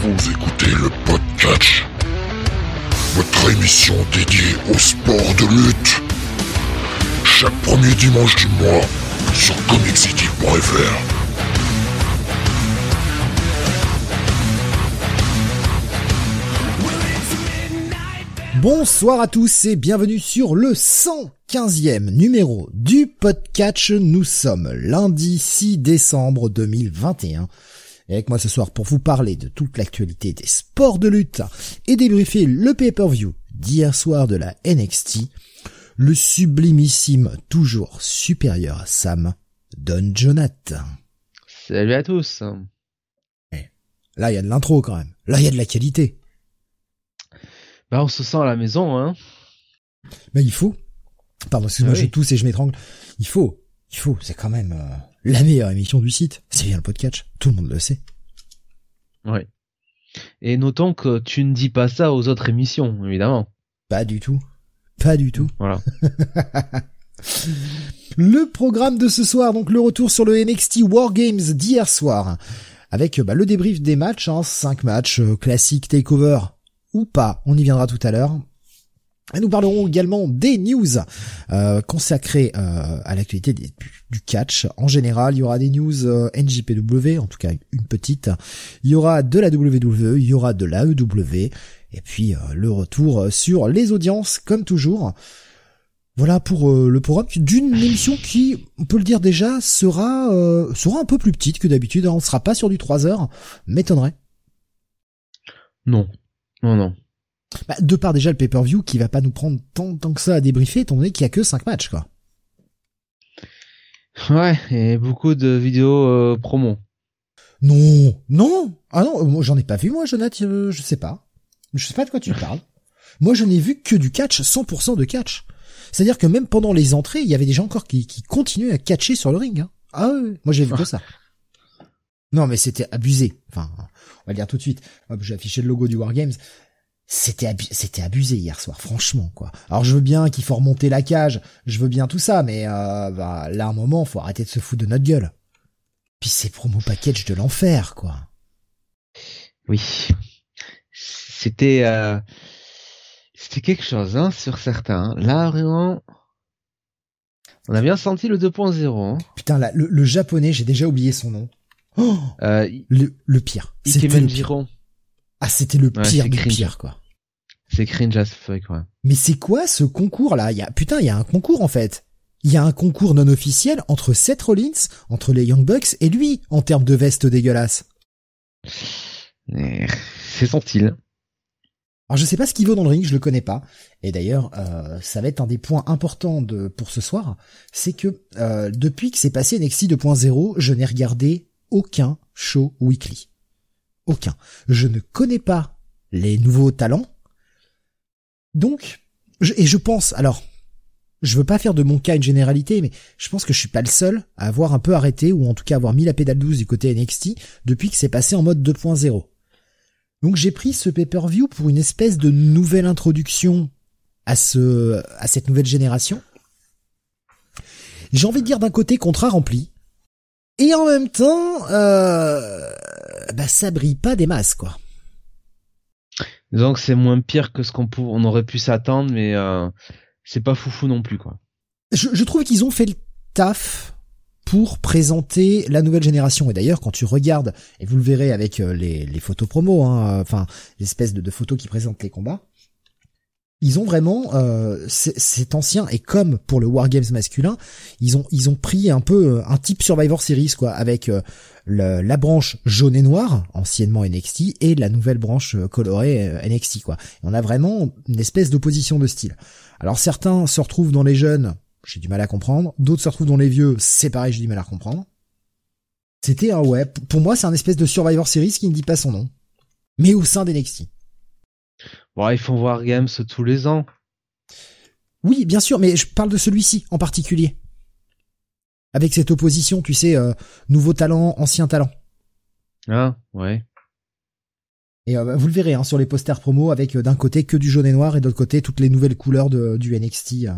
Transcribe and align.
Vous 0.00 0.30
écoutez 0.30 0.70
le 0.70 0.90
podcast, 1.06 1.82
votre 3.16 3.50
émission 3.50 3.96
dédiée 4.14 4.54
au 4.72 4.78
sport 4.78 5.34
de 5.34 5.66
lutte. 5.66 6.00
Chaque 7.24 7.60
premier 7.62 7.92
dimanche 7.96 8.36
du 8.36 8.46
mois 8.62 8.80
sur 9.34 9.56
comiccity.fr. 9.66 11.18
Bonsoir 18.62 19.20
à 19.20 19.26
tous 19.26 19.64
et 19.64 19.74
bienvenue 19.74 20.20
sur 20.20 20.54
le 20.54 20.74
115e 20.74 22.10
numéro 22.10 22.68
du 22.72 23.08
podcast. 23.08 23.90
Nous 23.90 24.22
sommes 24.22 24.70
lundi 24.74 25.40
6 25.40 25.78
décembre 25.78 26.48
2021. 26.50 27.48
Et 28.08 28.14
avec 28.14 28.28
moi 28.28 28.38
ce 28.38 28.48
soir 28.48 28.70
pour 28.70 28.84
vous 28.86 28.98
parler 28.98 29.36
de 29.36 29.48
toute 29.48 29.76
l'actualité 29.76 30.32
des 30.32 30.46
sports 30.46 30.98
de 30.98 31.08
lutte 31.08 31.42
et 31.86 31.96
débriefer 31.96 32.46
le 32.46 32.72
pay-per-view 32.74 33.34
d'hier 33.54 33.94
soir 33.94 34.26
de 34.26 34.36
la 34.36 34.54
NXT, 34.64 35.20
le 35.96 36.14
sublimissime, 36.14 37.36
toujours 37.48 38.00
supérieur 38.00 38.80
à 38.80 38.86
Sam, 38.86 39.34
Don 39.76 40.12
Jonathan. 40.14 40.84
Salut 41.46 41.92
à 41.94 42.02
tous. 42.02 42.42
Là, 44.16 44.32
il 44.32 44.34
y 44.34 44.38
a 44.38 44.42
de 44.42 44.48
l'intro 44.48 44.82
quand 44.82 44.96
même. 44.96 45.14
Là, 45.28 45.38
il 45.38 45.44
y 45.44 45.48
a 45.48 45.52
de 45.52 45.56
la 45.56 45.64
qualité. 45.64 46.18
Bah, 47.90 48.02
on 48.02 48.08
se 48.08 48.24
sent 48.24 48.36
à 48.38 48.44
la 48.44 48.56
maison, 48.56 48.96
hein. 48.98 49.14
Mais 50.34 50.42
il 50.42 50.50
faut. 50.50 50.74
Pardon, 51.50 51.68
excuse-moi, 51.68 51.92
Ah 51.94 51.98
je 51.98 52.04
oui. 52.04 52.10
tousse 52.10 52.32
et 52.32 52.36
je 52.36 52.44
m'étrangle. 52.44 52.76
Il 53.20 53.26
faut. 53.28 53.62
Il 53.92 53.96
faut. 53.96 54.18
C'est 54.20 54.34
quand 54.34 54.50
même 54.50 54.72
euh, 54.72 54.96
la 55.24 55.42
meilleure 55.42 55.70
émission 55.70 56.00
du 56.00 56.10
site. 56.10 56.42
C'est 56.50 56.66
bien 56.66 56.76
le 56.76 56.82
podcast. 56.82 57.24
Tout 57.38 57.50
le 57.50 57.56
monde 57.56 57.70
le 57.70 57.78
sait. 57.78 58.00
Ouais. 59.24 59.46
Et 60.40 60.56
notons 60.56 60.94
que 60.94 61.18
tu 61.18 61.44
ne 61.44 61.54
dis 61.54 61.70
pas 61.70 61.88
ça 61.88 62.12
aux 62.12 62.28
autres 62.28 62.48
émissions, 62.48 63.04
évidemment. 63.04 63.48
Pas 63.88 64.04
du 64.04 64.20
tout. 64.20 64.40
Pas 64.98 65.16
du 65.16 65.32
tout. 65.32 65.48
Voilà. 65.58 65.80
Le 68.16 68.50
programme 68.50 68.98
de 68.98 69.06
ce 69.08 69.22
soir, 69.22 69.52
donc 69.52 69.70
le 69.70 69.80
retour 69.80 70.10
sur 70.10 70.24
le 70.24 70.42
NXT 70.44 70.80
War 70.82 71.12
Games 71.12 71.38
d'hier 71.38 71.88
soir, 71.88 72.36
avec 72.90 73.20
bah, 73.20 73.34
le 73.34 73.46
débrief 73.46 73.80
des 73.80 73.94
matchs, 73.94 74.28
hein, 74.28 74.42
5 74.42 74.82
matchs 74.82 75.20
euh, 75.20 75.36
classiques 75.36 75.86
takeover 75.86 76.40
ou 76.94 77.04
pas, 77.04 77.42
on 77.46 77.56
y 77.56 77.62
viendra 77.62 77.86
tout 77.86 77.98
à 78.02 78.10
l'heure. 78.10 78.40
Et 79.34 79.40
nous 79.40 79.50
parlerons 79.50 79.86
également 79.86 80.26
des 80.26 80.56
news 80.56 80.86
euh, 81.50 81.82
consacrées 81.82 82.50
euh, 82.56 82.98
à 83.04 83.14
l'actualité 83.14 83.52
du 83.52 84.20
catch. 84.22 84.66
En 84.78 84.88
général, 84.88 85.34
il 85.34 85.38
y 85.38 85.42
aura 85.42 85.58
des 85.58 85.68
news 85.68 86.06
euh, 86.06 86.30
NJPW, 86.34 87.18
en 87.18 87.26
tout 87.26 87.36
cas 87.36 87.50
une 87.72 87.86
petite. 87.86 88.30
Il 88.84 88.90
y 88.90 88.94
aura 88.94 89.22
de 89.22 89.38
la 89.38 89.48
WWE, 89.50 90.16
il 90.18 90.24
y 90.24 90.32
aura 90.32 90.54
de 90.54 90.64
l'AEW, 90.64 91.50
et 91.92 92.00
puis 92.02 92.34
euh, 92.34 92.38
le 92.54 92.70
retour 92.70 93.20
euh, 93.20 93.30
sur 93.30 93.68
les 93.68 93.92
audiences, 93.92 94.38
comme 94.38 94.64
toujours. 94.64 95.12
Voilà 96.16 96.40
pour 96.40 96.72
le 96.72 97.00
programme 97.00 97.28
d'une 97.36 97.74
émission 97.74 98.16
qui, 98.16 98.64
on 98.76 98.84
peut 98.86 98.98
le 98.98 99.04
dire 99.04 99.20
déjà, 99.20 99.60
sera 99.60 100.28
sera 100.74 101.00
un 101.00 101.04
peu 101.04 101.16
plus 101.16 101.30
petite 101.30 101.60
que 101.60 101.68
d'habitude. 101.68 102.06
hein. 102.06 102.10
On 102.12 102.18
sera 102.18 102.40
pas 102.40 102.56
sur 102.56 102.68
du 102.68 102.76
3 102.76 103.06
heures, 103.06 103.28
m'étonnerait. 103.68 104.16
Non. 105.86 106.08
Non, 106.64 106.74
non. 106.74 106.96
Bah, 107.66 107.76
de 107.80 107.96
part 107.96 108.12
déjà 108.12 108.30
le 108.30 108.36
pay-per-view 108.36 108.82
qui 108.82 108.98
va 108.98 109.08
pas 109.08 109.20
nous 109.20 109.30
prendre 109.30 109.58
tant, 109.74 109.96
tant 109.96 110.12
que 110.12 110.20
ça 110.20 110.34
à 110.34 110.40
débriefer, 110.40 110.80
étant 110.80 110.96
donné 110.96 111.12
qu'il 111.12 111.24
y 111.24 111.26
a 111.26 111.30
que 111.30 111.42
5 111.42 111.66
matchs, 111.66 111.88
quoi. 111.88 112.06
Ouais, 114.30 114.58
et 114.70 114.98
beaucoup 114.98 115.34
de 115.34 115.48
vidéos 115.48 116.06
euh, 116.06 116.36
promo. 116.36 116.76
Non, 117.62 118.20
non, 118.28 118.74
ah 118.90 119.02
non, 119.02 119.42
j'en 119.42 119.56
ai 119.56 119.64
pas 119.64 119.76
vu 119.76 119.90
moi, 119.90 120.04
Jonathan, 120.06 120.44
euh, 120.44 120.70
je 120.70 120.82
sais 120.82 120.96
pas. 120.96 121.28
Je 121.74 121.86
sais 121.86 121.94
pas 121.94 122.04
de 122.04 122.10
quoi 122.10 122.20
tu 122.20 122.32
parles. 122.32 122.60
Moi, 123.20 123.34
je 123.34 123.44
n'ai 123.44 123.58
vu 123.58 123.80
que 123.80 123.96
du 123.96 124.10
catch, 124.10 124.40
100% 124.42 124.96
de 124.96 125.04
catch. 125.04 125.44
C'est-à-dire 125.92 126.18
que 126.18 126.26
même 126.26 126.46
pendant 126.46 126.72
les 126.72 126.94
entrées, 126.94 127.20
il 127.20 127.28
y 127.28 127.34
avait 127.34 127.46
des 127.46 127.52
gens 127.52 127.64
encore 127.64 127.84
qui, 127.84 128.06
qui 128.06 128.22
continuaient 128.22 128.72
à 128.72 128.78
catcher 128.78 129.14
sur 129.14 129.32
le 129.32 129.38
ring. 129.38 129.60
Hein. 129.60 129.70
Ah 129.92 130.08
ouais, 130.08 130.34
moi 130.44 130.52
j'ai 130.52 130.64
vu 130.64 130.74
que 130.74 130.84
ça. 130.84 131.00
Non, 132.32 132.46
mais 132.46 132.56
c'était 132.56 132.86
abusé. 132.92 133.40
Enfin, 133.48 133.70
on 133.76 133.82
va 133.82 133.88
le 134.28 134.34
dire 134.34 134.46
tout 134.46 134.58
de 134.58 134.62
suite. 134.62 134.82
Hop, 135.08 135.22
j'ai 135.22 135.34
affiché 135.34 135.62
le 135.62 135.68
logo 135.68 135.88
du 135.88 135.96
Wargames. 135.96 136.32
C'était 137.10 137.46
abu- 137.46 137.66
c'était 137.70 138.02
abusé 138.02 138.36
hier 138.36 138.60
soir, 138.60 138.78
franchement 138.80 139.32
quoi. 139.34 139.50
Alors 139.70 139.82
je 139.82 139.94
veux 139.94 140.00
bien 140.02 140.28
qu'il 140.28 140.44
faut 140.44 140.54
remonter 140.56 140.90
la 140.90 141.00
cage, 141.02 141.40
je 141.66 141.78
veux 141.78 141.88
bien 141.88 142.06
tout 142.06 142.18
ça, 142.18 142.42
mais 142.42 142.66
euh, 142.68 143.10
bah, 143.10 143.48
là 143.50 143.66
un 143.68 143.72
moment, 143.72 144.04
faut 144.04 144.20
arrêter 144.20 144.44
de 144.44 144.48
se 144.48 144.60
foutre 144.60 144.84
de 144.84 144.90
notre 144.90 145.04
gueule. 145.04 145.32
Puis 146.20 146.28
c'est 146.28 146.50
promo 146.50 146.80
package 146.84 147.24
de 147.24 147.34
l'enfer 147.34 147.94
quoi. 147.94 148.28
Oui. 149.68 149.80
C'était... 150.92 151.82
Euh... 151.84 152.18
C'était 153.34 153.60
quelque 153.60 153.84
chose, 153.84 154.16
hein, 154.16 154.30
sur 154.30 154.58
certains. 154.58 155.14
Là, 155.16 155.48
vraiment... 155.50 156.02
On 157.68 157.74
a 157.74 157.80
bien 157.82 157.96
senti 157.96 158.26
le 158.28 158.36
2.0. 158.36 158.98
Hein. 159.14 159.18
Putain, 159.36 159.58
là, 159.58 159.70
le, 159.74 159.86
le 159.88 160.04
japonais, 160.04 160.52
j'ai 160.52 160.64
déjà 160.64 160.86
oublié 160.86 161.12
son 161.12 161.30
nom. 161.30 161.48
Oh, 161.96 162.18
Euh, 162.42 162.68
le, 162.88 163.16
le 163.24 163.40
pire. 163.40 163.76
C'était 163.86 164.08
le 164.20 164.26
pire. 164.26 164.36
Giron. 164.36 164.68
Ah, 165.40 165.48
c'était 165.48 165.78
le 165.78 165.90
pire 165.90 166.24
du 166.28 166.38
pire 166.48 166.78
quoi. 166.78 166.97
C'est 167.68 167.86
cringe 167.86 168.16
as 168.16 168.26
fuck, 168.26 168.70
ouais. 168.70 168.80
Mais 169.04 169.14
c'est 169.14 169.38
quoi 169.38 169.66
ce 169.66 169.84
concours 169.84 170.36
là 170.36 170.52
Il 170.52 170.58
y 170.58 170.62
a 170.62 170.70
putain, 170.70 171.00
il 171.00 171.06
y 171.06 171.10
a 171.10 171.16
un 171.16 171.24
concours 171.24 171.62
en 171.62 171.68
fait. 171.68 172.04
Il 172.44 172.52
y 172.52 172.56
a 172.56 172.64
un 172.64 172.72
concours 172.72 173.14
non 173.14 173.26
officiel 173.28 173.82
entre 173.88 174.12
Seth 174.12 174.42
Rollins, 174.42 174.88
entre 175.08 175.32
les 175.32 175.44
Young 175.44 175.64
Bucks 175.64 175.96
et 176.00 176.08
lui 176.08 176.40
en 176.50 176.62
termes 176.62 176.84
de 176.84 176.94
veste 176.94 177.26
dégueulasse. 177.26 177.84
Mais 179.48 179.86
C'est 180.32 180.46
son 180.46 180.60
style. 180.60 180.96
Alors 182.08 182.16
je 182.16 182.24
sais 182.24 182.38
pas 182.38 182.46
ce 182.46 182.54
qu'il 182.54 182.66
vaut 182.66 182.74
dans 182.74 182.84
le 182.84 182.88
ring, 182.88 183.04
je 183.04 183.12
le 183.12 183.18
connais 183.18 183.42
pas. 183.42 183.62
Et 184.02 184.12
d'ailleurs, 184.12 184.50
euh, 184.56 184.98
ça 185.02 185.20
va 185.20 185.28
être 185.28 185.40
un 185.40 185.46
des 185.46 185.58
points 185.58 185.84
importants 185.86 186.40
de 186.40 186.68
pour 186.68 186.90
ce 186.90 187.02
soir, 187.02 187.36
c'est 187.70 187.92
que 187.92 188.22
euh, 188.36 188.70
depuis 188.70 189.10
que 189.10 189.18
c'est 189.18 189.30
passé 189.30 189.58
NXT 189.58 189.90
2.0, 189.90 190.54
je 190.56 190.72
n'ai 190.72 190.86
regardé 190.86 191.48
aucun 191.70 192.16
show 192.32 192.74
weekly. 192.80 193.28
Aucun. 194.06 194.34
Je 194.68 194.88
ne 194.88 195.00
connais 195.00 195.38
pas 195.38 195.78
les 196.12 196.38
nouveaux 196.38 196.70
talents. 196.70 197.04
Donc, 198.54 199.00
et 199.56 199.66
je 199.66 199.76
pense, 199.76 200.12
alors, 200.14 200.42
je 201.22 201.36
veux 201.36 201.44
pas 201.44 201.58
faire 201.58 201.74
de 201.74 201.82
mon 201.82 201.98
cas 201.98 202.16
une 202.16 202.22
généralité, 202.22 202.80
mais 202.80 202.90
je 203.16 203.28
pense 203.28 203.44
que 203.44 203.52
je 203.52 203.58
suis 203.58 203.68
pas 203.68 203.82
le 203.82 203.88
seul 203.88 204.24
à 204.36 204.46
avoir 204.46 204.72
un 204.72 204.78
peu 204.78 204.94
arrêté, 204.94 205.32
ou 205.32 205.48
en 205.48 205.54
tout 205.54 205.64
cas 205.64 205.76
avoir 205.76 205.94
mis 205.94 206.04
la 206.04 206.14
pédale 206.14 206.38
douce 206.38 206.58
du 206.58 206.66
côté 206.66 206.94
NXT, 206.94 207.34
depuis 207.64 207.90
que 207.90 207.96
c'est 207.96 208.08
passé 208.08 208.36
en 208.36 208.42
mode 208.42 208.62
2.0. 208.62 209.24
Donc 210.22 210.36
j'ai 210.36 210.50
pris 210.50 210.72
ce 210.72 210.90
pay-per-view 210.90 211.48
pour 211.48 211.68
une 211.68 211.78
espèce 211.78 212.18
de 212.18 212.30
nouvelle 212.30 212.86
introduction 212.86 213.70
à 214.26 214.36
ce, 214.36 215.02
à 215.18 215.26
cette 215.26 215.48
nouvelle 215.48 215.66
génération. 215.66 216.20
J'ai 218.12 218.26
envie 218.26 218.40
de 218.40 218.46
dire 218.46 218.58
d'un 218.58 218.70
côté 218.70 218.96
contrat 218.96 219.28
rempli. 219.28 219.70
Et 220.58 220.74
en 220.74 220.86
même 220.86 221.08
temps, 221.08 221.70
euh, 221.70 222.70
bah 223.34 223.46
ça 223.46 223.70
brille 223.70 223.94
pas 223.94 224.16
des 224.16 224.26
masses, 224.26 224.54
quoi. 224.54 224.76
Disons 226.52 226.72
que 226.72 226.80
c'est 226.80 226.94
moins 226.94 227.20
pire 227.20 227.52
que 227.52 227.62
ce 227.62 227.72
qu'on 227.72 227.88
on 227.98 228.24
aurait 228.24 228.44
pu 228.44 228.58
s'attendre, 228.58 229.12
mais 229.12 229.34
euh, 229.34 229.68
c'est 230.24 230.40
pas 230.40 230.54
foufou 230.54 230.86
non 230.86 231.02
plus, 231.02 231.18
quoi. 231.18 231.38
Je, 231.92 232.08
je 232.12 232.24
trouve 232.24 232.44
qu'ils 232.44 232.64
ont 232.64 232.70
fait 232.70 232.86
le 232.86 232.94
taf 233.34 233.94
pour 234.44 234.78
présenter 234.78 235.66
la 235.68 235.82
nouvelle 235.82 236.02
génération. 236.02 236.50
Et 236.50 236.54
d'ailleurs, 236.54 236.80
quand 236.80 236.90
tu 236.90 237.04
regardes, 237.04 237.52
et 237.80 237.86
vous 237.86 237.96
le 237.96 238.02
verrez 238.02 238.32
avec 238.32 238.60
euh, 238.60 238.72
les, 238.72 239.04
les 239.04 239.20
photos 239.20 239.46
promo, 239.46 239.84
hein, 239.84 240.08
euh, 240.08 240.22
enfin 240.22 240.46
l'espèce 240.78 241.12
de, 241.12 241.20
de 241.20 241.30
photos 241.30 241.58
qui 241.58 241.68
présentent 241.68 242.02
les 242.02 242.08
combats, 242.08 242.40
ils 243.60 243.78
ont 243.80 243.84
vraiment 243.84 244.34
euh, 244.34 244.78
c'est- 244.88 245.54
ancien 245.54 245.88
et 245.88 245.98
comme 245.98 246.38
pour 246.46 246.60
le 246.60 246.66
Wargames 246.68 247.10
masculin, 247.10 247.56
ils 248.00 248.16
ont 248.16 248.24
ils 248.30 248.48
ont 248.48 248.54
pris 248.54 248.90
un 248.90 249.00
peu 249.00 249.38
euh, 249.38 249.42
un 249.48 249.56
type 249.58 249.82
Survivor 249.82 250.22
Series 250.22 250.54
quoi, 250.56 250.70
avec 250.70 251.08
euh, 251.08 251.20
le- 251.64 252.00
la 252.00 252.16
branche 252.16 252.56
jaune 252.64 252.94
et 252.94 253.02
noire 253.02 253.44
anciennement 253.54 254.04
NXT 254.04 254.54
et 254.60 254.74
la 254.76 254.88
nouvelle 254.88 255.18
branche 255.18 255.56
colorée 255.70 256.30
NXT 256.48 256.82
quoi. 256.82 256.96
On 257.24 257.34
a 257.34 257.40
vraiment 257.40 257.90
une 258.06 258.20
espèce 258.20 258.50
d'opposition 258.50 258.98
de 259.00 259.06
style. 259.08 259.36
Alors 259.80 259.98
certains 259.98 260.46
se 260.46 260.60
retrouvent 260.60 260.92
dans 260.92 261.02
les 261.02 261.16
jeunes, 261.16 261.54
j'ai 261.84 261.98
du 262.00 262.08
mal 262.08 262.20
à 262.20 262.26
comprendre. 262.28 262.74
D'autres 262.78 263.02
se 263.02 263.08
retrouvent 263.08 263.26
dans 263.26 263.36
les 263.36 263.48
vieux, 263.48 263.74
c'est 263.78 264.10
pareil, 264.10 264.32
j'ai 264.32 264.40
du 264.40 264.48
mal 264.48 264.58
à 264.58 264.62
comprendre. 264.64 265.04
C'était 266.24 266.52
un 266.52 266.60
ouais, 266.60 266.84
pour 267.08 267.20
moi 267.20 267.34
c'est 267.36 267.46
un 267.46 267.52
espèce 267.52 267.76
de 267.76 267.86
Survivor 267.86 268.26
Series 268.28 268.50
qui 268.52 268.68
ne 268.68 268.74
dit 268.74 268.82
pas 268.82 268.96
son 268.96 269.10
nom, 269.12 269.28
mais 269.98 270.14
au 270.14 270.24
sein 270.24 270.44
d'NXT. 270.44 270.84
Bon, 272.18 272.30
ils 272.30 272.38
font 272.38 272.56
voir 272.56 272.82
Games 272.82 273.06
tous 273.28 273.44
les 273.44 273.68
ans. 273.68 273.86
Oui, 275.22 275.44
bien 275.44 275.60
sûr, 275.60 275.78
mais 275.78 275.94
je 275.94 276.04
parle 276.04 276.28
de 276.28 276.36
celui-ci 276.36 276.84
en 276.90 276.98
particulier. 276.98 277.60
Avec 278.92 279.14
cette 279.14 279.30
opposition, 279.30 279.82
tu 279.82 279.94
sais, 279.94 280.16
euh, 280.16 280.32
nouveau 280.68 280.94
talent, 280.94 281.36
ancien 281.38 281.68
talent. 281.68 281.88
Hein, 282.88 283.16
ouais. 283.34 283.64
Et 285.06 285.16
euh, 285.16 285.36
vous 285.36 285.46
le 285.46 285.52
verrez 285.52 285.74
hein, 285.74 285.84
sur 285.84 285.96
les 285.96 286.06
posters 286.06 286.40
promo 286.40 286.72
avec 286.72 286.96
euh, 286.96 287.02
d'un 287.04 287.14
côté 287.14 287.44
que 287.44 287.56
du 287.56 287.70
jaune 287.70 287.86
et 287.86 287.92
noir 287.92 288.16
et 288.16 288.20
de 288.20 288.24
l'autre 288.24 288.36
côté 288.36 288.62
toutes 288.62 288.80
les 288.80 288.88
nouvelles 288.88 289.16
couleurs 289.16 289.48
de, 289.48 289.76
du 289.76 289.96
NXT. 289.96 290.48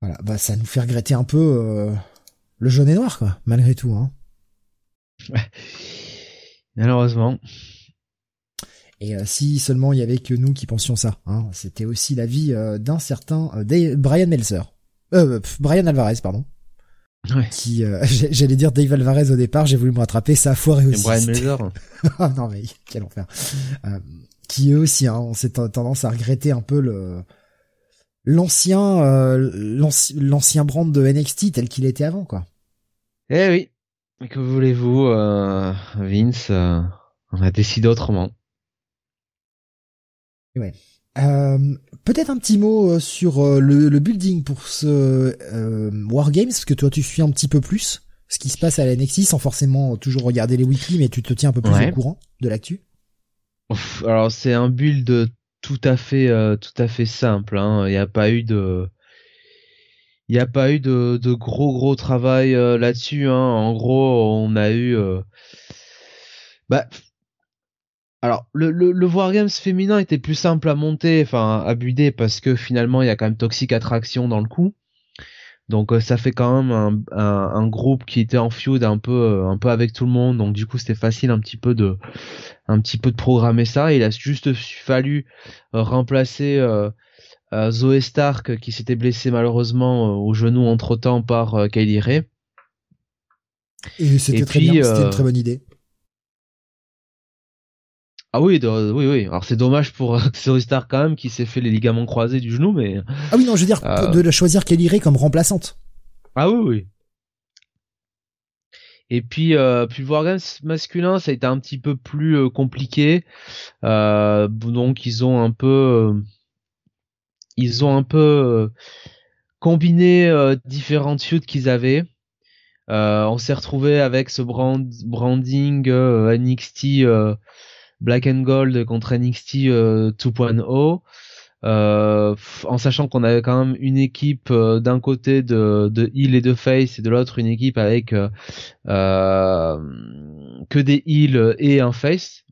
Voilà, 0.00 0.16
bah 0.22 0.38
ça 0.38 0.56
nous 0.56 0.64
fait 0.64 0.80
regretter 0.80 1.12
un 1.12 1.24
peu 1.24 1.92
le 2.56 2.68
jaune 2.70 2.88
et 2.88 2.94
noir 2.94 3.18
quoi, 3.18 3.40
malgré 3.44 3.74
tout. 3.74 3.92
Hein. 3.92 4.10
Malheureusement. 6.76 7.38
Et 9.02 9.16
euh, 9.16 9.22
si 9.24 9.58
seulement 9.58 9.92
il 9.92 9.98
y 9.98 10.02
avait 10.02 10.18
que 10.18 10.32
nous 10.32 10.52
qui 10.52 10.64
pensions 10.64 10.94
ça, 10.94 11.18
hein, 11.26 11.48
c'était 11.50 11.84
aussi 11.84 12.14
la 12.14 12.24
vie 12.24 12.52
euh, 12.52 12.78
d'un 12.78 13.00
certain 13.00 13.50
euh, 13.56 13.96
Brian 13.96 14.28
Melzer, 14.28 14.72
euh, 15.12 15.40
Brian 15.58 15.88
Alvarez, 15.88 16.14
pardon. 16.22 16.44
Ouais. 17.34 17.48
Qui, 17.50 17.82
j'allais 18.30 18.54
dire 18.54 18.70
Dave 18.70 18.92
Alvarez 18.92 19.32
au 19.32 19.36
départ, 19.36 19.66
j'ai 19.66 19.76
voulu 19.76 19.90
me 19.90 19.98
rattraper, 19.98 20.36
ça 20.36 20.52
a 20.52 20.54
foiré 20.54 20.86
aussi. 20.86 21.02
Brian 21.02 21.26
Melzer. 21.26 21.58
oh 21.60 22.28
non 22.36 22.46
mais 22.46 22.62
quel 22.88 23.02
enfer. 23.02 23.26
qui 24.48 24.70
eux 24.70 24.78
aussi, 24.78 25.08
hein, 25.08 25.18
on 25.18 25.34
s'est 25.34 25.50
tendance 25.50 26.04
à 26.04 26.10
regretter 26.10 26.52
un 26.52 26.62
peu 26.62 26.80
le 26.80 27.24
l'ancien 28.24 29.36
l'ancien 29.36 30.64
brand 30.64 30.92
de 30.92 31.04
NXT 31.04 31.54
tel 31.54 31.68
qu'il 31.68 31.86
était 31.86 32.04
avant, 32.04 32.24
quoi. 32.24 32.46
Eh 33.30 33.48
oui. 33.48 34.28
Que 34.28 34.38
voulez-vous, 34.38 35.06
Vince 35.96 36.50
On 36.50 37.42
a 37.42 37.50
décidé 37.50 37.88
autrement. 37.88 38.30
Ouais. 40.56 40.72
Euh, 41.18 41.58
Peut-être 42.04 42.30
un 42.30 42.38
petit 42.38 42.58
mot 42.58 42.90
euh, 42.90 42.98
sur 42.98 43.44
euh, 43.44 43.60
le, 43.60 43.88
le, 43.88 43.98
building 44.00 44.42
pour 44.42 44.66
ce 44.66 45.36
euh, 45.52 45.90
Wargames, 46.10 46.46
parce 46.46 46.64
que 46.64 46.74
toi 46.74 46.90
tu 46.90 47.02
suis 47.02 47.22
un 47.22 47.30
petit 47.30 47.46
peu 47.46 47.60
plus 47.60 48.02
ce 48.28 48.38
qui 48.38 48.48
se 48.48 48.58
passe 48.58 48.78
à 48.78 48.86
la 48.86 48.96
NXT 48.96 49.22
sans 49.22 49.38
forcément 49.38 49.96
toujours 49.96 50.22
regarder 50.22 50.56
les 50.56 50.64
wikis, 50.64 50.98
mais 50.98 51.08
tu 51.08 51.22
te 51.22 51.32
tiens 51.34 51.50
un 51.50 51.52
peu 51.52 51.60
plus 51.60 51.70
au 51.70 51.90
courant 51.92 52.18
de 52.40 52.48
l'actu. 52.48 52.82
Alors 54.04 54.32
c'est 54.32 54.52
un 54.52 54.68
build 54.68 55.28
tout 55.60 55.80
à 55.84 55.96
fait 55.96 56.28
euh, 56.28 56.56
tout 56.56 56.82
à 56.82 56.88
fait 56.88 57.06
simple. 57.06 57.56
Hein. 57.56 57.86
Il 57.86 57.90
n'y 57.90 57.98
a 57.98 58.06
pas 58.06 58.30
eu 58.30 58.42
de 58.42 58.88
il 60.28 60.34
n'y 60.34 60.40
a 60.40 60.46
pas 60.46 60.72
eu 60.72 60.80
de, 60.80 61.20
de, 61.22 61.34
gros 61.34 61.72
gros 61.74 61.94
travail 61.94 62.52
là-dessus. 62.52 63.28
Hein. 63.28 63.32
En 63.32 63.74
gros, 63.74 64.42
on 64.42 64.56
a 64.56 64.70
eu 64.72 64.96
bah 66.68 66.86
alors, 68.24 68.46
le, 68.52 68.70
le, 68.70 68.92
le 68.92 69.06
Wargames 69.06 69.50
féminin 69.50 69.98
était 69.98 70.18
plus 70.18 70.36
simple 70.36 70.68
à 70.68 70.76
monter, 70.76 71.22
enfin 71.22 71.64
à 71.66 71.74
buder, 71.74 72.12
parce 72.12 72.38
que 72.38 72.54
finalement 72.54 73.02
il 73.02 73.06
y 73.06 73.10
a 73.10 73.16
quand 73.16 73.24
même 73.26 73.36
Toxic 73.36 73.72
Attraction 73.72 74.28
dans 74.28 74.40
le 74.40 74.48
coup. 74.48 74.74
Donc 75.68 75.92
euh, 75.92 76.00
ça 76.00 76.16
fait 76.16 76.30
quand 76.30 76.62
même 76.62 76.70
un, 76.70 77.02
un, 77.54 77.66
groupe 77.66 78.04
qui 78.04 78.20
était 78.20 78.38
en 78.38 78.50
feud 78.50 78.84
un 78.84 78.98
peu 78.98 79.12
euh, 79.12 79.48
un 79.48 79.58
peu 79.58 79.70
avec 79.70 79.92
tout 79.92 80.04
le 80.04 80.12
monde. 80.12 80.38
Donc 80.38 80.52
du 80.52 80.66
coup 80.66 80.78
c'était 80.78 80.94
facile 80.94 81.30
un 81.30 81.40
petit 81.40 81.56
peu 81.56 81.74
de 81.74 81.98
un 82.68 82.80
petit 82.80 82.98
peu 82.98 83.10
de 83.10 83.16
programmer 83.16 83.64
ça. 83.64 83.92
Il 83.92 84.04
a 84.04 84.10
juste 84.10 84.52
fallu 84.52 85.26
euh, 85.74 85.82
remplacer 85.82 86.64
Zoé 87.70 88.00
Stark 88.00 88.58
qui 88.58 88.70
s'était 88.70 88.96
blessée 88.96 89.30
malheureusement 89.30 90.16
au 90.24 90.32
genou 90.32 90.66
entre 90.66 90.94
temps 90.96 91.22
par 91.22 91.68
Kylie 91.70 92.00
Ray. 92.00 92.22
Et 93.98 94.18
c'était 94.18 94.44
très 94.44 94.60
bien, 94.60 94.82
c'était 94.84 95.02
une 95.02 95.10
très 95.10 95.24
bonne 95.24 95.36
idée. 95.36 95.60
Ah 98.34 98.40
oui, 98.40 98.58
oui, 98.62 99.06
oui. 99.06 99.26
Alors 99.26 99.44
c'est 99.44 99.56
dommage 99.56 99.92
pour 99.92 100.16
euh, 100.16 100.58
Star 100.60 100.88
quand 100.88 101.02
même 101.02 101.16
qui 101.16 101.28
s'est 101.28 101.46
fait 101.46 101.60
les 101.60 101.70
ligaments 101.70 102.06
croisés 102.06 102.40
du 102.40 102.50
genou, 102.50 102.72
mais. 102.72 103.00
Ah 103.30 103.36
oui, 103.36 103.44
non, 103.44 103.56
je 103.56 103.60
veux 103.60 103.66
dire 103.66 103.84
euh, 103.84 104.08
de 104.08 104.20
la 104.20 104.30
choisir 104.30 104.64
Kelly 104.64 104.88
Ray 104.88 105.00
comme 105.00 105.16
remplaçante. 105.16 105.78
Ah 106.34 106.48
oui, 106.48 106.60
oui. 106.64 106.86
Et 109.14 109.20
puis, 109.20 109.54
euh, 109.56 109.86
puis 109.86 110.04
le 110.04 110.08
Wargames 110.08 110.40
masculin, 110.62 111.18
ça 111.18 111.32
a 111.32 111.34
été 111.34 111.46
un 111.46 111.58
petit 111.58 111.78
peu 111.78 111.96
plus 111.96 112.34
euh, 112.34 112.48
compliqué. 112.48 113.26
Euh, 113.84 114.48
donc 114.48 115.04
ils 115.04 115.22
ont 115.22 115.42
un 115.42 115.50
peu, 115.50 116.14
ils 117.58 117.84
ont 117.84 117.94
un 117.94 118.04
peu 118.04 118.70
combiné 119.58 120.32
différentes 120.64 121.22
feuds 121.22 121.40
qu'ils 121.40 121.68
avaient. 121.68 122.04
on 122.88 123.36
s'est 123.36 123.52
retrouvé 123.52 124.00
avec 124.00 124.30
ce 124.30 124.40
brand, 124.40 124.90
branding 125.04 125.86
NXT 125.86 127.04
Black 128.02 128.26
and 128.26 128.42
Gold 128.42 128.84
contre 128.84 129.14
NXT 129.14 129.54
2.0. 129.54 130.60
Euh, 130.60 130.98
euh, 131.64 132.34
en 132.64 132.76
sachant 132.76 133.06
qu'on 133.06 133.22
avait 133.22 133.40
quand 133.40 133.64
même 133.64 133.76
une 133.78 133.96
équipe 133.96 134.50
euh, 134.50 134.80
d'un 134.80 134.98
côté 134.98 135.42
de, 135.42 135.88
de 135.92 136.10
heal 136.12 136.34
et 136.34 136.40
de 136.40 136.54
face 136.54 136.98
et 136.98 137.02
de 137.02 137.08
l'autre 137.08 137.38
une 137.38 137.46
équipe 137.46 137.78
avec 137.78 138.12
que 138.86 139.78
des 140.74 141.04
heal 141.06 141.54
et 141.58 141.80
un 141.80 141.92
face 141.92 142.42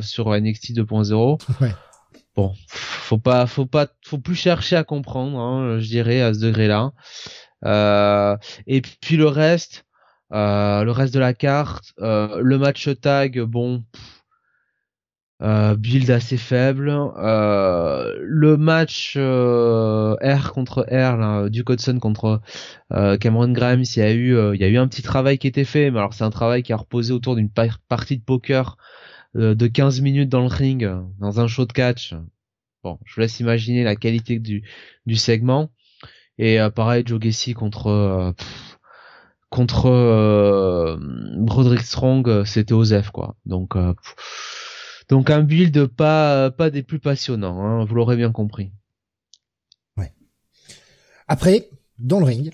sur 0.00 0.30
NXT 0.30 0.72
2.0. 0.72 1.38
Bon, 2.36 2.52
faut 2.66 3.18
pas, 3.18 3.46
faut 3.46 3.66
pas, 3.66 3.86
faut 4.04 4.18
plus 4.18 4.34
chercher 4.34 4.74
à 4.74 4.82
comprendre, 4.82 5.38
hein, 5.38 5.78
je 5.78 5.86
dirais 5.86 6.20
à 6.20 6.34
ce 6.34 6.40
degré-là. 6.40 6.92
et 8.66 8.80
puis 8.80 9.16
le 9.16 9.26
reste, 9.26 9.84
le 10.30 10.90
reste 10.90 11.12
de 11.12 11.20
la 11.20 11.34
carte, 11.34 11.92
le 11.98 12.56
match 12.56 12.88
tag, 13.00 13.40
bon. 13.40 13.84
Euh, 15.42 15.74
build 15.74 16.10
assez 16.10 16.36
faible. 16.36 16.88
Euh, 16.90 18.16
le 18.20 18.56
match 18.56 19.14
euh, 19.16 20.14
R 20.22 20.52
contre 20.52 20.82
R, 20.88 21.16
là, 21.16 21.48
du 21.48 21.64
Codson 21.64 21.98
contre 21.98 22.40
euh, 22.92 23.16
Cameron 23.18 23.50
Grimes, 23.52 23.82
il 23.82 23.98
y 23.98 24.02
a 24.02 24.12
eu, 24.12 24.54
il 24.54 24.60
y 24.60 24.64
a 24.64 24.68
eu 24.68 24.78
un 24.78 24.86
petit 24.86 25.02
travail 25.02 25.38
qui 25.38 25.48
était 25.48 25.64
fait, 25.64 25.90
mais 25.90 25.98
alors 25.98 26.14
c'est 26.14 26.24
un 26.24 26.30
travail 26.30 26.62
qui 26.62 26.72
a 26.72 26.76
reposé 26.76 27.12
autour 27.12 27.34
d'une 27.34 27.50
partie 27.50 28.16
de 28.16 28.22
poker 28.22 28.76
de 29.34 29.66
15 29.66 30.00
minutes 30.00 30.28
dans 30.28 30.42
le 30.42 30.46
ring, 30.46 30.88
dans 31.18 31.40
un 31.40 31.48
show 31.48 31.66
de 31.66 31.72
catch. 31.72 32.14
Bon, 32.84 32.98
je 33.04 33.14
vous 33.14 33.20
laisse 33.20 33.40
imaginer 33.40 33.82
la 33.82 33.96
qualité 33.96 34.38
du, 34.38 34.62
du 35.06 35.16
segment. 35.16 35.70
Et 36.38 36.58
pareil, 36.74 37.02
Joe 37.04 37.20
Gessie 37.20 37.54
contre 37.54 38.34
contre 39.50 40.98
Broderick 41.38 41.82
Strong, 41.82 42.44
c'était 42.44 42.74
Osef 42.74 43.10
quoi. 43.10 43.34
Donc 43.44 43.74
donc 45.08 45.30
un 45.30 45.42
build 45.42 45.86
pas 45.86 46.50
pas 46.50 46.70
des 46.70 46.82
plus 46.82 46.98
passionnants, 46.98 47.62
hein, 47.62 47.84
vous 47.84 47.94
l'aurez 47.94 48.16
bien 48.16 48.32
compris. 48.32 48.72
Ouais. 49.96 50.12
Après, 51.28 51.68
dans 51.98 52.18
le 52.18 52.24
ring, 52.24 52.52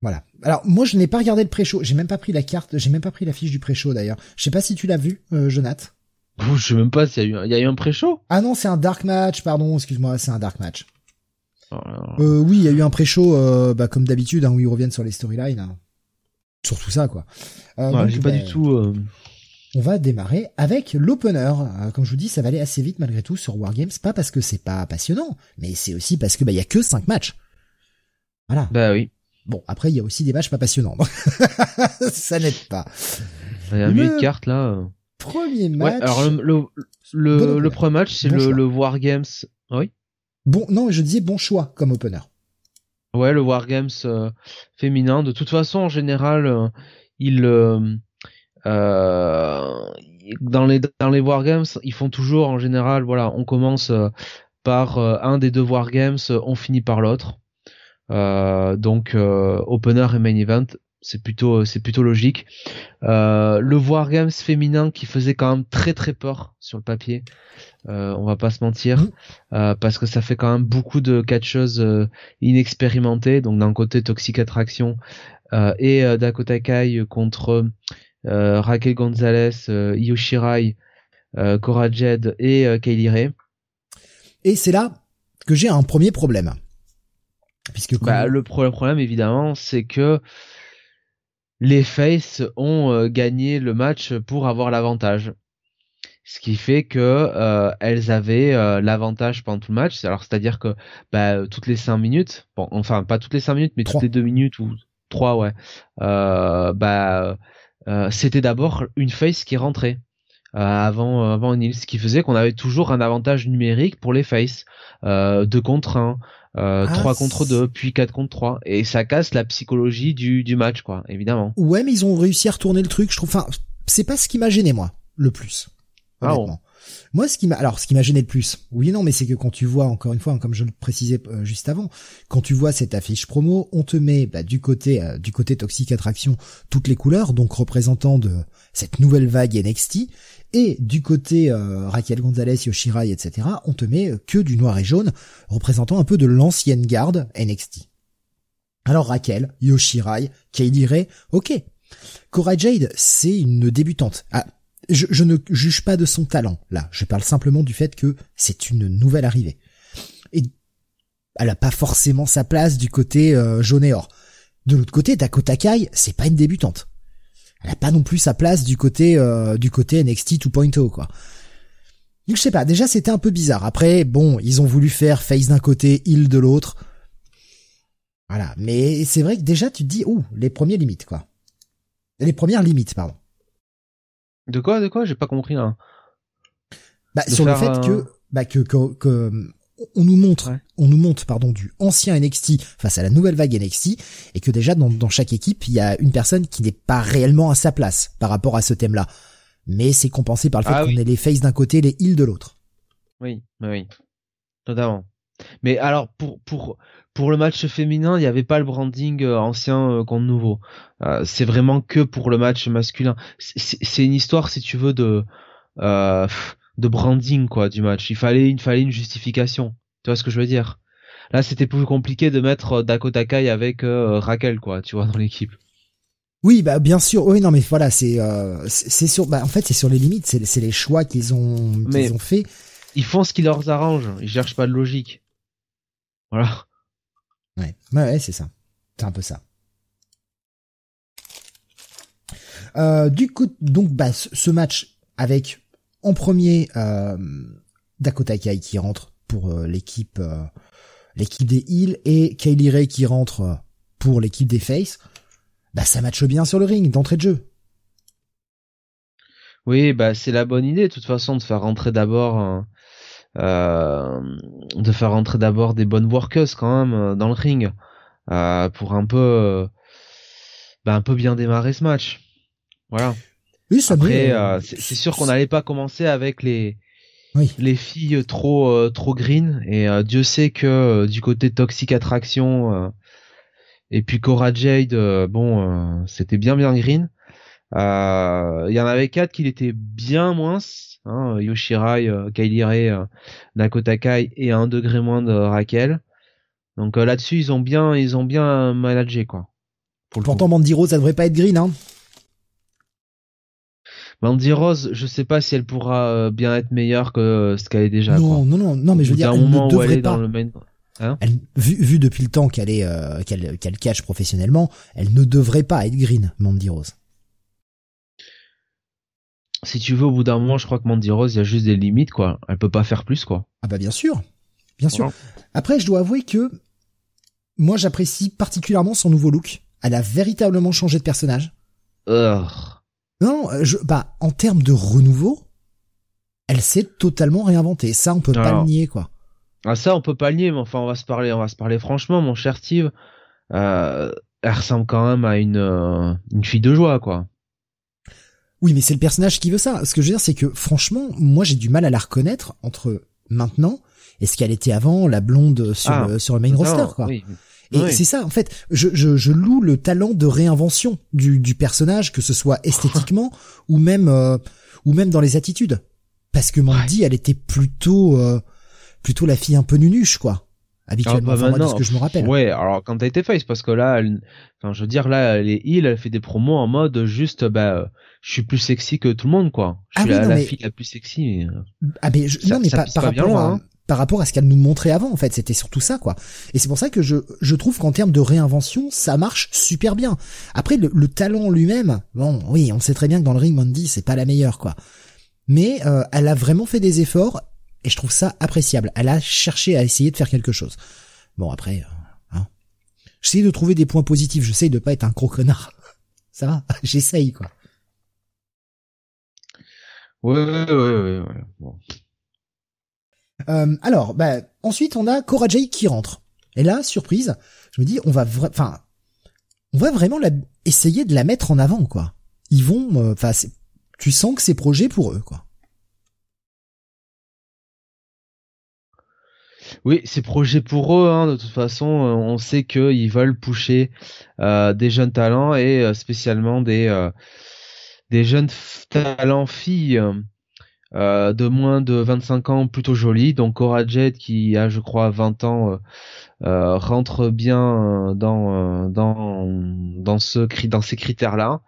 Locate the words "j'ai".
1.82-1.94, 2.78-2.90, 18.08-18.20, 85.54-85.68, 185.04-185.14, 351.44-351.54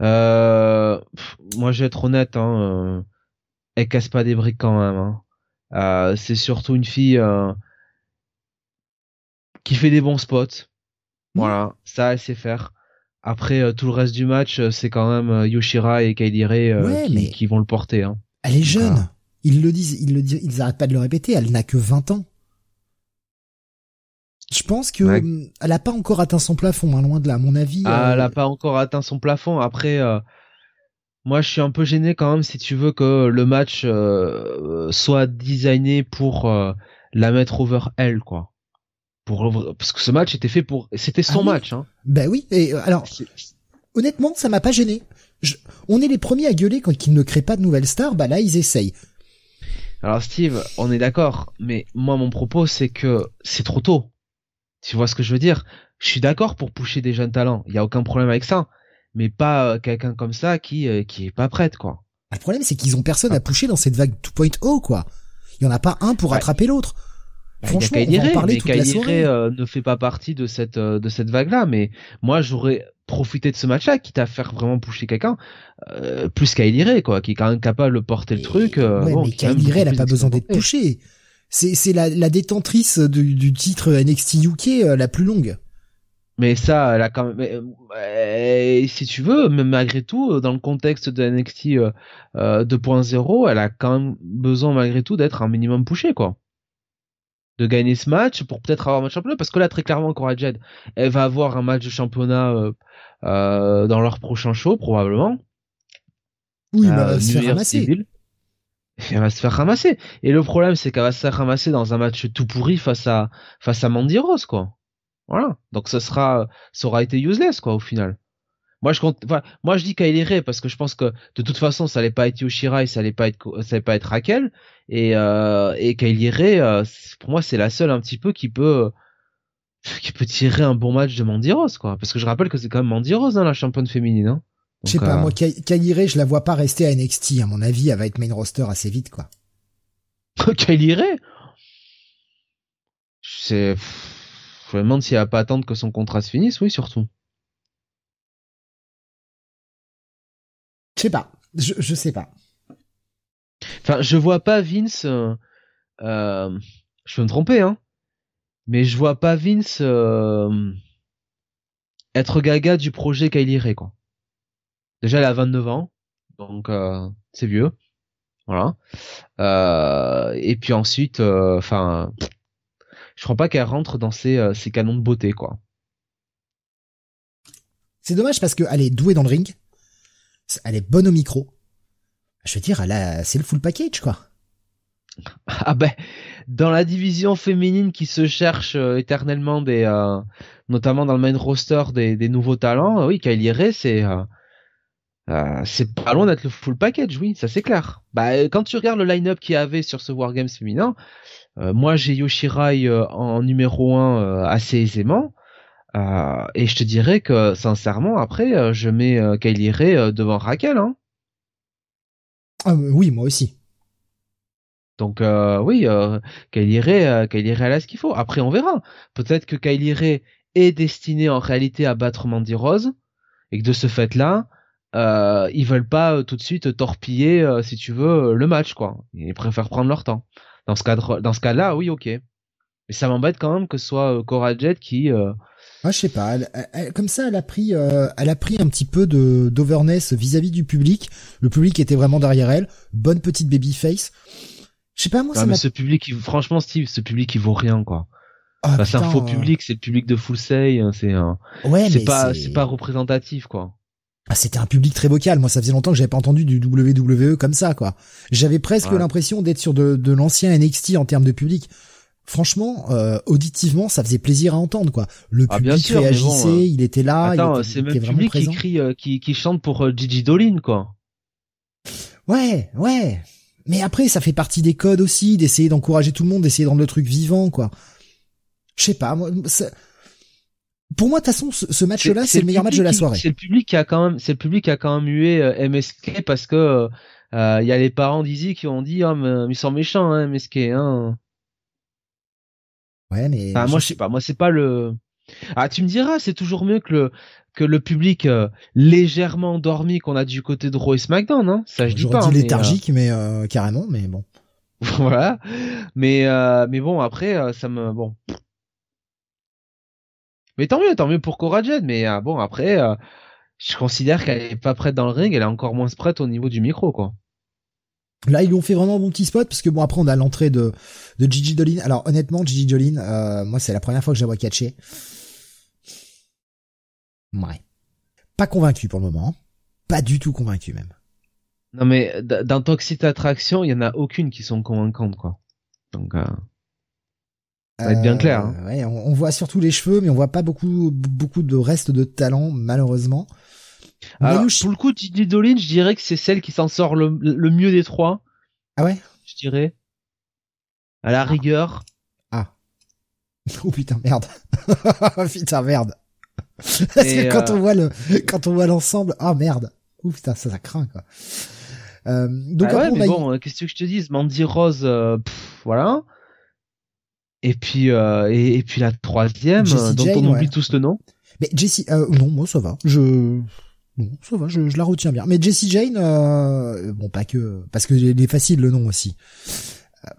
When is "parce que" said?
39.76-40.00, 99.36-99.58, 120.42-120.68, 131.96-132.20, 286.26-286.90, 319.48-319.70, 377.72-377.94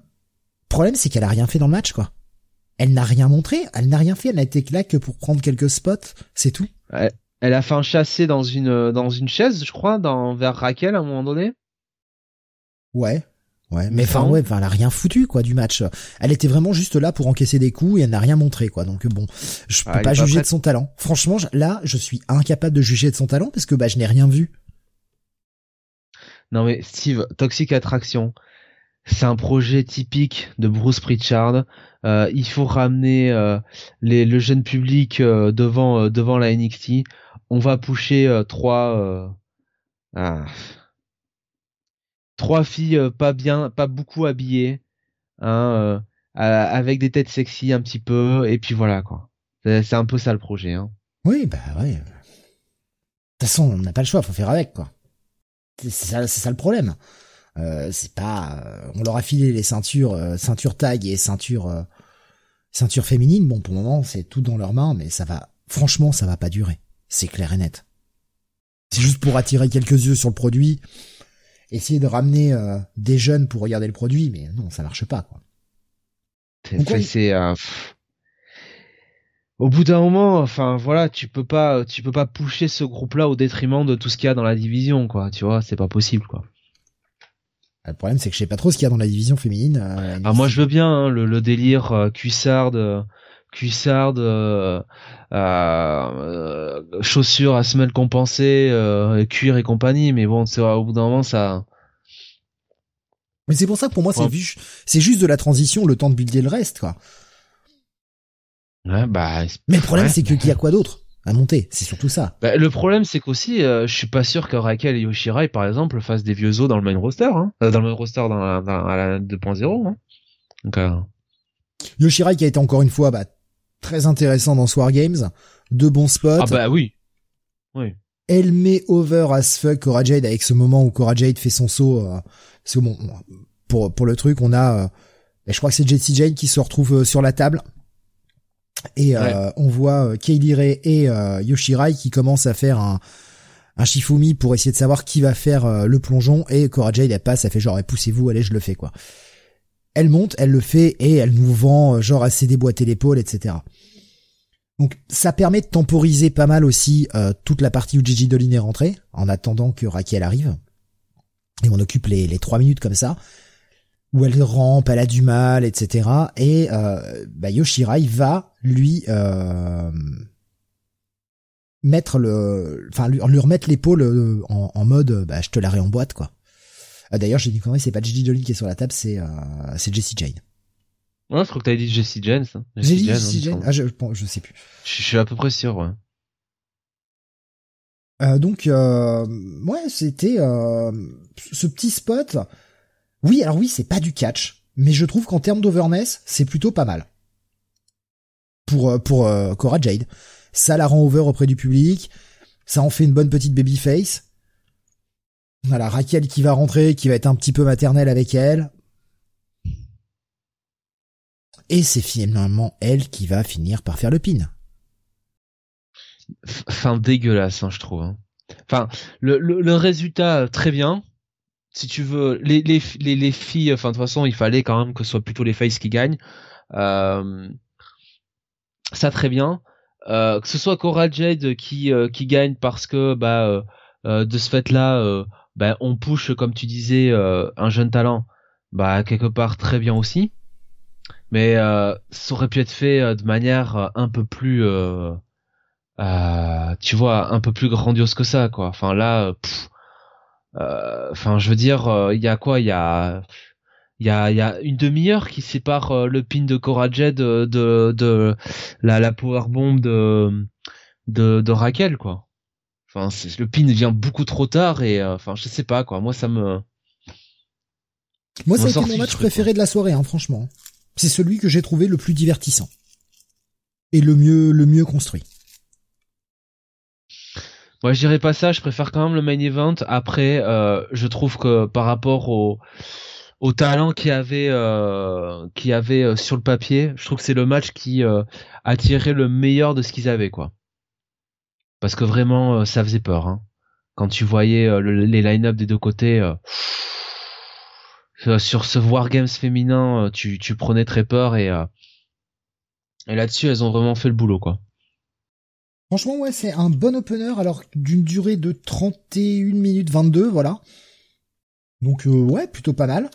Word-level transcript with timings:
problème, 0.68 0.96
c'est 0.96 1.10
qu'elle 1.10 1.24
a 1.24 1.30
rien 1.30 1.48
fait 1.48 1.60
dans 1.60 1.68
le 1.68 1.72
match, 1.72 1.94
quoi. 1.94 2.12
Elle 2.78 2.94
n'a 2.94 3.04
rien 3.04 3.28
montré, 3.30 3.58
elle 3.74 3.88
n'a 3.88 3.98
rien 3.98 4.16
fait, 4.16 4.30
elle 4.30 4.36
n'a 4.36 4.42
été 4.42 4.64
là 4.72 4.84
que 4.84 4.98
pour 4.98 5.18
prendre 5.18 5.42
quelques 5.42 5.70
spots, 5.70 6.14
c'est 6.34 6.52
tout. 6.52 6.68
Elle 6.92 7.54
a 7.54 7.62
fait 7.62 7.74
un 7.74 7.82
chassé 7.82 8.28
dans 8.28 8.44
une 8.44 8.92
dans 8.92 9.10
une 9.10 9.28
chaise, 9.30 9.64
je 9.64 9.72
crois, 9.72 9.98
dans 9.98 10.36
vers 10.36 10.56
Raquel 10.56 10.96
à 10.96 11.00
un 11.00 11.04
moment 11.04 11.24
donné. 11.24 11.54
Ouais. 12.94 13.24
Ouais, 13.72 13.90
mais 13.92 14.04
enfin 14.04 14.28
ouais, 14.28 14.42
enfin 14.42 14.58
elle 14.58 14.64
a 14.64 14.70
rien 14.70 14.90
foutu 14.90 15.28
quoi 15.28 15.44
du 15.44 15.54
match. 15.54 15.84
Elle 16.20 16.32
était 16.32 16.48
vraiment 16.48 16.74
juste 16.74 16.96
là 16.96 17.12
pour 17.12 17.28
encaisser 17.28 17.60
des 17.60 17.72
coups 17.72 18.00
et 18.00 18.04
elle 18.04 18.10
n'a 18.10 18.20
rien 18.20 18.36
montré 18.36 18.70
quoi. 18.70 18.84
Donc 18.84 19.06
bon, 19.08 19.28
je 19.68 19.84
peux 19.84 19.92
Ah, 19.92 19.98
elle 19.98 20.04
pas 20.04 20.14
juger 20.16 20.42
de 20.42 20.46
son 20.46 20.60
talent. 20.60 20.92
Franchement, 20.98 21.38
là, 21.54 21.80
je 21.84 21.98
suis 21.98 22.20
incapable 22.28 22.76
de 22.76 22.82
juger 22.82 23.12
de 23.12 23.16
son 23.16 23.28
talent 23.28 23.52
parce 23.54 23.68
que 23.68 23.76
bah 23.76 23.88
je 23.88 23.98
n'ai 24.00 24.08
rien 24.08 24.28
vu. 24.28 24.52
Non 26.52 26.66
mais 26.66 26.82
Steve, 26.82 27.28
Toxic 27.38 27.72
Attraction, 27.72 28.34
c'est 29.06 29.26
un 29.26 29.36
projet 29.36 29.84
typique 29.84 30.50
de 30.58 30.68
Bruce 30.68 31.00
Pritchard. 31.00 31.66
Euh, 32.06 32.32
il 32.34 32.48
faut 32.48 32.66
ramener 32.66 33.32
euh, 33.32 33.60
les, 34.02 34.26
le 34.26 34.40
jeune 34.40 34.64
public 34.64 35.20
euh, 35.20 35.52
devant 35.52 36.00
euh, 36.06 36.10
devant 36.10 36.38
la 36.38 36.56
NXT. 36.56 37.04
On 37.52 37.60
va 37.60 37.78
pusher 37.78 38.28
euh, 38.28 38.44
trois 38.44 38.98
euh, 38.98 39.28
ah, 40.16 40.46
trois 42.40 42.64
filles 42.64 42.98
euh, 42.98 43.12
pas 43.12 43.34
bien, 43.34 43.70
pas 43.70 43.86
beaucoup 43.86 44.26
habillées, 44.26 44.82
hein, 45.40 45.50
euh, 45.52 46.00
avec 46.34 46.98
des 46.98 47.12
têtes 47.12 47.30
sexy 47.30 47.72
un 47.74 47.82
petit 47.82 48.00
peu, 48.00 48.50
et 48.50 48.58
puis 48.58 48.74
voilà 48.74 49.04
quoi. 49.04 49.30
C'est 49.64 49.94
un 49.94 50.06
peu 50.06 50.18
ça 50.18 50.34
le 50.34 50.40
projet. 50.40 50.74
Hein. 50.74 50.90
Oui, 51.26 51.46
bah 51.46 51.60
ouais. 51.78 51.92
De 51.92 51.98
toute 51.98 53.42
façon, 53.42 53.64
on 53.66 53.78
n'a 53.78 53.94
pas 53.94 54.02
le 54.02 54.08
choix, 54.08 54.22
faut 54.22 54.34
faire 54.34 54.50
avec 54.50 54.74
quoi. 54.74 54.90
C'est 55.82 55.92
ça, 55.92 56.28
ça 56.28 56.50
le 56.50 56.56
problème. 56.56 56.96
Euh, 57.58 57.92
c'est 57.92 58.14
pas, 58.14 58.64
on 58.96 59.04
leur 59.04 59.18
a 59.18 59.22
filé 59.22 59.52
les 59.52 59.64
ceintures, 59.64 60.14
euh, 60.14 60.38
tag 60.78 61.06
et 61.06 61.18
ceinture, 61.18 61.86
ceinture 62.72 63.06
féminine. 63.06 63.48
Bon, 63.48 63.60
pour 63.60 63.74
le 63.74 63.82
moment, 63.82 64.02
c'est 64.04 64.24
tout 64.24 64.42
dans 64.42 64.58
leurs 64.58 64.74
mains, 64.74 64.94
mais 64.94 65.10
ça 65.10 65.26
va. 65.26 65.50
Franchement, 65.68 66.12
ça 66.12 66.26
va 66.26 66.38
pas 66.38 66.50
durer. 66.50 66.80
C'est 67.10 67.28
clair 67.28 67.52
et 67.54 67.58
net. 67.58 67.86
C'est 68.92 69.02
juste 69.02 69.20
pour 69.20 69.36
attirer 69.36 69.70
quelques 69.70 70.06
yeux 70.06 70.16
sur 70.16 70.30
le 70.30 70.36
produit, 70.36 70.80
essayer 71.72 72.00
de 72.00 72.08
ramener 72.08 72.54
euh, 72.54 72.78
des 72.98 73.18
jeunes 73.18 73.48
pour 73.48 73.62
regarder 73.62 73.88
le 73.88 73.94
produit, 73.94 74.30
mais 74.30 74.50
non, 74.56 74.70
ça 74.70 74.84
marche 74.84 75.06
pas 75.06 75.22
quoi. 75.24 75.42
C'est- 76.64 77.34
on- 77.34 77.52
euh, 77.52 77.56
au 79.60 79.70
bout 79.70 79.84
d'un 79.84 80.00
moment, 80.00 80.40
enfin 80.40 80.78
voilà, 80.78 81.10
tu 81.10 81.28
peux 81.28 81.44
pas, 81.44 81.84
tu 81.86 82.02
peux 82.02 82.12
pas 82.12 82.26
pousser 82.26 82.68
ce 82.68 82.84
groupe-là 82.84 83.28
au 83.28 83.36
détriment 83.36 83.86
de 83.86 83.96
tout 83.96 84.08
ce 84.10 84.18
qu'il 84.18 84.28
y 84.28 84.30
a 84.30 84.34
dans 84.34 84.44
la 84.44 84.56
division, 84.56 85.08
quoi. 85.08 85.32
Tu 85.32 85.44
vois, 85.44 85.62
c'est 85.62 85.76
pas 85.76 85.88
possible, 85.90 86.26
quoi. 86.28 86.44
Le 87.86 87.94
problème, 87.94 88.18
c'est 88.20 88.30
que 88.30 88.36
je 88.36 88.40
sais 88.40 88.48
pas 88.48 88.58
trop 88.58 88.72
ce 88.72 88.78
qu'il 88.78 88.84
y 88.84 88.88
a 88.88 88.90
dans 88.90 88.98
la 88.98 89.08
division 89.08 89.36
féminine. 89.36 89.78
euh, 89.82 90.20
Ah, 90.24 90.34
moi, 90.34 90.48
je 90.48 90.62
veux 90.62 90.68
bien 90.68 90.88
hein, 90.88 91.10
le, 91.10 91.26
le 91.26 91.42
délire 91.42 91.92
euh, 91.92 92.10
cuissarde, 92.10 92.76
euh, 92.76 93.02
cuissarde, 93.52 94.20
euh, 94.20 94.82
euh, 95.34 96.82
chaussures 97.02 97.56
à 97.56 97.64
semelle 97.64 97.92
compensée, 97.92 98.70
euh, 98.72 99.26
cuir 99.26 99.58
et 99.58 99.64
compagnie, 99.64 100.14
mais 100.14 100.26
bon, 100.28 100.46
c'est 100.46 100.62
au 100.62 100.84
bout 100.84 100.94
d'un 100.94 101.02
moment, 101.02 101.24
ça. 101.24 101.66
Mais 103.48 103.56
c'est 103.56 103.66
pour 103.68 103.78
ça 103.78 103.88
que 103.88 103.94
pour 103.94 104.04
moi, 104.04 104.14
c'est 104.14 104.22
Ouais. 104.22 104.28
vu- 104.28 104.56
c'est 104.86 105.02
juste 105.02 105.20
de 105.22 105.26
la 105.28 105.38
transition, 105.38 105.86
le 105.88 105.96
temps 105.96 106.10
de 106.10 106.16
builder 106.16 106.42
le 106.44 106.50
reste, 106.50 106.80
quoi. 106.80 106.96
Ouais, 108.86 109.06
bah, 109.08 109.44
Mais 109.68 109.78
le 109.78 109.82
problème, 109.84 110.06
Ouais. 110.08 110.12
c'est 110.12 110.24
que 110.24 110.34
qu'il 110.36 110.48
y 110.50 110.52
a 110.52 110.56
quoi 110.56 110.72
d'autre 110.72 111.00
à 111.26 111.34
monter? 111.34 111.68
C'est 111.72 111.86
surtout 111.86 112.10
ça. 112.10 112.38
bah, 112.42 112.56
le 112.56 112.70
problème, 112.70 113.04
c'est 113.04 113.20
qu'aussi, 113.20 113.62
euh, 113.64 113.88
je 113.88 113.96
suis 113.96 114.08
pas 114.08 114.24
sûr 114.24 114.48
que 114.48 114.56
Raquel 114.56 114.96
et 114.96 115.02
Yoshirai, 115.02 115.48
par 115.48 115.66
exemple, 115.66 116.00
fassent 116.02 116.24
des 116.24 116.34
vieux 116.34 116.60
os 116.62 116.68
dans 116.68 116.78
le 116.78 116.84
main 116.84 116.98
roster, 116.98 117.26
hein. 117.26 117.52
Euh, 117.64 117.72
dans 117.72 117.82
le 117.82 117.90
main 117.90 117.94
roster 117.94 118.22
dans 118.22 118.38
la, 118.38 118.62
dans, 118.62 118.86
à 118.86 118.96
la 118.96 119.20
2.0, 119.20 119.88
hein. 119.88 119.96
Donc, 120.64 120.78
euh, 120.78 120.92
Yoshirai 122.00 122.36
qui 122.36 122.44
a 122.46 122.48
été 122.48 122.60
encore 122.60 122.82
une 122.82 122.90
fois 122.90 123.10
bah, 123.12 123.26
très 123.82 124.06
intéressant 124.06 124.56
dans 124.56 124.66
War 124.76 124.92
Games, 124.92 125.30
deux 125.72 125.90
bons 125.90 126.08
spots. 126.08 126.42
ah 126.42 126.46
bah 126.46 126.70
oui. 126.70 126.94
Oui. 127.76 127.94
Elle 128.28 128.52
met 128.52 128.84
over 128.88 129.28
as 129.32 129.58
fuck 129.58 129.80
Cora 129.80 130.04
Jade 130.04 130.26
avec 130.26 130.44
ce 130.44 130.54
moment 130.54 130.84
où 130.84 130.92
Cora 130.92 131.16
Jade 131.16 131.40
fait 131.40 131.50
son 131.50 131.68
saut. 131.68 132.00
Euh, 132.00 132.20
parce 132.64 132.76
que 132.76 132.80
bon, 132.80 132.98
pour 133.68 133.94
pour 133.94 134.06
le 134.06 134.16
truc, 134.16 134.42
on 134.42 134.54
a, 134.54 134.84
euh, 134.84 134.88
je 135.48 135.58
crois 135.58 135.70
que 135.72 135.76
c'est 135.76 135.88
Jessie 135.88 136.14
Jane 136.14 136.36
qui 136.36 136.48
se 136.48 136.60
retrouve 136.60 137.00
euh, 137.00 137.04
sur 137.04 137.22
la 137.22 137.34
table. 137.34 137.62
Et 138.96 139.18
euh, 139.18 139.50
on 139.58 139.68
voit 139.68 140.16
Kaylee 140.18 140.54
Ray 140.54 140.80
et 140.84 141.10
Yoshirai 141.44 141.94
qui 141.94 142.12
commencent 142.12 142.46
à 142.46 142.54
faire 142.54 142.80
un, 142.80 143.00
un 143.76 143.86
Shifumi 143.86 144.36
pour 144.36 144.56
essayer 144.56 144.72
de 144.72 144.78
savoir 144.78 145.04
qui 145.04 145.20
va 145.20 145.34
faire 145.34 145.86
le 145.86 146.00
plongeon. 146.00 146.46
Et 146.48 146.70
Cora 146.70 146.94
Jade, 146.94 147.12
elle 147.12 147.20
passe, 147.20 147.44
elle 147.44 147.52
fait 147.52 147.60
genre, 147.60 147.78
eh, 147.78 147.84
poussez-vous, 147.84 148.30
allez, 148.30 148.42
je 148.42 148.54
le 148.54 148.62
fais, 148.62 148.76
quoi. 148.76 148.94
Elle 149.96 150.10
monte, 150.10 150.36
elle 150.38 150.52
le 150.52 150.60
fait, 150.60 150.96
et 151.00 151.16
elle 151.16 151.34
nous 151.34 151.54
vend, 151.54 151.96
euh, 151.96 152.02
genre, 152.02 152.24
assez 152.24 152.48
déboîter 152.48 152.86
l'épaule, 152.86 153.20
etc. 153.20 153.56
Donc, 154.80 154.98
ça 155.10 155.34
permet 155.34 155.60
de 155.60 155.68
temporiser 155.68 156.30
pas 156.30 156.48
mal 156.48 156.64
aussi 156.64 157.08
euh, 157.14 157.34
toute 157.44 157.62
la 157.62 157.70
partie 157.70 158.00
où 158.00 158.04
Gigi 158.04 158.30
Dolin 158.30 158.52
est 158.52 158.60
rentré, 158.60 158.96
en 159.12 159.28
attendant 159.28 159.72
que 159.72 159.86
Raquel 159.86 160.24
arrive. 160.24 160.56
Et 161.64 161.70
on 161.70 161.80
occupe 161.80 162.08
les, 162.08 162.40
trois 162.40 162.58
minutes 162.58 162.80
comme 162.80 162.96
ça 162.96 163.18
où 164.12 164.26
elle 164.26 164.42
rampe, 164.42 164.90
elle 164.90 164.98
a 164.98 165.06
du 165.06 165.22
mal, 165.22 165.64
etc. 165.64 166.10
Et 166.36 166.68
euh, 166.72 167.26
bah, 167.30 167.52
Yoshirai 167.52 168.08
va 168.08 168.54
lui 168.64 169.04
euh, 169.08 169.92
mettre 171.84 172.18
le, 172.18 172.90
enfin 172.92 173.08
lui, 173.08 173.20
remettre 173.20 173.70
l'épaule 173.70 174.44
en, 174.50 174.72
en, 174.74 174.86
mode, 174.86 175.26
bah, 175.28 175.42
je 175.42 175.50
te 175.50 175.60
la 175.60 175.70
boîte 175.70 176.14
quoi. 176.14 176.32
Euh, 177.14 177.18
D'ailleurs, 177.18 177.40
j'ai 177.40 177.52
dit 177.52 177.60
connerie, 177.60 177.80
c'est 177.80 177.92
pas 177.92 178.02
Gigi 178.02 178.24
Dolin 178.24 178.42
qui 178.42 178.52
est 178.52 178.56
sur 178.56 178.68
la 178.68 178.76
table, 178.76 178.92
c'est 178.92 179.20
euh, 179.20 179.26
c'est 179.78 179.94
Jesse 179.94 180.14
Jane. 180.16 180.34
Ouais, 181.30 181.44
je 181.44 181.50
crois 181.50 181.60
que 181.60 181.66
t'avais 181.66 181.78
dit 181.78 181.90
Jesse 181.90 182.18
Jane. 182.22 182.46
J'ai 182.76 182.96
dit 182.96 183.06
Jesse 183.06 183.42
Jane. 183.42 183.62
Ah, 183.64 183.72
je, 183.72 183.84
je 184.14 184.26
sais 184.26 184.42
plus. 184.42 184.54
Je, 184.84 185.02
suis 185.02 185.18
à 185.18 185.26
peu 185.26 185.36
près 185.36 185.52
sûr, 185.52 185.78
ouais. 185.78 185.90
Euh, 188.22 188.38
donc, 188.38 188.68
euh, 188.68 189.26
ouais, 189.66 189.90
c'était 189.90 190.38
euh, 190.40 190.92
ce 191.52 191.68
petit 191.68 191.90
spot. 191.90 192.38
Oui, 193.24 193.44
alors 193.44 193.58
oui, 193.58 193.68
c'est 193.68 193.88
pas 193.88 194.00
du 194.00 194.14
catch, 194.14 194.64
mais 194.76 194.92
je 194.92 195.06
trouve 195.06 195.26
qu'en 195.26 195.40
termes 195.40 195.62
d'overness, 195.62 196.22
c'est 196.26 196.46
plutôt 196.46 196.72
pas 196.72 196.86
mal 196.86 197.06
pour 198.66 199.02
pour 199.02 199.28
euh, 199.28 199.56
Cora 199.56 199.80
Jade. 199.80 200.06
Ça 200.52 200.78
la 200.78 200.88
rend 200.88 201.02
over 201.02 201.20
auprès 201.20 201.46
du 201.46 201.56
public, 201.56 202.10
ça 202.66 202.82
en 202.82 202.90
fait 202.90 203.04
une 203.04 203.14
bonne 203.14 203.30
petite 203.30 203.54
babyface. 203.54 204.29
Voilà, 205.64 205.90
Raquel 205.90 206.28
qui 206.28 206.42
va 206.42 206.54
rentrer, 206.54 206.96
qui 206.96 207.10
va 207.10 207.16
être 207.16 207.28
un 207.28 207.36
petit 207.36 207.52
peu 207.52 207.64
maternelle 207.64 208.10
avec 208.10 208.34
elle. 208.34 208.72
Et 211.70 211.84
c'est 211.84 212.02
finalement 212.02 212.76
elle 212.82 213.10
qui 213.10 213.28
va 213.28 213.44
finir 213.44 213.84
par 213.84 214.00
faire 214.00 214.10
le 214.10 214.20
pin. 214.20 214.50
Fin 216.46 216.98
dégueulasse, 216.98 217.64
hein, 217.64 217.70
je 217.70 217.80
trouve. 217.80 218.02
Hein. 218.02 218.18
Enfin, 218.70 218.88
le, 219.20 219.76
résultat 219.76 220.48
très 220.48 220.72
bien. 220.72 221.04
Si 221.72 221.88
tu 221.88 222.02
veux, 222.02 222.40
les, 222.42 222.64
les, 222.64 222.82
les, 223.00 223.16
les 223.16 223.32
filles, 223.32 223.74
enfin 223.74 223.90
de 223.90 223.94
toute 223.94 224.04
façon, 224.04 224.26
il 224.26 224.34
fallait 224.34 224.64
quand 224.64 224.84
même 224.84 224.94
que 224.94 225.04
ce 225.04 225.12
soit 225.12 225.22
plutôt 225.22 225.44
les 225.44 225.54
faces 225.54 225.78
qui 225.78 225.90
gagnent. 225.90 226.18
Euh, 226.74 227.50
ça 228.92 229.12
très 229.12 229.30
bien. 229.30 229.62
Euh, 230.08 230.40
que 230.40 230.48
ce 230.48 230.58
soit 230.58 230.78
Cora 230.78 231.10
Jade 231.10 231.56
qui 231.56 231.92
euh, 231.92 232.10
qui 232.10 232.26
gagne 232.26 232.56
parce 232.56 232.88
que 232.88 233.14
bah 233.14 233.46
euh, 233.48 233.62
euh 234.06 234.26
de 234.26 234.38
ce 234.38 234.50
fait 234.50 234.72
bah, 235.56 235.78
on 235.80 235.96
push 235.96 236.34
comme 236.36 236.54
tu 236.54 236.66
disais 236.66 237.12
un 237.12 237.70
jeune 237.70 237.92
talent 237.92 238.26
bah 238.72 239.04
quelque 239.04 239.26
part 239.26 239.58
très 239.58 239.80
bien 239.80 239.94
aussi. 239.96 240.32
Mais 241.32 241.56
ça 241.56 242.34
aurait 242.34 242.48
pu 242.48 242.60
être 242.60 242.72
fait 242.72 243.16
de 243.16 243.24
manière 243.24 243.92
un 243.96 244.10
peu 244.10 244.26
plus 244.26 244.64
tu 246.80 246.96
vois 246.96 247.34
un 247.34 247.40
peu 247.40 247.52
plus 247.54 247.70
grandiose 247.70 248.14
que 248.14 248.24
ça 248.24 248.50
quoi. 248.50 248.68
Enfin 248.68 248.94
là 248.94 249.34
enfin 250.56 251.40
je 251.40 251.50
veux 251.50 251.56
dire 251.56 252.10
il 252.14 252.22
y 252.22 252.28
a 252.28 252.38
quoi? 252.38 252.60
Il 252.60 252.66
y 252.66 252.72
a 252.72 253.24
il 254.00 254.08
y 254.08 254.10
a, 254.10 254.32
y 254.32 254.42
a 254.42 254.60
une 254.62 254.78
demi-heure 254.78 255.28
qui 255.28 255.42
sépare 255.42 255.92
euh, 255.92 256.08
le 256.08 256.24
pin 256.24 256.44
de 256.46 256.56
Cora 256.58 256.90
Jade 256.90 257.16
de, 257.16 257.46
de, 257.46 257.94
de 257.96 258.36
la, 258.82 259.00
la 259.02 259.12
powerbomb 259.12 259.76
de, 259.76 260.48
de, 261.08 261.42
de 261.42 261.52
Raquel, 261.52 261.98
quoi. 261.98 262.29
Enfin, 262.94 263.10
le 263.38 263.46
pin 263.46 263.66
vient 263.66 263.92
beaucoup 263.92 264.26
trop 264.26 264.48
tard 264.48 264.82
et 264.82 265.00
euh, 265.00 265.16
enfin, 265.16 265.36
je 265.36 265.48
sais 265.48 265.64
pas 265.64 265.84
quoi. 265.84 266.00
Moi, 266.02 266.14
ça 266.14 266.28
me. 266.28 266.60
Moi, 268.46 268.58
ça 268.58 268.66
a 268.66 268.70
été 268.70 268.86
mon 268.86 268.98
match 268.98 269.16
préféré 269.16 269.54
de 269.54 269.58
la 269.58 269.66
soirée, 269.66 269.92
hein, 269.92 270.04
franchement. 270.04 270.50
C'est 270.96 271.10
celui 271.10 271.38
que 271.38 271.48
j'ai 271.48 271.62
trouvé 271.62 271.88
le 271.88 271.98
plus 271.98 272.14
divertissant 272.14 272.70
et 273.92 274.02
le 274.02 274.16
mieux, 274.16 274.52
le 274.52 274.66
mieux 274.66 274.86
construit. 274.86 275.24
Moi, 277.84 277.94
je 277.94 278.00
dirais 278.00 278.20
pas 278.20 278.34
ça. 278.34 278.52
Je 278.52 278.62
préfère 278.62 278.92
quand 278.92 279.06
même 279.06 279.16
le 279.16 279.22
main 279.22 279.40
event. 279.40 279.76
Après, 279.88 280.42
euh, 280.44 280.84
je 280.92 281.08
trouve 281.08 281.38
que 281.38 281.66
par 281.66 281.86
rapport 281.86 282.30
au 282.30 282.60
au 283.40 283.54
talent 283.54 283.92
qu'il 283.92 284.10
y 284.10 284.12
avait 284.12 284.50
euh, 284.50 285.48
qui 285.56 285.72
avait 285.72 286.04
euh, 286.04 286.16
sur 286.16 286.36
le 286.36 286.42
papier, 286.42 286.92
je 286.96 287.06
trouve 287.06 287.20
que 287.20 287.24
c'est 287.24 287.34
le 287.34 287.46
match 287.46 287.72
qui 287.72 288.04
euh, 288.04 288.24
a 288.64 288.76
tiré 288.76 289.14
le 289.14 289.30
meilleur 289.30 289.76
de 289.76 289.82
ce 289.82 289.94
qu'ils 289.94 290.10
avaient 290.10 290.30
quoi. 290.30 290.52
Parce 291.80 291.96
que 291.96 292.04
vraiment 292.04 292.60
euh, 292.60 292.66
ça 292.66 292.84
faisait 292.84 293.00
peur 293.00 293.28
hein. 293.28 293.42
Quand 293.96 294.08
tu 294.08 294.24
voyais 294.24 294.82
les 294.82 295.22
line-up 295.22 295.58
des 295.58 295.66
deux 295.66 295.78
côtés 295.78 296.26
sur 298.38 298.64
ce 298.64 298.80
Wargames 298.80 299.28
féminin, 299.28 300.10
tu, 300.14 300.40
tu 300.40 300.56
prenais 300.56 300.86
très 300.86 301.04
peur 301.04 301.36
et 301.36 301.50
et 303.08 303.16
là-dessus, 303.16 303.48
elles 303.48 303.64
ont 303.64 303.72
vraiment 303.72 303.96
fait 303.96 304.08
le 304.08 304.16
boulot 304.16 304.40
quoi. 304.40 304.62
Franchement, 305.88 306.18
ouais, 306.20 306.32
c'est 306.32 306.54
un 306.54 306.70
bon 306.70 306.96
opener 306.96 307.34
alors 307.38 307.64
d'une 307.76 308.04
durée 308.04 308.38
de 308.38 308.52
31 308.52 309.56
minutes 309.56 309.90
22, 309.90 310.30
voilà. 310.30 310.62
Donc 311.82 312.04
ouais, 312.06 312.48
plutôt 312.48 312.74
pas 312.74 312.86
mal. 312.86 313.10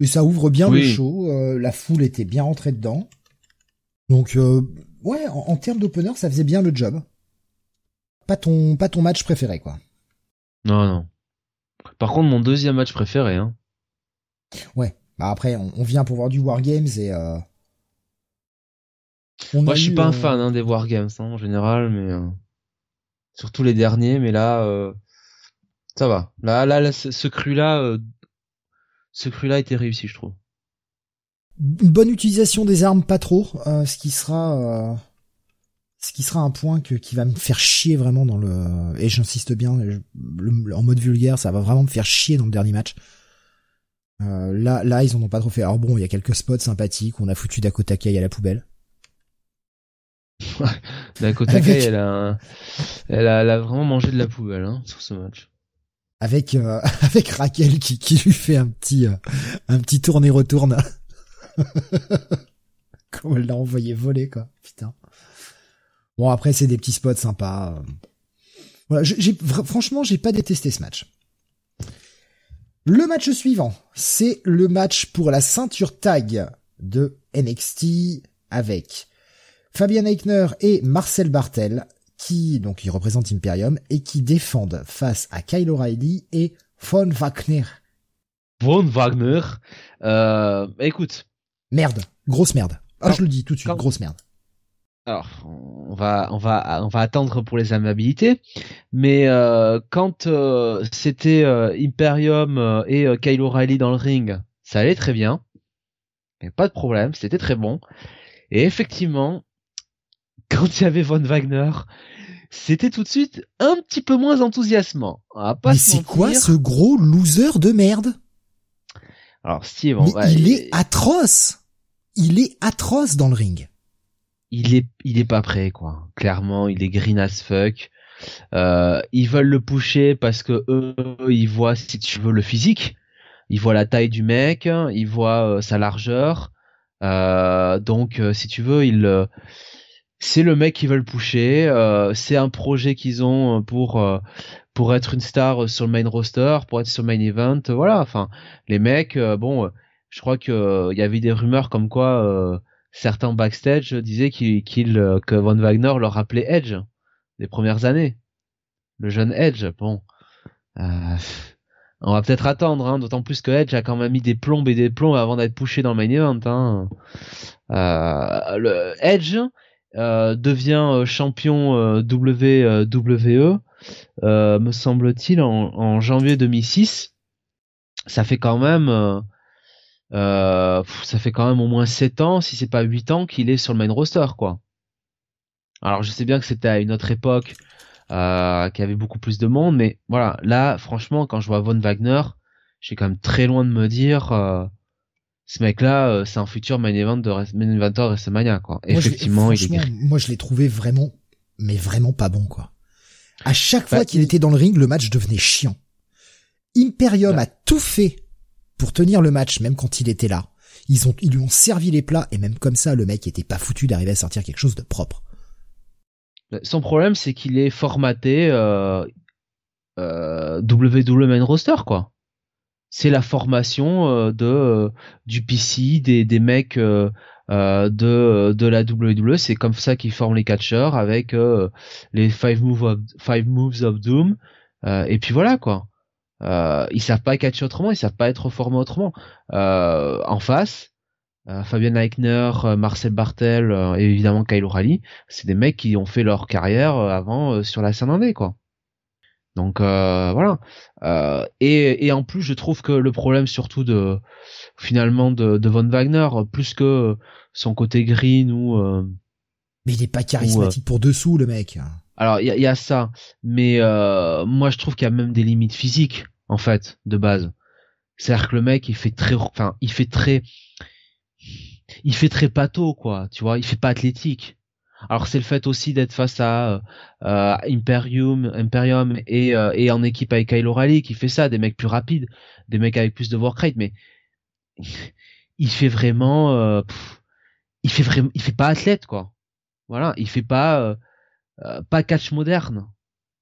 Et 0.00 0.06
ça 0.06 0.24
ouvre 0.24 0.50
bien 0.50 0.68
le 0.68 0.82
show. 0.82 1.30
Euh, 1.30 1.58
la 1.58 1.72
foule 1.72 2.02
était 2.02 2.24
bien 2.24 2.42
rentrée 2.42 2.72
dedans. 2.72 3.08
Donc 4.08 4.36
euh, 4.36 4.62
ouais, 5.04 5.26
en, 5.28 5.56
termes 5.56 5.78
d'opener, 5.78 6.14
ça 6.16 6.28
faisait 6.28 6.44
bien 6.44 6.60
le 6.60 6.74
job. 6.74 7.00
Pas 8.26 8.36
ton, 8.36 8.76
pas 8.76 8.88
ton 8.88 9.02
match 9.02 9.24
préféré, 9.24 9.60
quoi. 9.60 9.78
Non, 10.64 10.84
non. 10.86 11.06
Par 11.98 12.12
contre, 12.12 12.28
mon 12.28 12.40
deuxième 12.40 12.76
match 12.76 12.92
préféré, 12.92 13.36
hein. 13.36 13.54
Ouais. 14.74 14.96
Bah 15.18 15.30
après, 15.30 15.56
on, 15.56 15.82
vient 15.82 16.04
pour 16.04 16.16
voir 16.16 16.28
du 16.28 16.40
Wargames 16.40 16.88
et. 16.98 17.12
Euh... 17.12 17.38
Moi, 19.54 19.74
je 19.74 19.82
suis 19.82 19.94
pas 19.94 20.04
un 20.04 20.08
euh, 20.08 20.12
fan 20.12 20.40
hein, 20.40 20.50
des 20.50 20.60
Wargames 20.60 21.08
hein, 21.18 21.24
en 21.24 21.38
général, 21.38 21.90
mais 21.90 22.12
surtout 23.34 23.62
les 23.62 23.74
derniers. 23.74 24.18
Mais 24.18 24.32
là, 24.32 24.92
ça 25.96 26.08
va. 26.08 26.32
Là, 26.42 26.66
là, 26.66 26.92
ce 26.92 27.28
cru-là 27.28 27.98
ce 29.16 29.30
cru-là 29.30 29.58
était 29.58 29.76
réussi, 29.76 30.08
je 30.08 30.14
trouve. 30.14 30.34
Une 31.58 31.90
bonne 31.90 32.10
utilisation 32.10 32.66
des 32.66 32.84
armes, 32.84 33.02
pas 33.02 33.18
trop, 33.18 33.48
euh, 33.66 33.86
ce 33.86 33.96
qui 33.96 34.10
sera, 34.10 34.58
euh, 34.58 34.94
ce 35.98 36.12
qui 36.12 36.22
sera 36.22 36.40
un 36.40 36.50
point 36.50 36.80
que, 36.80 36.94
qui 36.94 37.14
va 37.16 37.24
me 37.24 37.34
faire 37.34 37.58
chier 37.58 37.96
vraiment 37.96 38.26
dans 38.26 38.36
le, 38.36 38.94
et 38.98 39.08
j'insiste 39.08 39.52
bien, 39.52 39.72
en 39.72 40.82
mode 40.82 41.00
vulgaire, 41.00 41.38
ça 41.38 41.50
va 41.50 41.60
vraiment 41.60 41.82
me 41.82 41.88
faire 41.88 42.04
chier 42.06 42.36
dans 42.36 42.44
le 42.44 42.50
dernier 42.50 42.72
match. 42.72 42.94
Euh, 44.22 44.52
là, 44.52 44.84
là, 44.84 45.04
ils 45.04 45.14
en 45.16 45.22
ont 45.22 45.28
pas 45.28 45.40
trop 45.40 45.50
fait. 45.50 45.62
Alors 45.62 45.78
bon, 45.78 45.98
il 45.98 46.00
y 46.00 46.04
a 46.04 46.08
quelques 46.08 46.34
spots 46.34 46.58
sympathiques. 46.58 47.20
On 47.20 47.28
a 47.28 47.34
foutu 47.34 47.60
Dakota 47.60 47.96
Kai 47.96 48.16
à 48.16 48.20
la 48.20 48.28
poubelle. 48.28 48.66
Dakota 51.20 51.60
Kai, 51.60 51.84
elle 51.84 51.96
a, 51.96 52.38
elle 53.08 53.26
a, 53.26 53.42
elle 53.42 53.50
a 53.50 53.58
vraiment 53.58 53.84
mangé 53.84 54.10
de 54.10 54.18
la 54.18 54.26
poubelle 54.26 54.64
hein, 54.64 54.82
sur 54.86 55.02
ce 55.02 55.14
match 55.14 55.50
avec 56.20 56.54
euh, 56.54 56.80
avec 57.02 57.28
Raquel 57.28 57.78
qui, 57.78 57.98
qui 57.98 58.16
lui 58.16 58.32
fait 58.32 58.56
un 58.56 58.68
petit 58.68 59.06
euh, 59.06 59.16
un 59.68 59.78
petit 59.78 60.00
tourner 60.00 60.30
retourne 60.30 60.76
comme 63.10 63.36
elle 63.36 63.46
l'a 63.46 63.56
envoyé 63.56 63.94
voler 63.94 64.28
quoi 64.28 64.48
putain 64.62 64.94
bon 66.18 66.30
après 66.30 66.52
c'est 66.52 66.66
des 66.66 66.76
petits 66.76 66.92
spots 66.92 67.14
sympas 67.14 67.82
voilà 68.88 69.04
j'ai 69.04 69.36
franchement 69.64 70.02
j'ai 70.02 70.18
pas 70.18 70.32
détesté 70.32 70.70
ce 70.70 70.80
match 70.80 71.06
le 72.84 73.06
match 73.06 73.30
suivant 73.30 73.74
c'est 73.94 74.40
le 74.44 74.68
match 74.68 75.06
pour 75.06 75.30
la 75.30 75.40
ceinture 75.40 75.98
tag 75.98 76.48
de 76.78 77.18
NXT 77.34 78.22
avec 78.50 79.08
Fabian 79.72 80.04
Eichner 80.06 80.46
et 80.60 80.80
Marcel 80.82 81.28
Bartel 81.28 81.86
qui 82.16 82.60
donc 82.60 82.84
il 82.84 82.90
représente 82.90 83.32
Imperium 83.32 83.78
et 83.90 84.02
qui 84.02 84.22
défendent 84.22 84.82
face 84.84 85.28
à 85.30 85.42
Kyle 85.42 85.70
O'Reilly 85.70 86.26
et 86.32 86.54
Von 86.80 87.10
Wagner. 87.10 87.64
Von 88.62 88.84
Wagner, 88.84 89.40
euh, 90.02 90.66
écoute. 90.78 91.26
Merde, 91.70 92.02
grosse 92.28 92.54
merde. 92.54 92.78
Ah, 93.00 93.12
je 93.12 93.22
le 93.22 93.28
dis 93.28 93.44
tout 93.44 93.54
de 93.54 93.60
suite, 93.60 93.74
grosse 93.74 94.00
merde. 94.00 94.16
Alors, 95.08 95.28
on 95.44 95.94
va, 95.94 96.28
on 96.32 96.38
va, 96.38 96.80
on 96.82 96.88
va 96.88 97.00
attendre 97.00 97.40
pour 97.40 97.56
les 97.58 97.72
amabilités, 97.72 98.42
mais 98.92 99.28
euh, 99.28 99.78
quand 99.88 100.26
euh, 100.26 100.84
c'était 100.90 101.44
euh, 101.44 101.72
Imperium 101.78 102.84
et 102.88 103.06
Kyle 103.22 103.40
O'Reilly 103.40 103.78
dans 103.78 103.90
le 103.90 103.96
ring, 103.96 104.40
ça 104.64 104.80
allait 104.80 104.96
très 104.96 105.12
bien, 105.12 105.44
pas 106.56 106.66
de 106.66 106.72
problème, 106.72 107.14
c'était 107.14 107.38
très 107.38 107.54
bon. 107.54 107.80
Et 108.50 108.64
effectivement, 108.64 109.44
quand 110.50 110.80
il 110.80 110.82
y 110.82 110.86
avait 110.86 111.02
Von 111.02 111.22
Wagner, 111.22 111.70
c'était 112.50 112.90
tout 112.90 113.04
de 113.04 113.08
suite 113.08 113.42
un 113.60 113.76
petit 113.86 114.02
peu 114.02 114.16
moins 114.16 114.40
enthousiasmant. 114.40 115.22
Mais 115.64 115.76
c'est 115.76 116.02
quoi 116.02 116.34
ce 116.34 116.50
gros 116.50 116.96
loser 116.96 117.60
de 117.60 117.70
merde? 117.70 118.14
Alors 119.44 119.64
Steve, 119.64 119.98
il 120.30 120.50
est 120.50 120.68
atroce. 120.72 121.60
Il 122.16 122.40
est 122.40 122.56
atroce 122.60 123.16
dans 123.16 123.28
le 123.28 123.34
ring. 123.34 123.68
Il 124.58 124.74
est, 124.74 124.86
il 125.04 125.18
est 125.18 125.28
pas 125.28 125.42
prêt 125.42 125.70
quoi. 125.70 126.08
Clairement, 126.14 126.66
il 126.68 126.82
est 126.82 126.88
green 126.88 127.18
as 127.18 127.42
fuck. 127.42 127.90
Euh, 128.54 129.02
ils 129.12 129.28
veulent 129.28 129.48
le 129.48 129.60
pusher 129.60 130.14
parce 130.14 130.42
que 130.42 130.64
eux, 130.68 130.94
ils 131.28 131.48
voient 131.48 131.74
si 131.76 131.98
tu 131.98 132.20
veux 132.20 132.32
le 132.32 132.40
physique, 132.40 132.96
ils 133.50 133.60
voient 133.60 133.74
la 133.74 133.84
taille 133.84 134.08
du 134.08 134.22
mec, 134.22 134.66
ils 134.66 135.06
voient 135.06 135.56
euh, 135.56 135.60
sa 135.60 135.76
largeur. 135.76 136.52
Euh, 137.02 137.78
donc, 137.78 138.22
si 138.32 138.48
tu 138.48 138.62
veux, 138.62 138.86
ils 138.86 139.28
c'est 140.18 140.42
le 140.42 140.56
mec 140.56 140.74
qui 140.74 140.86
veulent 140.86 141.04
euh, 141.34 142.14
c'est 142.14 142.36
un 142.36 142.48
projet 142.48 142.94
qu'ils 142.94 143.22
ont 143.22 143.62
pour 143.62 144.02
pour 144.72 144.94
être 144.94 145.12
une 145.12 145.20
star 145.20 145.68
sur 145.68 145.84
le 145.86 145.92
main 145.92 146.08
roster, 146.08 146.60
pour 146.66 146.80
être 146.80 146.86
sur 146.86 147.02
le 147.02 147.08
main 147.08 147.20
event, 147.20 147.60
voilà. 147.68 148.00
Enfin, 148.00 148.30
les 148.68 148.78
mecs, 148.78 149.18
bon, 149.18 149.70
je 150.08 150.20
crois 150.22 150.38
que 150.38 150.88
il 150.92 150.98
y 150.98 151.02
avait 151.02 151.20
des 151.20 151.32
rumeurs 151.32 151.68
comme 151.68 151.90
quoi 151.90 152.62
certains 152.96 153.34
backstage 153.34 153.92
disaient 153.92 154.30
qu'il 154.30 154.64
que 154.64 155.34
Von 155.34 155.56
Wagner 155.56 155.94
leur 155.98 156.14
rappelait 156.14 156.46
Edge. 156.48 156.74
des 157.38 157.46
premières 157.46 157.84
années. 157.84 158.16
Le 158.98 159.10
jeune 159.10 159.32
Edge, 159.32 159.66
bon. 159.78 160.00
Euh, 160.78 161.16
on 162.00 162.12
va 162.14 162.22
peut-être 162.22 162.46
attendre, 162.46 162.86
hein, 162.86 162.98
d'autant 162.98 163.22
plus 163.22 163.42
que 163.42 163.50
Edge 163.50 163.74
a 163.74 163.82
quand 163.82 163.96
même 163.96 164.12
mis 164.12 164.22
des 164.22 164.34
plombes 164.34 164.68
et 164.68 164.74
des 164.74 164.88
plombs 164.88 165.14
avant 165.14 165.36
d'être 165.36 165.54
poussé 165.54 165.82
dans 165.82 165.92
le 165.92 165.96
main 165.96 166.10
event. 166.10 166.40
Hein. 166.46 166.88
Euh, 167.70 168.58
le 168.58 168.94
Edge 169.00 169.38
euh, 169.96 170.34
devient 170.34 171.02
champion 171.04 171.98
WWE, 171.98 173.60
me 174.22 174.72
semble-t-il, 174.72 175.42
en, 175.42 175.74
en, 175.74 176.00
janvier 176.00 176.38
2006. 176.38 177.14
Ça 178.06 178.24
fait 178.24 178.38
quand 178.38 178.58
même 178.58 178.88
euh, 178.88 179.20
ça 180.10 181.18
fait 181.18 181.32
quand 181.32 181.48
même 181.48 181.60
au 181.60 181.68
moins 181.68 181.86
7 181.86 182.20
ans, 182.20 182.40
si 182.40 182.56
c'est 182.56 182.70
pas 182.70 182.82
8 182.82 183.10
ans, 183.10 183.26
qu'il 183.26 183.50
est 183.50 183.56
sur 183.56 183.72
le 183.72 183.78
main 183.78 183.92
roster, 183.92 184.26
quoi. 184.36 184.60
Alors 185.82 186.02
je 186.02 186.10
sais 186.10 186.24
bien 186.24 186.40
que 186.40 186.46
c'était 186.46 186.68
à 186.68 186.80
une 186.80 186.92
autre 186.92 187.10
époque, 187.10 187.54
euh, 188.10 188.70
qu'il 188.70 188.82
y 188.82 188.84
avait 188.84 188.94
beaucoup 188.94 189.18
plus 189.18 189.38
de 189.38 189.46
monde, 189.46 189.76
mais 189.76 189.98
voilà, 190.08 190.38
là, 190.42 190.78
franchement, 190.78 191.26
quand 191.26 191.40
je 191.40 191.48
vois 191.48 191.60
Von 191.60 191.78
Wagner, 191.80 192.22
j'ai 192.80 192.94
quand 192.94 193.08
même 193.08 193.18
très 193.18 193.46
loin 193.46 193.64
de 193.64 193.70
me 193.70 193.88
dire, 193.88 194.32
euh, 194.32 194.64
ce 195.44 195.62
mec-là, 195.62 196.08
euh, 196.08 196.24
c'est 196.24 196.38
un 196.38 196.46
futur 196.46 196.78
main 196.78 196.94
event 196.94 197.16
de 197.16 197.30
main 197.30 197.74
eventer 197.74 198.02
WrestleMania, 198.02 198.60
quoi. 198.60 198.80
Effectivement, 198.86 199.52
il 199.52 199.74
est... 199.74 199.90
Moi, 199.90 200.18
je 200.18 200.28
l'ai 200.28 200.36
trouvé 200.36 200.68
vraiment, 200.68 201.12
mais 201.58 201.76
vraiment 201.76 202.12
pas 202.12 202.28
bon, 202.28 202.46
quoi. 202.46 202.72
À 203.44 203.52
chaque 203.52 203.88
fois 203.88 203.98
bah, 203.98 204.04
qu'il 204.04 204.22
était 204.22 204.38
dans 204.38 204.50
le 204.50 204.56
ring, 204.56 204.76
le 204.76 204.86
match 204.86 205.10
devenait 205.10 205.36
chiant. 205.36 205.76
Imperium 206.76 207.36
bah. 207.36 207.42
a 207.42 207.46
tout 207.46 207.78
fait 207.78 208.16
pour 208.78 208.92
tenir 208.92 209.20
le 209.20 209.30
match, 209.30 209.60
même 209.60 209.76
quand 209.76 210.00
il 210.00 210.08
était 210.08 210.28
là. 210.28 210.46
Ils 210.88 211.30
lui 211.30 211.38
ont 211.38 211.48
servi 211.48 211.90
les 211.90 212.02
plats 212.02 212.28
et 212.30 212.38
même 212.38 212.58
comme 212.58 212.76
ça, 212.76 212.94
le 212.94 213.06
mec 213.06 213.26
était 213.26 213.44
pas 213.44 213.58
foutu 213.58 213.86
d'arriver 213.86 214.12
à 214.12 214.16
sortir 214.16 214.44
quelque 214.44 214.58
chose 214.58 214.74
de 214.74 214.82
propre. 214.82 215.22
Son 216.62 216.80
problème, 216.80 217.14
c'est 217.14 217.34
qu'il 217.34 217.58
est 217.58 217.70
formaté 217.70 218.48
euh, 218.50 219.04
euh, 219.98 220.62
WWE 220.62 221.26
Main 221.26 221.44
Roster, 221.44 221.74
quoi. 221.84 222.12
C'est 222.90 223.10
la 223.10 223.22
formation 223.22 224.08
euh, 224.08 224.32
de 224.32 224.46
euh, 224.46 224.88
du 225.26 225.42
PC, 225.42 226.00
des, 226.00 226.38
mecs 226.38 226.76
euh, 226.78 227.10
de 227.48 228.52
de 228.52 228.66
la 228.66 228.82
WWE. 228.82 229.36
C'est 229.36 229.54
comme 229.54 229.74
ça 229.74 229.96
qu'ils 229.96 230.12
forment 230.12 230.36
les 230.36 230.44
catcheurs 230.44 230.94
avec 230.94 231.34
les 232.12 232.30
five 232.30 232.62
five 233.18 233.46
moves 233.46 233.82
of 233.82 234.00
Doom. 234.00 234.36
et 234.84 235.18
puis 235.18 235.34
voilà, 235.34 235.58
quoi. 235.58 235.88
Euh, 236.42 236.86
ils 236.90 237.02
savent 237.02 237.22
pas 237.22 237.36
catcher 237.38 237.64
autrement, 237.64 237.90
ils 237.90 237.96
savent 237.96 238.16
pas 238.16 238.28
être 238.28 238.50
formés 238.50 238.76
autrement. 238.76 239.12
Euh, 239.52 240.22
en 240.26 240.38
face, 240.40 240.92
euh, 241.48 241.62
Fabien 241.64 241.94
Eichner, 241.94 242.52
euh, 242.64 242.76
Marcel 242.76 243.12
Bartel 243.12 243.72
et 243.98 244.04
évidemment 244.04 244.44
Kyle 244.44 244.64
O'Reilly, 244.64 245.02
c'est 245.28 245.46
des 245.46 245.54
mecs 245.54 245.76
qui 245.76 245.96
ont 245.96 246.06
fait 246.06 246.22
leur 246.22 246.46
carrière 246.46 246.96
avant 246.96 247.62
sur 247.62 247.82
la 247.82 247.92
scène 247.92 248.10
indé, 248.10 248.34
quoi. 248.34 248.56
Donc 249.56 249.80
voilà. 249.80 250.58
Et, 251.60 252.06
et, 252.06 252.12
en 252.12 252.22
plus, 252.24 252.42
je 252.42 252.52
trouve 252.52 252.82
que 252.82 252.92
le 252.92 253.12
problème 253.12 253.46
surtout 253.46 253.84
de 253.84 254.18
finalement 254.76 255.30
de, 255.30 255.56
de 255.58 255.68
Von 255.70 255.88
Wagner, 255.88 256.28
plus 256.52 256.74
que 256.74 257.16
son 257.54 257.74
côté 257.74 258.04
green 258.04 258.52
ou 258.52 258.76
mais 259.86 259.94
il 259.94 260.02
est 260.02 260.08
pas 260.08 260.24
charismatique 260.24 260.84
pour 260.84 260.98
dessous, 260.98 261.38
le 261.38 261.46
mec. 261.46 261.78
Alors 262.16 262.40
il 262.40 262.46
y, 262.46 262.66
a 262.66 262.74
ça, 262.74 263.10
mais 263.42 263.78
euh, 263.80 264.44
moi 264.46 264.70
je 264.70 264.78
trouve 264.78 264.96
qu'il 264.96 265.04
y 265.04 265.08
a 265.08 265.10
même 265.10 265.32
des 265.32 265.44
limites 265.44 265.74
physiques 265.74 266.24
en 266.48 266.58
fait 266.58 266.98
de 267.06 267.16
base. 267.16 267.52
C'est-à-dire 268.16 268.48
que 268.48 268.56
le 268.56 268.62
mec 268.62 268.88
il 268.88 268.96
fait 268.96 269.10
très, 269.10 269.34
enfin 269.34 269.76
il 269.80 269.92
fait 269.92 270.10
très, 270.10 270.42
il 272.04 272.14
fait 272.14 272.30
très 272.30 272.48
pâteau 272.48 272.94
quoi, 272.94 273.28
tu 273.30 273.44
vois, 273.44 273.58
il 273.58 273.64
fait 273.64 273.76
pas 273.76 273.90
athlétique. 273.90 274.56
Alors 275.10 275.26
c'est 275.26 275.38
le 275.38 275.44
fait 275.44 275.66
aussi 275.66 275.92
d'être 275.92 276.14
face 276.14 276.40
à 276.40 276.82
euh, 277.22 277.56
Imperium, 277.68 278.50
Imperium 278.54 279.18
et, 279.26 279.54
euh, 279.54 279.72
et 279.74 279.90
en 279.90 280.02
équipe 280.02 280.32
avec 280.32 280.48
Kyle 280.48 280.66
O'Reilly 280.66 281.02
qui 281.02 281.12
fait 281.12 281.28
ça, 281.28 281.50
des 281.50 281.58
mecs 281.58 281.76
plus 281.76 281.86
rapides, 281.86 282.26
des 282.68 282.78
mecs 282.78 282.96
avec 282.96 283.14
plus 283.14 283.28
de 283.28 283.36
work 283.36 283.58
rate, 283.58 283.76
mais 283.76 283.92
il 285.58 285.68
fait 285.68 285.88
vraiment, 285.88 286.82
il 287.82 287.90
fait 287.90 288.02
vraiment, 288.02 288.30
il 288.34 288.40
fait 288.40 288.56
pas 288.56 288.68
athlète 288.68 289.04
quoi. 289.04 289.32
Voilà, 289.88 290.14
il 290.16 290.28
fait 290.28 290.42
pas 290.42 290.96
euh, 291.64 291.82
pas 291.88 292.02
catch 292.02 292.32
moderne, 292.32 292.86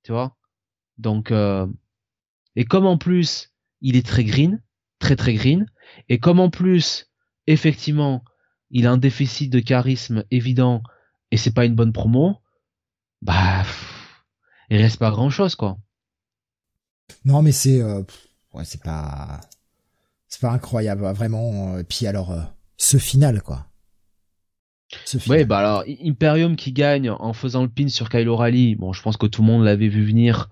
tu 0.03 0.13
vois. 0.13 0.37
Donc 0.99 1.31
euh, 1.31 1.67
et 2.55 2.65
comme 2.65 2.87
en 2.87 2.99
plus 2.99 3.53
il 3.81 3.97
est 3.97 4.07
très 4.07 4.25
green, 4.25 4.63
très 4.99 5.17
très 5.17 5.35
green, 5.35 5.67
et 6.09 6.19
comme 6.21 6.41
en 6.41 6.51
plus 6.51 7.11
effectivement 7.47 8.25
il 8.71 8.87
a 8.87 8.93
un 8.93 8.99
déficit 8.99 9.51
de 9.51 9.61
charisme 9.61 10.25
évident 10.31 10.83
et 11.31 11.37
c'est 11.37 11.53
pas 11.53 11.65
une 11.65 11.75
bonne 11.75 11.93
promo, 11.93 12.41
bah 13.23 13.65
il 14.71 14.77
reste 14.77 14.99
pas 14.99 15.11
grand 15.11 15.31
chose 15.31 15.57
quoi. 15.57 15.79
Non 17.25 17.43
mais 17.43 17.53
c'est 17.53 17.83
euh, 17.83 18.03
ouais 18.53 18.65
c'est 18.65 18.83
pas 18.83 19.41
c'est 20.29 20.41
pas 20.41 20.53
incroyable 20.53 21.03
vraiment. 21.03 21.79
Et 21.79 21.85
puis 21.85 22.07
alors 22.07 22.33
ce 22.77 22.99
final 22.99 23.43
quoi. 23.43 23.67
Oui, 25.29 25.45
bah 25.45 25.59
alors 25.59 25.85
Imperium 26.05 26.57
qui 26.57 26.73
gagne 26.73 27.11
en 27.11 27.33
faisant 27.33 27.63
le 27.63 27.69
pin 27.69 27.89
sur 27.89 28.09
Kyle 28.09 28.29
O'Reilly. 28.29 28.77
Bon, 28.77 28.93
je 28.93 29.03
pense 29.03 29.17
que 29.17 29.27
tout 29.27 29.43
le 29.43 29.49
monde 29.49 29.65
l'avait 29.65 29.89
vu 29.89 30.05
venir. 30.05 30.51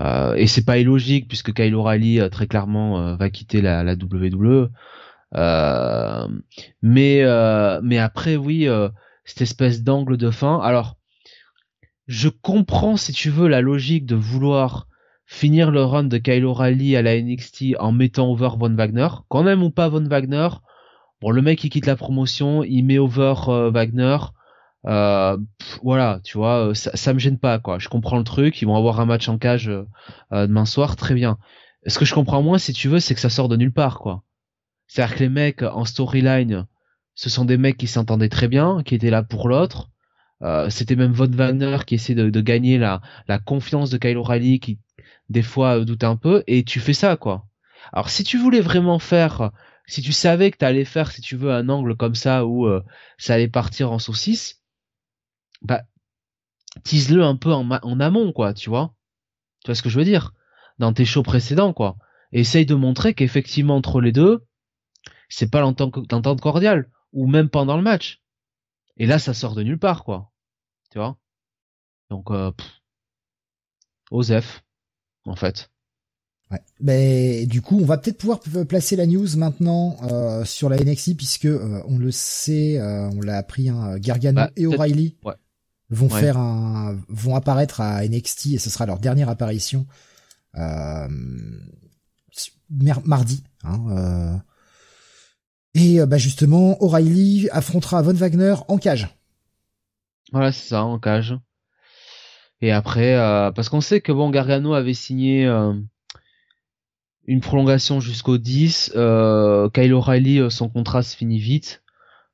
Euh, 0.00 0.34
et 0.34 0.46
c'est 0.46 0.64
pas 0.64 0.78
illogique 0.78 1.28
puisque 1.28 1.52
Kyle 1.52 1.74
O'Reilly 1.74 2.20
euh, 2.20 2.28
très 2.28 2.46
clairement 2.48 2.98
euh, 2.98 3.16
va 3.16 3.30
quitter 3.30 3.60
la, 3.60 3.84
la 3.84 3.94
WWE. 3.94 4.70
Euh, 5.36 6.28
mais 6.82 7.22
mais 7.82 7.98
après 7.98 8.36
oui, 8.36 8.68
cette 9.24 9.42
espèce 9.42 9.82
d'angle 9.82 10.16
de 10.16 10.30
fin. 10.30 10.60
Alors, 10.60 10.96
je 12.06 12.28
comprends 12.28 12.96
si 12.96 13.12
tu 13.12 13.30
veux 13.30 13.48
la 13.48 13.60
logique 13.60 14.06
de 14.06 14.14
vouloir 14.14 14.86
finir 15.26 15.70
le 15.70 15.82
run 15.82 16.04
de 16.04 16.18
Kyle 16.18 16.44
O'Reilly 16.44 16.96
à 16.96 17.02
la 17.02 17.20
NXT 17.20 17.76
en 17.78 17.92
mettant 17.92 18.30
over 18.30 18.50
Von 18.58 18.74
Wagner. 18.74 19.08
Quand 19.28 19.42
même 19.42 19.62
ou 19.62 19.70
pas 19.70 19.88
Von 19.88 20.06
Wagner, 20.06 20.48
Bon, 21.24 21.30
le 21.30 21.40
mec 21.40 21.64
il 21.64 21.70
quitte 21.70 21.86
la 21.86 21.96
promotion, 21.96 22.64
il 22.64 22.82
met 22.82 22.98
over 22.98 23.34
euh, 23.48 23.70
Wagner. 23.70 24.18
Euh, 24.84 25.38
voilà, 25.82 26.20
tu 26.22 26.36
vois, 26.36 26.68
euh, 26.68 26.74
ça, 26.74 26.94
ça 26.94 27.14
me 27.14 27.18
gêne 27.18 27.38
pas 27.38 27.58
quoi. 27.58 27.78
Je 27.78 27.88
comprends 27.88 28.18
le 28.18 28.24
truc, 28.24 28.60
ils 28.60 28.66
vont 28.66 28.76
avoir 28.76 29.00
un 29.00 29.06
match 29.06 29.26
en 29.30 29.38
cage 29.38 29.72
demain 30.30 30.66
soir, 30.66 30.96
très 30.96 31.14
bien. 31.14 31.38
Ce 31.86 31.98
que 31.98 32.04
je 32.04 32.12
comprends 32.12 32.42
moins, 32.42 32.58
si 32.58 32.74
tu 32.74 32.88
veux, 32.88 33.00
c'est 33.00 33.14
que 33.14 33.22
ça 33.22 33.30
sort 33.30 33.48
de 33.48 33.56
nulle 33.56 33.72
part 33.72 34.00
quoi. 34.00 34.22
C'est-à-dire 34.86 35.16
que 35.16 35.20
les 35.20 35.30
mecs 35.30 35.62
en 35.62 35.86
storyline, 35.86 36.66
ce 37.14 37.30
sont 37.30 37.46
des 37.46 37.56
mecs 37.56 37.78
qui 37.78 37.86
s'entendaient 37.86 38.28
très 38.28 38.48
bien, 38.48 38.82
qui 38.82 38.94
étaient 38.94 39.08
là 39.08 39.22
pour 39.22 39.48
l'autre. 39.48 39.88
C'était 40.68 40.94
même 40.94 41.12
Von 41.14 41.30
Wagner 41.30 41.78
qui 41.86 41.94
essaie 41.94 42.14
de, 42.14 42.40
gagner 42.42 42.76
la, 42.76 43.00
la 43.28 43.38
confiance 43.38 43.88
de 43.88 43.96
Kyle 43.96 44.18
O'Reilly, 44.18 44.60
qui 44.60 44.78
des 45.30 45.40
fois 45.40 45.86
doute 45.86 46.04
un 46.04 46.16
peu, 46.16 46.44
et 46.46 46.64
tu 46.64 46.80
fais 46.80 46.92
ça 46.92 47.16
quoi. 47.16 47.46
Alors 47.94 48.10
si 48.10 48.24
tu 48.24 48.36
voulais 48.36 48.60
vraiment 48.60 48.98
faire 48.98 49.52
si 49.86 50.02
tu 50.02 50.12
savais 50.12 50.50
que 50.50 50.58
tu 50.58 50.64
allais 50.64 50.84
faire, 50.84 51.10
si 51.10 51.20
tu 51.20 51.36
veux, 51.36 51.52
un 51.52 51.68
angle 51.68 51.96
comme 51.96 52.14
ça 52.14 52.46
où 52.46 52.66
euh, 52.66 52.82
ça 53.18 53.34
allait 53.34 53.48
partir 53.48 53.92
en 53.92 53.98
saucisse, 53.98 54.62
bah, 55.62 55.82
tease-le 56.84 57.22
un 57.22 57.36
peu 57.36 57.52
en, 57.52 57.70
en, 57.70 58.00
amont, 58.00 58.32
quoi, 58.32 58.54
tu 58.54 58.70
vois? 58.70 58.94
Tu 59.64 59.68
vois 59.68 59.74
ce 59.74 59.82
que 59.82 59.88
je 59.88 59.98
veux 59.98 60.04
dire? 60.04 60.32
Dans 60.78 60.92
tes 60.92 61.04
shows 61.04 61.22
précédents, 61.22 61.72
quoi. 61.72 61.96
essaye 62.32 62.66
de 62.66 62.74
montrer 62.74 63.14
qu'effectivement, 63.14 63.76
entre 63.76 64.00
les 64.00 64.12
deux, 64.12 64.44
c'est 65.28 65.50
pas 65.50 65.60
l'entente 65.60 66.40
cordiale, 66.40 66.90
ou 67.12 67.26
même 67.26 67.48
pendant 67.48 67.76
le 67.76 67.82
match. 67.82 68.22
Et 68.96 69.06
là, 69.06 69.18
ça 69.18 69.34
sort 69.34 69.54
de 69.54 69.62
nulle 69.62 69.78
part, 69.78 70.04
quoi. 70.04 70.30
Tu 70.90 70.98
vois? 70.98 71.18
Donc, 72.10 72.30
euh, 72.30 72.52
Osef, 74.10 74.64
en 75.26 75.36
fait. 75.36 75.70
Ouais. 76.50 76.60
Mais 76.80 77.46
du 77.46 77.62
coup, 77.62 77.78
on 77.80 77.84
va 77.84 77.96
peut-être 77.96 78.18
pouvoir 78.18 78.40
placer 78.68 78.96
la 78.96 79.06
news 79.06 79.36
maintenant 79.36 79.96
euh, 80.10 80.44
sur 80.44 80.68
la 80.68 80.76
NXI 80.76 81.14
puisque 81.14 81.46
euh, 81.46 81.82
on 81.88 81.98
le 81.98 82.10
sait, 82.10 82.78
euh, 82.78 83.08
on 83.10 83.20
l'a 83.20 83.38
appris, 83.38 83.68
hein, 83.68 83.98
Gargano 83.98 84.42
bah, 84.42 84.50
et 84.56 84.66
O'Reilly 84.66 85.16
vont 85.90 86.08
faire 86.08 86.38
un, 86.38 86.98
vont 87.08 87.36
apparaître 87.36 87.80
à 87.80 88.06
NXT 88.06 88.46
et 88.46 88.58
ce 88.58 88.68
sera 88.68 88.86
leur 88.86 88.98
dernière 88.98 89.28
apparition 89.28 89.86
mardi. 93.04 93.44
Hein, 93.64 94.40
et 95.74 96.04
bah 96.06 96.18
justement, 96.18 96.80
O'Reilly 96.82 97.48
affrontera 97.50 98.02
Von 98.02 98.12
Wagner 98.12 98.54
en 98.68 98.78
cage. 98.78 99.08
Voilà, 100.32 100.52
c'est 100.52 100.68
ça, 100.68 100.84
en 100.84 100.98
cage. 100.98 101.36
Et 102.60 102.70
après, 102.70 103.14
parce 103.54 103.68
qu'on 103.68 103.80
sait 103.80 104.00
que 104.00 104.12
bon, 104.12 104.30
Gargano 104.30 104.74
avait 104.74 104.94
signé 104.94 105.46
une 107.26 107.40
prolongation 107.40 108.00
jusqu'au 108.00 108.38
10. 108.38 108.92
Euh, 108.96 109.68
Kyle 109.70 109.94
O'Reilly, 109.94 110.40
euh, 110.40 110.50
son 110.50 110.68
contrat 110.68 111.02
se 111.02 111.16
finit 111.16 111.38
vite. 111.38 111.82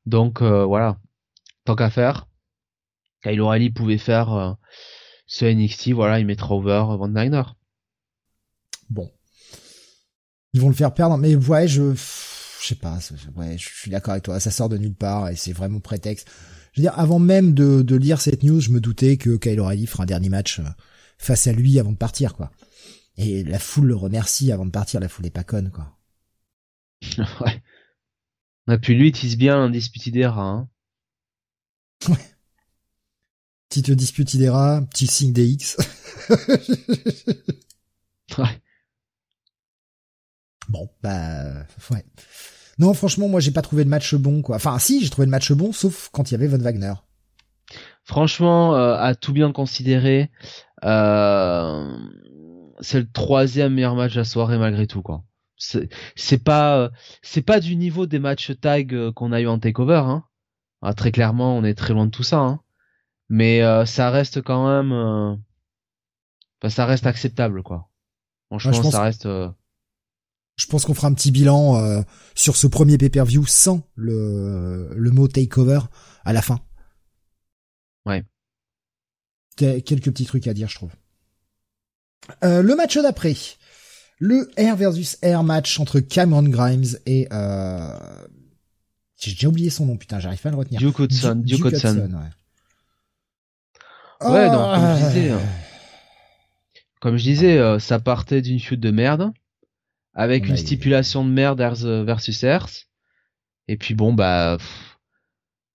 Donc 0.07 0.43
euh, 0.43 0.65
voilà, 0.65 0.99
tant 1.65 1.77
qu'à 1.77 1.91
faire. 1.91 2.27
Kyle 3.23 3.41
O'Reilly 3.41 3.71
pouvait 3.71 3.99
faire 3.99 4.33
euh, 4.33 4.53
ce 5.27 5.45
NXT, 5.45 5.91
voilà, 5.91 6.19
il 6.19 6.27
mettra 6.27 6.55
over 6.55 6.85
Van 6.99 7.11
Wagner. 7.11 7.43
Bon. 8.89 9.11
Ils 10.53 10.61
vont 10.61 10.69
le 10.69 10.75
faire 10.75 10.93
perdre, 10.93 11.17
mais 11.17 11.37
ouais, 11.37 11.69
je... 11.69 11.95
je 11.95 12.67
sais 12.67 12.75
pas, 12.75 12.99
ouais, 13.37 13.57
je 13.57 13.69
suis 13.69 13.91
d'accord 13.91 14.13
avec 14.13 14.25
toi, 14.25 14.41
ça 14.41 14.51
sort 14.51 14.69
de 14.69 14.77
nulle 14.77 14.95
part 14.95 15.29
et 15.29 15.37
c'est 15.37 15.53
vraiment 15.53 15.79
prétexte. 15.81 16.29
Je 16.73 16.81
veux 16.81 16.83
dire, 16.83 16.99
avant 16.99 17.19
même 17.19 17.53
de, 17.53 17.83
de 17.83 17.97
lire 17.97 18.21
cette 18.21 18.43
news, 18.43 18.61
je 18.61 18.71
me 18.71 18.81
doutais 18.81 19.17
que 19.17 19.37
Kyle 19.37 19.61
O'Reilly 19.61 19.87
fera 19.87 20.05
un 20.05 20.07
dernier 20.07 20.29
match 20.29 20.59
euh, 20.61 20.65
face 21.19 21.47
à 21.47 21.53
lui 21.53 21.79
avant 21.79 21.93
de 21.93 21.97
partir, 21.97 22.35
quoi. 22.35 22.51
Et 23.17 23.45
la 23.45 23.59
foule 23.59 23.87
le 23.87 23.97
remercie 23.97 24.53
avant 24.53 24.67
de 24.67 24.71
partir, 24.71 25.01
la 25.01 25.09
foule 25.09 25.27
est 25.27 25.31
pas 25.31 25.45
conne, 25.45 25.71
quoi. 25.71 25.97
ouais. 27.41 27.63
Et 28.69 28.79
puis 28.79 28.95
lui, 28.95 29.09
il 29.09 29.13
tisse 29.13 29.37
bien 29.37 29.59
un 29.59 29.71
Disputidera, 29.71 30.43
hein. 30.43 30.69
Ouais. 32.09 32.17
Petite 33.69 33.91
Disputidera, 33.91 34.83
petit 34.91 35.07
signe 35.07 35.33
DX. 35.33 35.77
ouais. 38.39 38.61
Bon, 40.69 40.89
bah, 41.03 41.67
ouais. 41.91 42.05
Non, 42.79 42.95
franchement, 42.95 43.29
moi, 43.29 43.41
j'ai 43.41 43.51
pas 43.51 43.63
trouvé 43.63 43.85
le 43.85 43.91
match 43.91 44.15
bon, 44.15 44.43
quoi. 44.43 44.57
Enfin, 44.57 44.79
si, 44.79 45.03
j'ai 45.03 45.11
trouvé 45.11 45.27
le 45.27 45.31
match 45.31 45.53
bon, 45.53 45.73
sauf 45.73 46.09
quand 46.13 46.31
il 46.31 46.33
y 46.33 46.35
avait 46.35 46.47
Von 46.47 46.59
Wagner. 46.59 46.95
Franchement, 48.05 48.75
euh, 48.75 48.97
à 48.97 49.15
tout 49.15 49.33
bien 49.33 49.53
considérer, 49.53 50.31
euh, 50.85 51.97
c'est 52.81 53.01
le 53.01 53.11
troisième 53.11 53.75
meilleur 53.75 53.95
match 53.95 54.15
de 54.15 54.19
la 54.19 54.25
soirée 54.25 54.59
malgré 54.59 54.87
tout, 54.87 55.03
quoi. 55.03 55.25
C'est 55.57 56.43
pas, 56.43 56.91
c'est 57.23 57.43
pas 57.43 57.61
du 57.61 57.77
niveau 57.77 58.07
des 58.07 58.19
matchs 58.19 58.53
tag 58.61 58.95
euh, 58.95 59.13
qu'on 59.13 59.33
a 59.33 59.41
eu 59.41 59.47
en 59.47 59.59
takeover, 59.59 60.03
hein. 60.07 60.25
Ah, 60.81 60.95
très 60.95 61.13
clairement, 61.13 61.57
on 61.57 61.65
est 61.65 61.75
très 61.75 61.93
loin 61.93 62.07
de 62.07 62.11
tout 62.11 62.23
ça, 62.23 62.39
hein. 62.39 62.61
Mais 63.29 63.63
euh, 63.63 63.85
ça 63.85 64.11
reste 64.11 64.41
quand 64.43 64.67
même, 64.67 64.93
euh, 64.93 65.37
bah, 66.63 66.71
ça 66.71 66.87
reste 66.87 67.07
acceptable, 67.07 67.63
quoi. 67.63 67.91
Franchement, 68.49 68.91
ça 68.91 69.03
reste. 69.03 69.29
Je 70.57 70.67
pense 70.67 70.85
qu'on 70.85 70.95
fera 70.95 71.09
un 71.09 71.15
petit 71.15 71.31
bilan 71.31 71.77
euh, 71.77 72.03
sur 72.35 72.57
ce 72.57 72.67
premier 72.67 72.99
pay-per-view 72.99 73.47
sans 73.47 73.83
le, 73.95 74.91
le 74.95 75.11
mot 75.11 75.29
takeover 75.29 75.81
à 76.25 76.33
la 76.33 76.43
fin. 76.43 76.61
Ouais. 78.05 78.25
Quelques 79.57 80.11
petits 80.11 80.27
trucs 80.27 80.47
à 80.47 80.55
dire, 80.55 80.69
je 80.69 80.75
trouve. 80.75 80.93
Euh, 82.45 82.63
le 82.63 82.75
match 82.77 82.97
d'après. 82.99 83.35
Le 84.19 84.51
Air 84.57 84.77
versus 84.77 85.17
Air 85.23 85.43
match 85.45 85.81
entre 85.81 86.01
Cameron 86.01 86.49
Grimes 86.49 86.97
et... 87.07 87.29
Euh... 87.33 87.99
J'ai 89.19 89.33
déjà 89.33 89.49
oublié 89.49 89.69
son 89.69 89.85
nom, 89.85 89.97
putain, 89.99 90.19
j'arrive 90.19 90.41
pas 90.41 90.49
à 90.49 90.53
le 90.53 90.59
retenir. 90.59 90.81
Duke 90.81 90.99
Hudson. 90.99 91.43
Duke, 91.45 91.67
Hudson. 91.67 92.11
ouais. 94.23 94.31
Ouais, 94.31 94.51
donc, 94.51 94.75
comme 94.75 94.97
je 94.97 95.07
disais, 95.07 95.31
hein. 95.31 95.41
comme 97.01 97.17
je 97.17 97.23
disais, 97.23 97.59
euh, 97.59 97.79
ça 97.79 97.99
partait 97.99 98.43
d'une 98.43 98.59
chute 98.59 98.81
de 98.81 98.91
merde 98.91 99.33
avec 100.15 100.47
une 100.47 100.57
stipulation 100.57 101.25
de 101.25 101.31
merde 101.31 101.61
versus 101.61 102.43
Earth. 102.43 102.89
Et 103.69 103.77
puis 103.77 103.95
bon 103.95 104.13
bah 104.13 104.59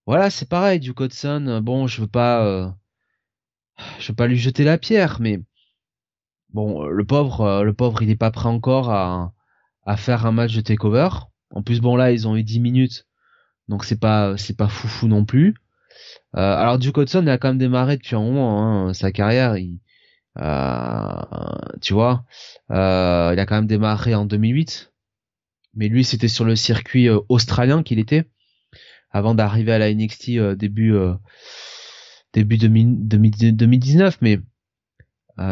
voilà, 0.06 0.30
c'est 0.30 0.48
pareil 0.48 0.80
du 0.80 0.94
Codson. 0.94 1.62
Bon, 1.64 1.88
je 1.88 2.02
veux 2.02 2.08
pas 2.08 2.76
je 4.00 4.08
veux 4.10 4.16
pas 4.16 4.28
lui 4.28 4.38
jeter 4.38 4.64
la 4.64 4.78
pierre 4.78 5.18
mais 5.20 5.40
bon, 6.56 6.86
le 6.86 7.06
pauvre 7.06 7.42
euh, 7.42 7.64
le 7.64 7.74
pauvre, 7.74 8.02
il 8.02 8.10
est 8.10 8.16
pas 8.16 8.32
prêt 8.32 8.50
encore 8.50 8.90
à 8.92 9.34
à 9.86 9.98
faire 9.98 10.26
un 10.26 10.32
match 10.32 10.56
de 10.56 10.62
takeover. 10.62 11.10
En 11.52 11.62
plus 11.62 11.82
bon 11.82 11.96
là, 11.96 12.12
ils 12.12 12.28
ont 12.28 12.36
eu 12.36 12.44
10 12.44 12.60
minutes. 12.60 13.06
Donc 13.68 13.86
c'est 13.86 14.00
pas 14.00 14.38
c'est 14.38 14.58
pas 14.58 14.70
foufou 14.70 15.08
non 15.08 15.26
plus. 15.26 15.56
Euh, 16.38 16.40
alors 16.58 16.80
Duke 16.80 16.98
Hudson 16.98 17.22
il 17.24 17.30
a 17.30 17.38
quand 17.38 17.50
même 17.50 17.58
démarré 17.58 17.98
depuis 17.98 18.16
un 18.16 18.22
moment 18.22 18.88
hein, 18.88 18.94
sa 18.94 19.12
carrière, 19.12 19.58
il, 19.58 19.80
euh, 20.40 21.22
tu 21.82 21.94
vois, 21.94 22.26
euh, 22.72 23.32
il 23.34 23.40
a 23.40 23.46
quand 23.46 23.56
même 23.56 23.68
démarré 23.68 24.16
en 24.16 24.26
2008, 24.26 24.92
mais 25.76 25.88
lui 25.88 26.04
c'était 26.04 26.28
sur 26.28 26.46
le 26.46 26.56
circuit 26.56 27.08
euh, 27.10 27.20
australien 27.30 27.84
qu'il 27.84 28.00
était 28.00 28.26
avant 29.12 29.36
d'arriver 29.36 29.72
à 29.72 29.80
la 29.80 29.94
NXT 29.94 30.30
euh, 30.32 30.56
début 30.56 30.94
début 32.34 32.58
2019, 32.58 34.18
mais 34.22 34.40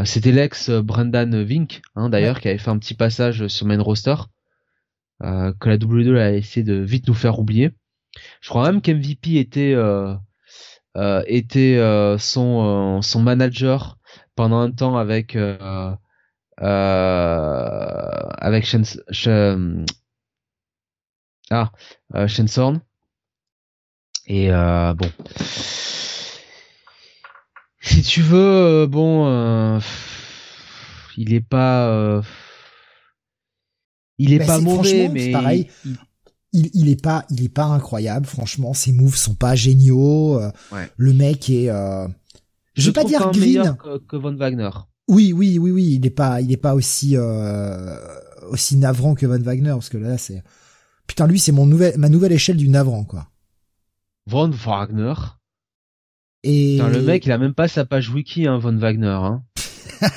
c'était 0.06 0.32
l'ex 0.32 0.70
Brendan 0.70 1.44
Vink, 1.44 1.82
hein, 1.96 2.10
d'ailleurs, 2.10 2.40
qui 2.40 2.48
avait 2.48 2.58
fait 2.58 2.72
un 2.72 2.78
petit 2.78 2.94
passage 2.94 3.48
sur 3.48 3.66
main 3.66 3.82
roster 3.82 4.16
que 5.22 5.70
la 5.70 5.76
WWE 5.76 6.18
a 6.18 6.32
essayé 6.32 6.64
de 6.64 6.76
vite 6.76 7.08
nous 7.08 7.14
faire 7.14 7.40
oublier. 7.40 7.72
Je 8.42 8.50
crois 8.50 8.72
même 8.72 8.82
qu'MVP 8.82 9.36
était 9.38 9.76
était 11.28 12.16
son 12.18 13.02
son 13.02 13.22
manager 13.22 13.98
pendant 14.36 14.60
un 14.60 14.72
temps 14.72 14.98
avec 14.98 15.36
euh, 15.36 15.96
euh, 16.62 18.20
avec 18.38 18.66
Shen, 18.66 18.84
Shen, 19.12 19.86
ah 21.50 21.72
euh, 22.16 22.28
Shensorn 22.28 22.82
et 24.26 24.52
euh, 24.52 24.94
bon 24.94 25.12
si 27.84 28.02
tu 28.02 28.22
veux 28.22 28.88
bon 28.88 29.28
euh, 29.28 29.80
il 31.18 31.34
est 31.34 31.48
pas 31.48 31.88
euh, 31.90 32.22
il 34.18 34.34
est 34.34 34.40
bah 34.40 34.48
pas 34.48 34.60
mauvais 34.60 35.10
mais 35.10 35.32
pareil 35.32 35.70
il, 36.54 36.70
il 36.74 36.90
est 36.90 37.02
pas 37.02 37.26
il 37.30 37.44
est 37.44 37.54
pas 37.54 37.66
incroyable 37.66 38.26
franchement 38.26 38.74
ses 38.74 38.92
moves 38.92 39.16
sont 39.16 39.36
pas 39.36 39.56
géniaux 39.56 40.40
ouais. 40.72 40.90
le 40.98 41.14
mec 41.14 41.50
est 41.50 41.70
je, 42.76 42.88
veux 42.88 42.94
pas 42.94 43.04
dire 43.04 43.30
green 43.32 43.78
que, 43.78 44.00
que, 44.00 44.16
Von 44.16 44.36
Wagner. 44.36 44.70
Oui, 45.08 45.34
oui, 45.34 45.60
oui, 45.60 45.72
oui, 45.72 45.96
il 45.96 46.06
est 46.06 46.12
pas, 46.12 46.42
il 46.42 46.52
est 46.52 46.58
pas 46.58 46.74
aussi 46.74 47.16
euh, 47.16 47.98
aussi 48.50 48.78
navrant 48.78 49.16
que 49.16 49.26
Von 49.26 49.40
Wagner 49.40 49.72
parce 49.72 49.90
que 49.90 49.98
là 49.98 50.18
c'est 50.18 50.44
putain 51.08 51.28
lui 51.28 51.40
c'est 51.40 51.52
mon 51.52 51.66
nouvelle 51.66 51.98
ma 51.98 52.10
nouvelle 52.10 52.32
échelle 52.32 52.58
du 52.58 52.70
navrant 52.70 53.04
quoi. 53.04 53.30
Von 54.26 54.50
Wagner? 54.50 55.14
Et 56.44 56.78
putain, 56.78 56.90
le 56.90 57.02
mec 57.02 57.26
il 57.26 57.32
a 57.32 57.38
même 57.38 57.54
pas 57.54 57.68
sa 57.68 57.86
page 57.86 58.10
wiki 58.10 58.48
hein 58.48 58.58
Von 58.58 58.78
Wagner 58.78 59.08
hein. 59.08 59.44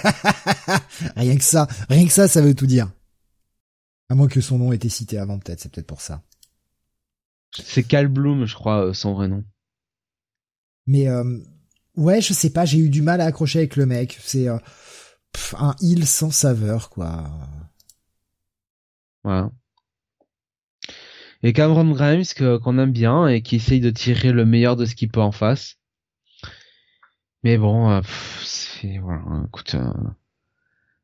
rien 1.16 1.36
que 1.36 1.44
ça, 1.44 1.68
rien 1.88 2.06
que 2.06 2.12
ça 2.12 2.26
ça 2.28 2.40
veut 2.40 2.54
tout 2.54 2.66
dire. 2.66 2.90
À 4.08 4.14
moins 4.14 4.28
que 4.28 4.40
son 4.40 4.58
nom 4.58 4.72
ait 4.72 4.76
été 4.76 4.88
cité 4.88 5.18
avant 5.18 5.38
peut-être, 5.38 5.60
c'est 5.60 5.70
peut-être 5.70 5.86
pour 5.86 6.00
ça. 6.00 6.22
C'est 7.52 7.84
Cal 7.84 8.08
Bloom 8.08 8.46
je 8.46 8.54
crois 8.54 8.86
euh, 8.86 8.92
son 8.92 9.14
vrai 9.14 9.28
nom. 9.28 9.44
Mais 10.86 11.08
euh, 11.08 11.38
Ouais, 11.96 12.20
je 12.20 12.34
sais 12.34 12.50
pas, 12.50 12.66
j'ai 12.66 12.78
eu 12.78 12.90
du 12.90 13.00
mal 13.00 13.20
à 13.20 13.24
accrocher 13.24 13.60
avec 13.60 13.76
le 13.76 13.86
mec. 13.86 14.18
C'est 14.20 14.48
euh, 14.48 14.58
un 15.58 15.74
heal 15.80 16.06
sans 16.06 16.30
saveur, 16.30 16.90
quoi. 16.90 17.30
Voilà. 19.24 19.50
Et 21.42 21.52
Cameron 21.52 21.90
Grimes 21.92 22.24
qu'on 22.36 22.78
aime 22.78 22.92
bien 22.92 23.26
et 23.28 23.42
qui 23.42 23.56
essaye 23.56 23.80
de 23.80 23.90
tirer 23.90 24.32
le 24.32 24.44
meilleur 24.44 24.76
de 24.76 24.84
ce 24.84 24.94
qu'il 24.94 25.10
peut 25.10 25.20
en 25.20 25.32
face. 25.32 25.76
Mais 27.46 27.58
bon, 27.58 27.88
euh, 27.88 28.00
c'est 28.42 28.98
voilà, 28.98 29.22
écoute, 29.46 29.76
euh, 29.76 29.92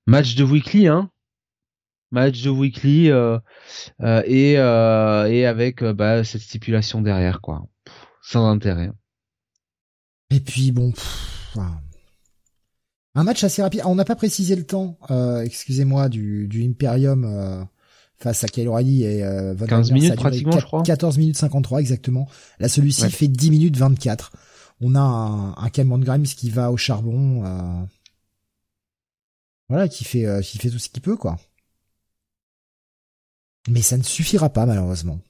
match 0.08 0.34
de 0.34 0.42
weekly, 0.42 0.88
hein. 0.88 1.08
Match 2.10 2.42
de 2.42 2.50
weekly 2.50 3.12
euh, 3.12 3.38
euh 4.00 4.22
et 4.26 4.54
et 4.54 5.46
avec 5.46 5.84
bah, 5.84 6.24
cette 6.24 6.40
stipulation 6.40 7.00
derrière, 7.00 7.40
quoi. 7.42 7.62
sans 8.22 8.44
intérêt. 8.50 8.90
Et 10.30 10.40
puis 10.40 10.72
bon, 10.72 10.92
un 13.14 13.22
match 13.22 13.44
assez 13.44 13.62
rapide. 13.62 13.82
Ah, 13.84 13.88
on 13.88 13.94
n'a 13.94 14.04
pas 14.04 14.16
précisé 14.16 14.56
le 14.56 14.66
temps, 14.66 14.98
excusez-moi, 15.44 16.08
du, 16.08 16.48
du 16.48 16.64
Imperium 16.64 17.68
face 18.22 18.44
à 18.44 18.48
Kyle 18.48 18.68
O'Reilly 18.68 19.04
et 19.04 19.24
euh, 19.24 19.54
15 19.54 19.92
minutes 19.92 20.16
pratiquement, 20.16 20.52
4, 20.52 20.60
je 20.60 20.66
crois. 20.66 20.82
14 20.82 21.18
minutes 21.18 21.36
53 21.36 21.80
exactement. 21.80 22.28
Là, 22.58 22.68
celui-ci 22.68 23.10
fait 23.10 23.28
10 23.28 23.50
minutes 23.50 23.76
24. 23.76 24.32
On 24.82 24.94
a 24.94 25.00
un, 25.00 25.52
un 25.56 25.70
Cameron 25.70 25.98
Grimes 25.98 26.24
qui 26.24 26.50
va 26.50 26.70
au 26.70 26.76
charbon, 26.76 27.44
euh, 27.44 27.84
voilà, 29.68 29.88
qui 29.88 30.04
fait, 30.04 30.26
euh, 30.26 30.42
qui 30.42 30.58
fait 30.58 30.70
tout 30.70 30.78
ce 30.78 30.88
qu'il 30.88 31.02
peut, 31.02 31.16
quoi. 31.16 31.38
Mais 33.68 33.82
ça 33.82 33.96
ne 33.96 34.02
suffira 34.02 34.50
pas 34.50 34.66
malheureusement. 34.66 35.20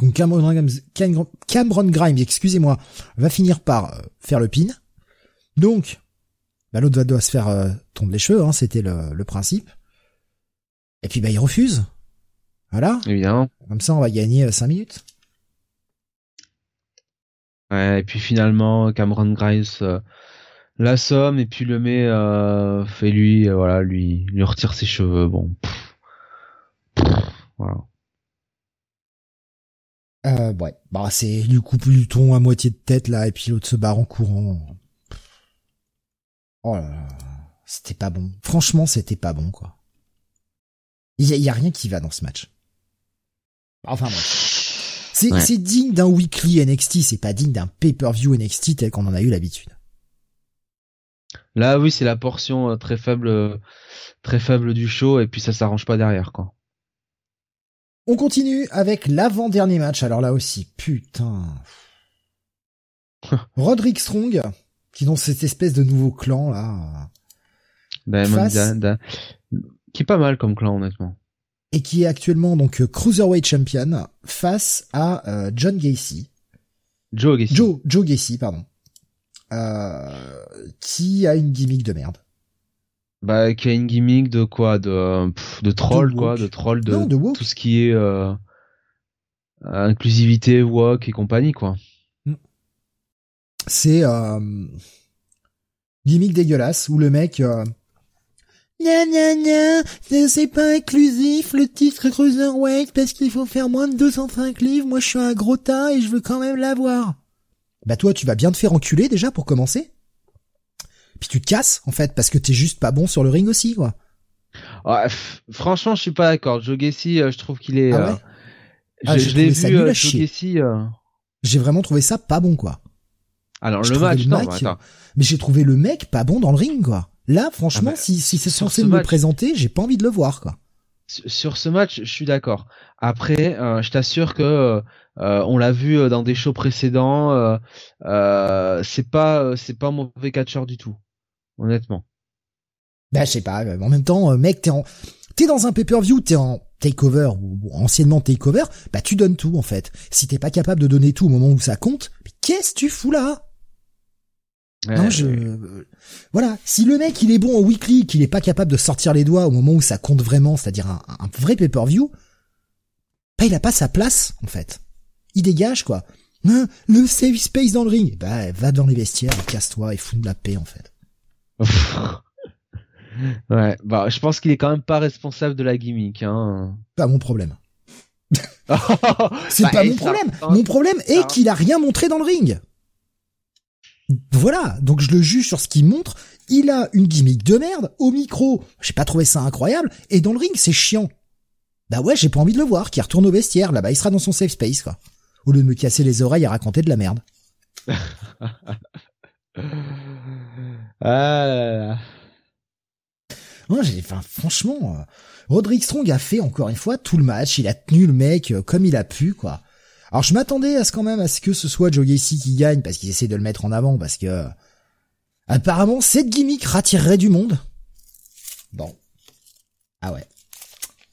Donc 0.00 0.14
Cameron 0.14 0.52
Grimes, 0.52 1.26
Cameron 1.46 1.84
Grimes, 1.84 2.18
excusez-moi, 2.18 2.78
va 3.16 3.30
finir 3.30 3.60
par 3.60 3.94
euh, 3.94 4.02
faire 4.20 4.40
le 4.40 4.48
pin. 4.48 4.66
Donc, 5.56 6.00
bah, 6.72 6.80
l'autre 6.80 7.02
doit 7.04 7.20
se 7.20 7.30
faire 7.30 7.48
euh, 7.48 7.70
tomber 7.94 8.12
les 8.12 8.18
cheveux, 8.18 8.42
hein, 8.42 8.52
c'était 8.52 8.82
le, 8.82 9.12
le, 9.12 9.24
principe. 9.24 9.70
Et 11.02 11.08
puis 11.08 11.20
bah 11.20 11.30
il 11.30 11.38
refuse. 11.38 11.84
Voilà. 12.70 13.00
Évidemment. 13.06 13.48
Comme 13.68 13.80
ça, 13.80 13.94
on 13.94 14.00
va 14.00 14.10
gagner 14.10 14.50
5 14.50 14.64
euh, 14.64 14.68
minutes. 14.68 15.04
Ouais, 17.72 18.00
et 18.00 18.02
puis 18.04 18.20
finalement, 18.20 18.92
Cameron 18.92 19.32
Grimes 19.32 19.64
euh, 19.80 19.98
l'assomme 20.78 21.38
et 21.38 21.46
puis 21.46 21.64
le 21.64 21.78
met, 21.80 22.04
euh, 22.06 22.84
fait 22.84 23.10
lui, 23.10 23.48
voilà, 23.48 23.82
lui, 23.82 24.26
lui 24.26 24.44
retire 24.44 24.74
ses 24.74 24.86
cheveux. 24.86 25.26
Bon, 25.26 25.54
voilà. 27.58 27.76
Euh, 30.26 30.52
ouais, 30.52 30.74
bah 30.92 31.08
c'est 31.10 31.42
du 31.42 31.60
coup 31.60 31.78
plus 31.78 32.06
ton 32.06 32.34
à 32.34 32.40
moitié 32.40 32.70
de 32.70 32.76
tête 32.76 33.08
là, 33.08 33.26
et 33.26 33.32
puis 33.32 33.50
l'autre 33.50 33.66
se 33.66 33.74
barre 33.76 33.98
en 33.98 34.04
courant. 34.04 34.76
Oh 36.62 36.76
là 36.76 36.82
là, 36.82 37.08
c'était 37.66 37.94
pas 37.94 38.10
bon. 38.10 38.30
Franchement, 38.42 38.86
c'était 38.86 39.16
pas 39.16 39.32
bon 39.32 39.50
quoi. 39.50 39.78
Il 41.18 41.26
y, 41.28 41.48
a 41.48 41.52
rien 41.52 41.70
qui 41.70 41.88
va 41.88 42.00
dans 42.00 42.10
ce 42.10 42.24
match. 42.24 42.50
Enfin 43.84 44.06
bref. 44.06 44.71
C'est 45.40 45.58
digne 45.58 45.92
d'un 45.92 46.06
weekly 46.06 46.64
NXT, 46.64 47.02
c'est 47.02 47.20
pas 47.20 47.32
digne 47.32 47.52
d'un 47.52 47.66
pay-per-view 47.66 48.36
NXT 48.36 48.76
tel 48.76 48.90
qu'on 48.90 49.06
en 49.06 49.14
a 49.14 49.20
eu 49.20 49.30
l'habitude. 49.30 49.70
Là, 51.54 51.78
oui, 51.78 51.90
c'est 51.90 52.04
la 52.04 52.16
portion 52.16 52.70
euh, 52.70 52.76
très 52.76 52.96
faible, 52.96 53.28
euh, 53.28 53.56
très 54.22 54.38
faible 54.38 54.74
du 54.74 54.88
show, 54.88 55.20
et 55.20 55.26
puis 55.26 55.40
ça 55.40 55.52
s'arrange 55.52 55.84
pas 55.84 55.96
derrière, 55.96 56.32
quoi. 56.32 56.54
On 58.06 58.16
continue 58.16 58.66
avec 58.70 59.06
l'avant-dernier 59.06 59.78
match. 59.78 60.02
Alors 60.02 60.20
là 60.20 60.32
aussi, 60.32 60.66
putain. 60.76 61.44
Roderick 63.54 64.00
Strong, 64.00 64.42
qui 64.92 65.04
dans 65.04 65.14
cette 65.14 65.44
espèce 65.44 65.72
de 65.72 65.84
nouveau 65.84 66.10
clan 66.10 66.50
là. 66.50 67.10
Ben, 68.06 68.26
qui 69.92 70.02
est 70.02 70.06
pas 70.06 70.18
mal 70.18 70.36
comme 70.36 70.56
clan 70.56 70.76
honnêtement. 70.76 71.16
Et 71.72 71.80
qui 71.80 72.02
est 72.02 72.06
actuellement 72.06 72.56
donc 72.56 72.80
euh, 72.80 72.86
cruiserweight 72.86 73.46
champion 73.46 74.06
face 74.24 74.86
à 74.92 75.28
euh, 75.28 75.50
John 75.54 75.78
Gacy. 75.78 76.28
Joe 77.12 77.38
Gacy. 77.38 77.54
Joe, 77.54 77.80
Joe 77.84 78.04
Gacy, 78.04 78.38
pardon. 78.38 78.64
Euh, 79.52 80.44
qui 80.80 81.26
a 81.26 81.34
une 81.34 81.52
gimmick 81.52 81.82
de 81.82 81.92
merde. 81.92 82.18
Bah, 83.22 83.54
qui 83.54 83.68
a 83.68 83.72
une 83.72 83.86
gimmick 83.86 84.30
de 84.30 84.44
quoi, 84.44 84.78
de 84.78 85.32
de 85.62 85.70
troll 85.70 86.12
quoi, 86.14 86.36
de 86.36 86.48
troll 86.48 86.82
de, 86.82 87.32
tout 87.34 87.44
ce 87.44 87.54
qui 87.54 87.84
est 87.84 87.92
euh, 87.92 88.34
inclusivité, 89.62 90.62
walk 90.62 91.08
et 91.08 91.12
compagnie 91.12 91.52
quoi. 91.52 91.76
Mm. 92.26 92.34
C'est 93.68 94.02
euh, 94.02 94.40
gimmick 96.04 96.32
dégueulasse 96.32 96.88
où 96.88 96.98
le 96.98 97.10
mec 97.10 97.38
euh, 97.38 97.64
Nya 98.82 99.06
nya 99.06 99.34
nya, 99.34 99.82
c'est 100.28 100.48
pas 100.48 100.74
inclusif 100.74 101.52
le 101.52 101.68
titre 101.68 102.08
Cruiserweight 102.08 102.92
parce 102.92 103.12
qu'il 103.12 103.30
faut 103.30 103.46
faire 103.46 103.68
moins 103.68 103.86
de 103.86 103.96
205 103.96 104.60
livres, 104.60 104.86
moi 104.86 104.98
je 104.98 105.06
suis 105.06 105.18
un 105.18 105.34
gros 105.34 105.56
tas 105.56 105.92
et 105.92 106.00
je 106.00 106.08
veux 106.08 106.20
quand 106.20 106.40
même 106.40 106.56
l'avoir. 106.56 107.14
Bah 107.86 107.96
toi 107.96 108.12
tu 108.12 108.26
vas 108.26 108.34
bien 108.34 108.50
te 108.50 108.56
faire 108.56 108.72
enculer 108.72 109.08
déjà 109.08 109.30
pour 109.30 109.44
commencer. 109.44 109.92
Puis 111.20 111.28
tu 111.28 111.40
te 111.40 111.46
casses 111.46 111.82
en 111.86 111.92
fait 111.92 112.14
parce 112.14 112.30
que 112.30 112.38
t'es 112.38 112.52
juste 112.52 112.80
pas 112.80 112.90
bon 112.90 113.06
sur 113.06 113.22
le 113.22 113.30
ring 113.30 113.48
aussi 113.48 113.74
quoi. 113.74 113.94
Ouais, 114.84 115.06
franchement 115.50 115.94
je 115.94 116.02
suis 116.02 116.10
pas 116.10 116.30
d'accord. 116.30 116.60
Joe 116.60 116.76
Gacy, 116.76 117.20
euh, 117.20 117.30
je 117.30 117.38
trouve 117.38 117.58
qu'il 117.58 117.78
est... 117.78 117.92
Ah 117.92 118.08
euh, 118.08 118.14
ah, 119.06 119.18
je 119.18 119.30
l'ai 119.36 119.50
vu, 119.50 119.66
euh, 119.66 119.94
Joe 119.94 120.14
Gacy... 120.14 120.58
J'ai 121.42 121.58
vraiment 121.58 121.82
trouvé 121.82 122.00
ça 122.00 122.18
pas 122.18 122.40
bon 122.40 122.56
quoi. 122.56 122.80
Alors 123.60 123.82
le 123.82 123.98
match, 123.98 124.26
non, 124.26 124.38
attends. 124.38 124.78
Mais 125.16 125.24
j'ai 125.24 125.38
trouvé 125.38 125.62
le 125.62 125.76
mec 125.76 126.10
pas 126.10 126.24
bon 126.24 126.40
dans 126.40 126.50
le 126.50 126.56
ring 126.56 126.84
quoi. 126.84 127.11
Là, 127.28 127.50
franchement, 127.52 127.92
ah 127.92 127.96
bah, 127.96 128.00
si, 128.00 128.20
si 128.20 128.38
c'est 128.38 128.50
censé 128.50 128.84
me 128.84 128.96
le 128.96 129.02
présenter, 129.02 129.54
j'ai 129.54 129.68
pas 129.68 129.82
envie 129.82 129.96
de 129.96 130.02
le 130.02 130.10
voir, 130.10 130.40
quoi. 130.40 130.56
Sur 131.06 131.56
ce 131.56 131.68
match, 131.68 132.00
je 132.02 132.10
suis 132.10 132.24
d'accord. 132.24 132.66
Après, 132.98 133.58
euh, 133.58 133.82
je 133.82 133.90
t'assure 133.90 134.34
que 134.34 134.82
euh, 135.18 135.44
on 135.46 135.58
l'a 135.58 135.72
vu 135.72 135.98
euh, 135.98 136.08
dans 136.08 136.22
des 136.22 136.34
shows 136.34 136.52
précédents. 136.52 137.58
c'est 138.00 139.10
pas, 139.10 139.56
c'est 139.56 139.78
pas 139.78 139.88
un 139.88 139.92
mauvais 139.92 140.32
catcheur 140.32 140.66
du 140.66 140.76
tout, 140.76 140.96
honnêtement. 141.58 142.04
Bah, 143.12 143.24
je 143.24 143.30
sais 143.30 143.40
pas. 143.42 143.64
En 143.78 143.88
même 143.88 144.04
temps, 144.04 144.36
mec, 144.38 144.62
t'es 144.62 144.70
en, 144.70 144.84
t'es 145.36 145.46
dans 145.46 145.66
un 145.66 145.72
pay-per-view, 145.72 146.20
t'es 146.20 146.36
en 146.36 146.62
takeover 146.80 147.30
ou 147.40 147.70
anciennement 147.72 148.20
takeover. 148.20 148.64
Bah, 148.92 149.02
tu 149.02 149.16
donnes 149.16 149.36
tout 149.36 149.56
en 149.56 149.62
fait. 149.62 149.92
Si 150.10 150.26
t'es 150.26 150.38
pas 150.38 150.50
capable 150.50 150.80
de 150.80 150.86
donner 150.86 151.12
tout 151.12 151.26
au 151.26 151.28
moment 151.28 151.48
où 151.48 151.60
ça 151.60 151.76
compte, 151.76 152.10
qu'est-ce 152.40 152.72
que 152.72 152.78
tu 152.78 152.88
fous 152.88 153.10
là? 153.10 153.51
Non, 154.88 155.10
je 155.10 155.26
voilà. 156.32 156.58
Si 156.64 156.84
le 156.84 156.98
mec 156.98 157.22
il 157.22 157.30
est 157.30 157.38
bon 157.38 157.56
en 157.56 157.60
weekly, 157.60 158.06
qu'il 158.06 158.22
est 158.22 158.28
pas 158.28 158.40
capable 158.40 158.70
de 158.70 158.76
sortir 158.76 159.12
les 159.12 159.24
doigts 159.24 159.46
au 159.46 159.50
moment 159.50 159.72
où 159.72 159.80
ça 159.80 159.98
compte 159.98 160.22
vraiment, 160.22 160.56
c'est-à-dire 160.56 160.86
un, 160.88 161.30
vrai 161.38 161.54
pay-per-view, 161.54 162.10
bah 163.38 163.44
il 163.44 163.54
a 163.54 163.60
pas 163.60 163.70
sa 163.70 163.88
place 163.88 164.34
en 164.42 164.48
fait. 164.48 164.80
Il 165.34 165.42
dégage 165.42 165.84
quoi. 165.84 166.02
Hein, 166.44 166.66
le 166.88 167.06
safe 167.06 167.36
space 167.36 167.72
dans 167.72 167.84
le 167.84 167.90
ring, 167.90 168.18
bah 168.18 168.50
va 168.50 168.72
dans 168.72 168.86
les 168.86 168.96
vestiaires, 168.96 169.46
casse-toi 169.46 169.94
et 169.94 169.96
fous 169.96 170.16
de 170.16 170.26
la 170.26 170.34
paix 170.34 170.56
en 170.56 170.64
fait. 170.64 170.92
ouais, 173.50 173.76
bah 173.84 174.08
je 174.08 174.18
pense 174.18 174.40
qu'il 174.40 174.50
est 174.50 174.56
quand 174.56 174.70
même 174.70 174.82
pas 174.82 174.98
responsable 174.98 175.54
de 175.54 175.62
la 175.62 175.76
gimmick. 175.76 176.24
Hein. 176.24 176.76
Pas 176.96 177.06
mon 177.06 177.20
problème. 177.20 177.56
C'est 179.48 179.62
bah, 179.64 179.70
pas 179.70 179.84
mon 179.84 179.94
problème. 179.94 180.32
Mon 180.50 180.64
problème 180.64 181.00
est 181.06 181.24
qu'il 181.28 181.48
a 181.48 181.54
rien 181.54 181.78
montré 181.78 182.08
dans 182.08 182.18
le 182.18 182.24
ring. 182.24 182.58
Voilà, 184.32 184.78
donc 184.80 185.00
je 185.00 185.10
le 185.10 185.22
juge 185.22 185.46
sur 185.46 185.60
ce 185.60 185.68
qu'il 185.68 185.84
montre. 185.84 186.16
Il 186.48 186.70
a 186.70 186.88
une 186.92 187.06
gimmick 187.06 187.44
de 187.44 187.58
merde 187.58 187.92
au 187.98 188.10
micro. 188.10 188.64
J'ai 188.80 188.92
pas 188.92 189.04
trouvé 189.04 189.24
ça 189.24 189.40
incroyable 189.40 189.90
et 190.10 190.20
dans 190.20 190.32
le 190.32 190.38
ring 190.38 190.52
c'est 190.54 190.72
chiant. 190.72 191.08
Bah 191.90 192.00
ouais, 192.00 192.16
j'ai 192.16 192.28
pas 192.28 192.40
envie 192.40 192.52
de 192.52 192.58
le 192.58 192.64
voir. 192.64 192.90
Qui 192.90 193.00
retourne 193.00 193.26
au 193.26 193.30
vestiaire. 193.30 193.72
Là-bas, 193.72 193.90
il 193.90 193.96
sera 193.96 194.10
dans 194.10 194.18
son 194.18 194.32
safe 194.32 194.52
space 194.52 194.82
quoi. 194.82 194.98
Au 195.46 195.52
lieu 195.52 195.62
de 195.62 195.66
me 195.66 195.74
casser 195.74 196.04
les 196.04 196.22
oreilles 196.22 196.44
et 196.44 196.48
raconter 196.48 196.82
de 196.82 196.88
la 196.88 196.96
merde. 196.96 197.20
ah 201.00 201.98
j'ai, 203.82 204.00
enfin, 204.00 204.20
franchement, 204.22 204.96
euh, 204.98 205.04
Roderick 205.48 205.84
Strong 205.84 206.10
a 206.10 206.18
fait 206.18 206.40
encore 206.40 206.68
une 206.68 206.76
fois 206.76 206.98
tout 206.98 207.16
le 207.16 207.24
match. 207.24 207.58
Il 207.58 207.68
a 207.68 207.74
tenu 207.74 208.06
le 208.06 208.12
mec 208.12 208.50
euh, 208.50 208.62
comme 208.62 208.84
il 208.84 208.96
a 208.96 209.04
pu, 209.04 209.34
quoi. 209.34 209.62
Alors 210.12 210.22
je 210.22 210.34
m'attendais 210.34 210.76
à 210.76 210.84
ce 210.84 210.92
quand 210.92 211.02
même 211.02 211.20
à 211.20 211.26
ce 211.26 211.40
que 211.40 211.54
ce 211.54 211.68
soit 211.68 211.90
Joe 211.90 212.06
Gacy 212.06 212.38
qui 212.38 212.54
gagne 212.54 212.82
parce 212.82 212.98
qu'il 212.98 213.08
essaie 213.08 213.28
de 213.28 213.36
le 213.36 213.42
mettre 213.42 213.64
en 213.64 213.72
avant 213.72 213.96
parce 213.96 214.18
que 214.18 214.44
apparemment 215.48 216.02
cette 216.02 216.28
gimmick 216.28 216.64
rattirerait 216.64 217.16
du 217.16 217.30
monde. 217.30 217.58
Bon. 218.74 218.94
Ah 220.02 220.12
ouais. 220.12 220.26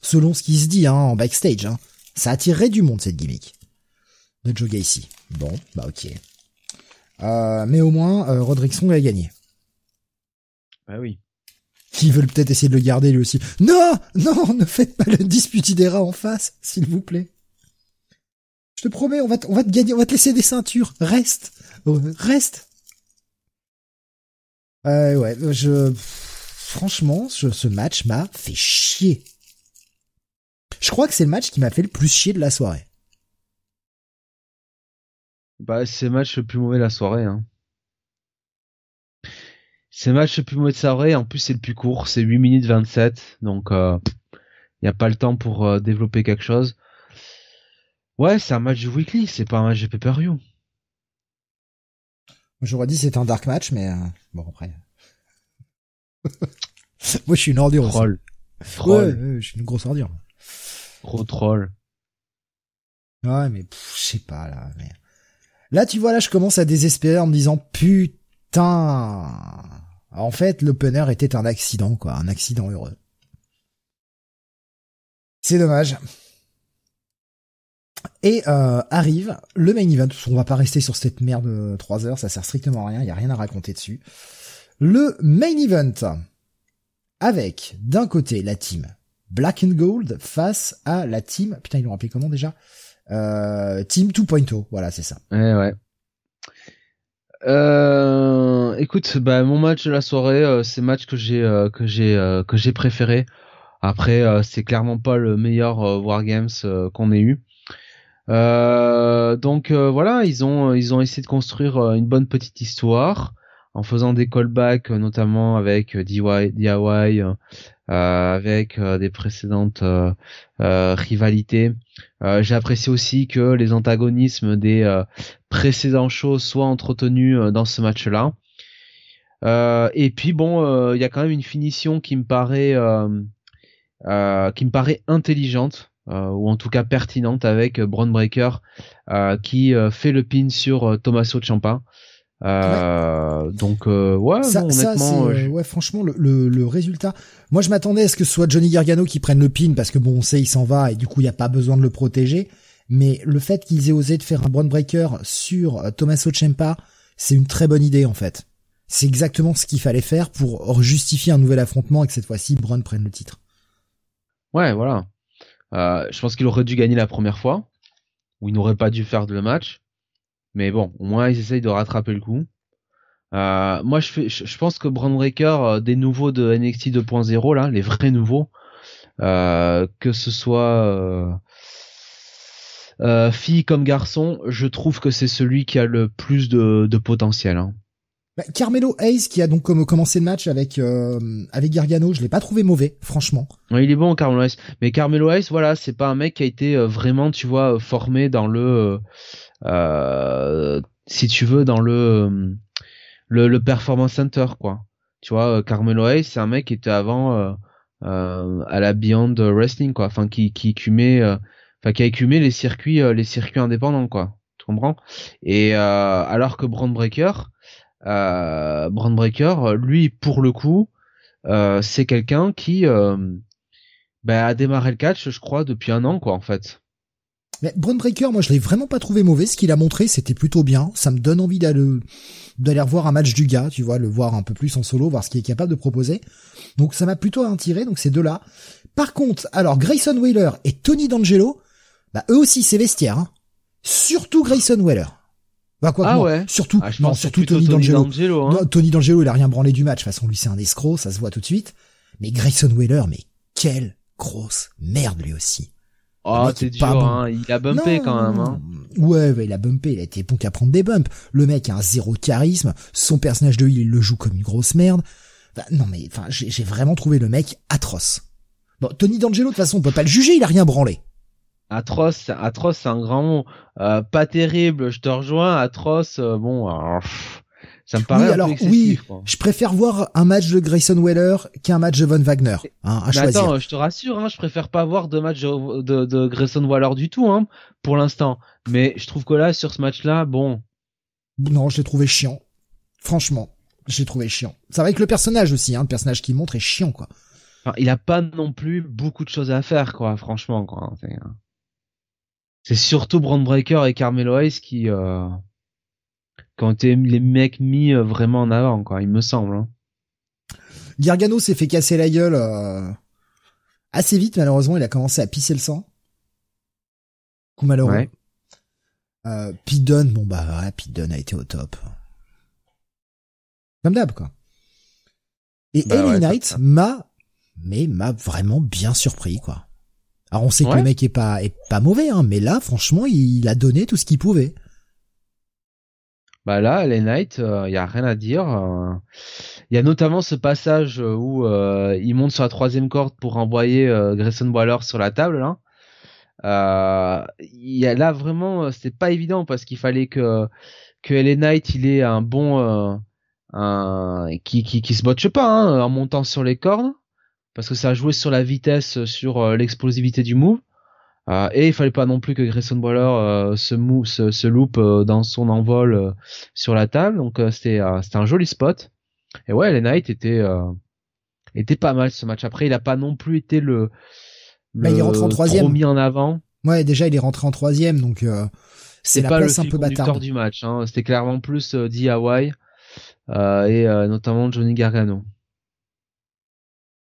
Selon 0.02 0.34
ce 0.34 0.42
qui 0.42 0.58
se 0.58 0.66
dit 0.66 0.86
hein, 0.86 0.92
en 0.92 1.16
backstage, 1.16 1.64
hein, 1.64 1.78
ça 2.14 2.30
attirerait 2.30 2.68
du 2.68 2.82
monde 2.82 3.00
cette 3.00 3.16
gimmick 3.16 3.54
de 4.44 4.54
Joe 4.54 4.68
Gacy. 4.68 5.08
Bon, 5.30 5.52
bah 5.74 5.86
ok. 5.88 6.08
Euh, 7.22 7.64
mais 7.66 7.80
au 7.80 7.90
moins, 7.90 8.28
euh, 8.28 8.42
Rodrickson 8.42 8.90
a 8.90 9.00
gagné. 9.00 9.30
Bah 10.86 10.98
oui. 10.98 11.18
Qui 11.92 12.10
veulent 12.10 12.26
peut-être 12.26 12.50
essayer 12.50 12.68
de 12.68 12.76
le 12.76 12.82
garder 12.82 13.12
lui 13.12 13.20
aussi. 13.20 13.38
Non, 13.60 13.92
non, 14.14 14.52
ne 14.54 14.64
faites 14.64 14.96
pas 14.96 15.04
le 15.04 15.16
Disputidera 15.18 16.02
en 16.02 16.12
face, 16.12 16.54
s'il 16.60 16.86
vous 16.86 17.00
plaît. 17.00 17.30
Je 18.80 18.88
te 18.88 18.92
promets, 18.92 19.20
on 19.20 19.28
va, 19.28 19.36
te 19.36 19.68
gagner, 19.68 19.92
on 19.92 19.98
va 19.98 20.06
te 20.06 20.12
laisser 20.12 20.32
des 20.32 20.40
ceintures. 20.40 20.94
Reste, 21.00 21.52
reste. 21.84 22.66
Euh, 24.86 25.16
ouais, 25.16 25.36
je, 25.52 25.92
franchement, 25.94 27.28
ce, 27.28 27.68
match 27.68 28.06
m'a 28.06 28.26
fait 28.32 28.54
chier. 28.54 29.22
Je 30.80 30.88
crois 30.88 31.06
que 31.06 31.12
c'est 31.12 31.24
le 31.24 31.30
match 31.30 31.50
qui 31.50 31.60
m'a 31.60 31.68
fait 31.68 31.82
le 31.82 31.88
plus 31.88 32.08
chier 32.08 32.32
de 32.32 32.38
la 32.38 32.50
soirée. 32.50 32.86
Bah, 35.58 35.84
c'est 35.84 36.06
le 36.06 36.12
match 36.12 36.38
le 36.38 36.46
plus 36.46 36.58
mauvais 36.58 36.78
de 36.78 36.82
la 36.82 36.88
soirée, 36.88 37.24
hein. 37.24 37.44
C'est 39.90 40.08
le 40.08 40.16
match 40.16 40.38
le 40.38 40.44
plus 40.44 40.56
mauvais 40.56 40.72
de 40.72 40.76
la 40.76 40.80
soirée, 40.80 41.14
en 41.14 41.26
plus 41.26 41.38
c'est 41.38 41.52
le 41.52 41.58
plus 41.58 41.74
court, 41.74 42.08
c'est 42.08 42.22
8 42.22 42.38
minutes 42.38 42.64
27, 42.64 43.36
donc 43.42 43.66
il 43.72 43.74
euh, 43.74 43.98
n'y 44.80 44.88
a 44.88 44.94
pas 44.94 45.10
le 45.10 45.16
temps 45.16 45.36
pour 45.36 45.66
euh, 45.66 45.80
développer 45.80 46.22
quelque 46.22 46.44
chose. 46.44 46.78
Ouais, 48.20 48.38
c'est 48.38 48.52
un 48.52 48.60
match 48.60 48.84
weekly, 48.84 49.26
c'est 49.26 49.46
pas 49.46 49.60
un 49.60 49.68
match 49.68 49.80
de 49.80 49.86
pay-per-view. 49.86 50.38
J'aurais 52.60 52.86
dit 52.86 52.98
c'est 52.98 53.16
un 53.16 53.24
dark 53.24 53.46
match, 53.46 53.72
mais 53.72 53.88
euh, 53.88 53.96
bon 54.34 54.46
après. 54.46 54.70
Moi, 57.26 57.34
je 57.34 57.40
suis 57.40 57.52
une 57.52 57.58
ordure. 57.58 57.88
Troll. 57.88 58.20
Troll. 58.76 59.38
je 59.40 59.48
suis 59.48 59.58
une 59.58 59.64
grosse 59.64 59.86
ordure. 59.86 60.10
Gros 61.02 61.24
troll. 61.24 61.72
Ouais, 63.24 63.48
mais 63.48 63.62
je 63.62 63.98
sais 63.98 64.18
pas 64.18 64.50
là. 64.50 64.70
Mais... 64.76 64.90
Là, 65.70 65.86
tu 65.86 65.98
vois, 65.98 66.12
là, 66.12 66.20
je 66.20 66.28
commence 66.28 66.58
à 66.58 66.66
désespérer 66.66 67.18
en 67.18 67.26
me 67.26 67.32
disant 67.32 67.56
putain. 67.56 69.32
En 70.10 70.30
fait, 70.30 70.60
l'opener 70.60 71.06
était 71.10 71.36
un 71.36 71.46
accident, 71.46 71.96
quoi, 71.96 72.16
un 72.16 72.28
accident 72.28 72.68
heureux. 72.68 72.98
C'est 75.40 75.58
dommage. 75.58 75.96
Et 78.22 78.42
euh, 78.46 78.82
arrive 78.90 79.36
le 79.54 79.74
main 79.74 79.88
event. 79.88 80.08
On 80.28 80.36
va 80.36 80.44
pas 80.44 80.56
rester 80.56 80.80
sur 80.80 80.96
cette 80.96 81.20
merde 81.20 81.44
de 81.44 81.76
3 81.76 82.06
heures, 82.06 82.18
ça 82.18 82.28
sert 82.28 82.44
strictement 82.44 82.86
à 82.86 82.90
rien, 82.90 83.02
il 83.02 83.06
y 83.06 83.10
a 83.10 83.14
rien 83.14 83.30
à 83.30 83.34
raconter 83.34 83.72
dessus. 83.72 84.00
Le 84.78 85.16
main 85.20 85.56
event 85.58 86.18
avec 87.20 87.76
d'un 87.80 88.06
côté 88.06 88.42
la 88.42 88.54
team 88.54 88.86
Black 89.30 89.62
and 89.62 89.72
Gold 89.72 90.16
face 90.18 90.80
à 90.84 91.06
la 91.06 91.20
team 91.20 91.58
putain 91.62 91.78
ils 91.78 91.84
l'ont 91.84 91.94
appelé 91.94 92.08
comment 92.08 92.28
déjà? 92.28 92.54
Euh, 93.10 93.82
Team 93.84 94.08
2.0, 94.08 94.66
voilà 94.70 94.90
c'est 94.90 95.02
ça. 95.02 95.18
Ouais 95.30 95.54
ouais. 95.54 95.74
Euh, 97.46 98.76
écoute, 98.76 99.16
bah 99.18 99.42
mon 99.42 99.58
match 99.58 99.86
de 99.86 99.90
la 99.90 100.02
soirée, 100.02 100.44
euh, 100.44 100.62
c'est 100.62 100.82
match 100.82 101.06
euh, 101.12 101.70
euh, 101.70 102.42
que 102.44 102.56
j'ai 102.56 102.72
préféré. 102.72 103.26
Après, 103.82 104.22
c'est 104.42 104.62
clairement 104.62 104.98
pas 104.98 105.16
le 105.16 105.38
meilleur 105.38 105.78
Wargames 106.04 106.50
qu'on 106.92 107.12
ait 107.12 107.20
eu. 107.20 107.42
Euh, 108.28 109.36
donc 109.36 109.70
euh, 109.70 109.90
voilà, 109.90 110.24
ils 110.24 110.44
ont 110.44 110.74
ils 110.74 110.94
ont 110.94 111.00
essayé 111.00 111.22
de 111.22 111.26
construire 111.26 111.78
euh, 111.78 111.94
une 111.94 112.06
bonne 112.06 112.26
petite 112.26 112.60
histoire 112.60 113.34
en 113.74 113.82
faisant 113.82 114.12
des 114.12 114.28
callbacks, 114.28 114.90
notamment 114.90 115.56
avec 115.56 115.96
DIY, 115.96 116.52
DIY 116.52 117.22
avec 117.86 118.80
des 118.80 119.10
précédentes 119.10 119.84
rivalités. 120.58 121.72
J'ai 122.40 122.54
apprécié 122.54 122.92
aussi 122.92 123.28
que 123.28 123.52
les 123.52 123.72
antagonismes 123.72 124.56
des 124.56 125.02
précédents 125.50 126.08
shows 126.08 126.40
soient 126.40 126.66
entretenus 126.66 127.38
dans 127.52 127.64
ce 127.64 127.80
match-là. 127.80 128.32
et 129.94 130.10
puis 130.10 130.32
bon, 130.32 130.92
il 130.94 131.00
y 131.00 131.04
a 131.04 131.08
quand 131.08 131.22
même 131.22 131.30
une 131.30 131.42
finition 131.42 132.00
qui 132.00 132.16
me 132.16 132.24
paraît 132.24 132.74
qui 134.02 134.64
me 134.64 134.70
paraît 134.70 135.02
intelligente 135.06 135.89
euh, 135.89 135.89
ou 136.10 136.48
en 136.48 136.56
tout 136.56 136.68
cas 136.68 136.84
pertinente 136.84 137.44
avec 137.44 137.78
euh, 137.78 137.86
Braun 137.86 138.08
Breaker 138.08 138.50
euh, 139.10 139.36
qui 139.38 139.72
fait 139.90 140.12
le 140.12 140.22
pin 140.22 140.48
sur 140.48 140.98
Tommaso 141.02 141.40
Ciampa. 141.40 141.82
Euh, 142.42 143.50
donc 143.52 143.86
ouais, 143.86 144.42
ça, 144.42 144.64
honnêtement, 144.64 145.24
ouais, 145.24 145.64
franchement, 145.64 146.02
le, 146.02 146.48
le, 146.48 146.66
résultat. 146.66 147.12
Moi, 147.50 147.60
je 147.60 147.68
m'attendais 147.68 148.04
à 148.04 148.08
ce 148.08 148.16
que 148.16 148.24
ce 148.24 148.32
soit 148.32 148.50
Johnny 148.50 148.70
Gargano 148.70 149.04
qui 149.04 149.20
prenne 149.20 149.38
le 149.38 149.50
pin 149.50 149.74
parce 149.74 149.90
que 149.90 149.98
bon, 149.98 150.18
on 150.18 150.22
sait 150.22 150.40
il 150.40 150.46
s'en 150.46 150.64
va 150.64 150.90
et 150.90 150.94
du 150.94 151.06
coup 151.06 151.20
il 151.20 151.24
n'y 151.24 151.28
a 151.28 151.34
pas 151.34 151.48
besoin 151.48 151.76
de 151.76 151.82
le 151.82 151.90
protéger. 151.90 152.48
Mais 152.88 153.20
le 153.24 153.38
fait 153.38 153.64
qu'ils 153.64 153.88
aient 153.88 153.92
osé 153.92 154.18
de 154.18 154.22
faire 154.22 154.44
un 154.44 154.48
Braun 154.48 154.64
Breaker 154.64 155.08
sur 155.22 155.82
Tommaso 155.96 156.30
Ciampa, 156.32 156.76
c'est 157.16 157.34
une 157.34 157.46
très 157.46 157.68
bonne 157.68 157.82
idée 157.82 158.04
en 158.04 158.14
fait. 158.14 158.46
C'est 158.88 159.06
exactement 159.06 159.54
ce 159.54 159.66
qu'il 159.66 159.80
fallait 159.80 160.00
faire 160.00 160.30
pour 160.30 160.82
justifier 160.82 161.32
un 161.32 161.38
nouvel 161.38 161.60
affrontement 161.60 162.02
et 162.02 162.06
que 162.08 162.12
cette 162.12 162.26
fois-ci 162.26 162.56
Braun 162.56 162.80
prenne 162.80 163.04
le 163.04 163.10
titre. 163.10 163.38
Ouais, 164.52 164.72
voilà. 164.72 165.06
Euh, 165.74 166.06
je 166.10 166.20
pense 166.20 166.36
qu'il 166.36 166.46
aurait 166.46 166.64
dû 166.64 166.76
gagner 166.76 166.96
la 166.96 167.06
première 167.06 167.38
fois, 167.38 167.68
où 168.40 168.48
il 168.48 168.54
n'aurait 168.54 168.76
pas 168.76 168.90
dû 168.90 169.04
faire 169.04 169.26
le 169.26 169.42
match. 169.42 169.80
Mais 170.54 170.70
bon, 170.70 170.92
au 170.98 171.04
moins 171.04 171.28
ils 171.28 171.38
essayent 171.38 171.60
de 171.60 171.68
rattraper 171.68 172.12
le 172.12 172.20
coup. 172.20 172.44
Euh, 173.32 173.82
moi, 173.84 174.00
je, 174.00 174.10
fais, 174.10 174.28
je, 174.28 174.58
pense 174.58 174.78
que 174.78 174.88
Braun 174.88 175.14
Breaker, 175.14 175.56
euh, 175.60 175.80
des 175.80 175.94
nouveaux 175.94 176.32
de 176.32 176.56
NXT 176.56 176.88
2.0 176.88 177.54
là, 177.54 177.70
les 177.70 177.80
vrais 177.80 178.10
nouveaux, 178.10 178.50
que 179.18 180.12
ce 180.12 180.30
soit 180.30 181.40
fille 183.32 183.64
comme 183.64 183.84
garçon, 183.84 184.40
je 184.46 184.66
trouve 184.66 185.00
que 185.00 185.10
c'est 185.10 185.28
celui 185.28 185.64
qui 185.64 185.78
a 185.78 185.84
le 185.84 186.08
plus 186.08 186.48
de, 186.48 186.88
de 186.90 186.98
potentiel. 186.98 187.56
Hein. 187.56 187.74
Bah, 188.36 188.44
Carmelo 188.54 188.94
Hayes 189.00 189.28
qui 189.28 189.42
a 189.42 189.48
donc 189.48 189.62
commencé 189.62 190.20
le 190.20 190.24
match 190.24 190.46
avec 190.46 190.78
euh, 190.78 191.18
avec 191.52 191.72
Gargano, 191.72 192.14
je 192.14 192.20
l'ai 192.20 192.28
pas 192.28 192.38
trouvé 192.38 192.62
mauvais, 192.62 192.96
franchement. 193.00 193.48
Il 193.72 193.90
est 193.90 193.96
bon 193.96 194.14
Carmelo 194.14 194.42
Hayes, 194.42 194.56
mais 194.80 194.92
Carmelo 194.92 195.30
Hayes, 195.30 195.46
voilà, 195.50 195.74
c'est 195.74 195.96
pas 195.96 196.08
un 196.08 196.14
mec 196.14 196.34
qui 196.34 196.44
a 196.44 196.46
été 196.46 196.76
euh, 196.76 196.86
vraiment, 196.86 197.32
tu 197.32 197.48
vois, 197.48 197.74
euh, 197.74 197.78
formé 197.80 198.28
dans 198.28 198.46
le, 198.46 199.00
si 201.06 201.26
tu 201.26 201.44
veux, 201.44 201.64
dans 201.64 201.80
le, 201.80 202.56
le, 203.28 203.58
performance 203.58 204.12
center, 204.12 204.46
quoi. 204.60 204.84
Tu 205.20 205.34
vois, 205.34 205.62
Carmelo 205.64 206.06
Hayes, 206.06 206.24
c'est 206.24 206.40
un 206.40 206.46
mec 206.46 206.66
qui 206.66 206.74
était 206.74 206.90
avant 206.90 207.56
à 208.02 208.80
la 208.80 208.92
Beyond 208.92 209.34
Wrestling, 209.38 209.92
quoi, 209.92 210.06
enfin 210.06 210.28
qui 210.28 210.52
enfin 211.84 212.02
a 212.02 212.04
écumé 212.04 212.38
les 212.38 212.50
circuits, 212.52 213.00
les 213.12 213.24
circuits 213.24 213.60
indépendants, 213.60 214.06
quoi. 214.06 214.36
Tu 214.58 214.66
comprends? 214.66 214.94
Et 215.42 215.74
alors 215.74 216.56
que 216.56 216.66
Brand 216.66 216.92
Breaker 216.94 217.32
euh, 218.06 218.90
Brandbreaker, 218.90 219.74
lui, 219.74 220.08
pour 220.08 220.42
le 220.42 220.52
coup, 220.52 220.88
euh, 221.46 221.82
c'est 221.82 222.06
quelqu'un 222.06 222.52
qui 222.52 222.86
euh, 222.86 223.16
bah, 224.24 224.46
a 224.46 224.54
démarré 224.54 224.90
le 224.90 224.96
catch, 224.96 225.28
je 225.28 225.40
crois, 225.40 225.64
depuis 225.64 225.92
un 225.92 226.04
an, 226.04 226.20
quoi, 226.20 226.32
en 226.32 226.40
fait. 226.40 226.80
Mais 227.62 227.74
Breaker, 227.76 228.30
moi, 228.32 228.40
je 228.40 228.48
l'ai 228.48 228.58
vraiment 228.58 228.86
pas 228.86 228.98
trouvé 228.98 229.22
mauvais. 229.22 229.44
Ce 229.44 229.56
qu'il 229.56 229.70
a 229.70 229.76
montré, 229.76 230.08
c'était 230.08 230.32
plutôt 230.32 230.62
bien. 230.62 230.90
Ça 230.94 231.10
me 231.10 231.18
donne 231.18 231.40
envie 231.40 231.58
d'aller 231.58 231.84
d'aller 232.58 232.80
revoir 232.80 233.06
un 233.06 233.12
match 233.12 233.34
du 233.34 233.46
gars, 233.46 233.68
tu 233.70 233.82
vois, 233.82 233.98
le 233.98 234.08
voir 234.08 234.34
un 234.34 234.42
peu 234.42 234.54
plus 234.54 234.76
en 234.76 234.82
solo, 234.82 235.08
voir 235.08 235.24
ce 235.24 235.30
qu'il 235.30 235.40
est 235.40 235.44
capable 235.44 235.70
de 235.70 235.76
proposer. 235.76 236.20
Donc, 236.78 236.94
ça 236.94 237.04
m'a 237.06 237.16
plutôt 237.16 237.44
attiré. 237.44 237.84
Donc, 237.84 237.98
ces 237.98 238.10
deux-là. 238.10 238.40
Par 238.94 239.12
contre, 239.12 239.46
alors 239.52 239.78
Grayson 239.78 240.16
Wheeler 240.16 240.50
et 240.64 240.72
Tony 240.72 241.08
D'Angelo, 241.08 241.60
bah 242.12 242.24
eux 242.30 242.36
aussi, 242.36 242.62
c'est 242.62 242.78
vestiaire. 242.78 243.18
Hein. 243.18 243.28
Surtout 243.82 244.42
Grayson 244.42 244.80
Wheeler. 244.80 245.06
Bah 245.82 245.92
quoi, 245.92 246.08
ah 246.08 246.20
ouais. 246.20 246.44
Surtout, 246.46 246.80
ah, 246.82 246.90
non, 247.00 247.14
surtout 247.14 247.44
Tony, 247.46 247.66
D'Angelo. 247.66 248.46
Hein. 248.46 248.66
Tony 248.70 248.90
D'Angelo, 248.90 249.22
il 249.22 249.28
a 249.28 249.32
rien 249.32 249.48
branlé 249.48 249.72
du 249.72 249.82
match. 249.82 250.00
De 250.00 250.04
toute 250.04 250.12
façon, 250.12 250.28
lui, 250.28 250.36
c'est 250.36 250.48
un 250.48 250.58
escroc, 250.58 250.98
ça 250.98 251.10
se 251.10 251.18
voit 251.18 251.30
tout 251.30 251.40
de 251.40 251.46
suite. 251.46 251.74
Mais 252.20 252.30
Grayson 252.30 252.70
Wheeler, 252.70 253.02
mais 253.08 253.20
quelle 253.54 253.96
grosse 254.18 254.70
merde, 254.78 255.22
lui 255.22 255.32
aussi. 255.32 255.70
Oh, 256.24 256.50
c'est 256.54 256.68
dur, 256.68 256.86
hein. 256.86 257.30
Il 257.30 257.50
a 257.50 257.58
bumpé 257.58 258.00
quand 258.04 258.30
même, 258.30 258.40
hein. 258.40 258.60
Ouais, 258.98 259.30
ouais, 259.30 259.46
il 259.46 259.52
a 259.54 259.58
bumpé. 259.58 259.94
Il 259.94 260.00
a 260.00 260.02
été 260.02 260.22
bon 260.22 260.36
qu'à 260.36 260.50
prendre 260.50 260.70
des 260.70 260.82
bumps. 260.82 261.08
Le 261.32 261.46
mec 261.46 261.70
a 261.70 261.76
un 261.76 261.82
zéro 261.82 262.12
charisme. 262.12 262.74
Son 262.92 263.16
personnage 263.16 263.56
de 263.56 263.66
il 263.66 263.88
le 263.88 264.00
joue 264.02 264.16
comme 264.16 264.34
une 264.34 264.42
grosse 264.42 264.74
merde. 264.74 265.02
non, 265.70 265.86
mais, 265.90 266.06
enfin, 266.12 266.26
j'ai 266.28 266.64
vraiment 266.64 266.94
trouvé 266.94 267.18
le 267.18 267.30
mec 267.30 267.58
atroce. 267.70 268.20
Bon, 268.82 268.88
Tony 268.88 269.18
D'Angelo, 269.18 269.48
de 269.48 269.54
toute 269.54 269.62
façon, 269.62 269.78
on 269.78 269.82
peut 269.82 269.90
pas 269.92 270.02
le 270.02 270.08
juger, 270.08 270.34
il 270.34 270.42
a 270.42 270.46
rien 270.46 270.66
branlé 270.66 271.00
atroce 271.70 272.30
atroce 272.30 272.78
c'est 272.78 272.88
un 272.88 273.00
grand 273.00 273.22
mot. 273.22 273.44
Euh, 273.80 274.02
pas 274.02 274.26
terrible 274.26 274.90
je 274.90 275.00
te 275.00 275.08
rejoins 275.08 275.56
atroce 275.56 276.18
euh, 276.18 276.36
bon 276.36 276.68
ça 277.90 277.98
me 277.98 278.04
paraît 278.04 278.26
oui, 278.26 278.32
alors 278.32 278.50
oui 278.62 278.98
je 279.24 279.36
préfère 279.36 279.72
voir 279.72 280.10
un 280.14 280.24
match 280.24 280.48
de 280.50 280.60
Grayson 280.60 281.02
Weller 281.02 281.36
qu'un 281.64 281.78
match 281.78 281.98
de 281.98 282.06
Von 282.06 282.20
Wagner 282.20 282.56
hein, 282.84 283.02
à 283.04 283.10
choisir. 283.10 283.40
attends 283.40 283.58
je 283.58 283.68
te 283.68 283.74
rassure 283.74 284.18
hein, 284.18 284.28
je 284.28 284.36
préfère 284.36 284.68
pas 284.68 284.84
voir 284.84 285.08
de 285.08 285.18
match 285.18 285.40
de, 285.40 286.04
de, 286.04 286.26
Grayson 286.28 286.66
Weller 286.68 286.94
du 286.94 287.08
tout 287.10 287.28
hein, 287.28 287.48
pour 287.82 287.96
l'instant. 287.96 288.38
Mais 288.68 288.94
je 288.96 289.06
trouve 289.08 289.24
que 289.24 289.34
là 289.34 289.52
sur 289.52 289.72
ce 289.72 289.80
match 289.80 290.04
là 290.04 290.24
bon. 290.24 290.62
Non 291.38 291.68
je 291.68 291.78
l'ai 291.78 291.84
trouvé 291.84 292.06
chiant. 292.06 292.40
Franchement 293.00 293.56
j'ai 293.88 294.04
trouvé 294.04 294.28
chiant. 294.28 294.54
Ça 294.70 294.82
va 294.82 294.86
avec 294.86 295.00
le 295.00 295.08
personnage 295.08 295.52
aussi 295.52 295.74
hein, 295.74 295.82
le 295.82 295.88
personnage 295.88 296.22
qu'il 296.22 296.36
montre 296.36 296.54
est 296.54 296.60
chiant 296.60 296.92
quoi. 296.92 297.08
Enfin, 297.64 297.74
il 297.76 297.88
a 297.90 297.96
pas 297.96 298.22
non 298.22 298.52
plus 298.52 298.82
beaucoup 298.82 299.24
de 299.24 299.30
choses 299.30 299.50
à 299.50 299.62
faire 299.62 299.94
quoi 299.94 300.16
franchement 300.16 300.64
quoi 300.64 300.92
c'est 302.62 302.74
surtout 302.74 303.20
Brand 303.20 303.42
Breaker 303.42 303.84
et 303.86 303.94
Carmelo 303.94 304.38
Hayes 304.38 304.60
qui, 304.60 304.88
euh, 304.88 305.28
qui 306.56 306.64
ont 306.64 306.72
été 306.72 306.94
les 306.94 307.20
mecs 307.20 307.60
mis 307.60 307.92
euh, 307.92 308.02
vraiment 308.02 308.42
en 308.42 308.50
avant, 308.50 308.82
quoi, 308.82 309.02
il 309.02 309.08
me 309.08 309.20
semble. 309.20 309.56
Hein. 309.56 309.68
Gargano 310.98 311.40
s'est 311.40 311.54
fait 311.54 311.66
casser 311.66 311.96
la 311.96 312.10
gueule 312.10 312.34
euh, 312.34 312.90
assez 313.92 314.18
vite, 314.18 314.36
malheureusement, 314.36 314.76
il 314.76 314.82
a 314.82 314.88
commencé 314.88 315.22
à 315.22 315.26
pisser 315.26 315.54
le 315.54 315.60
sang. 315.60 315.88
Coup 317.56 317.66
malheureux. 317.66 317.92
Ouais. 317.92 318.10
Euh, 319.26 319.52
Dunne, 319.66 320.12
bon 320.12 320.24
bah 320.24 320.62
ouais, 320.62 320.72
Dunne 320.88 321.12
a 321.12 321.18
été 321.18 321.34
au 321.34 321.44
top. 321.44 321.76
Comme 323.82 323.94
d'hab, 323.94 324.12
quoi. 324.12 324.30
Et 325.72 325.84
bah 325.86 326.18
Knight 326.18 326.56
m'a, 326.58 327.06
mais 327.56 327.86
m'a 327.86 328.12
vraiment 328.12 328.60
bien 328.60 328.92
surpris, 328.92 329.38
quoi. 329.40 329.69
Alors 330.30 330.44
on 330.44 330.50
sait 330.50 330.64
que 330.64 330.74
le 330.74 330.82
mec 330.82 331.02
est 331.02 331.08
pas 331.08 331.42
est 331.42 331.54
pas 331.68 331.80
mauvais, 331.80 332.10
hein, 332.10 332.22
mais 332.22 332.40
là 332.40 332.60
franchement 332.60 333.04
il 333.06 333.46
a 333.48 333.54
donné 333.54 333.86
tout 333.86 333.96
ce 333.96 334.04
qu'il 334.04 334.18
pouvait. 334.18 334.54
Bah 336.46 336.60
là, 336.60 336.86
les 336.86 337.00
Knights, 337.00 337.36
il 337.38 337.44
euh, 337.44 337.68
y 337.68 337.76
a 337.76 337.84
rien 337.84 338.04
à 338.04 338.14
dire. 338.14 338.44
Il 338.44 338.54
euh. 338.54 338.94
y 339.72 339.78
a 339.78 339.82
notamment 339.82 340.22
ce 340.22 340.34
passage 340.34 340.98
où 340.98 341.44
euh, 341.44 341.98
il 342.02 342.14
monte 342.14 342.32
sur 342.32 342.42
la 342.42 342.48
troisième 342.48 342.88
corde 342.88 343.14
pour 343.20 343.36
envoyer 343.36 343.86
Grayson 344.16 344.50
Waller 344.50 344.78
sur 344.80 344.98
la 344.98 345.10
table. 345.10 345.38
Là, 346.42 347.26
il 347.40 347.76
y 347.76 347.86
a 347.86 347.94
là 347.94 348.12
vraiment, 348.12 348.70
pas 348.98 349.10
évident 349.10 349.44
parce 349.44 349.64
qu'il 349.64 349.78
fallait 349.78 350.06
que 350.06 350.48
que 351.02 351.14
LA 351.14 351.36
Knight 351.36 351.74
il 351.74 351.86
ait 351.86 352.02
un 352.02 352.22
bon 352.22 353.00
un 353.52 354.28
qui, 354.44 354.62
qui 354.62 354.82
qui 354.82 354.94
se 354.94 355.02
botche 355.02 355.28
pas 355.28 355.46
hein, 355.46 355.80
en 355.80 355.88
montant 355.88 356.24
sur 356.24 356.44
les 356.44 356.56
cordes 356.56 356.92
parce 357.54 357.68
que 357.68 357.74
ça 357.74 357.90
a 357.90 357.94
joué 357.94 358.12
sur 358.12 358.30
la 358.30 358.42
vitesse, 358.42 359.04
sur 359.04 359.38
euh, 359.38 359.56
l'explosivité 359.56 360.22
du 360.22 360.34
move. 360.34 360.60
Euh, 361.28 361.48
et 361.52 361.68
il 361.68 361.72
fallait 361.72 361.90
pas 361.90 362.06
non 362.06 362.18
plus 362.18 362.34
que 362.34 362.42
Grayson 362.42 362.78
Waller 362.78 363.00
euh, 363.00 363.56
se, 363.56 363.74
move, 363.74 364.06
se, 364.06 364.30
se 364.30 364.48
loupe 364.48 364.80
dans 364.80 365.22
son 365.22 365.48
envol 365.48 366.14
sur 366.54 366.74
la 366.74 366.86
table. 366.86 367.18
Donc 367.18 367.40
c'était 367.50 367.80
un 367.80 368.26
joli 368.26 368.46
spot. 368.46 368.90
Et 369.46 369.52
ouais, 369.52 369.72
les 369.72 369.80
Knight 369.80 370.10
était 370.10 370.42
était 371.54 371.76
pas 371.76 371.92
mal 371.92 372.10
ce 372.10 372.26
match. 372.26 372.44
Après, 372.44 372.66
il 372.66 372.72
a 372.72 372.78
pas 372.78 372.96
non 372.96 373.16
plus 373.16 373.36
été 373.38 373.60
le, 373.60 373.90
le 374.74 374.82
bah, 374.82 374.90
il 374.90 375.02
en 375.02 375.28
troisième. 375.28 375.64
trop 375.64 375.72
mis 375.72 375.84
en 375.84 375.96
avant. 375.96 376.40
Ouais, 376.64 376.84
déjà 376.84 377.06
il 377.06 377.14
est 377.14 377.20
rentré 377.20 377.46
en 377.46 377.50
troisième, 377.50 378.00
donc 378.00 378.24
c'est 379.02 379.22
pas 379.22 379.40
le 379.40 379.60
un 379.60 379.64
peu 379.64 380.20
du 380.20 380.32
match. 380.32 380.64
Hein. 380.64 380.84
C'était 380.86 381.02
clairement 381.02 381.38
plus 381.40 381.74
DIY 381.74 382.52
et 383.28 383.84
notamment 384.08 384.50
Johnny 384.50 384.74
Gargano. 384.74 385.24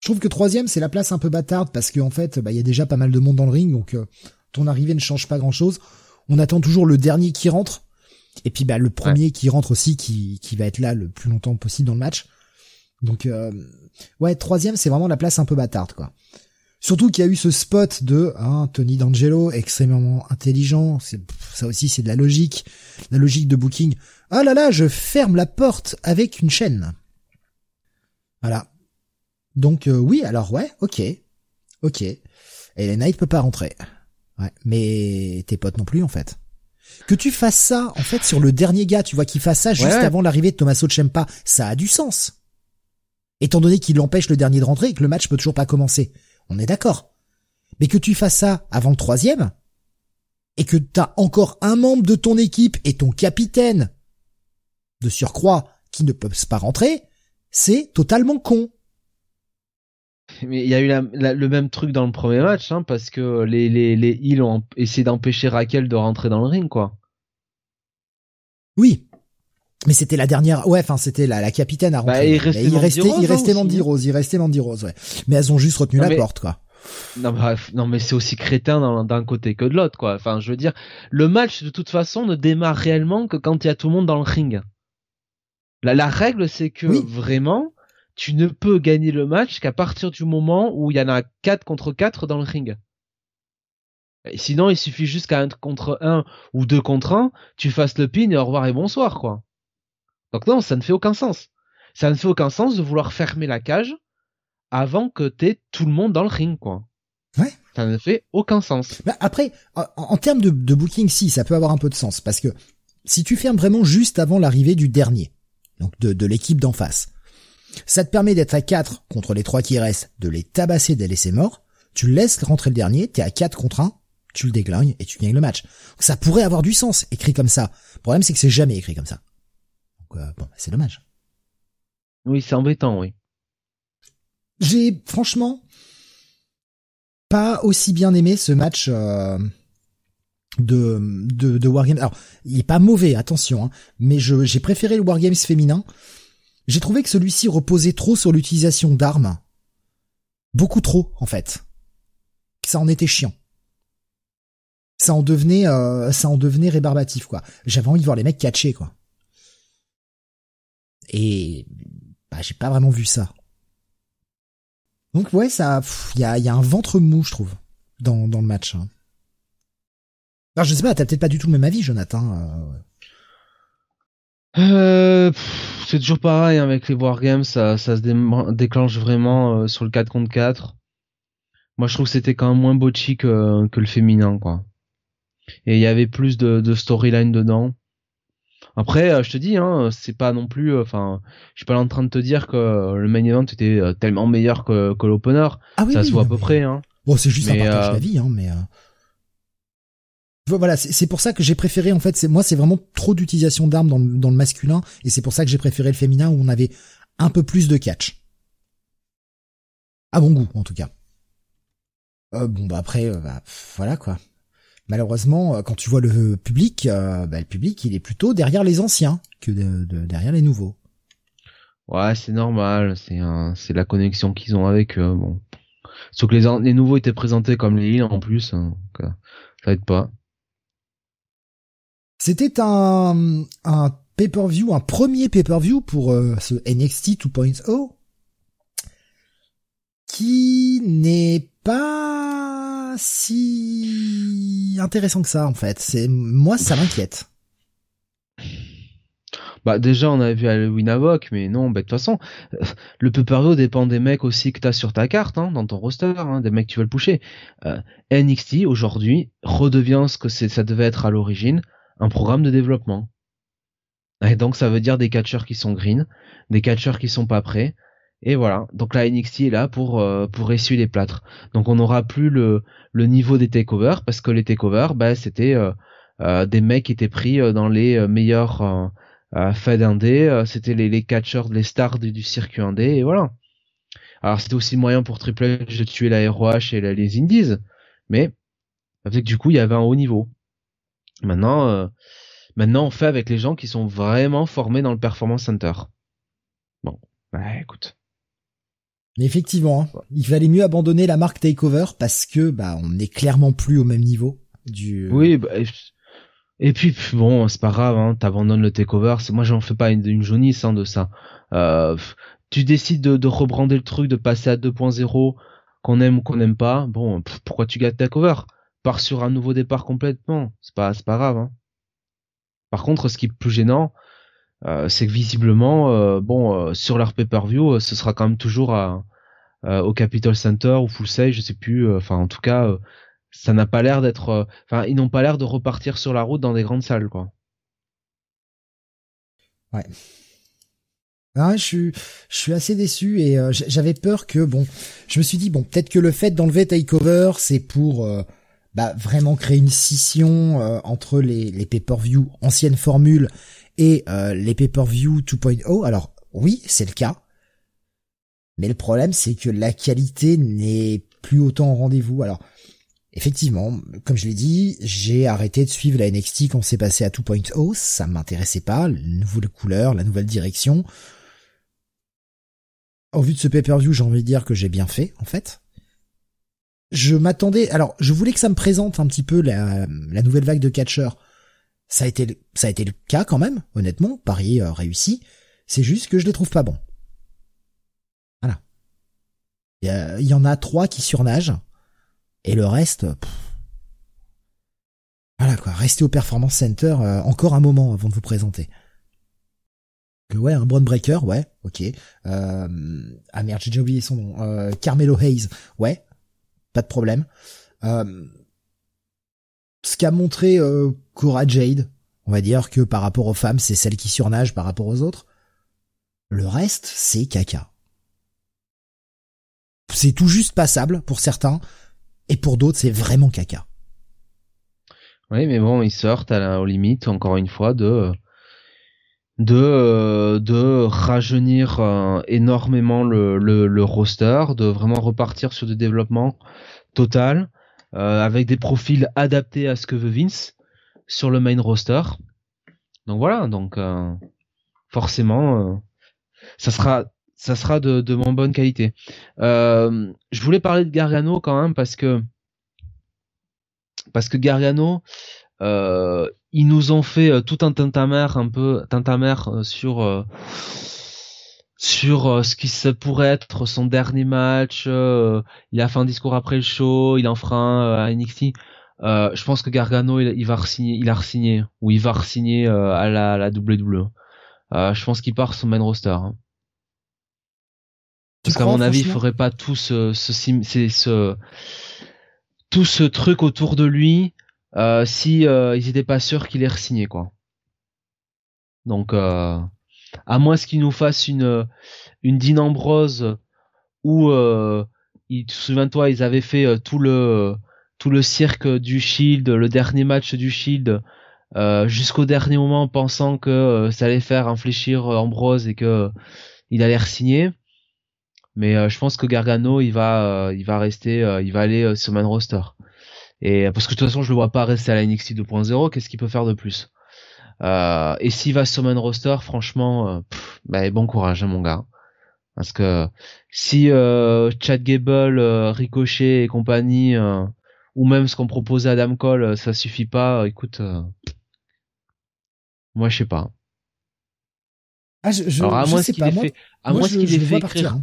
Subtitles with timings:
[0.01, 2.57] Je trouve que troisième, c'est la place un peu bâtarde parce qu'en fait, bah, il
[2.57, 4.07] y a déjà pas mal de monde dans le ring, donc euh,
[4.53, 5.81] ton arrivée ne change pas grand-chose.
[6.29, 7.83] On attend toujours le dernier qui rentre,
[8.45, 11.31] et puis bah, le premier qui rentre aussi, qui, qui va être là le plus
[11.31, 12.27] longtemps possible dans le match.
[13.03, 13.53] Donc euh,
[14.21, 16.13] ouais, troisième, c'est vraiment la place un peu bâtarde, quoi.
[16.81, 20.99] Surtout qu'il y a eu ce spot de hein, Tony D'Angelo, extrêmement intelligent.
[21.01, 22.65] Ça aussi, c'est de la logique,
[23.11, 23.97] la logique de booking.
[24.31, 26.93] Ah là là, je ferme la porte avec une chaîne.
[28.43, 28.69] Voilà.
[29.59, 31.03] Donc euh, oui, alors ouais, ok,
[31.83, 32.03] ok.
[32.03, 32.21] Et
[32.77, 33.77] les Knight peut pas rentrer.
[34.39, 36.39] Ouais, mais tes potes non plus en fait.
[37.09, 39.75] Que tu fasses ça en fait sur le dernier gars, tu vois, qu'il fasse ça
[39.75, 42.45] juste avant l'arrivée de Tommaso Ciampa, ça a du sens.
[43.41, 45.67] Étant donné qu'il empêche le dernier de rentrer et que le match peut toujours pas
[45.67, 46.13] commencer.
[46.49, 47.15] On est d'accord.
[47.81, 49.51] Mais que tu fasses ça avant le troisième,
[50.57, 53.91] et que t'as encore un membre de ton équipe et ton capitaine
[55.01, 57.03] de surcroît qui ne peuvent pas rentrer,
[57.51, 58.69] c'est totalement con.
[60.47, 63.43] Mais il y a eu le même truc dans le premier match, hein, parce que
[63.43, 66.97] les, les, les Heels ont essayé d'empêcher Raquel de rentrer dans le ring, quoi.
[68.77, 69.07] Oui.
[69.87, 72.35] Mais c'était la dernière, ouais, enfin, c'était la, la capitaine à bah, rentrer.
[72.35, 74.95] il restait, il restait, il restait Mandy Rose, il restait Mandy Rose, ouais.
[75.29, 76.61] Mais elles ont juste retenu la porte, quoi.
[77.19, 80.15] Non, bref, non, mais c'est aussi crétin d'un côté que de l'autre, quoi.
[80.15, 80.73] Enfin, je veux dire,
[81.11, 83.95] le match, de toute façon, ne démarre réellement que quand il y a tout le
[83.95, 84.61] monde dans le ring.
[85.83, 87.73] La, la règle, c'est que vraiment,
[88.19, 91.23] tu ne peux gagner le match qu'à partir du moment où il y en a
[91.43, 92.77] 4 contre 4 dans le ring.
[94.25, 97.97] Et sinon, il suffit juste qu'à 1 contre 1 ou 2 contre 1, tu fasses
[97.97, 99.45] le pin et au revoir et bonsoir, quoi.
[100.33, 101.51] Donc non, ça ne fait aucun sens.
[101.95, 103.95] Ça ne fait aucun sens de vouloir fermer la cage
[104.73, 106.89] avant que t'aies tout le monde dans le ring, quoi.
[107.39, 107.53] Ouais.
[107.77, 109.01] Ça ne fait aucun sens.
[109.07, 112.21] Bah après, en, termes de, de, booking, si, ça peut avoir un peu de sens,
[112.21, 112.49] parce que
[113.05, 115.33] si tu fermes vraiment juste avant l'arrivée du dernier,
[115.79, 117.13] donc de, de l'équipe d'en face,
[117.87, 121.01] ça te permet d'être à 4 contre les 3 qui restent, de les tabasser, de
[121.01, 121.65] les laisser morts.
[121.95, 123.93] Tu laisses rentrer le dernier, t'es à 4 contre 1,
[124.35, 125.65] tu le déglingues et tu gagnes le match.
[125.99, 127.73] ça pourrait avoir du sens, écrit comme ça.
[127.95, 129.21] Le problème, c'est que c'est jamais écrit comme ça.
[130.01, 131.01] Donc, euh, bon, c'est dommage.
[132.25, 133.15] Oui, c'est embêtant, oui.
[134.61, 135.63] J'ai, franchement,
[137.29, 139.39] pas aussi bien aimé ce match euh,
[140.59, 141.99] de, de, de Wargames.
[141.99, 145.85] Alors, il est pas mauvais, attention, hein, mais j'ai préféré le Wargames féminin
[146.69, 149.39] j'ai trouvé que celui-ci reposait trop sur l'utilisation d'armes.
[150.55, 151.65] Beaucoup trop, en fait.
[152.65, 153.33] Ça en était chiant.
[154.99, 157.43] Ça en devenait, euh, ça en devenait rébarbatif, quoi.
[157.65, 158.95] J'avais envie de voir les mecs catcher, quoi.
[161.09, 161.67] Et,
[162.31, 163.33] bah, j'ai pas vraiment vu ça.
[165.15, 165.81] Donc ouais, ça,
[166.17, 167.55] il y a, un ventre mou, je trouve,
[168.01, 168.75] dans, dans le match.
[168.75, 168.89] Hein.
[170.55, 172.37] Alors je sais pas, t'as peut-être pas du tout le même avis, Jonathan.
[172.37, 172.79] Euh,
[174.59, 175.33] euh
[175.89, 178.03] c'est toujours pareil hein, avec les wargames, ça, ça se
[178.53, 180.77] déclenche vraiment euh, sur le 4 contre 4.
[181.79, 184.65] Moi, je trouve que c'était quand même moins botchy que, que le féminin, quoi.
[185.65, 187.73] Et il y avait plus de, de storyline dedans.
[188.77, 191.23] Après, euh, je te dis, hein, c'est pas non plus, euh, enfin,
[191.55, 194.65] je suis pas en train de te dire que le main event était tellement meilleur
[194.65, 195.49] que, que l'opener.
[195.79, 196.83] Ah oui, ça se voit à peu près, hein.
[197.07, 198.49] Bon, c'est juste un partage d'avis, hein, mais
[200.57, 202.25] voilà, c'est pour ça que j'ai préféré en fait.
[202.25, 205.59] Moi, c'est vraiment trop d'utilisation d'armes dans, le, masculin, et c'est pour ça que j'ai
[205.59, 206.71] préféré le féminin où on avait
[207.19, 208.23] un peu plus de catch.
[210.13, 210.89] À bon goût, en tout cas.
[212.35, 213.43] Euh, bon bah après, euh, bah,
[213.77, 214.19] voilà quoi.
[214.89, 218.81] Malheureusement, euh, quand tu vois le public, bah, le public il est plutôt derrière les
[218.81, 220.77] anciens que derrière les nouveaux.
[221.89, 225.15] Ouais, c'est normal, c'est la connexion qu'ils ont avec eux.
[225.15, 225.41] Bon,
[226.13, 228.75] sauf que les, nouveaux étaient présentés comme les îles en plus, hein,
[229.65, 230.11] ça aide pas.
[232.19, 233.55] C'était un,
[234.17, 237.93] pay-per-view, un premier pay-per-view pour euh, ce NXT 2.0
[240.09, 245.97] qui n'est pas si intéressant que ça en fait.
[246.09, 247.31] Moi ça m'inquiète.
[249.65, 252.19] Bah déjà on avait vu Halloween Havoc, mais non, bah de toute façon,
[252.55, 252.65] euh,
[253.01, 256.15] le pay-per-view dépend des mecs aussi que t'as sur ta carte, hein, dans ton roster,
[256.17, 257.21] hein, des mecs qui veulent pusher.
[257.67, 261.61] Euh, NXT aujourd'hui redevient ce que ça devait être à l'origine,
[262.01, 263.09] un programme de développement.
[264.25, 266.07] Et donc ça veut dire des catcheurs qui sont green,
[266.51, 267.75] des catcheurs qui sont pas prêts.
[268.23, 268.67] Et voilà.
[268.73, 271.23] Donc la NXT est là pour euh, pour essuyer les plâtres.
[271.55, 275.55] Donc on n'aura plus le le niveau des takeovers parce que les takeovers, bah c'était
[275.55, 275.73] euh,
[276.21, 278.91] euh, des mecs qui étaient pris dans les meilleurs
[279.37, 283.31] euh, Fed indé, c'était les les catcheurs, les stars du, circuit indé et voilà.
[284.23, 287.55] Alors c'était aussi le moyen pour Triple H de tuer la ROH et les Indies,
[288.09, 288.33] mais
[289.05, 290.29] avec du coup il y avait un haut niveau.
[291.23, 291.87] Maintenant, euh,
[292.57, 295.73] maintenant, on fait avec les gens qui sont vraiment formés dans le Performance Center.
[296.85, 296.99] Bon,
[297.33, 297.97] bah écoute.
[299.19, 300.01] Effectivement, hein.
[300.11, 303.85] il fallait mieux abandonner la marque Takeover parce que bah on n'est clairement plus au
[303.85, 305.09] même niveau du.
[305.09, 305.49] Euh, oui, bah,
[306.61, 309.17] et puis bon, c'est pas grave, hein, t'abandonnes le Takeover.
[309.31, 311.11] Moi, j'en fais pas une, une jaunisse hein, de ça.
[311.53, 311.97] Euh,
[312.51, 315.35] tu décides de, de rebrander le truc, de passer à 2.0,
[315.83, 316.87] qu'on aime ou qu'on n'aime pas.
[316.89, 318.35] Bon, pourquoi tu gâtes Takeover?
[318.83, 320.53] Part sur un nouveau départ complètement.
[320.61, 321.37] C'est pas, c'est pas grave.
[321.39, 321.51] Hein.
[322.71, 323.93] Par contre, ce qui est plus gênant,
[324.89, 328.77] c'est que visiblement, bon, sur leur pay-per-view, ce sera quand même toujours
[329.65, 331.95] au Capitol Center ou Full Sail, je sais plus.
[331.97, 332.77] Enfin, en tout cas,
[333.31, 334.47] ça n'a pas l'air d'être.
[334.65, 337.33] Enfin, ils n'ont pas l'air de repartir sur la route dans des grandes salles, quoi.
[339.73, 339.85] Ouais.
[341.35, 341.93] Ah, je suis,
[342.29, 344.67] je suis assez déçu et euh, j'avais peur que bon,
[345.07, 348.23] je me suis dit bon, peut-être que le fait d'enlever Takeover, c'est pour euh,
[348.79, 353.29] bah, vraiment créer une scission euh, entre les, les pay-per-view anciennes formules
[353.77, 354.05] et
[354.35, 355.87] les pay-per-view 2.0.
[355.87, 357.23] Alors oui, c'est le cas,
[358.57, 362.23] mais le problème c'est que la qualité n'est plus autant au rendez-vous.
[362.23, 362.41] Alors
[363.13, 367.09] effectivement, comme je l'ai dit, j'ai arrêté de suivre la NXT quand c'est passé à
[367.09, 370.85] 2.0, ça m'intéressait pas, la nouvelle couleur, la nouvelle direction
[373.13, 375.61] au vu de ce pay-per-view, j'ai envie de dire que j'ai bien fait, en fait.
[376.91, 380.61] Je m'attendais, alors, je voulais que ça me présente un petit peu la, nouvelle vague
[380.61, 381.19] de catcheurs.
[381.89, 384.19] Ça a été, ça a été le cas quand même, honnêtement.
[384.25, 385.23] Paris euh, réussi.
[385.67, 386.79] C'est juste que je les trouve pas bons.
[388.43, 388.61] Voilà.
[389.83, 391.55] Il y, en a trois qui surnagent.
[392.45, 393.07] Et le reste,
[395.39, 395.73] voilà quoi.
[395.73, 398.69] Restez au Performance Center euh, encore un moment avant de vous présenter
[400.35, 401.83] ouais, un Brown Breaker, ouais, ok.
[402.27, 402.69] Euh,
[403.33, 404.43] ah merde, j'ai déjà oublié son nom.
[404.43, 406.05] Euh, Carmelo Hayes, ouais,
[406.79, 407.25] pas de problème.
[407.83, 408.25] Euh,
[409.85, 411.91] ce qu'a montré euh, Cora Jade,
[412.25, 415.03] on va dire que par rapport aux femmes, c'est celle qui surnage par rapport aux
[415.03, 415.27] autres.
[416.29, 417.73] Le reste, c'est caca.
[419.93, 421.61] C'est tout juste passable pour certains,
[422.29, 423.67] et pour d'autres, c'est vraiment caca.
[425.33, 428.13] Oui, mais bon, ils sortent à la, aux limites, encore une fois, de
[429.39, 436.37] de euh, de rajeunir euh, énormément le, le, roster, de vraiment repartir sur du développement
[436.95, 437.49] total
[437.95, 440.57] euh, avec des profils adaptés à ce que veut Vince
[441.07, 442.03] sur le main roster.
[443.07, 443.79] Donc voilà, donc
[444.89, 445.83] forcément
[446.59, 447.05] ça sera
[447.37, 448.93] ça sera de, de mon bonne qualité.
[449.39, 452.23] je voulais parler de Gargano quand même parce que
[454.13, 455.03] parce que Gargano
[455.61, 460.25] euh, ils nous ont fait euh, tout un tintamer un peu tintamer euh, sur euh,
[461.77, 464.87] sur ce qui se pourrait être son dernier match.
[464.87, 468.47] il a fait un discours après le show, il en fera un à NXT.
[469.01, 473.09] je pense que Gargano il, va re-signer, il a re-signé ou il va re-signer à
[473.09, 474.11] la, la WWE.
[474.73, 476.11] je pense qu'il part sur main roster.
[476.11, 476.35] Hein.
[478.43, 481.37] Parce qu'à mon avis, il ferait pas tout ce, ce, ce,
[482.71, 484.35] tout ce truc autour de lui
[484.77, 487.33] euh, si euh, ils étaient pas sûrs qu'il ait re-signé quoi.
[488.87, 489.59] Donc euh,
[490.27, 491.67] à moins qu'ils nous fassent une
[492.23, 493.37] une Dean Ambrose
[494.05, 494.85] où euh,
[495.49, 497.57] souviens-toi ils avaient fait euh, tout le
[497.99, 501.03] tout le cirque du Shield, le dernier match du Shield
[501.87, 506.11] jusqu'au dernier moment pensant que ça allait faire infléchir Ambrose et que
[506.71, 507.51] il allait re-signer.
[508.55, 512.25] Mais je pense que Gargano il va il va rester il va aller sur main
[512.25, 512.61] roster.
[513.41, 515.91] Et parce que de toute façon, je le vois pas rester à la NXT 2.0.
[515.91, 516.91] Qu'est-ce qu'il peut faire de plus?
[517.63, 520.21] Euh, Et s'il va sur main roster, franchement, euh,
[520.65, 521.85] bah, bon courage, hein, mon gars.
[522.55, 523.07] Parce que
[523.53, 527.45] si euh, Chad Gable, euh, Ricochet et compagnie, euh,
[527.95, 530.45] ou même ce qu'on proposait à Adam Cole, ça suffit pas.
[530.49, 530.81] Écoute,
[532.97, 533.51] moi je sais pas.
[535.23, 537.93] Ah, je, je, Alors, à moins qu'il ait fait, à moins qu'il ait fait écrire,
[537.95, 538.03] hein.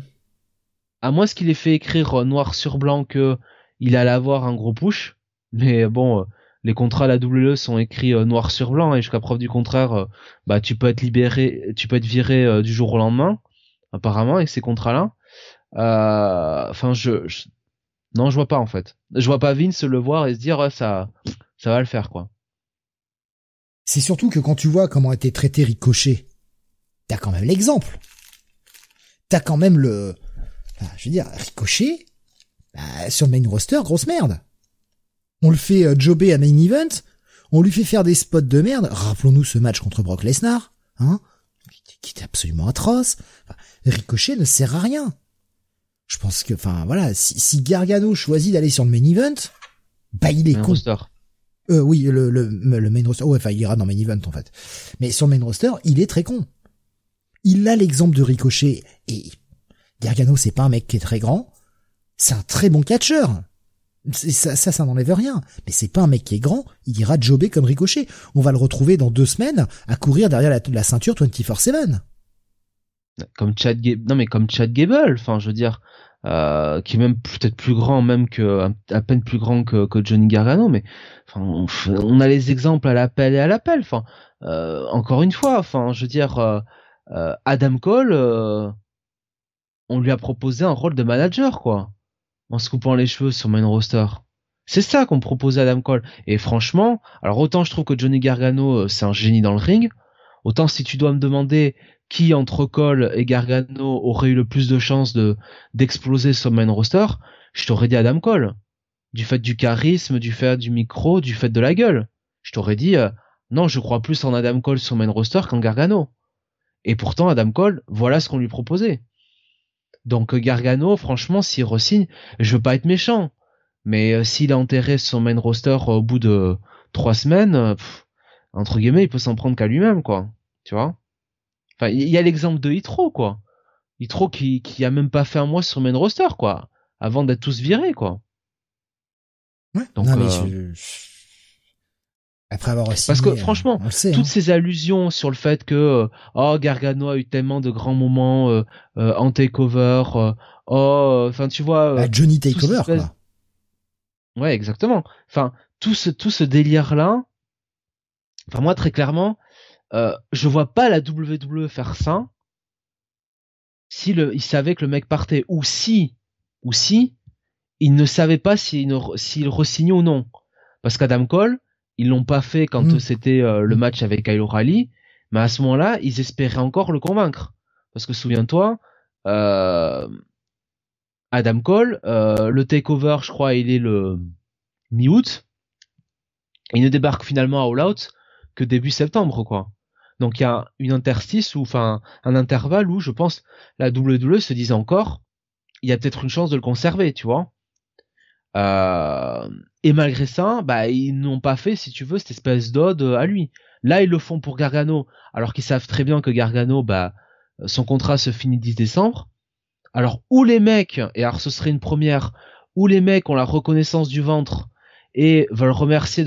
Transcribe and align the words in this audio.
à 1.01 1.11
moins 1.11 1.25
qu'il 1.27 1.49
ait 1.49 1.53
fait 1.53 1.73
écrire 1.73 2.23
noir 2.23 2.55
sur 2.55 2.77
blanc 2.77 3.03
que 3.03 3.37
il 3.81 3.97
allait 3.97 4.09
avoir 4.09 4.45
un 4.45 4.53
gros 4.53 4.73
push 4.73 5.17
mais 5.51 5.87
bon, 5.87 6.21
euh, 6.21 6.23
les 6.63 6.73
contrats 6.73 7.05
à 7.05 7.07
la 7.07 7.17
WWE 7.17 7.55
sont 7.55 7.77
écrits 7.77 8.13
euh, 8.13 8.25
noir 8.25 8.51
sur 8.51 8.71
blanc 8.71 8.95
et 8.95 9.01
jusqu'à 9.01 9.19
preuve 9.19 9.37
du 9.37 9.49
contraire, 9.49 9.93
euh, 9.93 10.05
bah 10.47 10.59
tu 10.59 10.75
peux 10.75 10.87
être 10.87 11.01
libéré, 11.01 11.73
tu 11.75 11.87
peux 11.87 11.95
être 11.95 12.05
viré 12.05 12.61
du 12.63 12.73
jour 12.73 12.93
au 12.93 12.97
lendemain, 12.97 13.39
apparemment 13.91 14.37
avec 14.37 14.49
ces 14.49 14.61
contrats-là. 14.61 15.11
Enfin, 15.73 16.93
je, 16.93 17.27
non, 18.15 18.29
je 18.29 18.35
vois 18.35 18.47
pas 18.47 18.57
en 18.57 18.65
fait. 18.65 18.97
Je 19.13 19.25
vois 19.25 19.39
pas 19.39 19.53
Vince 19.53 19.83
le 19.83 19.97
voir 19.97 20.27
et 20.27 20.35
se 20.35 20.39
dire 20.39 20.71
ça, 20.71 21.09
ça 21.57 21.69
va 21.69 21.79
le 21.79 21.85
faire 21.85 22.09
quoi. 22.09 22.29
C'est 23.85 24.01
surtout 24.01 24.29
que 24.29 24.39
quand 24.39 24.55
tu 24.55 24.67
vois 24.67 24.87
comment 24.87 25.11
a 25.11 25.13
été 25.13 25.31
traité 25.31 25.63
Ricochet, 25.63 26.27
t'as 27.07 27.17
quand 27.17 27.31
même 27.31 27.43
l'exemple. 27.43 27.99
T'as 29.29 29.39
quand 29.39 29.57
même 29.57 29.77
le, 29.77 30.15
je 30.97 31.05
veux 31.05 31.11
dire, 31.11 31.27
Ricochet, 31.27 32.05
bah, 32.73 33.09
sur 33.09 33.27
le 33.27 33.31
main 33.39 33.47
roster, 33.47 33.79
grosse 33.83 34.07
merde 34.07 34.39
on 35.45 35.51
le 35.51 35.57
fait 35.57 35.85
euh, 35.85 35.95
jobber 35.97 36.33
à 36.33 36.37
main 36.37 36.57
event, 36.57 36.89
on 37.51 37.61
lui 37.61 37.71
fait 37.71 37.83
faire 37.83 38.03
des 38.03 38.15
spots 38.15 38.41
de 38.41 38.61
merde. 38.61 38.89
Rappelons-nous 38.91 39.43
ce 39.43 39.59
match 39.59 39.79
contre 39.79 40.01
Brock 40.01 40.23
Lesnar, 40.23 40.73
hein, 40.99 41.19
qui 42.01 42.11
était 42.11 42.23
absolument 42.23 42.67
atroce. 42.67 43.17
Ricochet 43.85 44.35
ne 44.35 44.45
sert 44.45 44.75
à 44.75 44.79
rien. 44.79 45.13
Je 46.07 46.17
pense 46.17 46.43
que, 46.43 46.53
enfin 46.53 46.85
voilà, 46.85 47.13
si, 47.13 47.61
Gargano 47.61 48.13
choisit 48.15 48.53
d'aller 48.53 48.69
sur 48.69 48.85
le 48.85 48.91
main 48.91 49.03
event, 49.03 49.35
bah 50.13 50.31
il 50.31 50.47
est 50.49 50.59
con. 50.59 50.73
Euh, 51.71 51.79
oui, 51.79 52.01
le, 52.01 52.29
le, 52.29 52.47
le 52.47 52.89
main 52.89 53.03
roster. 53.05 53.23
Ouais, 53.23 53.37
enfin, 53.37 53.51
il 53.51 53.59
ira 53.59 53.75
dans 53.75 53.85
main 53.85 53.97
event 53.97 54.19
en 54.25 54.31
fait. 54.31 54.51
Mais 54.99 55.11
sur 55.11 55.27
le 55.27 55.37
main 55.37 55.43
roster, 55.43 55.71
il 55.83 55.99
est 55.99 56.07
très 56.07 56.23
con. 56.23 56.45
Il 57.43 57.67
a 57.67 57.75
l'exemple 57.75 58.15
de 58.15 58.23
Ricochet 58.23 58.83
et 59.07 59.31
Gargano, 60.01 60.35
c'est 60.35 60.51
pas 60.51 60.63
un 60.63 60.69
mec 60.69 60.87
qui 60.87 60.97
est 60.97 60.99
très 60.99 61.19
grand. 61.19 61.51
C'est 62.17 62.33
un 62.33 62.43
très 62.43 62.69
bon 62.69 62.81
catcheur. 62.81 63.43
Ça, 64.11 64.55
ça, 64.55 64.71
ça 64.71 64.85
n'enlève 64.85 65.13
rien. 65.13 65.41
Mais 65.65 65.71
c'est 65.71 65.91
pas 65.91 66.01
un 66.01 66.07
mec 66.07 66.23
qui 66.23 66.35
est 66.35 66.39
grand, 66.39 66.65
il 66.85 66.99
ira 66.99 67.17
jobber 67.19 67.49
comme 67.49 67.65
Ricochet. 67.65 68.07
On 68.35 68.41
va 68.41 68.51
le 68.51 68.57
retrouver 68.57 68.97
dans 68.97 69.11
deux 69.11 69.25
semaines 69.25 69.67
à 69.87 69.95
courir 69.95 70.29
derrière 70.29 70.59
la, 70.71 70.83
ceinture 70.83 71.15
24-7. 71.15 71.99
Comme 73.37 73.53
Chad 73.57 73.79
Gable, 73.79 74.03
non 74.07 74.15
mais 74.15 74.25
comme 74.25 74.49
Chad 74.49 74.73
Gable, 74.73 75.15
enfin 75.17 75.39
je 75.39 75.47
veux 75.47 75.53
dire, 75.53 75.79
euh, 76.25 76.81
qui 76.81 76.95
est 76.95 76.99
même 76.99 77.19
peut-être 77.19 77.55
plus 77.55 77.75
grand 77.75 78.01
même 78.01 78.27
que 78.27 78.67
à 78.89 79.01
peine 79.01 79.23
plus 79.23 79.37
grand 79.37 79.63
que, 79.63 79.87
Johnny 80.03 80.25
Gargano 80.25 80.69
mais 80.69 80.83
on, 81.35 81.67
a 82.19 82.27
les 82.27 82.49
exemples 82.49 82.87
à 82.87 82.95
l'appel 82.95 83.35
et 83.35 83.39
à 83.39 83.45
l'appel 83.45 83.81
enfin 83.81 84.05
euh, 84.41 84.87
encore 84.87 85.21
une 85.21 85.31
fois 85.31 85.59
enfin 85.59 85.93
je 85.93 86.01
veux 86.01 86.07
dire 86.07 86.39
euh, 86.39 87.33
Adam 87.45 87.77
Cole 87.77 88.13
on 89.87 89.99
lui 89.99 90.09
a 90.09 90.17
proposé 90.17 90.65
un 90.65 90.71
rôle 90.71 90.95
de 90.95 91.03
manager 91.03 91.61
quoi 91.61 91.91
en 92.49 92.59
se 92.59 92.69
coupant 92.69 92.95
les 92.95 93.07
cheveux 93.07 93.31
sur 93.31 93.49
main 93.49 93.65
roster 93.65 94.05
c'est 94.67 94.81
ça 94.81 95.05
qu'on 95.05 95.19
proposait 95.19 95.61
à 95.61 95.63
Adam 95.69 95.81
Cole 95.81 96.03
et 96.27 96.37
franchement 96.37 97.01
alors 97.21 97.37
autant 97.39 97.63
je 97.63 97.71
trouve 97.71 97.85
que 97.85 97.97
Johnny 97.97 98.19
Gargano 98.19 98.87
c'est 98.87 99.05
un 99.05 99.13
génie 99.13 99.41
dans 99.41 99.53
le 99.53 99.59
ring 99.59 99.89
autant 100.43 100.67
si 100.67 100.83
tu 100.83 100.97
dois 100.97 101.13
me 101.13 101.19
demander 101.19 101.75
qui 102.09 102.33
entre 102.33 102.65
Cole 102.65 103.11
et 103.15 103.25
Gargano 103.25 103.99
aurait 104.03 104.29
eu 104.29 104.35
le 104.35 104.45
plus 104.45 104.67
de 104.67 104.79
chances 104.79 105.13
de 105.13 105.37
d'exploser 105.73 106.33
sur 106.33 106.51
main 106.51 106.69
roster, 106.69 107.07
je 107.53 107.65
t'aurais 107.65 107.87
dit 107.87 107.95
Adam 107.95 108.19
Cole. 108.19 108.53
Du 109.13 109.23
fait 109.23 109.39
du 109.39 109.55
charisme, 109.55 110.19
du 110.19 110.31
fait 110.31 110.57
du 110.57 110.71
micro, 110.71 111.21
du 111.21 111.33
fait 111.33 111.49
de 111.49 111.59
la 111.59 111.73
gueule. 111.73 112.07
Je 112.41 112.51
t'aurais 112.51 112.75
dit 112.75 112.95
euh, 112.95 113.09
non, 113.49 113.67
je 113.67 113.79
crois 113.79 114.01
plus 114.01 114.23
en 114.23 114.33
Adam 114.33 114.59
Cole 114.61 114.79
sur 114.79 114.95
main 114.95 115.09
roster 115.09 115.41
qu'en 115.49 115.59
Gargano. 115.59 116.09
Et 116.83 116.95
pourtant 116.95 117.29
Adam 117.29 117.51
Cole, 117.51 117.81
voilà 117.87 118.19
ce 118.19 118.29
qu'on 118.29 118.37
lui 118.37 118.47
proposait. 118.47 119.01
Donc 120.05 120.35
Gargano, 120.35 120.95
franchement, 120.97 121.41
s'il 121.41 121.65
resigne, 121.65 122.07
je 122.39 122.55
veux 122.55 122.61
pas 122.61 122.75
être 122.75 122.85
méchant, 122.85 123.31
mais 123.85 124.13
euh, 124.13 124.23
s'il 124.23 124.51
a 124.51 124.57
enterré 124.57 124.97
son 124.97 125.19
main 125.19 125.37
roster 125.39 125.77
au 125.87 126.01
bout 126.01 126.19
de 126.19 126.57
trois 126.93 127.13
semaines, 127.13 127.55
euh, 127.55 127.75
entre 128.53 128.79
guillemets, 128.79 129.03
il 129.03 129.09
peut 129.09 129.19
s'en 129.19 129.35
prendre 129.35 129.55
qu'à 129.55 129.67
lui-même, 129.67 130.03
quoi. 130.03 130.29
Tu 130.63 130.75
vois? 130.75 130.95
Enfin, 131.77 131.89
il 131.89 132.07
y 132.07 132.17
a 132.17 132.21
l'exemple 132.21 132.59
de 132.59 132.71
Hitro, 132.71 133.11
quoi. 133.11 133.39
Hitro 133.99 134.29
qui, 134.29 134.61
qui 134.61 134.85
a 134.85 134.91
même 134.91 135.09
pas 135.09 135.25
fait 135.25 135.39
un 135.39 135.45
mois 135.45 135.61
sur 135.61 135.81
main 135.81 135.95
roster, 135.95 136.27
quoi. 136.37 136.69
Avant 136.99 137.23
d'être 137.23 137.41
tous 137.41 137.59
virés, 137.59 137.93
quoi. 137.93 138.21
Ouais. 139.73 139.83
Donc, 139.95 140.07
non, 140.07 140.15
mais 140.15 140.53
euh, 140.53 140.73
Après 142.51 142.71
avoir 142.71 142.89
aussi. 142.89 143.07
Parce 143.07 143.21
que 143.21 143.35
franchement, 143.35 143.79
toutes 143.79 144.17
hein. 144.17 144.23
ces 144.23 144.49
allusions 144.51 145.09
sur 145.09 145.29
le 145.29 145.35
fait 145.35 145.63
que 145.63 145.75
euh, 145.75 146.07
oh 146.35 146.57
Gargano 146.59 147.09
a 147.09 147.17
eu 147.17 147.25
tellement 147.25 147.59
de 147.59 147.71
grands 147.71 147.95
moments 147.95 148.49
euh, 148.49 148.63
en 148.95 149.31
takeover, 149.31 150.03
oh 150.67 151.27
enfin 151.29 151.47
tu 151.47 151.63
vois. 151.63 151.95
Bah, 151.95 152.07
Johnny 152.11 152.39
takeover 152.39 152.81
quoi. 152.85 153.15
Ouais 154.37 154.53
exactement. 154.53 155.03
Enfin 155.29 155.53
tout 155.79 155.95
ce 155.95 156.09
tout 156.09 156.29
ce 156.29 156.43
délire 156.43 156.95
là. 156.95 157.23
Enfin 158.51 158.61
moi 158.61 158.75
très 158.75 158.91
clairement, 158.91 159.39
euh, 159.93 160.15
je 160.31 160.47
vois 160.47 160.73
pas 160.73 160.89
la 160.89 160.99
WWE 160.99 161.67
faire 161.67 161.95
ça 161.95 162.27
si 163.89 164.13
le, 164.13 164.33
il 164.35 164.41
savait 164.41 164.75
que 164.75 164.83
le 164.83 164.91
mec 164.91 165.07
partait 165.07 165.45
ou 165.47 165.63
si 165.63 166.15
ou 166.63 166.73
si 166.73 167.15
il 167.79 167.95
ne 167.95 168.05
savait 168.05 168.37
pas 168.37 168.57
s'il 168.57 168.93
s'il 169.15 169.49
re-signait 169.49 169.91
ou 169.91 170.01
non. 170.01 170.27
Parce 170.81 170.97
qu'Adam 170.97 171.25
Cole, 171.25 171.59
ils 171.97 172.09
l'ont 172.09 172.23
pas 172.23 172.41
fait 172.41 172.67
quand 172.67 172.83
mm. 172.83 172.99
c'était 172.99 173.41
euh, 173.41 173.61
le 173.61 173.75
match 173.75 174.03
avec 174.03 174.25
Kyle 174.25 174.41
O'Reilly, 174.41 174.89
mais 175.31 175.39
à 175.39 175.47
ce 175.47 175.61
moment-là, 175.61 175.97
ils 176.01 176.19
espéraient 176.19 176.57
encore 176.57 176.91
le 176.91 176.99
convaincre. 176.99 177.53
Parce 177.93 178.05
que 178.05 178.13
souviens-toi, 178.13 178.79
euh, 179.27 180.07
Adam 181.31 181.61
Cole, 181.61 181.99
le 182.03 182.63
takeover, 182.63 183.17
je 183.21 183.31
crois, 183.31 183.55
il 183.55 183.69
est 183.69 183.79
le 183.79 184.19
mi-août. 184.91 185.45
Il 186.73 186.83
ne 186.83 186.89
débarque 186.89 187.23
finalement 187.23 187.61
à 187.61 187.71
All 187.71 187.87
Out 187.87 188.11
que 188.55 188.63
début 188.63 188.91
septembre, 188.91 189.43
quoi. 189.43 189.69
Donc 190.19 190.39
il 190.39 190.43
y 190.43 190.45
a 190.45 190.65
une 190.79 190.93
interstice 190.93 191.55
ou 191.55 191.61
enfin 191.61 192.01
un 192.23 192.35
intervalle 192.35 192.89
où 192.89 192.99
je 192.99 193.11
pense 193.11 193.43
la 193.79 193.89
WWE 193.89 194.39
se 194.39 194.53
disait 194.53 194.73
encore 194.73 195.21
il 195.81 195.89
y 195.89 195.91
a 195.91 195.97
peut-être 195.97 196.23
une 196.23 196.29
chance 196.29 196.49
de 196.49 196.55
le 196.55 196.61
conserver, 196.61 197.13
tu 197.13 197.27
vois. 197.27 197.51
Euh, 198.55 199.49
et 199.83 199.93
malgré 199.93 200.25
ça, 200.25 200.61
bah 200.63 200.87
ils 200.87 201.13
n'ont 201.13 201.39
pas 201.39 201.55
fait, 201.57 201.75
si 201.75 201.91
tu 201.91 202.05
veux, 202.05 202.17
cette 202.17 202.31
espèce 202.31 202.71
d'ode 202.71 203.01
à 203.01 203.25
lui. 203.25 203.51
Là, 203.83 204.01
ils 204.01 204.09
le 204.09 204.19
font 204.19 204.39
pour 204.39 204.57
Gargano, 204.57 205.07
alors 205.33 205.53
qu'ils 205.53 205.63
savent 205.63 205.87
très 205.87 206.03
bien 206.03 206.21
que 206.21 206.31
Gargano, 206.31 206.83
bah 206.83 207.13
son 207.65 207.83
contrat 207.83 208.17
se 208.17 208.31
finit 208.31 208.57
10 208.57 208.75
décembre. 208.75 209.29
Alors 209.93 210.21
où 210.29 210.43
les 210.43 210.59
mecs, 210.59 210.99
et 211.15 211.23
alors 211.23 211.39
ce 211.39 211.49
serait 211.49 211.69
une 211.69 211.79
première, 211.79 212.33
où 212.75 212.87
les 212.87 213.01
mecs 213.01 213.29
ont 213.29 213.35
la 213.35 213.43
reconnaissance 213.43 214.09
du 214.09 214.21
ventre 214.21 214.69
et 215.13 215.47
veulent 215.51 215.71
remercier 215.71 216.25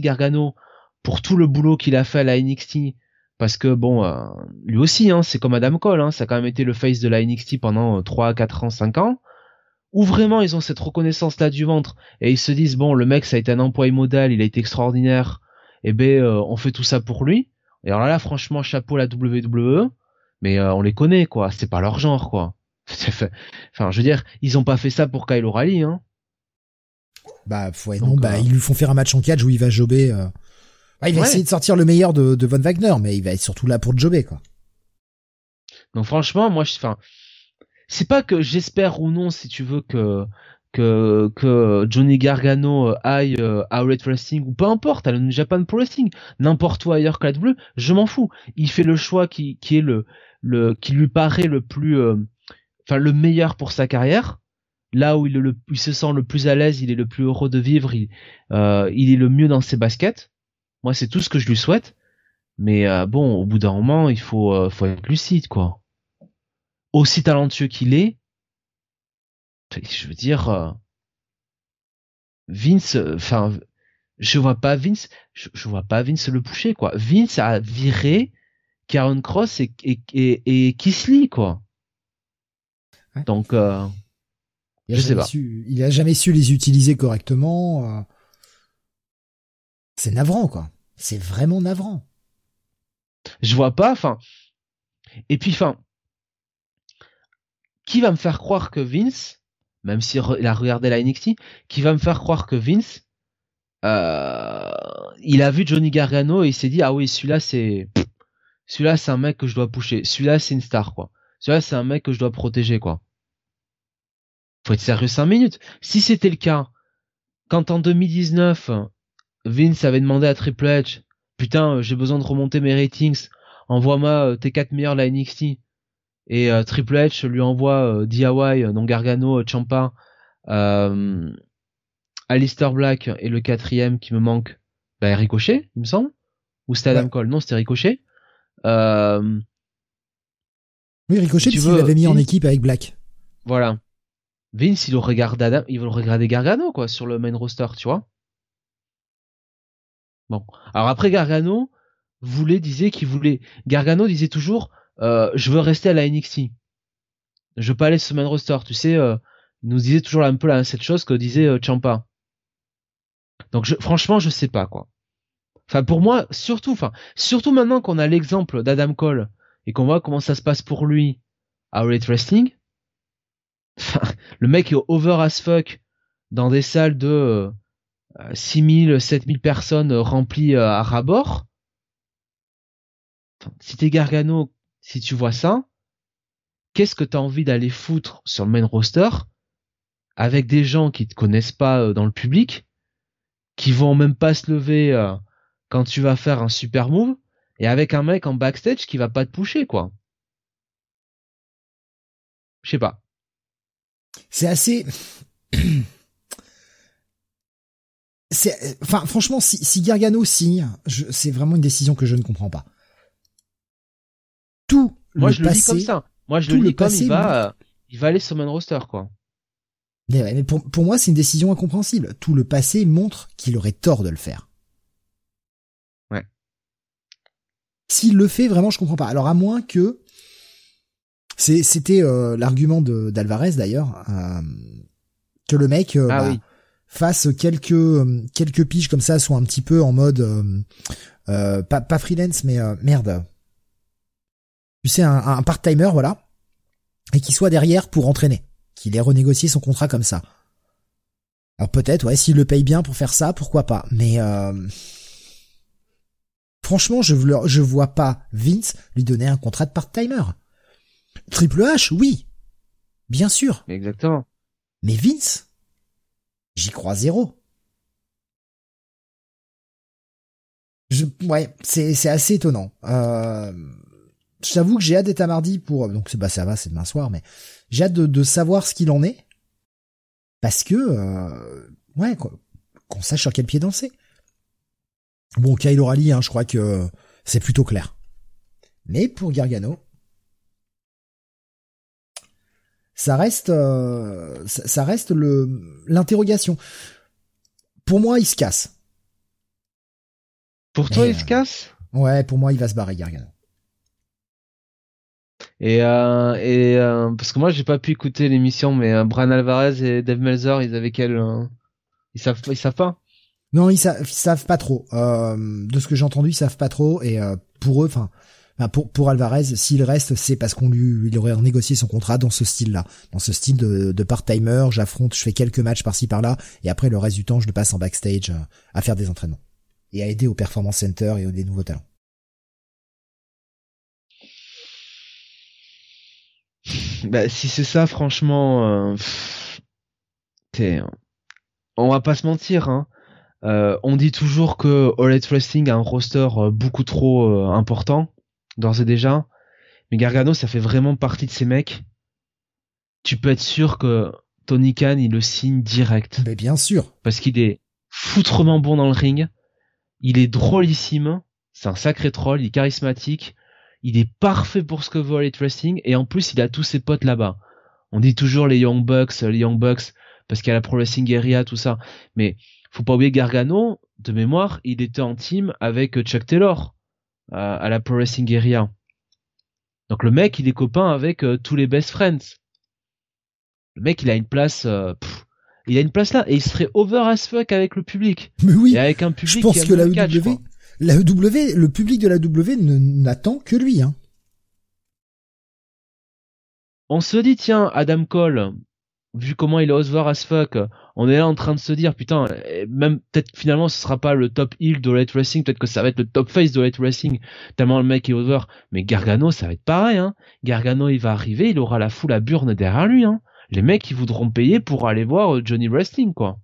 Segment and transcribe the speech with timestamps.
[0.00, 0.54] Gargano
[1.02, 2.94] pour tout le boulot qu'il a fait à la NXT
[3.38, 4.24] parce que bon euh,
[4.64, 7.00] lui aussi hein, c'est comme Adam Cole hein, ça a quand même été le face
[7.00, 9.20] de la NXT pendant 3 4 ans 5 ans
[9.96, 11.96] où vraiment ils ont cette reconnaissance là du ventre.
[12.20, 14.44] Et ils se disent bon le mec ça a été un employé modèle il a
[14.44, 15.40] été extraordinaire.
[15.84, 17.48] Et eh ben euh, on fait tout ça pour lui.
[17.82, 19.90] Et alors là franchement chapeau à la WWE
[20.42, 21.50] mais euh, on les connaît quoi.
[21.50, 22.54] C'est pas leur genre quoi.
[23.72, 26.00] Enfin je veux dire ils ont pas fait ça pour Kyle O'Reilly hein.
[27.46, 29.70] Bah ouais, non bah ils lui font faire un match en catch où il va
[29.70, 30.14] jobber
[31.06, 33.40] il va essayer de sortir le meilleur de, de Von Wagner, mais il va être
[33.40, 34.40] surtout là pour jobber, quoi.
[35.94, 36.96] Donc franchement, moi, je, enfin,
[37.88, 40.26] c'est pas que j'espère ou non, si tu veux, que
[40.72, 45.30] que, que Johnny Gargano euh, aille euh, à Red Wrestling ou peu importe, à le
[45.30, 48.28] Japan Pro Wrestling, n'importe où ailleurs que la bleu, je m'en fous.
[48.56, 50.04] Il fait le choix qui, qui est le,
[50.42, 52.16] le qui lui paraît le plus, euh,
[52.86, 54.38] enfin le meilleur pour sa carrière.
[54.92, 57.24] Là où il, le, il se sent le plus à l'aise, il est le plus
[57.24, 58.08] heureux de vivre, il,
[58.52, 60.30] euh, il est le mieux dans ses baskets.
[60.82, 61.96] Moi, c'est tout ce que je lui souhaite.
[62.58, 65.80] Mais euh, bon, au bout d'un moment, il faut, euh, faut être lucide, quoi.
[66.96, 68.16] Aussi talentueux qu'il est,
[69.70, 70.72] je veux dire, euh,
[72.48, 73.54] Vince, enfin,
[74.16, 76.92] je vois pas Vince, je, vois pas Vince le pousser, quoi.
[76.94, 78.32] Vince a viré
[78.86, 81.60] Karen Cross et, et, et, Kisly, quoi.
[83.26, 83.90] Donc, je
[84.98, 85.26] sais pas.
[85.34, 88.06] il a jamais su les utiliser correctement.
[89.96, 90.70] C'est navrant, quoi.
[90.94, 92.08] C'est vraiment navrant.
[93.42, 94.16] Je vois pas, enfin.
[95.28, 95.78] Et puis, enfin.
[97.86, 99.40] Qui va me faire croire que Vince,
[99.84, 101.30] même s'il a regardé la NXT,
[101.68, 103.06] qui va me faire croire que Vince,
[103.84, 104.72] euh,
[105.22, 107.88] il a vu Johnny Gargano et il s'est dit ah oui celui-là c'est
[108.66, 111.10] celui-là c'est un mec que je dois pousser celui-là c'est une star quoi.
[111.38, 113.00] Celui-là c'est un mec que je dois protéger quoi.
[114.66, 115.60] Faut être sérieux 5 minutes.
[115.80, 116.68] Si c'était le cas
[117.48, 118.70] quand en 2019
[119.44, 121.02] Vince avait demandé à Triple H,
[121.36, 123.28] putain, j'ai besoin de remonter mes ratings,
[123.68, 125.58] envoie-moi euh, tes quatre meilleurs la NXT.
[126.28, 129.92] Et euh, Triple H lui envoie DIY, donc Gargano, Champa,
[132.28, 134.58] Alistair Black et le quatrième qui me manque,
[135.00, 136.10] bah, Ricochet, il me semble.
[136.68, 138.02] Ou c'était Adam Cole Non, c'était Ricochet.
[138.64, 139.44] Oui,
[141.10, 142.96] Ricochet, tu l'avait mis en équipe avec Black.
[143.44, 143.78] Voilà.
[144.52, 148.08] Vince, il aurait Adam, il le regarder Gargano, quoi, sur le main roster, tu vois.
[150.28, 150.44] Bon.
[150.74, 151.70] Alors après Gargano
[152.20, 154.70] voulait disait qu'il voulait Gargano disait toujours
[155.00, 156.50] euh, je veux rester à la NXT.
[157.56, 158.58] je veux pas aller sur main roster.
[158.64, 159.16] Tu sais, euh,
[159.62, 162.06] nous disait toujours un peu la, cette chose que disait euh, Champa.
[163.52, 164.88] Donc je, franchement, je sais pas quoi.
[165.68, 169.28] Enfin pour moi, surtout, enfin surtout maintenant qu'on a l'exemple d'Adam Cole
[169.66, 171.20] et qu'on voit comment ça se passe pour lui
[171.72, 172.52] à Rate Wrestling.
[174.40, 175.80] le mec est over as fuck
[176.30, 177.52] dans des salles de
[178.32, 181.44] 6000, 7000 personnes remplies à rabord.
[183.60, 184.50] si t'es Gargano,
[184.86, 185.64] si tu vois ça,
[186.72, 189.08] qu'est-ce que t'as envie d'aller foutre sur le main roster
[190.14, 192.68] avec des gens qui te connaissent pas euh, dans le public,
[193.56, 195.16] qui vont même pas se lever euh,
[195.70, 197.16] quand tu vas faire un super move,
[197.58, 199.90] et avec un mec en backstage qui va pas te pousser, quoi?
[202.62, 203.02] Je sais pas.
[204.30, 204.86] C'est assez.
[208.82, 212.64] enfin, franchement, si, si Gargano signe, c'est vraiment une décision que je ne comprends pas.
[214.66, 216.04] Tout Moi, je le dis comme ça.
[216.28, 217.52] Moi, je le dis comme il va, euh,
[217.88, 219.08] il va aller sur main roster, quoi.
[220.08, 222.14] Mais, pour, pour moi, c'est une décision incompréhensible.
[222.20, 224.48] Tout le passé montre qu'il aurait tort de le faire.
[226.10, 226.24] Ouais.
[227.88, 229.08] S'il le fait, vraiment, je comprends pas.
[229.08, 230.00] Alors, à moins que
[231.36, 234.40] c'était euh, l'argument d'Alvarez d'ailleurs, euh,
[235.48, 236.36] que le mec euh, ah bah,
[236.86, 237.74] fasse quelques
[238.32, 240.26] quelques piges comme ça, soit un petit peu en mode
[241.26, 243.24] pas, pas freelance, mais merde.
[244.86, 246.30] Tu sais, un, un part-timer, voilà,
[247.12, 250.22] et qui soit derrière pour entraîner, qu'il ait renégocié son contrat comme ça.
[251.58, 253.84] Alors peut-être, ouais, s'il le paye bien pour faire ça, pourquoi pas.
[253.90, 254.18] Mais
[256.64, 257.16] franchement, je,
[257.46, 260.22] je vois pas Vince lui donner un contrat de part-timer.
[261.32, 262.28] Triple H, oui.
[263.08, 263.64] Bien sûr.
[263.66, 264.24] Exactement.
[264.84, 265.48] Mais Vince,
[266.54, 267.42] j'y crois zéro.
[270.90, 272.70] Je, ouais, c'est, c'est assez étonnant.
[272.84, 273.52] Euh,
[274.42, 277.10] j'avoue que j'ai hâte d'être à mardi pour, donc bah ça va, c'est demain soir,
[277.10, 277.22] mais
[277.70, 279.24] j'ai hâte de, savoir ce qu'il en est.
[280.40, 283.90] Parce que, euh, ouais, qu'on sache sur quel pied danser.
[285.38, 286.88] Bon, Kyle O'Reilly, hein, je crois que
[287.24, 287.96] c'est plutôt clair.
[288.86, 289.78] Mais pour Gargano,
[292.94, 296.56] ça reste, euh, ça reste le l'interrogation.
[297.84, 298.72] Pour moi, il se casse.
[300.72, 303.26] Pour toi, il se euh, casse Ouais, pour moi, il va se barrer, Gargano.
[305.60, 309.30] Et, euh, et euh, parce que moi, j'ai pas pu écouter l'émission, mais euh, Brian
[309.30, 311.18] Alvarez et Dave Melzer, ils avaient quel
[312.14, 312.98] Ils savent, ils savent pas?
[313.52, 314.86] Non, ils savent, ils savent pas trop.
[314.92, 317.02] de ce que j'ai entendu, ils savent pas trop.
[317.02, 317.18] Et
[317.60, 318.10] pour eux, enfin,
[318.72, 322.30] pour, pour Alvarez, s'il reste, c'est parce qu'on lui, il aurait négocié son contrat dans
[322.30, 324.68] ce style-là, dans ce style de, de part-timer.
[324.70, 327.52] J'affronte, je fais quelques matchs par-ci par-là, et après le reste du temps, je le
[327.52, 328.38] passe en backstage euh,
[328.74, 329.40] à faire des entraînements
[329.92, 331.84] et à aider au performance center et aux nouveaux talents.
[337.04, 338.94] Bah, si c'est ça, franchement,
[340.58, 340.82] euh,
[341.76, 342.86] on va pas se mentir, hein.
[343.44, 348.12] Euh, on dit toujours que All Elite Wrestling a un roster euh, beaucoup trop important
[348.56, 349.26] d'ores et déjà.
[349.90, 351.84] Mais Gargano, ça fait vraiment partie de ces mecs.
[353.04, 354.10] Tu peux être sûr que
[354.46, 356.22] Tony Khan, il le signe direct.
[356.24, 356.92] Mais bien sûr.
[357.02, 359.28] Parce qu'il est foutrement bon dans le ring.
[360.00, 361.20] Il est drôlissime.
[361.52, 362.40] C'est un sacré troll.
[362.40, 363.36] Il est charismatique.
[363.88, 365.80] Il est parfait pour ce que veut Elite Wrestling.
[365.84, 367.38] Et en plus, il a tous ses potes là-bas.
[367.92, 369.92] On dit toujours les Young Bucks, les Young Bucks,
[370.26, 371.78] parce qu'il y a la Pro Wrestling Area, tout ça.
[372.16, 372.36] Mais
[372.72, 376.74] faut pas oublier Gargano, de mémoire, il était en team avec Chuck Taylor
[377.30, 378.68] à, la Pro Wrestling Area.
[379.88, 382.34] Donc le mec, il est copain avec euh, tous les best friends.
[383.76, 384.94] Le mec, il a une place, euh,
[385.68, 388.32] il a une place là et il serait over as fuck avec le public.
[388.42, 388.74] Mais oui.
[388.74, 389.36] Et avec un public.
[389.36, 390.40] Je pense que la EW,
[390.80, 393.82] la EW, le public de la EW n'attend que lui.
[393.82, 393.94] Hein.
[396.88, 398.52] On se dit tiens, Adam Cole,
[399.14, 400.56] vu comment il est over as fuck,
[400.94, 403.98] on est là en train de se dire putain eh, même peut-être finalement ce sera
[403.98, 406.52] pas le top heel de Light Racing peut-être que ça va être le top face
[406.52, 407.20] de Light Racing
[407.56, 408.40] tellement le mec est over
[408.72, 412.12] mais Gargano ça va être pareil hein Gargano il va arriver il aura la foule
[412.12, 413.20] à burne derrière lui hein
[413.50, 416.38] les mecs ils voudront payer pour aller voir euh, Johnny Wrestling quoi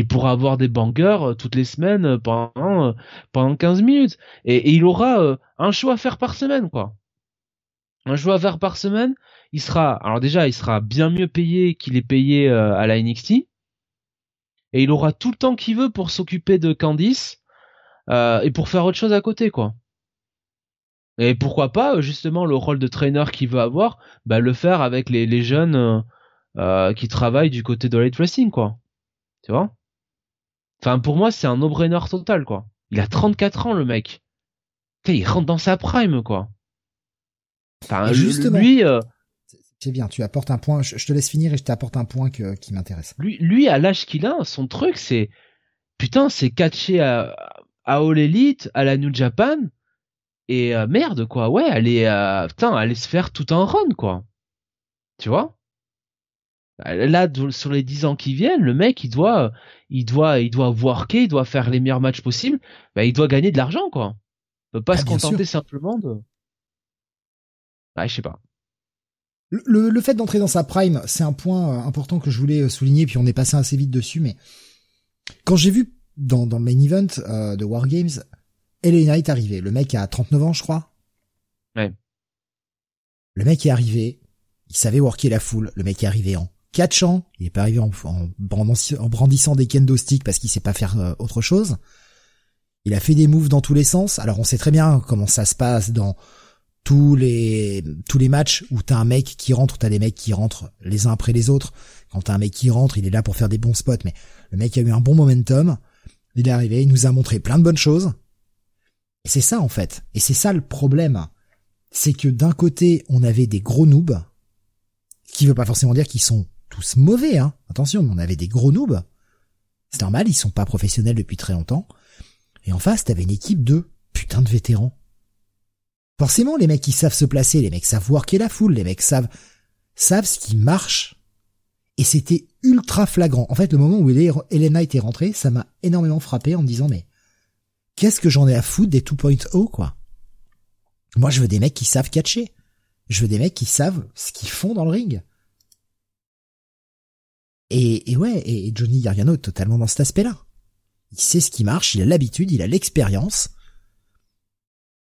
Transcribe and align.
il 0.00 0.08
pourra 0.08 0.32
avoir 0.32 0.56
des 0.56 0.68
bangers 0.68 1.18
euh, 1.22 1.34
toutes 1.34 1.54
les 1.54 1.64
semaines 1.64 2.04
euh, 2.04 2.18
pendant 2.18 2.94
pendant 3.32 3.56
15 3.56 3.82
minutes 3.82 4.18
et, 4.44 4.70
il 4.72 4.84
aura 4.84 5.38
un 5.58 5.72
show 5.72 5.90
à 5.90 5.96
faire 5.96 6.18
par 6.18 6.34
semaine 6.34 6.70
quoi 6.70 6.94
un 8.06 8.16
show 8.16 8.32
à 8.32 8.38
faire 8.38 8.58
par 8.58 8.76
semaine 8.76 9.14
il 9.52 9.60
sera, 9.60 9.94
alors 9.94 10.20
déjà, 10.20 10.48
il 10.48 10.52
sera 10.52 10.80
bien 10.80 11.10
mieux 11.10 11.28
payé 11.28 11.74
qu'il 11.74 11.96
est 11.96 12.02
payé 12.02 12.48
euh, 12.48 12.74
à 12.74 12.86
la 12.86 13.00
NXT, 13.00 13.32
et 14.74 14.82
il 14.82 14.90
aura 14.90 15.12
tout 15.12 15.30
le 15.30 15.36
temps 15.36 15.54
qu'il 15.54 15.76
veut 15.76 15.90
pour 15.90 16.10
s'occuper 16.10 16.58
de 16.58 16.72
Candice 16.72 17.42
euh, 18.08 18.40
et 18.40 18.50
pour 18.50 18.68
faire 18.68 18.86
autre 18.86 18.96
chose 18.96 19.12
à 19.12 19.20
côté, 19.20 19.50
quoi. 19.50 19.74
Et 21.18 21.34
pourquoi 21.34 21.72
pas, 21.72 22.00
justement, 22.00 22.46
le 22.46 22.56
rôle 22.56 22.78
de 22.78 22.86
trainer 22.86 23.24
qu'il 23.30 23.48
veut 23.48 23.60
avoir, 23.60 23.98
bah, 24.24 24.40
le 24.40 24.54
faire 24.54 24.80
avec 24.80 25.10
les, 25.10 25.42
jeunes 25.42 26.02
euh, 26.56 26.94
qui 26.94 27.08
travaillent 27.08 27.50
du 27.50 27.62
côté 27.62 27.90
de 27.90 27.98
Light 27.98 28.16
Wrestling, 28.16 28.50
quoi. 28.50 28.78
Tu 29.44 29.52
vois? 29.52 29.74
Enfin, 30.82 30.98
pour 30.98 31.16
moi, 31.16 31.30
c'est 31.30 31.46
un 31.46 31.56
no-brainer 31.56 32.00
total, 32.10 32.44
quoi. 32.44 32.66
Il 32.90 33.00
a 33.00 33.06
34 33.06 33.66
ans, 33.68 33.72
le 33.72 33.84
mec. 33.84 34.22
il 35.06 35.26
rentre 35.26 35.46
dans 35.46 35.58
sa 35.58 35.76
prime, 35.76 36.22
quoi. 36.22 36.48
Enfin, 37.84 38.12
justement. 38.12 38.58
lui, 38.58 38.82
C'est 39.80 39.92
bien, 39.92 40.08
tu 40.08 40.22
apportes 40.22 40.50
un 40.50 40.58
point, 40.58 40.82
je, 40.82 41.04
te 41.04 41.12
laisse 41.12 41.30
finir 41.30 41.52
et 41.52 41.56
je 41.56 41.64
t'apporte 41.64 41.96
un 41.96 42.04
point 42.04 42.30
qui 42.30 42.72
m'intéresse. 42.72 43.14
Lui, 43.18 43.38
lui, 43.38 43.68
à 43.68 43.78
l'âge 43.78 44.06
qu'il 44.06 44.26
a, 44.26 44.44
son 44.44 44.66
truc, 44.66 44.96
c'est, 44.96 45.30
putain, 45.98 46.28
c'est 46.28 46.50
catcher 46.50 47.00
à, 47.00 47.34
à 47.84 47.96
All 47.96 48.18
Elite, 48.18 48.70
à 48.74 48.84
la 48.84 48.96
New 48.96 49.12
Japan, 49.14 49.56
et 50.48 50.74
euh, 50.74 50.86
merde, 50.86 51.26
quoi, 51.26 51.48
ouais, 51.48 51.64
aller, 51.64 52.04
euh, 52.04 52.46
putain, 52.48 52.74
aller 52.74 52.94
se 52.94 53.08
faire 53.08 53.30
tout 53.30 53.46
un 53.50 53.64
run, 53.64 53.88
quoi. 53.96 54.24
Tu 55.18 55.28
vois? 55.28 55.56
Là, 56.84 57.28
sur 57.50 57.70
les 57.70 57.82
10 57.82 58.04
ans 58.06 58.16
qui 58.16 58.34
viennent, 58.34 58.62
le 58.62 58.74
mec, 58.74 59.04
il 59.04 59.10
doit, 59.10 59.52
il 59.88 60.04
doit, 60.04 60.40
il 60.40 60.50
doit 60.50 60.70
worker, 60.70 61.22
il 61.22 61.28
doit 61.28 61.44
faire 61.44 61.70
les 61.70 61.80
meilleurs 61.80 62.00
matchs 62.00 62.22
possibles, 62.22 62.58
bah, 62.96 63.04
il 63.04 63.12
doit 63.12 63.28
gagner 63.28 63.52
de 63.52 63.56
l'argent, 63.56 63.88
quoi. 63.90 64.16
Il 64.68 64.78
peut 64.78 64.82
pas 64.82 64.94
ah, 64.94 64.96
se 64.96 65.04
contenter 65.04 65.44
simplement 65.44 65.98
de, 65.98 66.22
bah, 67.94 68.06
je 68.06 68.14
sais 68.14 68.22
pas. 68.22 68.40
Le, 69.50 69.90
le 69.90 70.00
fait 70.00 70.14
d'entrer 70.14 70.38
dans 70.38 70.46
sa 70.46 70.64
prime, 70.64 71.02
c'est 71.06 71.24
un 71.24 71.34
point 71.34 71.74
euh, 71.74 71.86
important 71.86 72.18
que 72.18 72.30
je 72.30 72.38
voulais 72.38 72.60
euh, 72.60 72.68
souligner, 72.70 73.04
puis 73.04 73.18
on 73.18 73.26
est 73.26 73.34
passé 73.34 73.56
assez 73.56 73.76
vite 73.76 73.90
dessus, 73.90 74.20
mais 74.20 74.36
quand 75.44 75.56
j'ai 75.56 75.70
vu 75.70 75.94
dans, 76.16 76.46
dans 76.46 76.58
le 76.58 76.64
main 76.64 76.80
event 76.80 77.06
euh, 77.18 77.54
de 77.56 77.64
Wargames, 77.64 78.22
LA 78.82 79.04
Knight 79.04 79.28
arrivé, 79.28 79.60
le 79.60 79.70
mec 79.70 79.94
a 79.94 80.06
39 80.06 80.42
ans, 80.42 80.52
je 80.54 80.62
crois. 80.62 80.94
Ouais. 81.76 81.92
Le 83.34 83.44
mec 83.44 83.64
est 83.66 83.70
arrivé, 83.70 84.20
il 84.68 84.76
savait 84.76 85.00
worker 85.00 85.30
la 85.30 85.40
foule, 85.40 85.70
le 85.74 85.84
mec 85.84 86.02
est 86.02 86.06
arrivé 86.06 86.36
en 86.36 86.48
catchant, 86.72 87.24
il 87.38 87.46
est 87.46 87.50
pas 87.50 87.62
arrivé 87.62 87.78
en, 87.78 87.90
en, 88.04 88.28
brandissant 88.38 89.54
des 89.54 89.66
kendo 89.66 89.96
sticks 89.96 90.24
parce 90.24 90.38
qu'il 90.38 90.50
sait 90.50 90.60
pas 90.60 90.72
faire 90.72 91.14
autre 91.18 91.40
chose. 91.40 91.76
Il 92.84 92.94
a 92.94 93.00
fait 93.00 93.14
des 93.14 93.28
moves 93.28 93.48
dans 93.48 93.60
tous 93.60 93.74
les 93.74 93.84
sens. 93.84 94.18
Alors 94.18 94.40
on 94.40 94.44
sait 94.44 94.58
très 94.58 94.70
bien 94.70 95.00
comment 95.06 95.26
ça 95.26 95.44
se 95.44 95.54
passe 95.54 95.90
dans 95.90 96.16
tous 96.84 97.14
les 97.14 97.84
tous 98.08 98.18
les 98.18 98.28
matchs 98.28 98.64
où 98.70 98.82
t'as 98.82 98.96
un 98.96 99.04
mec 99.04 99.24
qui 99.24 99.52
rentre, 99.52 99.78
t'as 99.78 99.88
des 99.88 99.98
mecs 99.98 100.16
qui 100.16 100.32
rentrent 100.32 100.72
les 100.80 101.06
uns 101.06 101.12
après 101.12 101.32
les 101.32 101.48
autres. 101.50 101.72
Quand 102.10 102.22
t'as 102.22 102.34
un 102.34 102.38
mec 102.38 102.52
qui 102.52 102.70
rentre, 102.70 102.98
il 102.98 103.06
est 103.06 103.10
là 103.10 103.22
pour 103.22 103.36
faire 103.36 103.48
des 103.48 103.58
bons 103.58 103.74
spots, 103.74 104.04
mais 104.04 104.14
le 104.50 104.58
mec 104.58 104.76
a 104.76 104.80
eu 104.80 104.90
un 104.90 105.00
bon 105.00 105.14
momentum. 105.14 105.78
Il 106.34 106.48
est 106.48 106.50
arrivé, 106.50 106.82
il 106.82 106.88
nous 106.88 107.06
a 107.06 107.12
montré 107.12 107.38
plein 107.38 107.58
de 107.58 107.64
bonnes 107.64 107.76
choses. 107.76 108.12
Et 109.24 109.28
c'est 109.28 109.40
ça 109.40 109.60
en 109.60 109.68
fait. 109.68 110.02
Et 110.14 110.20
c'est 110.20 110.34
ça 110.34 110.52
le 110.52 110.60
problème. 110.60 111.26
C'est 111.90 112.14
que 112.14 112.28
d'un 112.28 112.52
côté, 112.52 113.04
on 113.08 113.22
avait 113.22 113.46
des 113.46 113.60
gros 113.60 113.86
noobs, 113.86 114.18
qui 115.32 115.46
veut 115.46 115.54
pas 115.54 115.66
forcément 115.66 115.94
dire 115.94 116.06
qu'ils 116.06 116.22
sont 116.22 116.46
tous 116.72 116.96
mauvais, 116.96 117.36
hein. 117.36 117.52
Attention, 117.68 118.00
on 118.10 118.16
avait 118.16 118.34
des 118.34 118.48
gros 118.48 118.72
noobs. 118.72 119.02
C'est 119.90 120.00
normal, 120.00 120.26
ils 120.26 120.34
sont 120.34 120.50
pas 120.50 120.64
professionnels 120.64 121.14
depuis 121.14 121.36
très 121.36 121.52
longtemps. 121.52 121.86
Et 122.64 122.72
en 122.72 122.78
face, 122.78 123.04
t'avais 123.04 123.24
une 123.24 123.30
équipe 123.30 123.62
de 123.62 123.90
putain 124.14 124.40
de 124.40 124.48
vétérans. 124.48 124.98
Forcément, 126.18 126.56
les 126.56 126.66
mecs 126.66 126.80
qui 126.80 126.92
savent 126.92 127.12
se 127.12 127.26
placer, 127.26 127.60
les 127.60 127.68
mecs 127.68 127.84
savent 127.84 128.10
worker 128.10 128.38
la 128.38 128.48
foule, 128.48 128.72
les 128.72 128.84
mecs 128.84 129.02
savent, 129.02 129.28
savent 129.94 130.24
ce 130.24 130.38
qui 130.38 130.56
marche. 130.56 131.16
Et 131.98 132.04
c'était 132.04 132.46
ultra 132.62 133.04
flagrant. 133.04 133.46
En 133.50 133.54
fait, 133.54 133.72
le 133.72 133.78
moment 133.78 133.98
où 133.98 134.08
Elena 134.08 134.82
était 134.82 134.98
rentrée, 134.98 135.34
ça 135.34 135.50
m'a 135.50 135.66
énormément 135.82 136.20
frappé 136.20 136.54
en 136.54 136.62
me 136.62 136.66
disant, 136.66 136.88
mais, 136.88 137.06
qu'est-ce 137.96 138.20
que 138.20 138.30
j'en 138.30 138.48
ai 138.48 138.54
à 138.54 138.62
foutre 138.62 138.90
des 138.90 139.02
2.0, 139.02 139.70
quoi? 139.70 139.94
Moi, 141.16 141.28
je 141.28 141.42
veux 141.42 141.48
des 141.48 141.60
mecs 141.60 141.74
qui 141.74 141.84
savent 141.84 142.08
catcher. 142.08 142.54
Je 143.10 143.20
veux 143.20 143.28
des 143.28 143.38
mecs 143.38 143.54
qui 143.54 143.66
savent 143.66 144.06
ce 144.14 144.32
qu'ils 144.32 144.48
font 144.48 144.72
dans 144.72 144.84
le 144.86 144.90
ring. 144.90 145.22
Et, 147.72 148.12
et 148.12 148.16
ouais, 148.16 148.42
et 148.44 148.72
Johnny 148.74 149.00
Gargano 149.00 149.34
est 149.34 149.38
totalement 149.38 149.78
dans 149.78 149.86
cet 149.86 150.00
aspect-là. 150.00 150.38
Il 151.10 151.20
sait 151.20 151.40
ce 151.40 151.50
qui 151.50 151.64
marche, 151.64 151.94
il 151.94 152.02
a 152.02 152.04
l'habitude, 152.04 152.50
il 152.50 152.62
a 152.62 152.66
l'expérience 152.66 153.50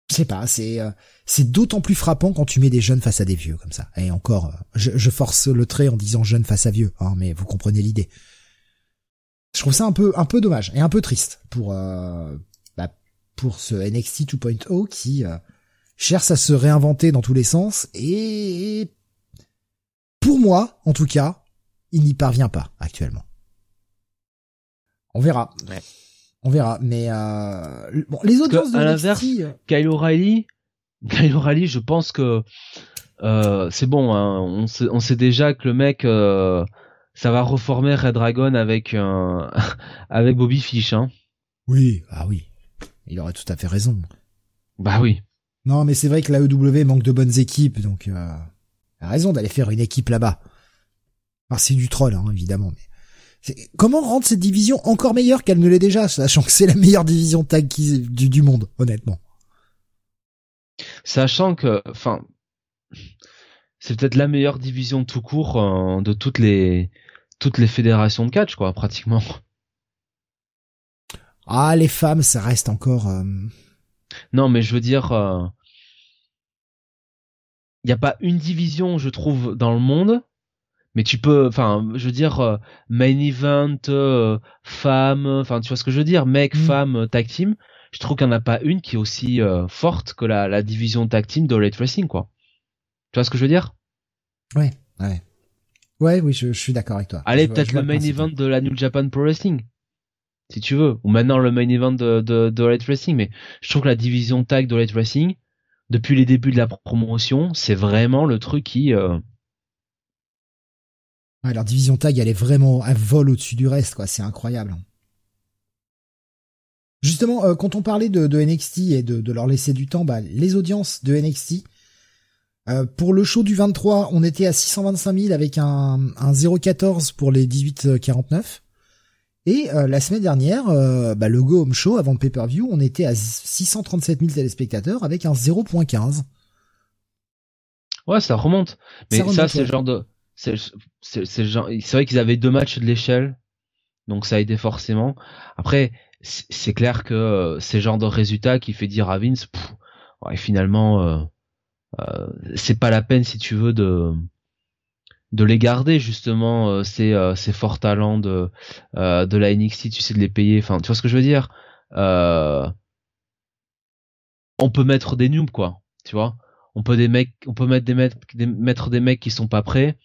je 0.09 0.15
sais 0.15 0.25
pas, 0.25 0.47
c'est 0.47 0.79
euh, 0.79 0.89
c'est 1.25 1.51
d'autant 1.51 1.81
plus 1.81 1.95
frappant 1.95 2.33
quand 2.33 2.45
tu 2.45 2.59
mets 2.59 2.71
des 2.71 2.81
jeunes 2.81 3.01
face 3.01 3.21
à 3.21 3.25
des 3.25 3.35
vieux 3.35 3.57
comme 3.57 3.71
ça. 3.71 3.89
Et 3.95 4.09
encore, 4.09 4.47
euh, 4.47 4.57
je, 4.73 4.91
je 4.95 5.09
force 5.09 5.47
le 5.47 5.65
trait 5.65 5.87
en 5.87 5.97
disant 5.97 6.23
jeunes 6.23 6.45
face 6.45 6.65
à 6.65 6.71
vieux, 6.71 6.91
hein, 6.99 7.13
mais 7.15 7.33
vous 7.33 7.45
comprenez 7.45 7.81
l'idée. 7.81 8.09
Je 9.55 9.61
trouve 9.61 9.73
ça 9.73 9.85
un 9.85 9.91
peu 9.91 10.11
un 10.15 10.25
peu 10.25 10.41
dommage 10.41 10.71
et 10.73 10.79
un 10.79 10.89
peu 10.89 11.01
triste 11.01 11.41
pour 11.49 11.73
euh, 11.73 12.35
bah, 12.75 12.91
pour 13.35 13.59
ce 13.59 13.75
NXT 13.75 14.35
2.0 14.35 14.87
qui 14.87 15.23
cherche 15.95 16.31
à 16.31 16.35
se 16.35 16.53
réinventer 16.53 17.11
dans 17.11 17.21
tous 17.21 17.33
les 17.33 17.43
sens 17.43 17.87
et 17.93 18.91
pour 20.19 20.39
moi, 20.39 20.79
en 20.85 20.93
tout 20.93 21.05
cas, 21.05 21.38
il 21.91 22.03
n'y 22.03 22.13
parvient 22.13 22.49
pas 22.49 22.71
actuellement. 22.79 23.23
On 25.13 25.19
verra. 25.19 25.51
Ouais. 25.69 25.81
On 26.43 26.49
verra. 26.49 26.77
Mais 26.81 27.07
euh... 27.09 28.03
bon, 28.09 28.19
les 28.23 28.41
audiences 28.41 28.71
de 28.71 28.77
à 28.77 28.83
l'inverse, 28.83 29.23
euh, 29.23 29.51
Kyle 29.67 29.87
O'Reilly, 29.87 30.47
Kyle 31.09 31.35
O'Reilly, 31.35 31.67
je 31.67 31.79
pense 31.79 32.11
que 32.11 32.43
euh, 33.23 33.69
c'est 33.71 33.87
bon. 33.87 34.13
Hein, 34.13 34.39
on, 34.39 34.67
sait, 34.67 34.87
on 34.91 34.99
sait 34.99 35.15
déjà 35.15 35.53
que 35.53 35.67
le 35.67 35.73
mec, 35.73 36.05
euh, 36.05 36.65
ça 37.13 37.31
va 37.31 37.41
reformer 37.41 37.95
Red 37.95 38.13
Dragon 38.13 38.53
avec 38.53 38.95
avec 40.09 40.37
Bobby 40.37 40.61
Fish. 40.61 40.93
Hein. 40.93 41.09
Oui, 41.67 42.03
ah 42.09 42.25
oui, 42.27 42.49
il 43.07 43.19
aurait 43.19 43.33
tout 43.33 43.45
à 43.47 43.55
fait 43.55 43.67
raison. 43.67 43.99
Bah 44.79 44.99
oui. 45.01 45.21
Non, 45.65 45.85
mais 45.85 45.93
c'est 45.93 46.07
vrai 46.07 46.21
que 46.21 46.31
la 46.31 46.39
EW 46.39 46.85
manque 46.85 47.03
de 47.03 47.11
bonnes 47.11 47.37
équipes, 47.37 47.81
donc 47.81 48.07
euh, 48.07 48.33
a 49.01 49.07
raison 49.07 49.33
d'aller 49.33 49.49
faire 49.49 49.69
une 49.69 49.79
équipe 49.79 50.09
là-bas. 50.09 50.39
Enfin, 51.49 51.59
c'est 51.59 51.73
du 51.73 51.89
troll, 51.89 52.13
hein, 52.13 52.25
évidemment, 52.31 52.71
mais 52.75 52.89
Comment 53.77 54.01
rendre 54.01 54.25
cette 54.25 54.39
division 54.39 54.85
encore 54.85 55.13
meilleure 55.13 55.43
qu'elle 55.43 55.59
ne 55.59 55.67
l'est 55.67 55.79
déjà, 55.79 56.07
sachant 56.07 56.43
que 56.43 56.51
c'est 56.51 56.67
la 56.67 56.75
meilleure 56.75 57.05
division 57.05 57.43
tag 57.43 57.67
du, 57.67 58.29
du 58.29 58.41
monde, 58.41 58.69
honnêtement? 58.77 59.19
Sachant 61.03 61.55
que, 61.55 61.81
enfin, 61.89 62.25
c'est 63.79 63.97
peut-être 63.97 64.15
la 64.15 64.27
meilleure 64.27 64.59
division 64.59 65.05
tout 65.05 65.21
court 65.21 65.57
euh, 65.57 66.01
de 66.01 66.13
toutes 66.13 66.39
les 66.39 66.91
toutes 67.39 67.57
les 67.57 67.67
fédérations 67.67 68.25
de 68.25 68.31
catch, 68.31 68.55
quoi, 68.55 68.73
pratiquement. 68.73 69.23
Ah, 71.47 71.75
les 71.77 71.87
femmes, 71.87 72.21
ça 72.21 72.41
reste 72.41 72.67
encore. 72.67 73.07
Euh, 73.07 73.23
non, 74.33 74.49
mais 74.49 74.61
je 74.61 74.73
veux 74.73 74.81
dire, 74.81 75.07
il 75.11 75.15
euh, 75.15 75.47
n'y 77.85 77.93
a 77.93 77.97
pas 77.97 78.17
une 78.19 78.37
division, 78.37 78.97
je 78.97 79.09
trouve, 79.09 79.55
dans 79.55 79.73
le 79.73 79.79
monde 79.79 80.21
mais 80.99 81.03
tu 81.03 81.17
peux 81.17 81.47
enfin 81.47 81.89
je 81.95 82.07
veux 82.07 82.11
dire 82.11 82.41
euh, 82.41 82.57
main 82.89 83.17
event 83.19 83.77
euh, 83.87 84.37
femme 84.63 85.25
enfin 85.25 85.61
tu 85.61 85.69
vois 85.69 85.77
ce 85.77 85.85
que 85.85 85.91
je 85.91 85.97
veux 85.97 86.03
dire 86.03 86.25
mec 86.25 86.53
mm. 86.55 86.57
femme 86.57 87.07
tag 87.09 87.25
team 87.25 87.55
je 87.93 87.99
trouve 87.99 88.17
qu'il 88.17 88.27
n'y 88.27 88.33
en 88.33 88.35
a 88.35 88.41
pas 88.41 88.59
une 88.59 88.81
qui 88.81 88.97
est 88.97 88.99
aussi 88.99 89.39
euh, 89.39 89.65
forte 89.69 90.13
que 90.13 90.25
la, 90.25 90.49
la 90.49 90.61
division 90.61 91.07
tag 91.07 91.25
team 91.25 91.47
de 91.47 91.55
Late 91.55 91.77
Wrestling 91.77 92.09
quoi. 92.09 92.29
Tu 93.13 93.17
vois 93.17 93.23
ce 93.23 93.29
que 93.29 93.37
je 93.37 93.43
veux 93.43 93.47
dire? 93.47 93.75
Ouais 94.57 94.71
ouais. 94.99 95.23
Ouais 96.01 96.19
oui 96.19 96.33
je, 96.33 96.51
suis 96.51 96.73
d'accord 96.73 96.97
avec 96.97 97.07
toi. 97.07 97.23
Allez 97.25 97.47
peut-être 97.47 97.71
le 97.71 97.81
main 97.81 98.01
event 98.01 98.27
de 98.27 98.45
la 98.45 98.59
New 98.59 98.75
Japan 98.75 99.07
Pro 99.07 99.21
Wrestling 99.21 99.63
si 100.51 100.59
tu 100.59 100.75
veux 100.75 100.97
ou 101.05 101.09
maintenant 101.09 101.37
le 101.37 101.49
main 101.49 101.69
event 101.69 101.93
de 101.93 102.19
de, 102.19 102.49
de 102.49 102.65
Late 102.65 102.83
Wrestling 102.83 103.15
mais 103.15 103.29
je 103.61 103.69
trouve 103.69 103.83
que 103.83 103.87
la 103.87 103.95
division 103.95 104.43
tag 104.43 104.67
de 104.67 104.75
Late 104.75 104.91
Wrestling 104.91 105.35
depuis 105.89 106.17
les 106.17 106.25
débuts 106.25 106.51
de 106.51 106.57
la 106.57 106.67
promotion 106.67 107.53
c'est 107.53 107.73
vraiment 107.73 108.25
le 108.25 108.37
truc 108.37 108.65
qui 108.65 108.93
Ouais, 111.43 111.53
leur 111.53 111.63
division 111.63 111.95
tag, 111.95 112.17
elle 112.17 112.27
est 112.27 112.33
vraiment, 112.33 112.83
un 112.83 112.93
vol 112.93 113.29
au-dessus 113.29 113.55
du 113.55 113.67
reste, 113.67 113.95
quoi. 113.95 114.07
C'est 114.07 114.21
incroyable. 114.21 114.75
Justement, 117.01 117.45
euh, 117.45 117.55
quand 117.55 117.75
on 117.75 117.81
parlait 117.81 118.09
de, 118.09 118.27
NXT 118.27 118.77
et 118.91 119.03
de, 119.03 119.31
leur 119.31 119.47
laisser 119.47 119.73
du 119.73 119.87
temps, 119.87 120.03
bah, 120.03 120.19
les 120.19 120.55
audiences 120.55 121.03
de 121.03 121.15
NXT, 121.15 121.63
euh, 122.67 122.85
pour 122.85 123.13
le 123.13 123.23
show 123.23 123.43
du 123.43 123.55
23, 123.55 124.09
on 124.11 124.21
était 124.21 124.45
à 124.45 124.53
625 124.53 125.17
000 125.17 125.33
avec 125.33 125.57
un, 125.57 125.99
un 126.17 126.31
0,14 126.33 127.13
pour 127.15 127.31
les 127.31 127.47
18-49. 127.47 128.61
Et 129.45 129.71
euh, 129.71 129.87
la 129.87 130.01
semaine 130.01 130.21
dernière, 130.21 130.65
bah, 131.15 131.29
le 131.29 131.41
Go 131.41 131.61
Home 131.61 131.73
Show, 131.73 131.97
avant 131.97 132.11
le 132.11 132.19
pay-per-view, 132.19 132.67
on 132.69 132.81
était 132.81 133.05
à 133.05 133.15
637 133.15 134.19
000 134.19 134.31
téléspectateurs 134.31 135.03
avec 135.03 135.25
un 135.25 135.31
0,15. 135.31 136.23
Ouais, 138.07 138.19
ça 138.19 138.35
remonte. 138.35 138.77
Mais 139.11 139.23
ça, 139.31 139.47
c'est 139.47 139.61
le 139.61 139.65
genre 139.65 139.83
de 139.83 140.03
c'est 141.01 141.91
vrai 141.93 142.05
qu'ils 142.05 142.19
avaient 142.19 142.37
deux 142.37 142.51
matchs 142.51 142.79
de 142.79 142.85
l'échelle, 142.85 143.37
donc 144.07 144.25
ça 144.25 144.37
a 144.37 144.39
aidé 144.39 144.57
forcément. 144.57 145.15
Après, 145.57 145.91
c'est 146.21 146.73
clair 146.73 147.03
que 147.03 147.13
euh, 147.13 147.59
c'est 147.59 147.81
genre 147.81 147.97
de 147.97 148.05
résultat 148.05 148.59
qui 148.59 148.73
fait 148.73 148.87
dire 148.87 149.09
à 149.09 149.19
Vince, 149.19 149.47
ouais, 150.23 150.37
finalement, 150.37 151.03
euh, 151.03 151.23
euh, 152.01 152.27
c'est 152.55 152.79
pas 152.79 152.91
la 152.91 153.01
peine 153.01 153.23
si 153.23 153.37
tu 153.39 153.55
veux 153.55 153.73
de 153.73 154.13
de 155.31 155.43
les 155.43 155.59
garder 155.59 155.99
justement 155.99 156.69
euh, 156.69 156.83
ces 156.83 157.13
euh, 157.13 157.35
ces 157.35 157.53
forts 157.53 157.79
talents 157.79 158.17
de 158.17 158.49
de 158.95 159.37
la 159.37 159.51
NXT, 159.55 159.89
tu 159.91 160.01
sais 160.01 160.13
de 160.13 160.19
les 160.19 160.29
payer. 160.29 160.59
Enfin, 160.59 160.79
tu 160.79 160.87
vois 160.87 160.95
ce 160.95 161.01
que 161.01 161.07
je 161.07 161.15
veux 161.17 161.23
dire? 161.23 161.49
On 164.59 164.69
peut 164.69 164.83
mettre 164.83 165.15
des 165.15 165.27
noobs 165.27 165.49
quoi, 165.51 165.81
tu 166.05 166.15
vois? 166.15 166.37
On 166.79 166.81
peut 166.81 166.95
des 166.95 167.09
mecs, 167.09 167.33
on 167.45 167.53
peut 167.53 167.67
mettre 167.67 167.85
des 167.85 167.93
mecs, 167.93 168.13
mettre 168.35 168.89
des 168.89 169.01
mecs 169.01 169.19
qui 169.19 169.31
sont 169.31 169.49
pas 169.49 169.61
prêts. 169.61 169.97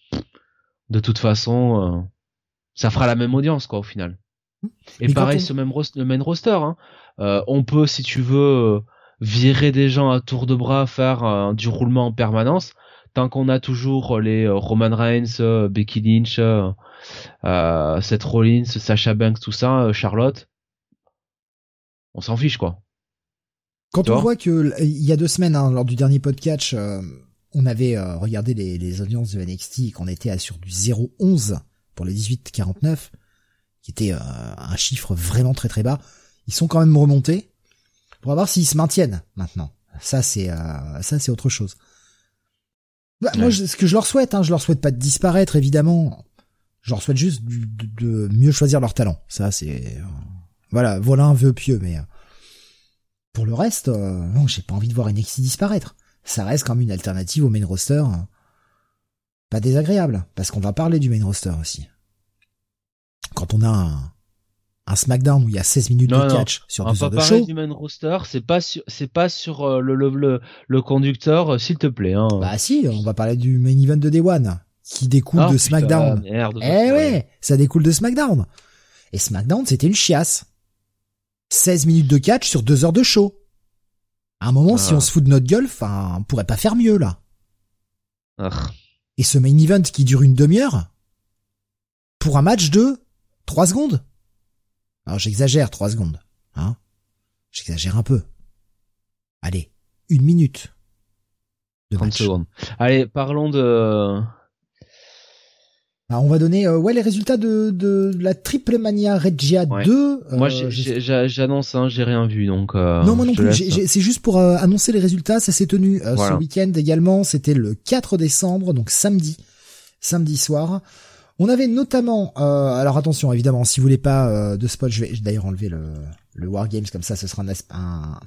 De 0.91 0.99
toute 0.99 1.19
façon, 1.19 1.81
euh, 1.81 2.01
ça 2.75 2.91
fera 2.91 3.07
la 3.07 3.15
même 3.15 3.33
audience 3.37 3.69
quoi 3.69 3.79
au 3.79 3.85
final. 3.85 4.19
Et 4.99 5.15
pareil, 5.15 5.41
ce 5.41 5.53
même 5.53 5.73
le 5.95 6.05
main 6.05 6.21
roster. 6.21 6.51
Hein. 6.51 6.77
Euh, 7.21 7.45
on 7.47 7.63
peut, 7.63 7.87
si 7.87 8.03
tu 8.03 8.23
veux, 8.23 8.81
virer 9.21 9.71
des 9.71 9.89
gens 9.89 10.11
à 10.11 10.21
tour 10.21 10.47
de 10.47 10.57
bras, 10.57 10.89
faire 10.89 11.55
du 11.55 11.69
roulement 11.69 12.07
en 12.07 12.13
permanence. 12.13 12.73
tant 13.13 13.29
qu'on 13.29 13.49
a 13.49 13.61
toujours 13.61 14.19
les 14.19 14.49
Roman 14.49 14.97
Reigns, 14.97 15.69
Becky 15.71 16.01
Lynch, 16.01 16.41
Seth 18.03 18.25
Rollins, 18.25 18.65
Sasha 18.65 19.15
Banks, 19.15 19.39
tout 19.39 19.53
ça, 19.53 19.93
Charlotte, 19.93 20.49
on 22.15 22.21
s'en 22.21 22.37
fiche 22.37 22.57
quoi. 22.57 22.81
Quand 23.95 24.11
on 24.11 24.21
voit 24.21 24.37
que 24.37 24.75
il 24.81 25.05
y 25.05 25.12
a 25.12 25.16
deux 25.16 25.29
semaines, 25.29 25.57
hein, 25.57 25.71
lors 25.71 25.85
du 25.85 25.97
dernier 25.97 26.19
podcast, 26.19 26.77
on 27.53 27.66
avait 27.66 27.99
regardé 27.99 28.53
les, 28.53 28.77
les, 28.77 29.01
audiences 29.01 29.33
de 29.33 29.43
NXT 29.43 29.79
et 29.79 29.91
qu'on 29.93 30.09
était 30.09 30.31
à 30.31 30.39
sur 30.39 30.59
du 30.59 30.69
0,11 30.69 31.61
pour 31.95 32.05
les 32.05 32.15
18-49, 32.15 32.97
qui 33.83 33.93
était 33.93 34.12
un 34.12 34.77
chiffre 34.77 35.15
vraiment 35.15 35.55
très 35.55 35.69
très 35.69 35.83
bas. 35.83 36.01
Ils 36.47 36.55
sont 36.55 36.66
quand 36.66 36.81
même 36.81 36.97
remontés 36.97 37.51
pour 38.21 38.35
voir 38.35 38.49
s'ils 38.49 38.66
se 38.66 38.77
maintiennent 38.77 39.23
maintenant. 39.37 39.71
Ça 40.01 40.23
c'est 40.23 40.51
euh, 40.51 41.03
ça 41.03 41.19
c'est 41.19 41.31
autre 41.31 41.49
chose. 41.49 41.77
Bah, 43.21 43.31
moi, 43.37 43.51
ce 43.51 43.77
que 43.77 43.87
je 43.87 43.95
leur 43.95 44.07
souhaite, 44.07 44.35
hein, 44.35 44.43
je 44.43 44.51
leur 44.51 44.61
souhaite 44.61 44.81
pas 44.81 44.91
de 44.91 44.97
disparaître 44.97 45.57
évidemment. 45.57 46.25
Je 46.83 46.91
leur 46.91 47.03
souhaite 47.03 47.16
juste 47.16 47.43
de, 47.45 48.29
mieux 48.33 48.51
choisir 48.51 48.81
leur 48.81 48.95
talent. 48.95 49.19
Ça 49.29 49.51
c'est 49.51 49.99
euh, 49.99 50.03
voilà, 50.71 50.99
voilà 50.99 51.25
un 51.25 51.35
vœu 51.35 51.53
pieux, 51.53 51.79
mais 51.83 51.99
euh, 51.99 52.03
pour 53.35 53.44
le 53.44 53.52
reste, 53.52 53.89
non, 53.89 54.47
j'ai 54.47 54.62
pas 54.62 54.74
envie 54.74 54.89
de 54.89 54.94
voir 54.94 55.12
NXT 55.12 55.40
disparaître. 55.40 55.94
Ça 56.24 56.44
reste 56.44 56.65
comme 56.65 56.81
une 56.81 56.90
alternative 56.90 57.44
au 57.44 57.51
main 57.51 57.66
roster. 57.66 58.02
Pas 59.51 59.61
désagréable, 59.61 60.24
parce 60.35 60.51
qu'on 60.51 60.61
va 60.61 60.73
parler 60.73 60.98
du 60.98 61.11
main 61.11 61.23
roster 61.23 61.52
aussi. 61.61 61.86
Quand 63.35 63.52
on 63.52 63.61
a 63.61 63.69
un, 63.69 64.12
un 64.86 64.97
SmackDown 64.97 65.44
où 65.44 65.48
il 65.48 65.55
y 65.55 65.59
a 65.59 65.62
16 65.62 65.90
minutes 65.90 66.11
de 66.11 66.32
catch 66.32 66.62
sur 66.69 66.85
deux 66.90 67.02
heures 67.02 67.11
de 67.11 67.20
show. 67.20 67.44
du 67.44 67.55
main 67.55 67.73
roster, 67.73 68.19
c'est 68.27 68.44
pas 68.44 68.61
sur, 68.61 68.82
c'est 68.86 69.11
pas 69.11 69.28
sur 69.28 69.62
euh, 69.62 69.81
le, 69.81 69.94
le, 69.94 70.40
le, 70.66 70.82
conducteur, 70.82 71.55
euh, 71.55 71.59
s'il 71.59 71.78
te 71.78 71.86
plaît. 71.86 72.15
Hein. 72.15 72.28
Bah 72.40 72.59
si, 72.59 72.86
on 72.90 73.02
va 73.02 73.15
parler 73.15 73.36
du 73.36 73.59
main 73.59 73.78
event 73.78 73.97
de 73.97 74.11
Day 74.11 74.20
One, 74.20 74.61
qui 74.82 75.09
découle 75.09 75.40
ah, 75.43 75.52
de 75.52 75.56
SmackDown. 75.56 76.20
Merde, 76.23 76.59
eh 76.62 76.93
ouais, 76.93 77.28
ça 77.40 77.56
découle 77.56 77.82
de 77.82 77.90
SmackDown. 77.90 78.47
Et 79.12 79.19
SmackDown, 79.19 79.65
c'était 79.65 79.86
une 79.86 79.94
chiasse. 79.94 80.47
16 81.55 81.86
minutes 81.86 82.09
de 82.09 82.18
catch 82.18 82.48
sur 82.48 82.62
deux 82.62 82.85
heures 82.85 82.93
de 82.93 83.02
show. 83.02 83.40
À 84.40 84.48
un 84.48 84.52
moment, 84.52 84.76
si 84.76 84.93
ah. 84.93 84.97
on 84.97 85.01
se 85.01 85.10
fout 85.10 85.24
de 85.24 85.31
notre 85.31 85.47
gueule, 85.47 85.66
enfin, 85.66 86.16
on 86.18 86.24
pourrait 86.24 86.44
pas 86.44 86.56
faire 86.56 86.74
mieux, 86.74 86.98
là. 86.98 87.20
Ah. 88.39 88.51
Et 89.16 89.22
ce 89.22 89.39
main 89.39 89.56
event 89.56 89.82
qui 89.82 90.05
dure 90.05 90.22
une 90.22 90.35
demi-heure, 90.35 90.90
pour 92.18 92.36
un 92.36 92.43
match 92.43 92.70
de 92.70 93.01
3 93.47 93.68
secondes. 93.68 94.05
Alors 95.06 95.18
j'exagère 95.18 95.70
trois 95.70 95.90
secondes, 95.90 96.18
hein 96.55 96.76
J'exagère 97.51 97.97
un 97.97 98.02
peu. 98.02 98.22
Allez, 99.43 99.70
une 100.09 100.22
minute. 100.22 100.74
De 101.90 101.97
30 101.98 102.12
secondes. 102.12 102.47
Allez, 102.78 103.06
parlons 103.06 103.51
de... 103.51 104.20
Bah, 106.15 106.20
on 106.20 106.28
va 106.28 106.39
donner 106.39 106.65
euh, 106.69 106.78
ouais 106.78 106.93
les 106.93 107.01
résultats 107.01 107.36
de, 107.36 107.70
de 107.73 108.12
la 108.20 108.35
Triple 108.35 108.78
Mania 108.78 109.19
Regia 109.19 109.66
2. 109.66 109.91
Euh, 109.91 110.36
moi 110.36 110.49
j'annonce, 110.49 111.74
hein, 111.74 111.89
j'ai 111.89 112.05
rien 112.05 112.28
vu 112.28 112.47
donc. 112.47 112.77
Euh, 112.77 113.03
non 113.03 113.16
moi 113.16 113.27
non 113.27 113.35
plus. 113.35 113.53
C'est 113.53 114.01
juste 114.01 114.20
pour 114.20 114.39
annoncer 114.39 114.93
les 114.93 115.01
résultats. 115.01 115.41
Ça 115.41 115.51
s'est 115.51 115.66
tenu 115.66 116.01
ce 116.01 116.35
week-end 116.35 116.70
également. 116.77 117.24
C'était 117.24 117.55
le 117.55 117.74
4 117.74 118.16
décembre 118.16 118.74
donc 118.74 118.91
samedi, 118.91 119.36
samedi 120.01 120.36
soir. 120.36 120.82
On 121.41 121.49
avait 121.49 121.66
notamment, 121.66 122.32
alors 122.36 122.97
attention 122.97 123.32
évidemment, 123.32 123.65
si 123.65 123.81
vous 123.81 123.85
voulez 123.85 123.99
pas 123.99 124.57
de 124.57 124.66
spot, 124.69 124.93
je 124.93 125.01
vais 125.01 125.12
d'ailleurs 125.20 125.47
enlever 125.47 125.69
le, 125.69 125.81
le 126.35 126.47
Wargames 126.47 126.86
comme 126.93 127.03
ça, 127.03 127.16
ce 127.16 127.27
sera 127.27 127.43
un, 127.43 127.49
un, 127.77 128.20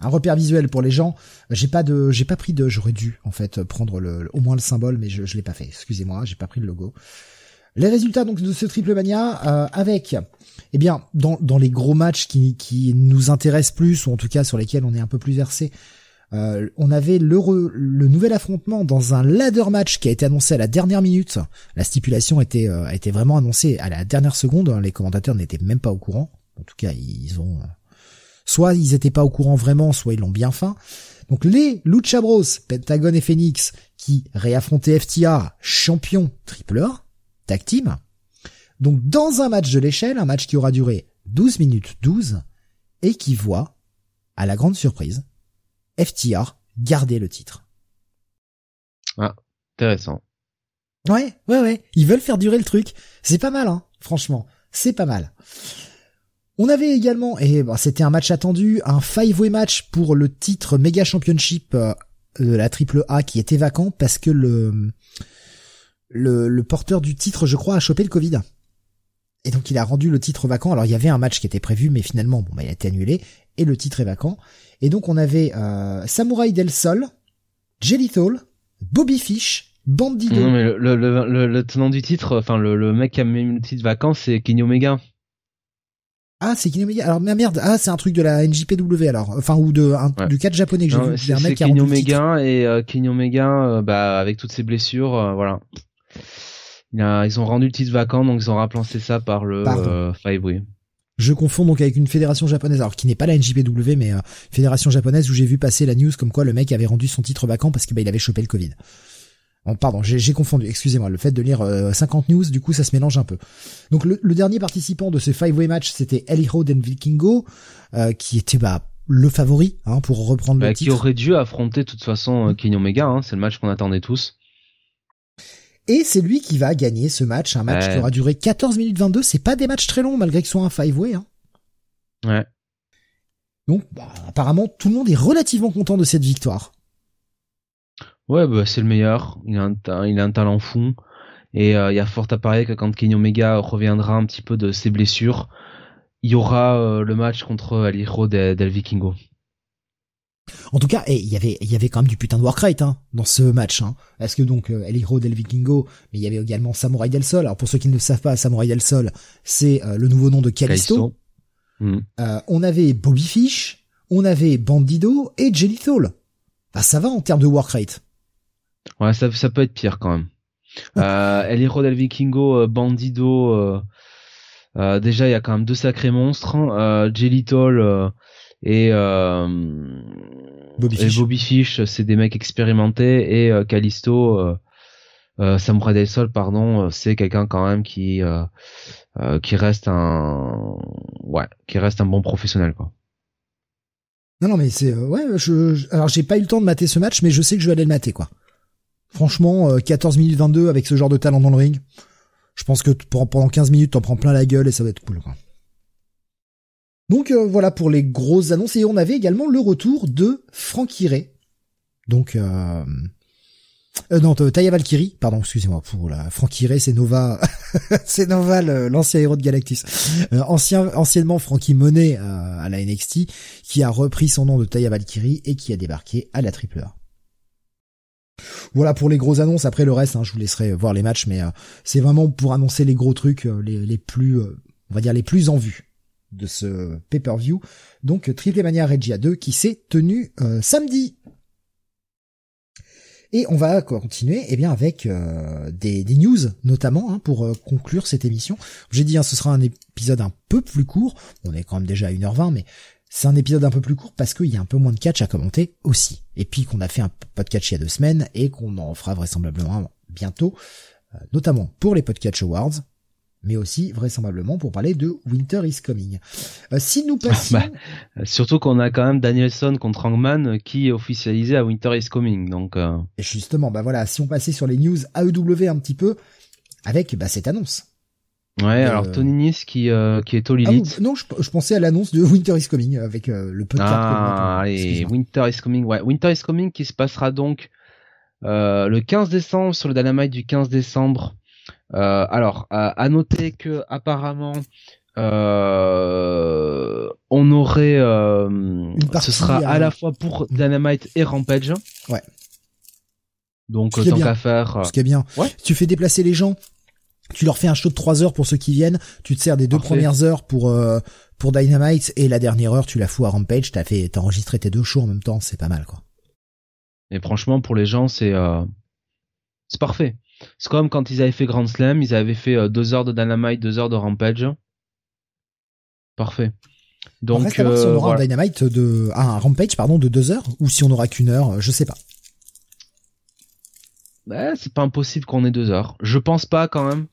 repère 0.00 0.36
visuel 0.36 0.68
pour 0.68 0.82
les 0.82 0.92
gens. 0.92 1.16
J'ai 1.50 1.66
pas 1.66 1.82
de, 1.82 2.10
j'ai 2.12 2.24
pas 2.24 2.36
pris 2.36 2.52
de, 2.52 2.68
j'aurais 2.68 2.92
dû 2.92 3.18
en 3.24 3.32
fait 3.32 3.64
prendre 3.64 3.98
le, 3.98 4.28
au 4.32 4.40
moins 4.40 4.54
le 4.54 4.60
symbole, 4.60 4.96
mais 4.98 5.08
je, 5.08 5.24
je 5.24 5.36
l'ai 5.36 5.42
pas 5.42 5.54
fait. 5.54 5.64
Excusez-moi, 5.64 6.24
j'ai 6.24 6.36
pas 6.36 6.46
pris 6.46 6.60
le 6.60 6.66
logo. 6.66 6.94
Les 7.76 7.88
résultats 7.88 8.24
donc 8.24 8.40
de 8.40 8.52
ce 8.52 8.66
triple 8.66 8.94
mania 8.94 9.40
euh, 9.46 9.68
avec, 9.72 10.16
eh 10.72 10.78
bien, 10.78 11.02
dans, 11.14 11.38
dans 11.40 11.58
les 11.58 11.70
gros 11.70 11.94
matchs 11.94 12.26
qui, 12.26 12.56
qui 12.56 12.92
nous 12.94 13.30
intéressent 13.30 13.74
plus 13.76 14.06
ou 14.06 14.12
en 14.12 14.16
tout 14.16 14.28
cas 14.28 14.44
sur 14.44 14.58
lesquels 14.58 14.84
on 14.84 14.94
est 14.94 15.00
un 15.00 15.06
peu 15.06 15.18
plus 15.18 15.34
versé, 15.34 15.70
euh, 16.32 16.68
on 16.76 16.90
avait 16.90 17.18
le, 17.18 17.38
le 17.72 18.08
nouvel 18.08 18.32
affrontement 18.32 18.84
dans 18.84 19.14
un 19.14 19.22
ladder 19.22 19.70
match 19.70 19.98
qui 19.98 20.08
a 20.08 20.10
été 20.10 20.26
annoncé 20.26 20.54
à 20.54 20.58
la 20.58 20.66
dernière 20.66 21.02
minute. 21.02 21.38
La 21.76 21.84
stipulation 21.84 22.40
était, 22.40 22.68
euh, 22.68 22.88
était 22.88 23.12
vraiment 23.12 23.36
annoncée 23.36 23.78
à 23.78 23.88
la 23.88 24.04
dernière 24.04 24.36
seconde. 24.36 24.76
Les 24.82 24.92
commentateurs 24.92 25.34
n'étaient 25.34 25.58
même 25.62 25.80
pas 25.80 25.92
au 25.92 25.98
courant. 25.98 26.30
En 26.58 26.62
tout 26.64 26.76
cas, 26.76 26.92
ils 26.92 27.40
ont... 27.40 27.60
Soit 28.48 28.72
ils 28.72 28.94
étaient 28.94 29.10
pas 29.10 29.24
au 29.24 29.28
courant 29.28 29.56
vraiment, 29.56 29.92
soit 29.92 30.14
ils 30.14 30.20
l'ont 30.20 30.30
bien 30.30 30.50
fait. 30.50 30.72
Donc 31.28 31.44
les 31.44 31.82
Lucha 31.84 32.22
Bros, 32.22 32.42
Pentagon 32.66 33.12
et 33.12 33.20
Phoenix, 33.20 33.72
qui 33.98 34.24
réaffrontaient 34.32 34.98
FTA, 34.98 35.54
champion 35.60 36.30
triple 36.46 36.78
A, 36.78 37.04
tag 37.46 37.62
team. 37.62 37.98
Donc 38.80 39.06
dans 39.06 39.42
un 39.42 39.50
match 39.50 39.70
de 39.70 39.78
l'échelle, 39.78 40.16
un 40.16 40.24
match 40.24 40.46
qui 40.46 40.56
aura 40.56 40.70
duré 40.70 41.10
12 41.26 41.58
minutes 41.58 41.96
12, 42.00 42.40
et 43.02 43.14
qui 43.16 43.34
voit, 43.34 43.76
à 44.34 44.46
la 44.46 44.56
grande 44.56 44.76
surprise, 44.76 45.24
FTR 46.02 46.56
garder 46.78 47.18
le 47.18 47.28
titre. 47.28 47.66
Ah, 49.18 49.36
intéressant. 49.76 50.22
Ouais, 51.06 51.38
ouais, 51.48 51.60
ouais. 51.60 51.84
Ils 51.96 52.06
veulent 52.06 52.22
faire 52.22 52.38
durer 52.38 52.56
le 52.56 52.64
truc. 52.64 52.94
C'est 53.22 53.36
pas 53.36 53.50
mal, 53.50 53.68
hein. 53.68 53.84
Franchement, 54.00 54.46
c'est 54.70 54.94
pas 54.94 55.04
mal. 55.04 55.34
On 56.58 56.68
avait 56.68 56.90
également, 56.90 57.38
et 57.38 57.62
bah, 57.62 57.76
c'était 57.76 58.02
un 58.02 58.10
match 58.10 58.32
attendu, 58.32 58.80
un 58.84 59.00
five-way 59.00 59.48
match 59.48 59.90
pour 59.90 60.16
le 60.16 60.28
titre 60.28 60.76
Mega 60.76 61.04
Championship 61.04 61.74
euh, 61.74 61.94
de 62.40 62.54
la 62.54 62.68
triple 62.68 63.04
A 63.08 63.22
qui 63.22 63.38
était 63.38 63.56
vacant 63.56 63.92
parce 63.92 64.18
que 64.18 64.30
le, 64.30 64.92
porteur 66.64 67.00
du 67.00 67.14
titre, 67.14 67.46
je 67.46 67.56
crois, 67.56 67.76
a 67.76 67.80
chopé 67.80 68.02
le 68.02 68.08
Covid. 68.08 68.40
Et 69.44 69.52
donc 69.52 69.70
il 69.70 69.78
a 69.78 69.84
rendu 69.84 70.10
le 70.10 70.18
titre 70.18 70.48
vacant. 70.48 70.72
Alors 70.72 70.84
il 70.84 70.90
y 70.90 70.96
avait 70.96 71.08
un 71.08 71.18
match 71.18 71.40
qui 71.40 71.46
était 71.46 71.60
prévu, 71.60 71.90
mais 71.90 72.02
finalement, 72.02 72.42
bon, 72.42 72.52
bah, 72.54 72.64
il 72.64 72.68
a 72.68 72.72
été 72.72 72.88
annulé 72.88 73.20
et 73.56 73.64
le 73.64 73.76
titre 73.76 74.00
est 74.00 74.04
vacant. 74.04 74.36
Et 74.80 74.90
donc 74.90 75.08
on 75.08 75.16
avait 75.16 75.52
euh, 75.54 76.04
Samurai 76.06 76.50
del 76.50 76.70
Sol, 76.70 77.06
Jelly 77.80 78.10
Bobby 78.92 79.18
Fish, 79.18 79.74
Bandido. 79.86 80.40
Non 80.40 80.50
mais 80.50 80.64
le, 80.64 80.96
le, 80.96 81.46
le, 81.46 81.62
tenant 81.64 81.88
du 81.88 82.02
titre, 82.02 82.38
enfin 82.38 82.58
le, 82.58 82.92
mec 82.92 83.12
qui 83.12 83.20
a 83.20 83.24
mis 83.24 83.44
le 83.44 83.60
titre 83.60 83.82
vacant, 83.82 84.12
c'est 84.12 84.40
Kenny 84.40 84.62
Omega. 84.62 84.98
Ah, 86.40 86.54
c'est 86.56 86.70
Kenny 86.70 86.84
Omega. 86.84 87.04
Alors, 87.04 87.20
merde, 87.20 87.58
ah, 87.62 87.78
c'est 87.78 87.90
un 87.90 87.96
truc 87.96 88.14
de 88.14 88.22
la 88.22 88.46
NJPW 88.46 89.08
alors. 89.08 89.30
Enfin, 89.36 89.56
ou 89.56 89.72
de, 89.72 89.94
du 90.28 90.38
4 90.38 90.54
japonais 90.54 90.86
que 90.86 90.92
j'ai 90.92 91.00
vu. 91.00 91.18
C'est 91.18 91.32
un 91.32 91.40
mec 91.40 91.56
qui 91.56 91.64
a 91.64 91.66
Kenny 91.66 91.80
Omega 91.80 92.38
et 92.40 92.64
euh, 92.64 92.82
euh, 92.94 93.82
bah, 93.82 94.20
avec 94.20 94.36
toutes 94.36 94.52
ses 94.52 94.62
blessures, 94.62 95.14
euh, 95.14 95.34
voilà. 95.34 95.60
Il 96.92 97.02
a, 97.02 97.26
ils 97.26 97.38
ont 97.40 97.44
rendu 97.44 97.66
le 97.66 97.72
titre 97.72 97.92
vacant, 97.92 98.24
donc 98.24 98.40
ils 98.40 98.50
ont 98.50 98.54
remplacé 98.54 99.00
ça 99.00 99.20
par 99.20 99.44
le 99.44 99.64
Five 100.22 100.44
Way. 100.44 100.62
Je 101.18 101.32
confonds 101.32 101.64
donc 101.64 101.80
avec 101.80 101.96
une 101.96 102.06
fédération 102.06 102.46
japonaise, 102.46 102.80
alors 102.80 102.94
qui 102.94 103.08
n'est 103.08 103.16
pas 103.16 103.26
la 103.26 103.36
NJPW, 103.36 103.96
mais 103.96 104.12
euh, 104.12 104.18
fédération 104.52 104.88
japonaise 104.88 105.28
où 105.28 105.34
j'ai 105.34 105.46
vu 105.46 105.58
passer 105.58 105.84
la 105.84 105.96
news 105.96 106.12
comme 106.16 106.30
quoi 106.30 106.44
le 106.44 106.52
mec 106.52 106.70
avait 106.70 106.86
rendu 106.86 107.08
son 107.08 107.22
titre 107.22 107.48
vacant 107.48 107.72
parce 107.72 107.86
qu'il 107.86 107.96
bah, 107.96 108.02
avait 108.06 108.20
chopé 108.20 108.40
le 108.40 108.46
Covid. 108.46 108.70
Oh, 109.68 109.74
pardon, 109.74 110.02
j'ai 110.02 110.32
confondu, 110.32 110.66
excusez-moi, 110.66 111.10
le 111.10 111.18
fait 111.18 111.30
de 111.30 111.42
lire 111.42 111.58
50 111.92 112.24
euh, 112.30 112.32
news, 112.32 112.44
du 112.44 112.60
coup 112.60 112.72
ça 112.72 112.84
se 112.84 112.94
mélange 112.96 113.18
un 113.18 113.24
peu. 113.24 113.36
Donc 113.90 114.04
le, 114.04 114.18
dernier 114.34 114.58
participant 114.58 115.10
de 115.10 115.18
ce 115.18 115.32
five-way 115.32 115.66
match, 115.66 115.90
c'était 115.90 116.24
Eli 116.28 116.48
Den 116.64 116.80
Vikingo, 116.80 117.44
euh, 117.94 118.12
qui 118.12 118.38
était 118.38 118.56
bah, 118.56 118.88
le 119.06 119.28
favori 119.28 119.76
hein, 119.84 120.00
pour 120.00 120.26
reprendre 120.26 120.60
le 120.60 120.68
bah, 120.68 120.74
titre. 120.74 120.90
Qui 120.92 120.98
aurait 120.98 121.14
dû 121.14 121.34
affronter 121.34 121.80
de 121.80 121.86
toute 121.86 122.02
façon 122.02 122.54
Kenny 122.56 122.76
Omega, 122.76 123.06
hein, 123.06 123.20
c'est 123.22 123.36
le 123.36 123.40
match 123.40 123.58
qu'on 123.58 123.68
attendait 123.68 124.00
tous. 124.00 124.38
Et 125.86 126.02
c'est 126.04 126.20
lui 126.20 126.40
qui 126.40 126.58
va 126.58 126.74
gagner 126.74 127.08
ce 127.08 127.24
match, 127.24 127.56
un 127.56 127.62
match 127.62 127.90
qui 127.90 127.98
aura 127.98 128.10
duré 128.10 128.34
14 128.34 128.76
minutes 128.78 128.98
22. 128.98 129.22
C'est 129.22 129.38
pas 129.38 129.56
des 129.56 129.66
matchs 129.66 129.86
très 129.86 130.02
longs 130.02 130.16
malgré 130.16 130.40
que 130.40 130.48
ce 130.48 130.52
soit 130.52 130.62
un 130.62 130.70
five-way. 130.70 131.14
Hein. 131.14 131.24
Ouais. 132.26 132.44
Donc, 133.66 133.82
bah, 133.92 134.08
apparemment, 134.26 134.66
tout 134.66 134.88
le 134.88 134.94
monde 134.94 135.08
est 135.10 135.14
relativement 135.14 135.70
content 135.70 135.96
de 135.96 136.04
cette 136.04 136.22
victoire. 136.22 136.72
Ouais, 138.28 138.46
bah, 138.46 138.66
c'est 138.66 138.80
le 138.80 138.86
meilleur. 138.86 139.38
Il 139.46 139.56
a 139.58 139.64
un, 139.64 140.06
il 140.06 140.18
a 140.20 140.24
un 140.24 140.30
talent 140.30 140.58
fou. 140.58 140.94
Et 141.54 141.76
euh, 141.76 141.92
il 141.92 141.96
y 141.96 142.00
a 142.00 142.06
fort 142.06 142.26
à 142.30 142.38
parier 142.38 142.66
que 142.66 142.74
quand 142.74 142.94
Kenny 142.94 143.14
Omega 143.14 143.58
reviendra 143.58 144.14
un 144.14 144.26
petit 144.26 144.42
peu 144.42 144.56
de 144.56 144.70
ses 144.70 144.90
blessures, 144.90 145.48
il 146.22 146.32
y 146.32 146.34
aura 146.34 146.78
euh, 146.78 147.04
le 147.04 147.14
match 147.14 147.42
contre 147.44 147.78
Alijo 147.78 148.28
del, 148.28 148.54
del 148.54 148.68
Vikingo. 148.68 149.14
En 150.72 150.78
tout 150.78 150.86
cas, 150.86 151.04
il 151.06 151.26
y 151.26 151.36
avait 151.36 151.58
il 151.60 151.70
y 151.70 151.76
avait 151.76 151.88
quand 151.88 152.00
même 152.00 152.08
du 152.08 152.16
putain 152.16 152.38
de 152.38 152.42
Warcry 152.42 152.76
hein, 152.80 152.96
dans 153.12 153.24
ce 153.24 153.42
match. 153.42 153.82
Hein. 153.82 153.94
Parce 154.18 154.34
que 154.34 154.42
donc 154.42 154.70
euh, 154.70 154.84
El 154.86 154.96
Hiro 154.96 155.20
del 155.20 155.34
Vikingo, 155.34 155.86
mais 156.12 156.18
il 156.18 156.22
y 156.22 156.26
avait 156.26 156.36
également 156.36 156.72
Samurai 156.72 157.08
del 157.08 157.24
Sol. 157.24 157.40
Alors 157.40 157.56
pour 157.56 157.68
ceux 157.68 157.78
qui 157.78 157.88
ne 157.88 157.94
le 157.94 157.98
savent 157.98 158.20
pas, 158.20 158.36
Samurai 158.36 158.66
del 158.66 158.82
Sol, 158.82 159.10
c'est 159.44 159.84
euh, 159.84 159.96
le 159.96 160.08
nouveau 160.08 160.30
nom 160.30 160.40
de 160.40 160.50
Kalisto. 160.50 161.14
Hmm. 161.80 161.98
Euh, 162.20 162.40
on 162.48 162.62
avait 162.62 162.92
Bobby 162.92 163.22
Fish, 163.22 163.86
on 164.10 164.24
avait 164.24 164.58
Bandido 164.58 165.32
et 165.38 165.52
Jelly 165.52 165.78
Bah 166.74 166.82
ça 166.82 167.00
va 167.00 167.08
en 167.08 167.20
termes 167.20 167.40
de 167.40 167.46
Warcry. 167.46 167.86
Ouais, 169.00 169.12
ça, 169.12 169.30
ça 169.32 169.50
peut 169.50 169.62
être 169.62 169.74
pire 169.74 169.98
quand 169.98 170.10
même. 170.10 170.28
euh, 170.96 171.42
El 171.48 171.60
Hiro 171.60 171.82
del 171.82 171.94
Vikingo, 171.94 172.66
Bandido, 172.66 173.80
déjà 174.76 175.28
il 175.28 175.30
y 175.30 175.34
a 175.34 175.40
quand 175.40 175.52
même 175.52 175.64
deux 175.64 175.74
sacrés 175.74 176.10
monstres. 176.10 176.56
Hein. 176.56 177.10
Jelly 177.14 177.44
et 178.62 178.90
euh, 178.92 179.46
Bobby 180.78 180.96
et 180.96 180.98
Fish. 181.04 181.18
Bobby 181.18 181.38
Fish, 181.38 181.84
c'est 181.84 182.04
des 182.04 182.16
mecs 182.16 182.34
expérimentés 182.34 183.44
et 183.44 183.52
euh, 183.52 183.64
Callisto, 183.64 184.38
euh, 184.38 184.56
euh, 185.40 185.58
Samurai 185.58 185.94
del 185.94 186.08
Sol, 186.08 186.30
pardon, 186.30 186.86
euh, 186.86 186.90
c'est 186.90 187.14
quelqu'un 187.14 187.46
quand 187.46 187.64
même 187.66 187.82
qui 187.84 188.20
euh, 188.22 188.42
euh, 189.20 189.38
qui 189.38 189.54
reste 189.56 189.86
un 189.86 190.76
ouais, 191.22 191.46
qui 191.66 191.78
reste 191.78 192.00
un 192.00 192.06
bon 192.06 192.20
professionnel 192.22 192.74
quoi. 192.74 192.90
Non, 194.40 194.48
non, 194.48 194.56
mais 194.56 194.70
c'est 194.70 194.92
euh, 194.92 195.06
ouais. 195.06 195.24
Je- 195.36 195.86
alors 195.92 196.08
j'ai 196.08 196.22
pas 196.22 196.36
eu 196.36 196.40
le 196.42 196.46
temps 196.46 196.60
de 196.60 196.66
mater 196.66 196.86
ce 196.86 196.98
match, 196.98 197.22
mais 197.22 197.30
je 197.30 197.42
sais 197.42 197.56
que 197.56 197.62
je 197.62 197.66
vais 197.66 197.72
aller 197.72 197.84
le 197.84 197.88
mater 197.88 198.12
quoi. 198.12 198.28
Franchement, 199.10 199.70
euh, 199.70 199.78
14 199.78 200.18
minutes 200.18 200.36
22 200.36 200.68
avec 200.68 200.86
ce 200.86 200.96
genre 200.96 201.08
de 201.08 201.16
talent 201.16 201.40
dans 201.40 201.50
le 201.50 201.56
ring, 201.56 201.78
je 202.54 202.64
pense 202.64 202.82
que 202.82 202.90
pendant 202.90 203.48
15 203.48 203.70
minutes 203.70 203.92
t'en 203.92 204.00
prends 204.00 204.16
plein 204.16 204.32
la 204.32 204.46
gueule 204.46 204.68
et 204.68 204.72
ça 204.72 204.84
va 204.84 204.90
être 204.90 205.00
cool. 205.00 205.20
Quoi. 205.20 205.34
Donc 207.08 207.30
euh, 207.30 207.46
voilà 207.46 207.70
pour 207.70 207.90
les 207.90 208.04
grosses 208.04 208.52
annonces 208.52 208.76
et 208.76 208.84
on 208.84 208.96
avait 208.96 209.14
également 209.14 209.48
le 209.48 209.60
retour 209.60 210.08
de 210.08 210.44
Frankie 210.52 211.08
Ray. 211.08 211.30
Donc 212.06 212.36
euh, 212.36 212.84
euh, 214.12 214.20
non, 214.20 214.34
euh, 214.40 214.50
Taya 214.50 214.70
Valkyrie, 214.70 215.16
pardon, 215.20 215.40
excusez-moi 215.40 215.82
pour 215.82 216.08
la 216.08 216.30
Frankie 216.30 216.66
Ray, 216.66 216.80
c'est 216.80 216.92
Nova, 216.92 217.40
c'est 218.06 218.28
Nova 218.28 218.62
l'ancien 218.62 219.20
héros 219.20 219.36
de 219.36 219.42
Galactus, 219.42 219.84
Euh, 220.32 220.40
ancien 220.48 220.88
anciennement 220.94 221.38
Frankie 221.38 221.74
Monet 221.74 222.16
euh, 222.18 222.58
à 222.60 222.68
la 222.68 222.84
NXT, 222.84 223.30
qui 223.62 223.82
a 223.82 223.90
repris 223.90 224.28
son 224.28 224.46
nom 224.46 224.58
de 224.58 224.64
Taya 224.64 224.90
Valkyrie 224.90 225.42
et 225.44 225.56
qui 225.56 225.72
a 225.72 225.76
débarqué 225.76 226.28
à 226.32 226.42
la 226.42 226.52
Triple 226.52 226.80
A. 226.80 226.94
Voilà 228.74 228.94
pour 228.94 229.08
les 229.08 229.18
grosses 229.18 229.40
annonces. 229.40 229.64
Après 229.64 229.84
le 229.84 229.92
reste, 229.92 230.16
hein, 230.16 230.24
je 230.24 230.32
vous 230.32 230.38
laisserai 230.38 230.72
voir 230.72 230.92
les 230.92 231.02
matchs, 231.02 231.26
mais 231.26 231.42
euh, 231.42 231.50
c'est 231.84 232.00
vraiment 232.00 232.28
pour 232.28 232.52
annoncer 232.52 232.84
les 232.84 232.94
gros 232.94 233.14
trucs, 233.14 233.46
euh, 233.46 233.60
les, 233.62 233.98
plus, 233.98 234.38
euh, 234.38 234.56
on 234.90 234.94
va 234.94 235.00
dire 235.00 235.12
les 235.12 235.22
plus 235.22 235.48
en 235.48 235.56
vue 235.56 235.90
de 236.32 236.46
ce 236.46 236.96
pay-per-view. 237.10 237.60
Donc 238.02 238.34
Triple 238.34 238.62
Mania 238.62 238.86
Regia 238.86 239.18
2 239.18 239.34
qui 239.34 239.52
s'est 239.52 239.82
tenu 239.88 240.32
samedi. 240.60 241.16
Et 243.32 243.46
on 243.48 243.56
va 243.56 243.80
continuer 243.82 244.44
eh 244.48 244.56
bien 244.56 244.70
avec 244.70 245.08
des, 245.72 246.04
news 246.04 246.38
notamment 246.64 247.12
hein, 247.12 247.18
pour 247.18 247.50
conclure 247.64 248.06
cette 248.06 248.26
émission. 248.26 248.58
J'ai 248.90 249.04
dit 249.04 249.16
hein, 249.16 249.22
ce 249.22 249.36
sera 249.36 249.54
un 249.54 249.60
épisode 249.62 250.20
un 250.20 250.32
peu 250.50 250.60
plus 250.60 250.84
court. 250.84 251.14
On 251.44 251.54
est 251.54 251.64
quand 251.64 251.76
même 251.76 251.86
déjà 251.86 252.08
à 252.08 252.12
1h20 252.12 252.52
mais 252.52 252.66
c'est 253.10 253.28
un 253.28 253.36
épisode 253.36 253.64
un 253.64 253.70
peu 253.70 253.80
plus 253.80 253.96
court 253.96 254.12
parce 254.12 254.34
qu'il 254.34 254.46
y 254.46 254.56
a 254.56 254.60
un 254.60 254.66
peu 254.66 254.76
moins 254.76 254.92
de 254.92 254.98
catch 254.98 255.22
à 255.22 255.26
commenter 255.26 255.76
aussi. 255.84 256.22
Et 256.36 256.44
puis 256.44 256.64
qu'on 256.64 256.80
a 256.80 256.88
fait 256.88 257.02
un 257.02 257.10
podcast 257.34 257.70
il 257.70 257.74
y 257.74 257.76
a 257.76 257.78
deux 257.78 257.88
semaines 257.88 258.28
et 258.34 258.50
qu'on 258.50 258.78
en 258.78 258.94
fera 258.94 259.14
vraisemblablement 259.14 259.90
bientôt, 260.08 260.54
euh, 261.14 261.18
notamment 261.32 261.74
pour 261.80 261.94
les 261.94 262.02
Podcatch 262.02 262.42
Awards, 262.42 262.80
mais 263.42 263.56
aussi 263.56 263.92
vraisemblablement 263.92 264.58
pour 264.58 264.72
parler 264.72 264.94
de 264.94 265.16
Winter 265.26 265.62
is 265.64 265.80
Coming. 265.82 266.18
Euh, 266.72 266.78
si 266.78 267.04
nous 267.04 267.16
passions... 267.16 267.58
Bah, 268.16 268.24
Surtout 268.24 268.58
qu'on 268.58 268.78
a 268.78 268.90
quand 268.90 269.06
même 269.06 269.20
Danielson 269.20 269.76
contre 269.80 270.06
Hangman 270.06 270.46
euh, 270.46 270.58
qui 270.58 270.88
est 270.88 270.92
officialisé 270.92 271.56
à 271.56 271.64
Winter 271.64 271.96
is 271.96 272.08
Coming. 272.08 272.48
Donc 272.50 272.76
euh, 272.76 272.98
Et 273.16 273.22
justement, 273.22 273.70
bah 273.70 273.82
voilà, 273.82 274.06
si 274.06 274.20
on 274.20 274.26
passait 274.26 274.52
sur 274.52 274.66
les 274.66 274.76
news 274.76 274.98
AEW 275.14 275.68
un 275.68 275.78
petit 275.78 275.94
peu, 275.94 276.16
avec 276.84 277.14
bah, 277.16 277.28
cette 277.28 277.48
annonce. 277.48 277.84
Ouais, 278.62 278.84
Euh, 278.84 278.90
alors 278.90 279.10
Tony 279.10 279.32
Nis 279.32 279.62
qui 279.66 279.90
euh, 279.90 280.20
qui 280.22 280.36
est 280.36 280.50
au 280.50 280.54
Ah, 280.54 280.58
Lilith. 280.58 280.98
ou- 280.98 281.02
non, 281.02 281.14
je, 281.14 281.24
je 281.38 281.50
pensais 281.50 281.74
à 281.76 281.80
l'annonce 281.80 282.12
de 282.12 282.22
Winter 282.22 282.56
is 282.56 282.66
Coming 282.68 282.98
avec 282.98 283.28
euh, 283.28 283.50
le 283.52 283.64
podcast. 283.64 283.92
Ah, 283.94 284.60
allez, 284.60 285.04
Winter 285.10 285.44
is 285.48 285.56
Coming. 285.62 285.84
Ouais, 285.84 286.00
Winter 286.00 286.32
is 286.32 286.40
Coming 286.42 286.72
qui 286.72 286.84
se 286.84 286.92
passera 286.92 287.30
donc 287.30 287.70
le 288.42 289.00
15 289.00 289.28
décembre 289.28 289.74
sur 289.74 289.88
le 289.88 289.94
Dynamite 289.94 290.30
du 290.32 290.44
15 290.44 290.68
décembre. 290.68 291.34
Alors, 291.92 292.66
à, 292.70 293.08
noter 293.08 293.52
que 293.52 293.82
apparemment, 293.88 294.52
on 297.30 297.50
aurait, 297.52 297.98
partie, 299.10 299.26
ce 299.26 299.32
sera 299.32 299.56
à 299.58 299.78
la 299.78 299.90
fois 299.90 300.12
pour 300.12 300.46
Dynamite 300.50 301.08
et 301.16 301.22
Rampage. 301.24 301.72
Ouais. 302.08 302.22
Donc, 303.68 303.92
tant 303.92 304.02
bien. 304.02 304.16
qu'à 304.18 304.34
faire. 304.34 304.86
Ce 304.86 304.92
qui 304.92 305.00
est 305.00 305.04
bien. 305.04 305.24
Ouais. 305.36 305.48
Tu 305.62 305.74
fais 305.74 305.86
déplacer 305.86 306.22
les 306.22 306.32
gens. 306.34 306.54
Tu 307.34 307.44
leur 307.44 307.58
fais 307.58 307.68
un 307.68 307.74
show 307.74 307.88
de 307.90 307.94
3 307.94 308.22
heures 308.22 308.32
pour 308.32 308.46
ceux 308.46 308.56
qui 308.56 308.72
viennent. 308.72 308.98
Tu 309.22 309.36
te 309.36 309.42
sers 309.42 309.56
des 309.56 309.66
deux 309.68 309.76
Parfait. 309.76 309.88
premières 309.94 310.22
heures 310.22 310.46
pour 310.46 310.70
euh, 310.70 310.98
pour 311.38 311.52
Dynamite 311.52 312.12
et 312.16 312.26
la 312.28 312.38
dernière 312.38 312.72
heure 312.72 312.86
tu 312.86 312.98
la 312.98 313.06
fous 313.06 313.26
à 313.26 313.30
Rampage. 313.30 313.70
T'as 313.72 313.84
fait, 313.84 314.08
t'as 314.08 314.20
enregistré 314.20 314.58
tes 314.58 314.70
deux 314.70 314.82
shows 314.82 315.02
en 315.02 315.06
même 315.06 315.22
temps. 315.22 315.40
C'est 315.40 315.58
pas 315.58 315.68
mal 315.68 315.84
quoi. 315.84 316.02
Et 317.10 317.20
franchement, 317.20 317.60
pour 317.60 317.74
les 317.74 317.86
gens, 317.86 318.08
c'est 318.08 318.32
euh, 318.32 318.64
c'est 319.68 319.80
parfait. 319.80 320.16
C'est 320.58 320.70
comme 320.70 320.88
quand 320.88 321.10
ils 321.10 321.20
avaient 321.22 321.32
fait 321.32 321.46
Grand 321.46 321.66
Slam, 321.66 322.02
ils 322.02 322.14
avaient 322.14 322.34
fait 322.34 322.54
euh, 322.54 322.68
deux 322.68 322.94
heures 322.94 323.04
de 323.04 323.12
Dynamite, 323.12 323.60
deux 323.60 323.78
heures 323.78 323.88
de 323.88 323.96
Rampage. 323.96 324.46
Parfait. 326.16 326.52
Donc, 327.22 327.38
Donc, 327.38 327.44
reste 327.48 327.60
à 327.60 327.64
voir 327.64 327.78
si 327.78 327.86
on 327.86 327.90
aura 327.90 327.98
voilà. 328.08 328.20
un 328.20 328.24
Dynamite 328.24 328.64
de, 328.64 329.10
ah, 329.14 329.34
un 329.34 329.38
Rampage 329.38 329.76
pardon 329.76 329.98
de 329.98 330.08
2 330.08 330.30
heures 330.32 330.44
ou 330.60 330.68
si 330.68 330.82
on 330.84 330.90
aura 330.90 331.06
qu'une 331.08 331.28
heure. 331.28 331.60
Je 331.60 331.70
sais 331.70 331.84
pas. 331.84 331.96
Ouais, 334.26 334.52
c'est 334.56 334.72
pas 334.74 334.82
impossible 334.82 335.24
qu'on 335.24 335.44
ait 335.44 335.50
deux 335.50 335.70
heures. 335.70 335.96
Je 336.02 336.18
pense 336.18 336.44
pas 336.44 336.68
quand 336.68 336.84
même. 336.86 337.06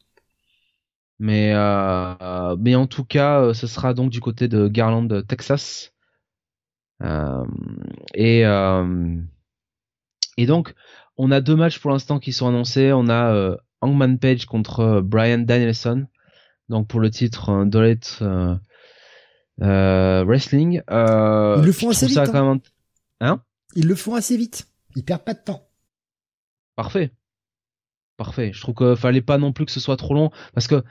Mais 1.19 1.53
euh, 1.53 2.55
mais 2.59 2.75
en 2.75 2.87
tout 2.87 3.05
cas, 3.05 3.39
euh, 3.41 3.53
ce 3.53 3.67
sera 3.67 3.93
donc 3.93 4.11
du 4.11 4.19
côté 4.19 4.47
de 4.47 4.67
Garland, 4.67 5.07
Texas. 5.27 5.93
Euh, 7.03 7.45
et 8.13 8.45
euh, 8.45 9.17
et 10.37 10.45
donc 10.45 10.73
on 11.17 11.31
a 11.31 11.41
deux 11.41 11.55
matchs 11.55 11.79
pour 11.79 11.91
l'instant 11.91 12.19
qui 12.19 12.33
sont 12.33 12.47
annoncés. 12.47 12.91
On 12.93 13.09
a 13.09 13.57
Hangman 13.81 14.19
Page 14.19 14.45
contre 14.45 15.01
Brian 15.01 15.39
Danielson. 15.39 16.07
Donc 16.69 16.87
pour 16.87 16.99
le 16.99 17.09
titre 17.09 17.49
euh, 17.51 18.55
euh, 19.61 20.23
Wrestling. 20.25 20.81
Ils 20.89 21.61
le 21.63 21.71
font 21.71 21.89
assez 21.89 22.07
vite, 22.07 22.33
même 22.33 22.59
Hein? 23.21 23.41
Ils 23.75 23.87
le 23.87 23.95
font 23.95 24.15
assez 24.15 24.35
vite. 24.35 24.67
Ils 24.95 25.03
perdent 25.03 25.23
pas 25.23 25.33
de 25.33 25.43
temps. 25.43 25.67
Parfait. 26.75 27.11
Parfait. 28.17 28.51
Je 28.53 28.61
trouve 28.61 28.75
qu'il 28.75 28.95
fallait 28.95 29.21
pas 29.21 29.37
non 29.37 29.51
plus 29.51 29.65
que 29.65 29.71
ce 29.71 29.79
soit 29.79 29.97
trop 29.97 30.13
long 30.13 30.31
parce 30.53 30.67
que 30.67 30.83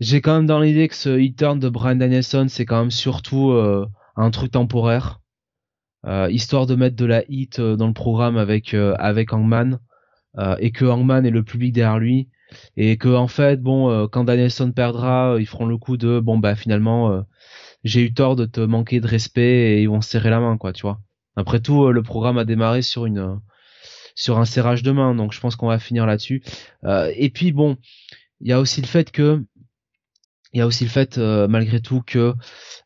j'ai 0.00 0.20
quand 0.20 0.36
même 0.36 0.46
dans 0.46 0.60
l'idée 0.60 0.88
que 0.88 0.94
ce 0.94 1.18
hit 1.18 1.38
turn 1.38 1.58
de 1.58 1.68
Brian 1.68 1.96
Danielson 1.96 2.46
c'est 2.48 2.66
quand 2.66 2.80
même 2.80 2.90
surtout 2.90 3.50
euh, 3.50 3.86
un 4.16 4.30
truc 4.30 4.52
temporaire, 4.52 5.20
euh, 6.06 6.28
histoire 6.30 6.66
de 6.66 6.74
mettre 6.74 6.96
de 6.96 7.06
la 7.06 7.22
hit 7.28 7.58
euh, 7.58 7.76
dans 7.76 7.86
le 7.86 7.94
programme 7.94 8.36
avec 8.36 8.74
Hangman 9.32 9.78
et 10.58 10.70
que 10.70 10.84
Hangman 10.84 11.24
ait 11.24 11.30
le 11.30 11.42
public 11.42 11.72
derrière 11.72 11.98
lui 11.98 12.28
et 12.76 12.98
que 12.98 13.08
en 13.08 13.26
fait 13.26 13.62
bon 13.62 14.06
quand 14.08 14.24
Danielson 14.24 14.70
perdra 14.70 15.36
ils 15.38 15.46
feront 15.46 15.64
le 15.64 15.78
coup 15.78 15.96
de 15.96 16.20
bon 16.20 16.36
bah 16.36 16.54
finalement 16.54 17.24
j'ai 17.82 18.02
eu 18.02 18.12
tort 18.12 18.36
de 18.36 18.44
te 18.44 18.60
manquer 18.60 19.00
de 19.00 19.06
respect 19.06 19.78
et 19.78 19.82
ils 19.82 19.88
vont 19.88 20.02
se 20.02 20.10
serrer 20.10 20.28
la 20.28 20.40
main 20.40 20.58
quoi 20.58 20.74
tu 20.74 20.82
vois. 20.82 21.00
Après 21.36 21.60
tout 21.60 21.90
le 21.90 22.02
programme 22.02 22.36
a 22.36 22.44
démarré 22.44 22.82
sur 22.82 23.06
une 23.06 23.40
sur 24.16 24.38
un 24.38 24.44
serrage 24.44 24.82
de 24.82 24.90
main, 24.90 25.14
donc 25.14 25.32
je 25.32 25.38
pense 25.38 25.54
qu'on 25.54 25.68
va 25.68 25.78
finir 25.78 26.06
là-dessus. 26.06 26.42
Euh, 26.82 27.12
et 27.14 27.30
puis 27.30 27.52
bon, 27.52 27.76
il 28.40 28.48
y 28.48 28.52
a 28.52 28.58
aussi 28.58 28.80
le 28.80 28.88
fait 28.88 29.12
que, 29.12 29.44
il 30.52 30.58
y 30.58 30.60
a 30.62 30.66
aussi 30.66 30.82
le 30.82 30.90
fait 30.90 31.18
euh, 31.18 31.46
malgré 31.46 31.80
tout 31.80 32.02
que, 32.04 32.34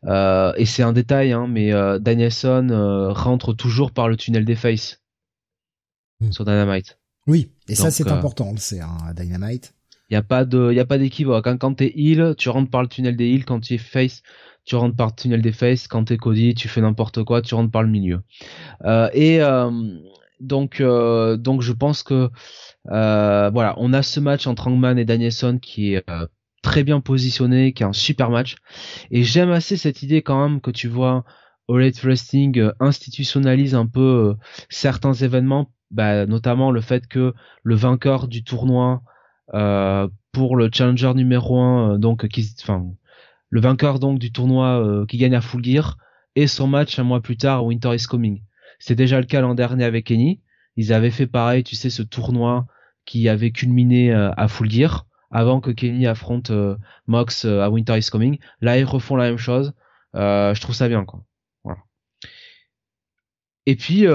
euh, 0.05 0.52
et 0.57 0.66
c'est 0.66 0.82
un 0.82 0.93
détail, 0.93 1.32
hein, 1.32 1.47
mais 1.48 1.73
euh, 1.73 1.98
Danielson 1.98 2.69
euh, 2.70 3.12
rentre 3.12 3.55
toujours 3.55 3.93
par 3.93 4.09
le 4.09 4.19
tunnel 4.19 4.44
des 4.44 4.57
faces 4.57 5.01
Mm. 6.20 6.32
sur 6.32 6.44
Dynamite. 6.44 6.98
Oui. 7.27 7.51
Et 7.69 7.74
ça 7.74 7.90
c'est 7.90 8.09
important. 8.11 8.48
on 8.48 8.52
le 8.52 8.59
sait, 8.59 8.81
hein, 8.81 8.97
Dynamite. 9.16 9.74
Il 10.09 10.15
y 10.15 10.16
a 10.16 10.23
pas 10.23 10.44
de, 10.44 10.70
il 10.73 10.77
y 10.77 10.81
a 10.81 10.85
pas 10.85 10.98
d'équivoque. 10.98 11.44
Quand, 11.44 11.57
quand 11.57 11.74
t'es 11.74 11.93
heal, 11.94 12.35
tu 12.36 12.48
rentres 12.48 12.70
par 12.70 12.82
le 12.82 12.89
tunnel 12.89 13.16
des 13.16 13.28
heals. 13.28 13.44
Quand 13.44 13.61
tu 13.61 13.74
es 13.74 13.78
face, 13.78 14.23
tu 14.65 14.74
rentres 14.74 14.97
par 14.97 15.09
le 15.09 15.12
tunnel 15.12 15.40
des 15.40 15.52
faces. 15.52 15.86
Quand 15.86 16.05
t'es 16.05 16.16
Cody, 16.16 16.55
tu 16.55 16.66
fais 16.69 16.81
n'importe 16.81 17.23
quoi, 17.23 17.43
tu 17.43 17.55
rentres 17.55 17.70
par 17.70 17.82
le 17.85 17.89
milieu. 17.89 18.23
Euh, 18.85 19.09
et 19.12 19.40
euh, 19.40 19.70
donc, 20.40 20.80
euh, 20.80 21.36
donc 21.36 21.62
je 21.62 21.72
pense 21.72 22.02
que 22.02 22.30
euh, 22.90 23.50
voilà, 23.50 23.74
on 23.76 23.92
a 23.92 24.02
ce 24.02 24.20
match 24.20 24.46
entre 24.46 24.68
Hangman 24.68 24.98
et 24.98 25.04
Danielson 25.04 25.58
qui 25.60 25.94
est 25.94 26.08
euh, 26.10 26.26
très 26.62 26.82
bien 26.82 27.00
positionné, 27.00 27.72
qui 27.72 27.82
est 27.82 27.86
un 27.86 27.92
super 27.92 28.30
match. 28.30 28.56
Et 29.10 29.22
j'aime 29.22 29.50
assez 29.50 29.76
cette 29.76 30.02
idée 30.02 30.22
quand 30.22 30.42
même 30.42 30.60
que 30.60 30.70
tu 30.70 30.88
vois 30.88 31.24
All 31.68 31.82
Elite 31.82 32.02
Wrestling 32.02 32.70
institutionnalise 32.80 33.74
un 33.74 33.86
peu 33.86 34.34
certains 34.68 35.12
événements, 35.12 35.70
bah, 35.90 36.26
notamment 36.26 36.70
le 36.70 36.80
fait 36.80 37.06
que 37.06 37.34
le 37.62 37.74
vainqueur 37.74 38.26
du 38.28 38.42
tournoi 38.42 39.02
pour 40.32 40.56
le 40.56 40.70
challenger 40.72 41.12
numéro 41.14 41.58
1 41.60 41.98
donc 41.98 42.28
qui 42.28 42.54
enfin 42.62 42.86
le 43.48 43.60
vainqueur 43.60 43.98
donc 43.98 44.20
du 44.20 44.30
tournoi 44.30 45.04
qui 45.08 45.18
gagne 45.18 45.34
à 45.34 45.40
Full 45.40 45.64
Gear 45.64 45.96
et 46.36 46.46
son 46.46 46.68
match 46.68 46.98
un 47.00 47.02
mois 47.02 47.20
plus 47.20 47.36
tard 47.36 47.64
Winter 47.64 47.94
is 47.94 48.06
Coming. 48.08 48.42
C'est 48.81 48.97
déjà 48.97 49.20
le 49.20 49.27
cas 49.27 49.40
l'an 49.40 49.55
dernier 49.55 49.85
avec 49.85 50.07
Kenny. 50.07 50.40
Ils 50.77 50.93
avaient 50.93 51.12
fait 51.12 51.28
pareil, 51.28 51.62
tu 51.62 51.77
sais, 51.77 51.90
ce 51.90 52.02
tournoi 52.02 52.66
qui 53.05 53.28
avait 53.28 53.52
culminé 53.52 54.12
euh, 54.12 54.32
à 54.36 54.48
Full 54.48 54.70
Gear 54.70 55.07
avant 55.31 55.61
que 55.61 55.70
Kenny 55.70 56.07
affronte 56.07 56.51
euh, 56.51 56.77
Mox 57.07 57.44
euh, 57.44 57.61
à 57.61 57.70
Winter 57.70 57.97
is 57.97 58.09
Coming. 58.11 58.39
Là, 58.61 58.78
ils 58.78 58.85
refont 58.85 59.16
la 59.16 59.24
même 59.24 59.39
chose. 59.39 59.73
Euh, 60.16 60.55
je 60.55 60.61
trouve 60.61 60.74
ça 60.74 60.89
bien, 60.89 61.05
quoi. 61.05 61.24
Voilà. 61.65 61.81
Et 63.66 63.77
puis 63.77 64.07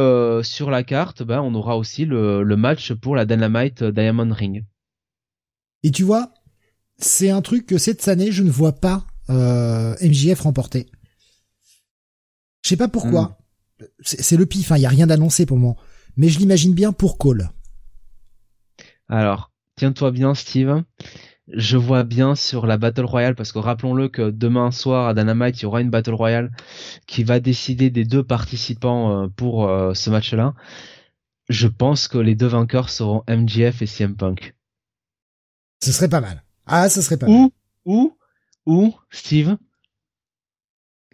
sur 0.44 0.70
la 0.70 0.84
carte, 0.84 1.24
ben, 1.24 1.40
on 1.42 1.56
aura 1.56 1.78
aussi 1.78 2.06
le, 2.06 2.44
le 2.44 2.58
match 2.58 2.94
pour 2.94 3.16
la 3.16 3.26
Dynamite 3.26 3.84
Diamond 3.84 4.34
Ring. 4.34 4.66
Et 5.84 5.92
tu 5.92 6.04
vois, 6.04 6.34
c'est 6.98 7.30
un 7.30 7.42
truc 7.42 7.66
que 7.66 7.78
cette 7.78 8.08
année 8.08 8.32
je 8.32 8.44
ne 8.44 8.50
vois 8.50 8.74
pas 8.74 9.06
MJF 9.30 10.42
remporter. 10.42 10.88
Je 12.64 12.70
sais 12.70 12.78
pas 12.78 12.88
pourquoi. 12.88 13.38
C'est 14.02 14.38
le 14.38 14.46
pif, 14.46 14.70
il 14.70 14.74
hein, 14.74 14.78
y 14.78 14.86
a 14.86 14.90
rien 14.90 15.08
d'annoncé 15.08 15.46
pour 15.46 15.58
moi. 15.58 15.76
Mais 16.18 16.30
je 16.30 16.40
l'imagine 16.40 16.74
bien 16.74 16.94
pour 16.94 17.18
Cole. 17.18 17.50
Alors, 19.10 19.52
tiens-toi 19.76 20.12
bien, 20.12 20.34
Steve. 20.34 20.84
Je 21.48 21.78
vois 21.78 22.04
bien 22.04 22.34
sur 22.36 22.66
la 22.66 22.78
Battle 22.78 23.06
Royale, 23.06 23.36
parce 23.36 23.52
que 23.52 23.60
rappelons-le 23.60 24.10
que 24.10 24.32
demain 24.32 24.72
soir 24.72 25.08
à 25.08 25.14
Dynamite, 25.14 25.60
il 25.60 25.64
y 25.64 25.66
aura 25.66 25.82
une 25.82 25.92
Battle 25.92 26.16
Royale 26.16 26.52
qui 27.06 27.24
va 27.24 27.40
décider 27.40 27.92
des 27.92 28.04
deux 28.04 28.24
participants 28.24 29.24
euh, 29.24 29.28
pour 29.28 29.68
euh, 29.68 29.94
ce 29.94 30.10
match-là. 30.10 30.56
Je 31.50 31.68
pense 31.68 32.08
que 32.08 32.18
les 32.18 32.34
deux 32.34 32.48
vainqueurs 32.48 32.90
seront 32.90 33.24
MGF 33.28 33.84
et 33.84 33.86
CM 33.86 34.16
Punk. 34.16 34.56
Ce 35.84 35.92
serait 35.92 36.10
pas 36.10 36.22
mal. 36.22 36.44
Ah, 36.66 36.90
ce 36.90 37.02
serait 37.04 37.18
pas 37.18 37.28
mal. 37.28 37.50
Ou, 37.86 38.18
ou, 38.66 38.96
Steve, 39.12 39.56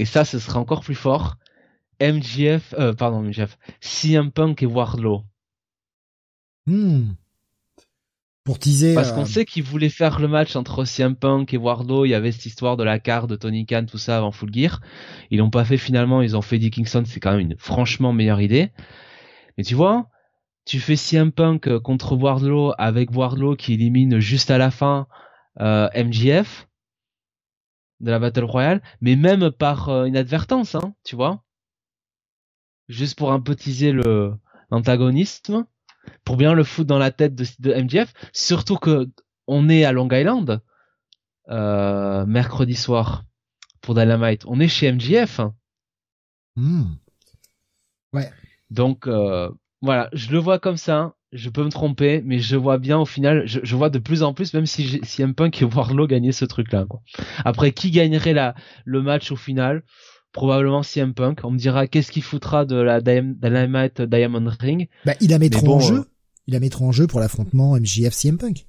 et 0.02 0.06
ça, 0.06 0.26
ce 0.26 0.40
sera 0.40 0.60
encore 0.60 0.82
plus 0.82 0.96
fort, 0.96 1.38
MGF, 2.02 2.74
euh, 2.78 2.94
pardon, 2.94 3.22
MGF, 3.22 3.58
CM 3.80 4.32
Punk 4.32 4.64
et 4.64 4.66
Wardlow. 4.66 5.24
Hmm. 6.66 7.12
Pour 8.44 8.58
teaser. 8.58 8.96
Parce 8.96 9.12
qu'on 9.12 9.22
euh, 9.22 9.26
sait 9.26 9.46
qu'ils 9.46 9.64
voulaient 9.64 9.90
faire 9.90 10.20
le 10.20 10.28
match 10.28 10.56
entre 10.56 10.84
CM 10.84 11.16
Punk 11.16 11.54
et 11.54 11.58
Wardlow. 11.58 12.06
Il 12.06 12.10
y 12.10 12.16
avait 12.16 12.32
cette 12.32 12.48
histoire 12.48 12.76
de 12.76 12.84
la 12.84 13.00
carte 13.00 13.30
de 13.30 13.36
Tony 13.36 13.66
Khan, 13.66 13.86
tout 13.88 14.00
ça 14.00 14.18
avant 14.18 14.32
Full 14.32 14.52
Gear. 14.54 14.82
Ils 15.30 15.38
l'ont 15.38 15.52
pas 15.52 15.64
fait 15.64 15.78
finalement. 15.78 16.22
Ils 16.22 16.36
ont 16.36 16.42
fait 16.42 16.58
Dick 16.58 16.74
Kingston. 16.74 17.04
C'est 17.06 17.20
quand 17.20 17.32
même 17.32 17.52
une 17.52 17.56
franchement 17.58 18.14
meilleure 18.14 18.42
idée. 18.42 18.72
Mais 19.58 19.64
tu 19.64 19.76
vois, 19.76 20.10
tu 20.66 20.80
fais 20.80 20.96
CM 20.96 21.32
Punk 21.32 21.78
contre 21.80 22.16
Wardlow 22.16 22.74
avec 22.78 23.12
Wardlow 23.16 23.56
qui 23.56 23.74
élimine 23.74 24.20
juste 24.20 24.50
à 24.50 24.58
la 24.58 24.72
fin 24.72 25.08
euh, 25.60 25.90
MGF 25.96 26.68
de 28.00 28.10
la 28.10 28.20
Battle 28.20 28.46
Royale, 28.46 28.82
mais 29.02 29.16
même 29.16 29.52
par 29.52 29.90
euh, 29.90 30.08
inadvertance, 30.08 30.76
hein, 30.76 30.94
tu 31.04 31.16
vois 31.16 31.44
juste 32.92 33.18
pour 33.18 33.32
un 33.32 33.40
peu 33.40 33.56
teaser 33.56 33.92
le 33.92 34.34
l'antagonisme, 34.70 35.66
pour 36.24 36.38
bien 36.38 36.54
le 36.54 36.64
foutre 36.64 36.88
dans 36.88 36.98
la 36.98 37.12
tête 37.12 37.36
de, 37.36 37.46
de 37.60 37.74
MJF, 37.74 38.14
surtout 38.34 38.78
que 38.78 39.10
on 39.48 39.70
est 39.70 39.84
à 39.84 39.92
Long 39.92 40.08
Island 40.12 40.62
euh, 41.50 42.26
mercredi 42.26 42.76
soir 42.76 43.26
pour 43.82 43.96
Dynamite. 43.96 44.46
On 44.48 44.60
est 44.60 44.68
chez 44.68 44.92
MJF. 44.92 45.42
Hmm. 46.56 46.94
Ouais. 48.14 48.32
Donc 48.70 49.08
euh, 49.08 49.50
voilà, 49.82 50.10
je 50.14 50.32
le 50.32 50.38
vois 50.38 50.60
comme 50.60 50.78
ça. 50.78 51.16
Je 51.32 51.50
peux 51.50 51.64
me 51.64 51.70
tromper, 51.70 52.22
mais 52.26 52.40
je 52.40 52.58
vois 52.58 52.78
bien 52.78 53.00
au 53.00 53.06
final, 53.06 53.44
je, 53.46 53.62
je 53.64 53.76
vois 53.78 53.90
de 53.90 54.00
plus 54.00 54.22
en 54.22 54.34
plus, 54.34 54.54
même 54.54 54.66
si, 54.66 55.00
si 55.04 55.22
M 55.22 55.34
Punk 55.34 55.62
et 55.62 55.66
Warlow 55.66 56.06
gagnaient 56.06 56.34
ce 56.34 56.44
truc-là. 56.44 56.86
Après, 57.46 57.72
qui 57.72 57.90
gagnerait 57.90 58.34
la, 58.34 58.54
le 58.84 59.02
match 59.02 59.32
au 59.32 59.38
final? 59.38 59.84
Probablement 60.32 60.84
CM 60.84 61.14
Punk. 61.14 61.42
On 61.44 61.52
me 61.52 61.58
dira 61.58 61.88
qu'est-ce 61.88 62.12
qu'il 62.12 62.24
foutra 62.24 62.66
de 62.66 62.76
la 62.76 63.02
Dynamite 63.02 64.02
Diamond 64.02 64.52
Ring? 64.60 64.88
Bah, 65.06 65.14
il 65.22 65.30
la 65.30 65.40
mettra 65.40 65.68
en 65.68 65.80
jeu. 65.80 66.00
Euh, 66.00 66.06
il 66.48 66.54
la 66.54 66.60
mettra 66.60 66.86
en 66.86 66.92
jeu 66.92 67.08
pour 67.08 67.20
l'affrontement 67.20 67.78
MJF 67.78 68.14
CM 68.14 68.38
Punk. 68.38 68.66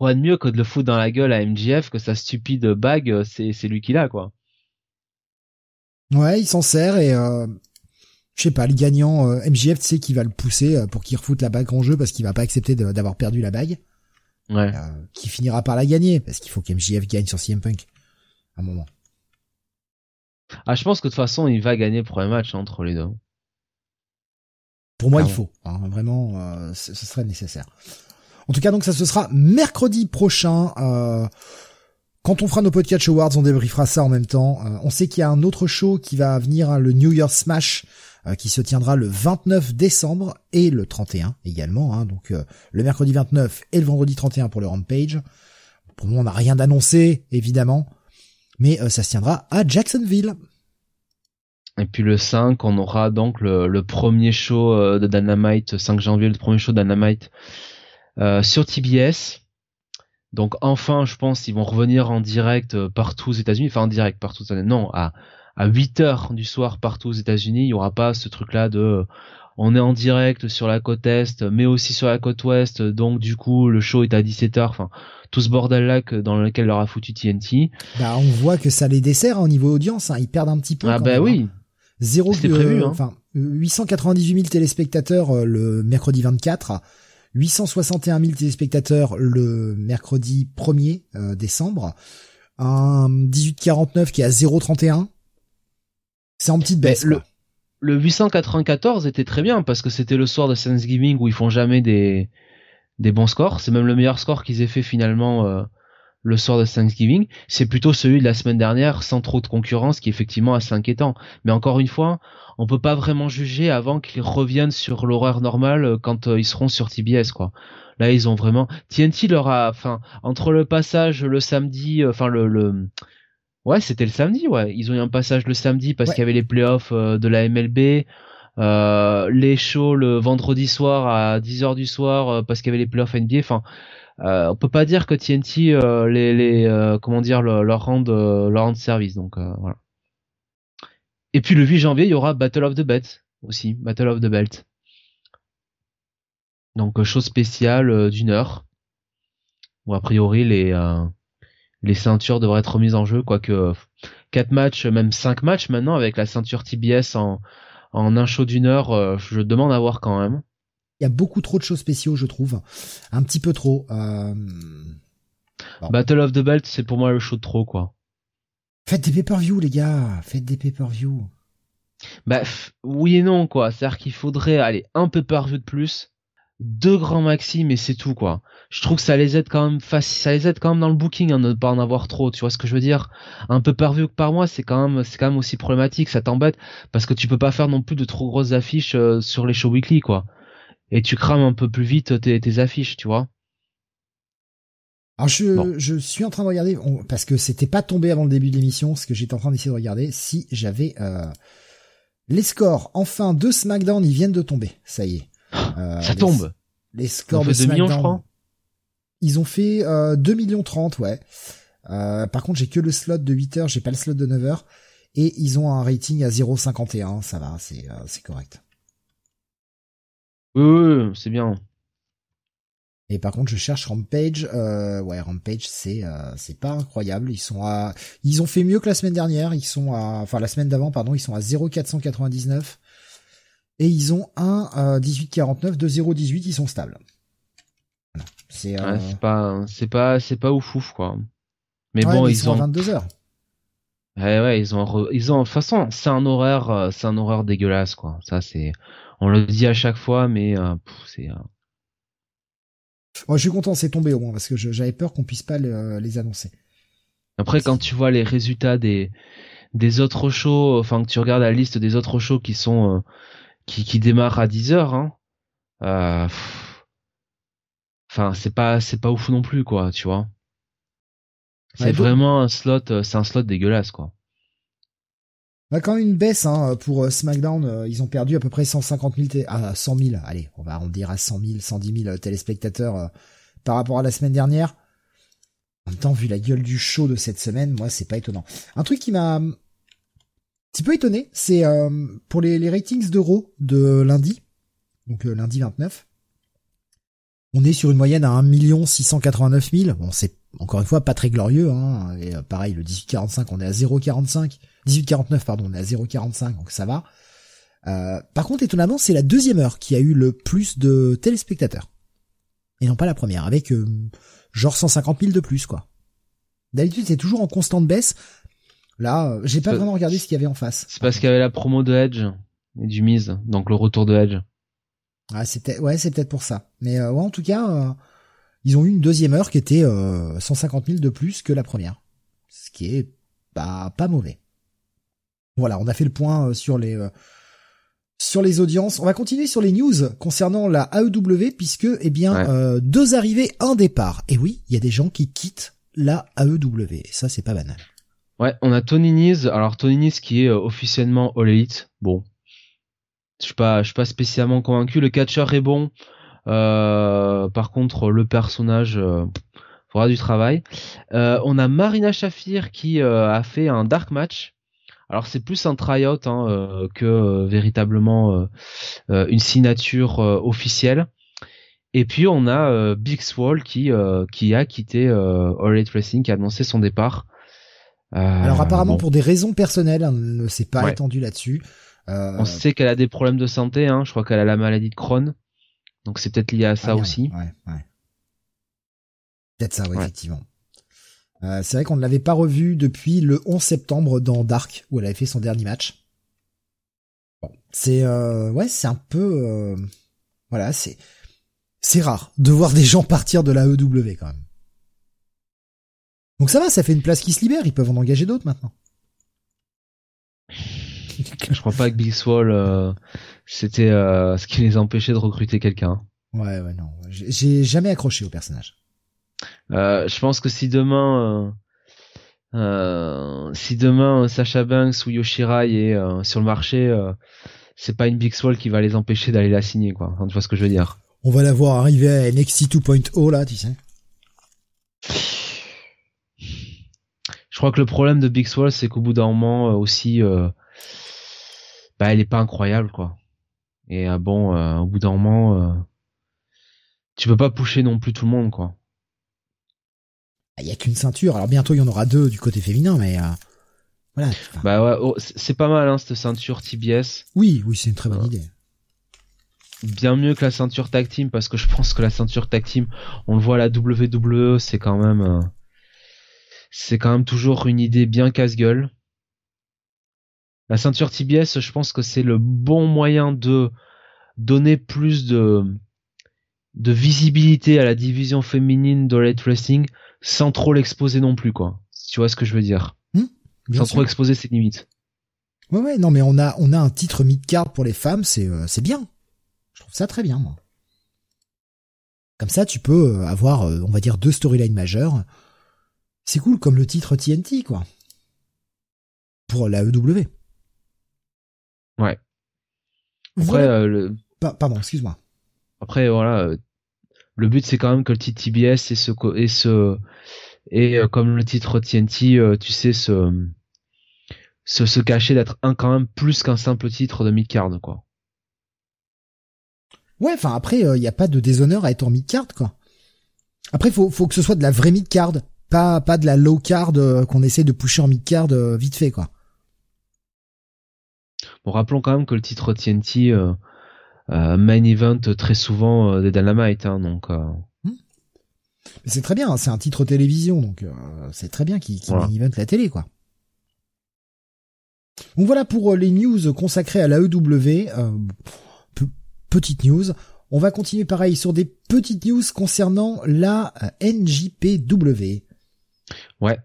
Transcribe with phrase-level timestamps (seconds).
[0.00, 2.66] Ouais, de mieux que de le foutre dans la gueule à MJF, que sa stupide
[2.66, 4.32] bague, euh, c'est, c'est lui qui l'a, quoi.
[6.12, 7.46] Ouais, il s'en sert et euh,
[8.34, 11.16] je sais pas, le gagnant euh, MJF, tu sais qu'il va le pousser pour qu'il
[11.16, 13.78] refoute la bague en jeu parce qu'il va pas accepter d'avoir perdu la bague.
[14.50, 14.70] Ouais.
[15.14, 17.86] qui finira par la gagner parce qu'il faut qu'MJF gagne sur CM Punk
[18.56, 18.84] à un moment.
[20.66, 22.94] Ah, je pense que de toute façon, il va gagner pour un match entre les
[22.94, 23.08] deux.
[24.98, 25.50] Pour moi, il faut.
[25.64, 27.66] Hein, vraiment, euh, ce serait nécessaire.
[28.48, 30.72] En tout cas, donc ça ce sera mercredi prochain.
[30.76, 31.26] Euh,
[32.22, 34.60] quand on fera nos podcasts awards, on débriefera ça en même temps.
[34.64, 37.12] Euh, on sait qu'il y a un autre show qui va venir, hein, le New
[37.12, 37.86] Year's Smash,
[38.38, 41.92] qui se tiendra le 29 décembre et le 31 également.
[41.92, 42.32] Hein, donc
[42.72, 45.20] le mercredi 29 et le vendredi 31 pour le Rampage.
[45.94, 47.86] Pour moi, on n'a rien d'annoncé, évidemment
[48.58, 50.34] mais euh, ça se tiendra à Jacksonville.
[51.78, 56.28] Et puis le 5, on aura donc le, premier show euh, de Dynamite, 5 janvier,
[56.28, 57.30] le premier show de Dynamite
[58.18, 59.40] euh, sur TBS.
[60.32, 64.18] Donc enfin, je pense qu'ils vont revenir en direct partout aux États-Unis, enfin en direct
[64.18, 64.68] partout aux États-Unis.
[64.68, 65.12] Non, à
[65.56, 69.06] à 8 heures du soir partout aux États-Unis, il y aura pas ce truc-là de
[69.56, 73.20] on est en direct sur la côte est, mais aussi sur la côte ouest, donc
[73.20, 74.68] du coup le show est à 17h.
[74.68, 74.90] Enfin,
[75.30, 77.70] tout ce bordel là dans lequel leur a foutu TNT.
[77.98, 80.16] Bah on voit que ça les dessert hein, au niveau audience, hein.
[80.18, 80.88] ils perdent un petit peu.
[80.88, 81.46] Ah bah oui.
[81.48, 81.60] Hein.
[82.00, 82.82] Zéro prévu.
[82.82, 82.88] Hein.
[82.88, 86.80] Enfin 898 000 téléspectateurs euh, le mercredi 24.
[87.34, 91.94] 861 000 téléspectateurs le mercredi 1er euh, décembre.
[92.58, 95.06] Un 1849 qui est à 0,31.
[96.38, 97.04] C'est en petite baisse.
[97.04, 97.20] Le,
[97.80, 101.50] le 894 était très bien parce que c'était le soir de Thanksgiving où ils font
[101.50, 102.30] jamais des,
[102.98, 103.60] des bons scores.
[103.60, 105.62] C'est même le meilleur score qu'ils aient fait finalement euh,
[106.22, 107.28] le soir de Thanksgiving.
[107.48, 110.74] C'est plutôt celui de la semaine dernière sans trop de concurrence qui est effectivement assez
[110.74, 111.14] inquiétant.
[111.44, 112.20] Mais encore une fois,
[112.58, 116.44] on peut pas vraiment juger avant qu'ils reviennent sur l'horaire normal euh, quand euh, ils
[116.44, 117.52] seront sur TBS quoi.
[117.98, 122.48] Là ils ont vraiment TNT leur a enfin entre le passage le samedi enfin le,
[122.48, 122.88] le...
[123.64, 124.74] Ouais, c'était le samedi, ouais.
[124.76, 127.48] Ils ont eu un passage le samedi parce qu'il y avait les playoffs de la
[127.48, 128.04] MLB.
[128.58, 132.84] Euh, les shows le vendredi soir à 10h du soir euh, parce qu'il y avait
[132.84, 133.38] les playoffs NBA.
[133.38, 133.62] Enfin,
[134.20, 138.64] euh, on peut pas dire que TNT euh, les, les comment dire leur rendre leur
[138.64, 139.14] rendre service.
[139.14, 139.76] Donc voilà.
[141.32, 144.20] Et puis le 8 janvier, il y aura Battle of the Belt aussi, Battle of
[144.20, 144.64] the Belt.
[146.76, 148.64] Donc chose spéciale d'une heure.
[149.86, 150.72] Où a priori les
[151.84, 153.72] les ceintures devraient être remises en jeu, quoique
[154.30, 157.40] quatre matchs, même cinq matchs maintenant avec la ceinture TBS en
[157.94, 160.42] en un show d'une heure, euh, je demande à voir quand même.
[160.98, 162.60] Il y a beaucoup trop de shows spéciaux, je trouve.
[163.12, 163.86] Un petit peu trop.
[163.90, 164.34] Euh...
[165.90, 167.94] Battle of the Belt, c'est pour moi le show de trop, quoi.
[168.88, 170.20] Faites des pay-per-view, les gars.
[170.22, 171.28] Faites des pay-per-view.
[172.26, 172.42] Bah,
[172.82, 173.70] oui et non, quoi.
[173.70, 176.12] C'est-à-dire qu'il faudrait aller un pay-per-view de plus
[176.60, 178.42] deux grands maxi, mais c'est tout quoi.
[178.70, 180.88] Je trouve que ça les aide quand même facile, ça les aide quand même dans
[180.88, 182.30] le booking hein, de ne pas en avoir trop.
[182.30, 183.10] Tu vois ce que je veux dire?
[183.48, 186.08] Un peu par vue que par mois, c'est quand même c'est quand même aussi problématique.
[186.08, 186.56] Ça t'embête
[186.92, 189.54] parce que tu peux pas faire non plus de trop grosses affiches euh, sur les
[189.54, 190.26] shows weekly quoi.
[190.90, 193.28] Et tu crames un peu plus vite tes, tes affiches, tu vois.
[195.18, 196.76] Alors je, je suis en train de regarder
[197.08, 199.50] parce que c'était pas tombé avant le début de l'émission, ce que j'étais en train
[199.52, 201.24] d'essayer de regarder si j'avais euh,
[202.28, 204.72] Les scores, enfin, deux SmackDown, ils viennent de tomber.
[204.84, 205.28] Ça y est.
[205.76, 206.52] Euh, ça tombe.
[206.92, 207.74] Les scores de SmackDown.
[207.74, 208.22] Millions, je crois.
[209.20, 211.20] Ils ont fait euh, 2 millions 30, ouais.
[211.90, 214.26] Euh, par contre, j'ai que le slot de 8 heures, j'ai pas le slot de
[214.26, 214.66] 9 heures.
[215.14, 218.62] Et ils ont un rating à 0,51, ça va, c'est euh, c'est correct.
[220.56, 221.54] Oui, oui, c'est bien.
[223.10, 224.48] Et par contre, je cherche Rampage.
[224.54, 227.30] Euh, ouais, Rampage, c'est euh, c'est pas incroyable.
[227.30, 227.94] Ils sont à,
[228.24, 229.54] ils ont fait mieux que la semaine dernière.
[229.54, 232.80] Ils sont à, enfin la semaine d'avant, pardon, ils sont à 0,499
[233.78, 236.42] et ils ont un euh, 18,49 de 0,18.
[236.46, 236.98] Ils sont stables.
[238.48, 238.98] C'est euh...
[239.00, 241.18] c'est pas, c'est pas, c'est pas ouf ouf quoi.
[241.94, 243.06] Mais bon, ils, sont ont 22 heures.
[244.16, 247.16] Ouais, ouais, ils ont, ils ont, de toute façon, c'est un horaire, euh, c'est un
[247.16, 248.18] horaire dégueulasse, quoi.
[248.22, 248.72] Ça, c'est,
[249.20, 250.74] on le dit à chaque fois, mais euh,
[251.06, 251.28] c'est.
[253.28, 255.58] Moi, je suis content, c'est tombé au moins parce que j'avais peur qu'on puisse pas
[255.58, 256.50] les annoncer.
[257.38, 259.10] Après, quand tu vois les résultats des
[259.72, 263.02] des autres shows, enfin que tu regardes la liste des autres shows qui sont
[263.66, 265.16] qui qui démarrent à 10 heures, hein,
[268.10, 270.28] enfin c'est pas c'est pas ouf non plus, quoi, tu vois.
[271.74, 274.12] C'est vraiment un slot, euh, c'est un slot dégueulasse quoi.
[275.70, 277.64] On a quand même une baisse hein, pour euh, SmackDown.
[277.64, 280.16] Euh, ils ont perdu à peu près 150 000, à 100 000.
[280.24, 283.10] Allez, on va arrondir à 100 000, 110 000 téléspectateurs
[283.64, 284.76] par rapport à la semaine dernière.
[285.86, 288.44] En même temps, vu la gueule du show de cette semaine, moi, c'est pas étonnant.
[288.76, 289.40] Un truc qui m'a
[290.74, 291.62] petit peu étonné, c'est
[292.28, 294.42] pour les, les ratings d'euros de lundi,
[295.06, 296.06] donc lundi 29.
[297.54, 299.94] On est sur une moyenne à 1 689 000.
[299.94, 301.70] Bon, c'est encore une fois pas très glorieux.
[301.70, 302.16] Hein.
[302.20, 304.58] Et euh, pareil, le 1845, on est à 0,45.
[304.88, 307.04] 18,49 pardon, on est à 0,45, donc ça va.
[307.86, 311.90] Euh, par contre, étonnamment, c'est la deuxième heure qui a eu le plus de téléspectateurs.
[312.80, 313.86] Et non pas la première, avec euh,
[314.52, 315.88] genre 150 000 de plus, quoi.
[316.72, 318.16] D'habitude, c'est toujours en constante baisse.
[318.98, 320.86] Là, j'ai pas vraiment regardé ce qu'il y avait en face.
[320.88, 322.24] C'est parce qu'il y avait la promo de Edge
[322.80, 324.36] et du Miz, donc le retour de Edge.
[325.32, 326.70] Ah, c'était, ouais, c'est peut-être pour ça.
[326.80, 327.96] Mais ouais, en tout cas,
[328.64, 331.62] ils ont eu une deuxième heure qui était euh, 150 000 de plus que la
[331.62, 332.00] première.
[332.48, 333.10] Ce qui est
[333.54, 334.40] bah, pas mauvais.
[335.56, 336.94] Voilà, on a fait le point euh, sur les...
[336.94, 337.08] Euh,
[338.16, 342.48] sur les audiences, on va continuer sur les news concernant la AEW puisque eh bien
[342.48, 344.22] euh, deux arrivées, un départ.
[344.28, 346.92] Et oui, il y a des gens qui quittent la AEW.
[346.92, 347.76] Et ça c'est pas banal.
[348.40, 349.46] Ouais, on a Tony.
[349.46, 351.90] Alors Tony qui est officiellement All Elite.
[352.00, 352.24] Bon,
[353.40, 355.00] je suis pas, suis pas spécialement convaincu.
[355.00, 355.90] Le catcheur est bon.
[356.46, 359.24] Euh, par contre, le personnage euh,
[359.92, 360.62] fera du travail.
[361.12, 364.54] Euh, on a Marina Shafir qui a fait un dark match.
[365.10, 368.48] Alors c'est plus un tryout hein, que véritablement
[369.08, 371.06] une signature officielle.
[371.92, 373.90] Et puis on a Big Swall qui
[374.32, 377.26] qui a quitté All Elite Wrestling, qui a annoncé son départ.
[378.14, 381.62] Alors apparemment pour des raisons personnelles, on ne s'est pas étendu là-dessus.
[382.06, 384.04] On sait qu'elle a des problèmes de santé, hein.
[384.04, 385.34] je crois qu'elle a la maladie de Crohn.
[386.04, 387.30] Donc c'est peut-être lié à ça ah, aussi.
[387.34, 387.84] Ouais, ouais.
[389.58, 390.42] Peut-être ça, effectivement.
[391.42, 394.98] Euh, c'est vrai qu'on ne l'avait pas revu depuis le 11 septembre dans Dark, où
[394.98, 396.04] elle avait fait son dernier match.
[397.42, 399.76] Bon, c'est euh, ouais, c'est un peu euh,
[400.50, 400.96] voilà, c'est
[401.80, 404.43] c'est rare de voir des gens partir de la EW quand même.
[406.40, 408.46] Donc ça va, ça fait une place qui se libère, ils peuvent en engager d'autres
[408.46, 408.72] maintenant.
[411.50, 412.92] Je crois pas que Big Swall euh,
[413.46, 416.02] c'était euh, ce qui les empêchait de recruter quelqu'un.
[416.32, 416.90] Ouais, ouais, non.
[417.08, 418.76] J'ai jamais accroché au personnage.
[419.70, 421.54] Euh, je pense que si demain,
[423.54, 426.92] si demain Sacha Banks ou Yoshirai est sur le marché,
[427.76, 430.16] c'est pas une Big Swall qui va les empêcher d'aller la signer, quoi.
[430.26, 430.98] tu vois ce que je veux dire.
[431.22, 433.74] On va la voir arriver à NXT 2.0 là, tu sais.
[437.54, 440.20] Je crois que le problème de Big Swall, c'est qu'au bout d'un moment aussi,
[441.98, 443.16] bah elle est pas incroyable quoi.
[443.88, 445.74] Et euh, bon, euh, au bout d'un moment, euh,
[447.14, 448.74] tu peux pas pousser non plus tout le monde quoi.
[450.58, 451.36] Il y a qu'une ceinture.
[451.36, 453.18] Alors bientôt il y en aura deux du côté féminin, mais
[454.16, 454.32] voilà.
[454.64, 457.26] Bah ouais, oh, c'est pas mal hein cette ceinture TBS.
[457.36, 458.42] Oui, oui, c'est une très bonne idée.
[459.84, 462.64] Bien mieux que la ceinture tag team parce que je pense que la ceinture tag
[462.64, 462.88] team,
[463.28, 465.50] on le voit à la WWE, c'est quand même,
[466.76, 468.90] c'est quand même toujours une idée bien casse-gueule.
[470.68, 473.70] La ceinture TBS, je pense que c'est le bon moyen de
[474.38, 475.62] donner plus de,
[476.74, 479.86] de visibilité à la division féminine de Light Wrestling
[480.20, 481.80] sans trop l'exposer non plus, quoi.
[482.10, 482.96] Tu vois ce que je veux dire?
[483.14, 483.26] Hmm,
[483.72, 484.88] Sans trop exposer ses limites.
[485.70, 488.48] Ouais, ouais, non, mais on a, on a un titre mid-card pour les femmes, c'est,
[488.48, 489.06] euh, c'est bien.
[489.74, 490.56] Je trouve ça très bien, moi.
[492.38, 495.22] Comme ça, tu peux euh, avoir, euh, on va dire, deux storylines majeures.
[496.24, 497.84] C'est cool, comme le titre TNT, quoi.
[499.48, 500.26] Pour la EW.
[501.98, 502.18] Ouais.
[503.40, 504.16] Après, le...
[504.40, 505.18] pardon, excuse-moi.
[505.80, 506.48] Après, voilà,
[507.36, 509.98] le but c'est quand même que le titre TBS et ce et ce
[510.70, 513.30] et comme le titre TNT, tu sais, se
[514.64, 518.04] se, se cacher d'être un quand même plus qu'un simple titre de mid-card, quoi.
[520.20, 522.78] Ouais, enfin après, il n'y a pas de déshonneur à être en mid-card, quoi.
[523.72, 525.32] Après, faut, faut que ce soit de la vraie mid-card,
[525.74, 526.92] pas, pas de la low-card
[527.28, 528.46] qu'on essaie de pousser en mid-card
[528.76, 529.30] vite fait, quoi.
[531.64, 533.52] Bon, rappelons quand même que le titre TNT euh,
[534.30, 537.28] euh, main event très souvent euh, des Dynamite, hein, donc.
[537.28, 537.90] Hmm.
[539.04, 540.84] C'est très bien, hein, c'est un titre télévision, donc
[541.32, 543.06] c'est très bien qu'il main event la télé, quoi.
[545.36, 547.88] Donc voilà pour les news consacrées à l'AEW.
[549.50, 550.04] petite news.
[550.52, 555.43] On va continuer pareil sur des petites news concernant la NJPW.
[556.40, 556.58] Ouais,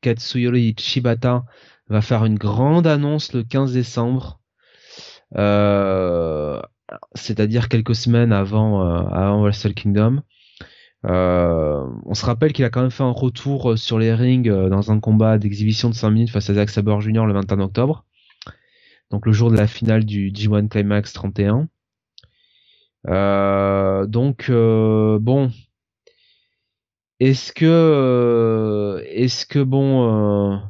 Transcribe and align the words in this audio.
Katsuyori 0.00 0.74
Shibata 0.78 1.44
va 1.88 2.00
faire 2.00 2.24
une 2.24 2.38
grande 2.38 2.86
annonce 2.86 3.32
le 3.32 3.42
15 3.42 3.72
décembre 3.72 4.40
euh, 5.36 6.60
c'est-à-dire 7.14 7.68
quelques 7.68 7.94
semaines 7.94 8.32
avant, 8.32 8.82
euh, 8.86 9.40
Wrestle 9.40 9.74
Kingdom. 9.74 10.22
Euh, 11.04 11.86
on 12.04 12.14
se 12.14 12.24
rappelle 12.24 12.52
qu'il 12.52 12.64
a 12.64 12.70
quand 12.70 12.80
même 12.80 12.90
fait 12.90 13.02
un 13.02 13.10
retour 13.10 13.78
sur 13.78 13.98
les 13.98 14.12
rings 14.12 14.50
dans 14.68 14.90
un 14.90 15.00
combat 15.00 15.38
d'exhibition 15.38 15.88
de 15.88 15.94
5 15.94 16.10
minutes 16.10 16.30
face 16.30 16.50
à 16.50 16.54
Zack 16.54 16.70
Sabre 16.70 17.00
Jr. 17.00 17.26
le 17.26 17.32
21 17.32 17.60
octobre. 17.60 18.04
Donc 19.10 19.26
le 19.26 19.32
jour 19.32 19.50
de 19.50 19.56
la 19.56 19.66
finale 19.66 20.04
du 20.04 20.30
G1 20.32 20.68
Climax 20.68 21.12
31. 21.12 21.68
Euh, 23.08 24.06
donc 24.06 24.50
bon, 24.50 25.50
est-ce 27.20 27.52
que 27.52 29.02
est-ce 29.08 29.46
que 29.46 29.62
bon 29.62 30.60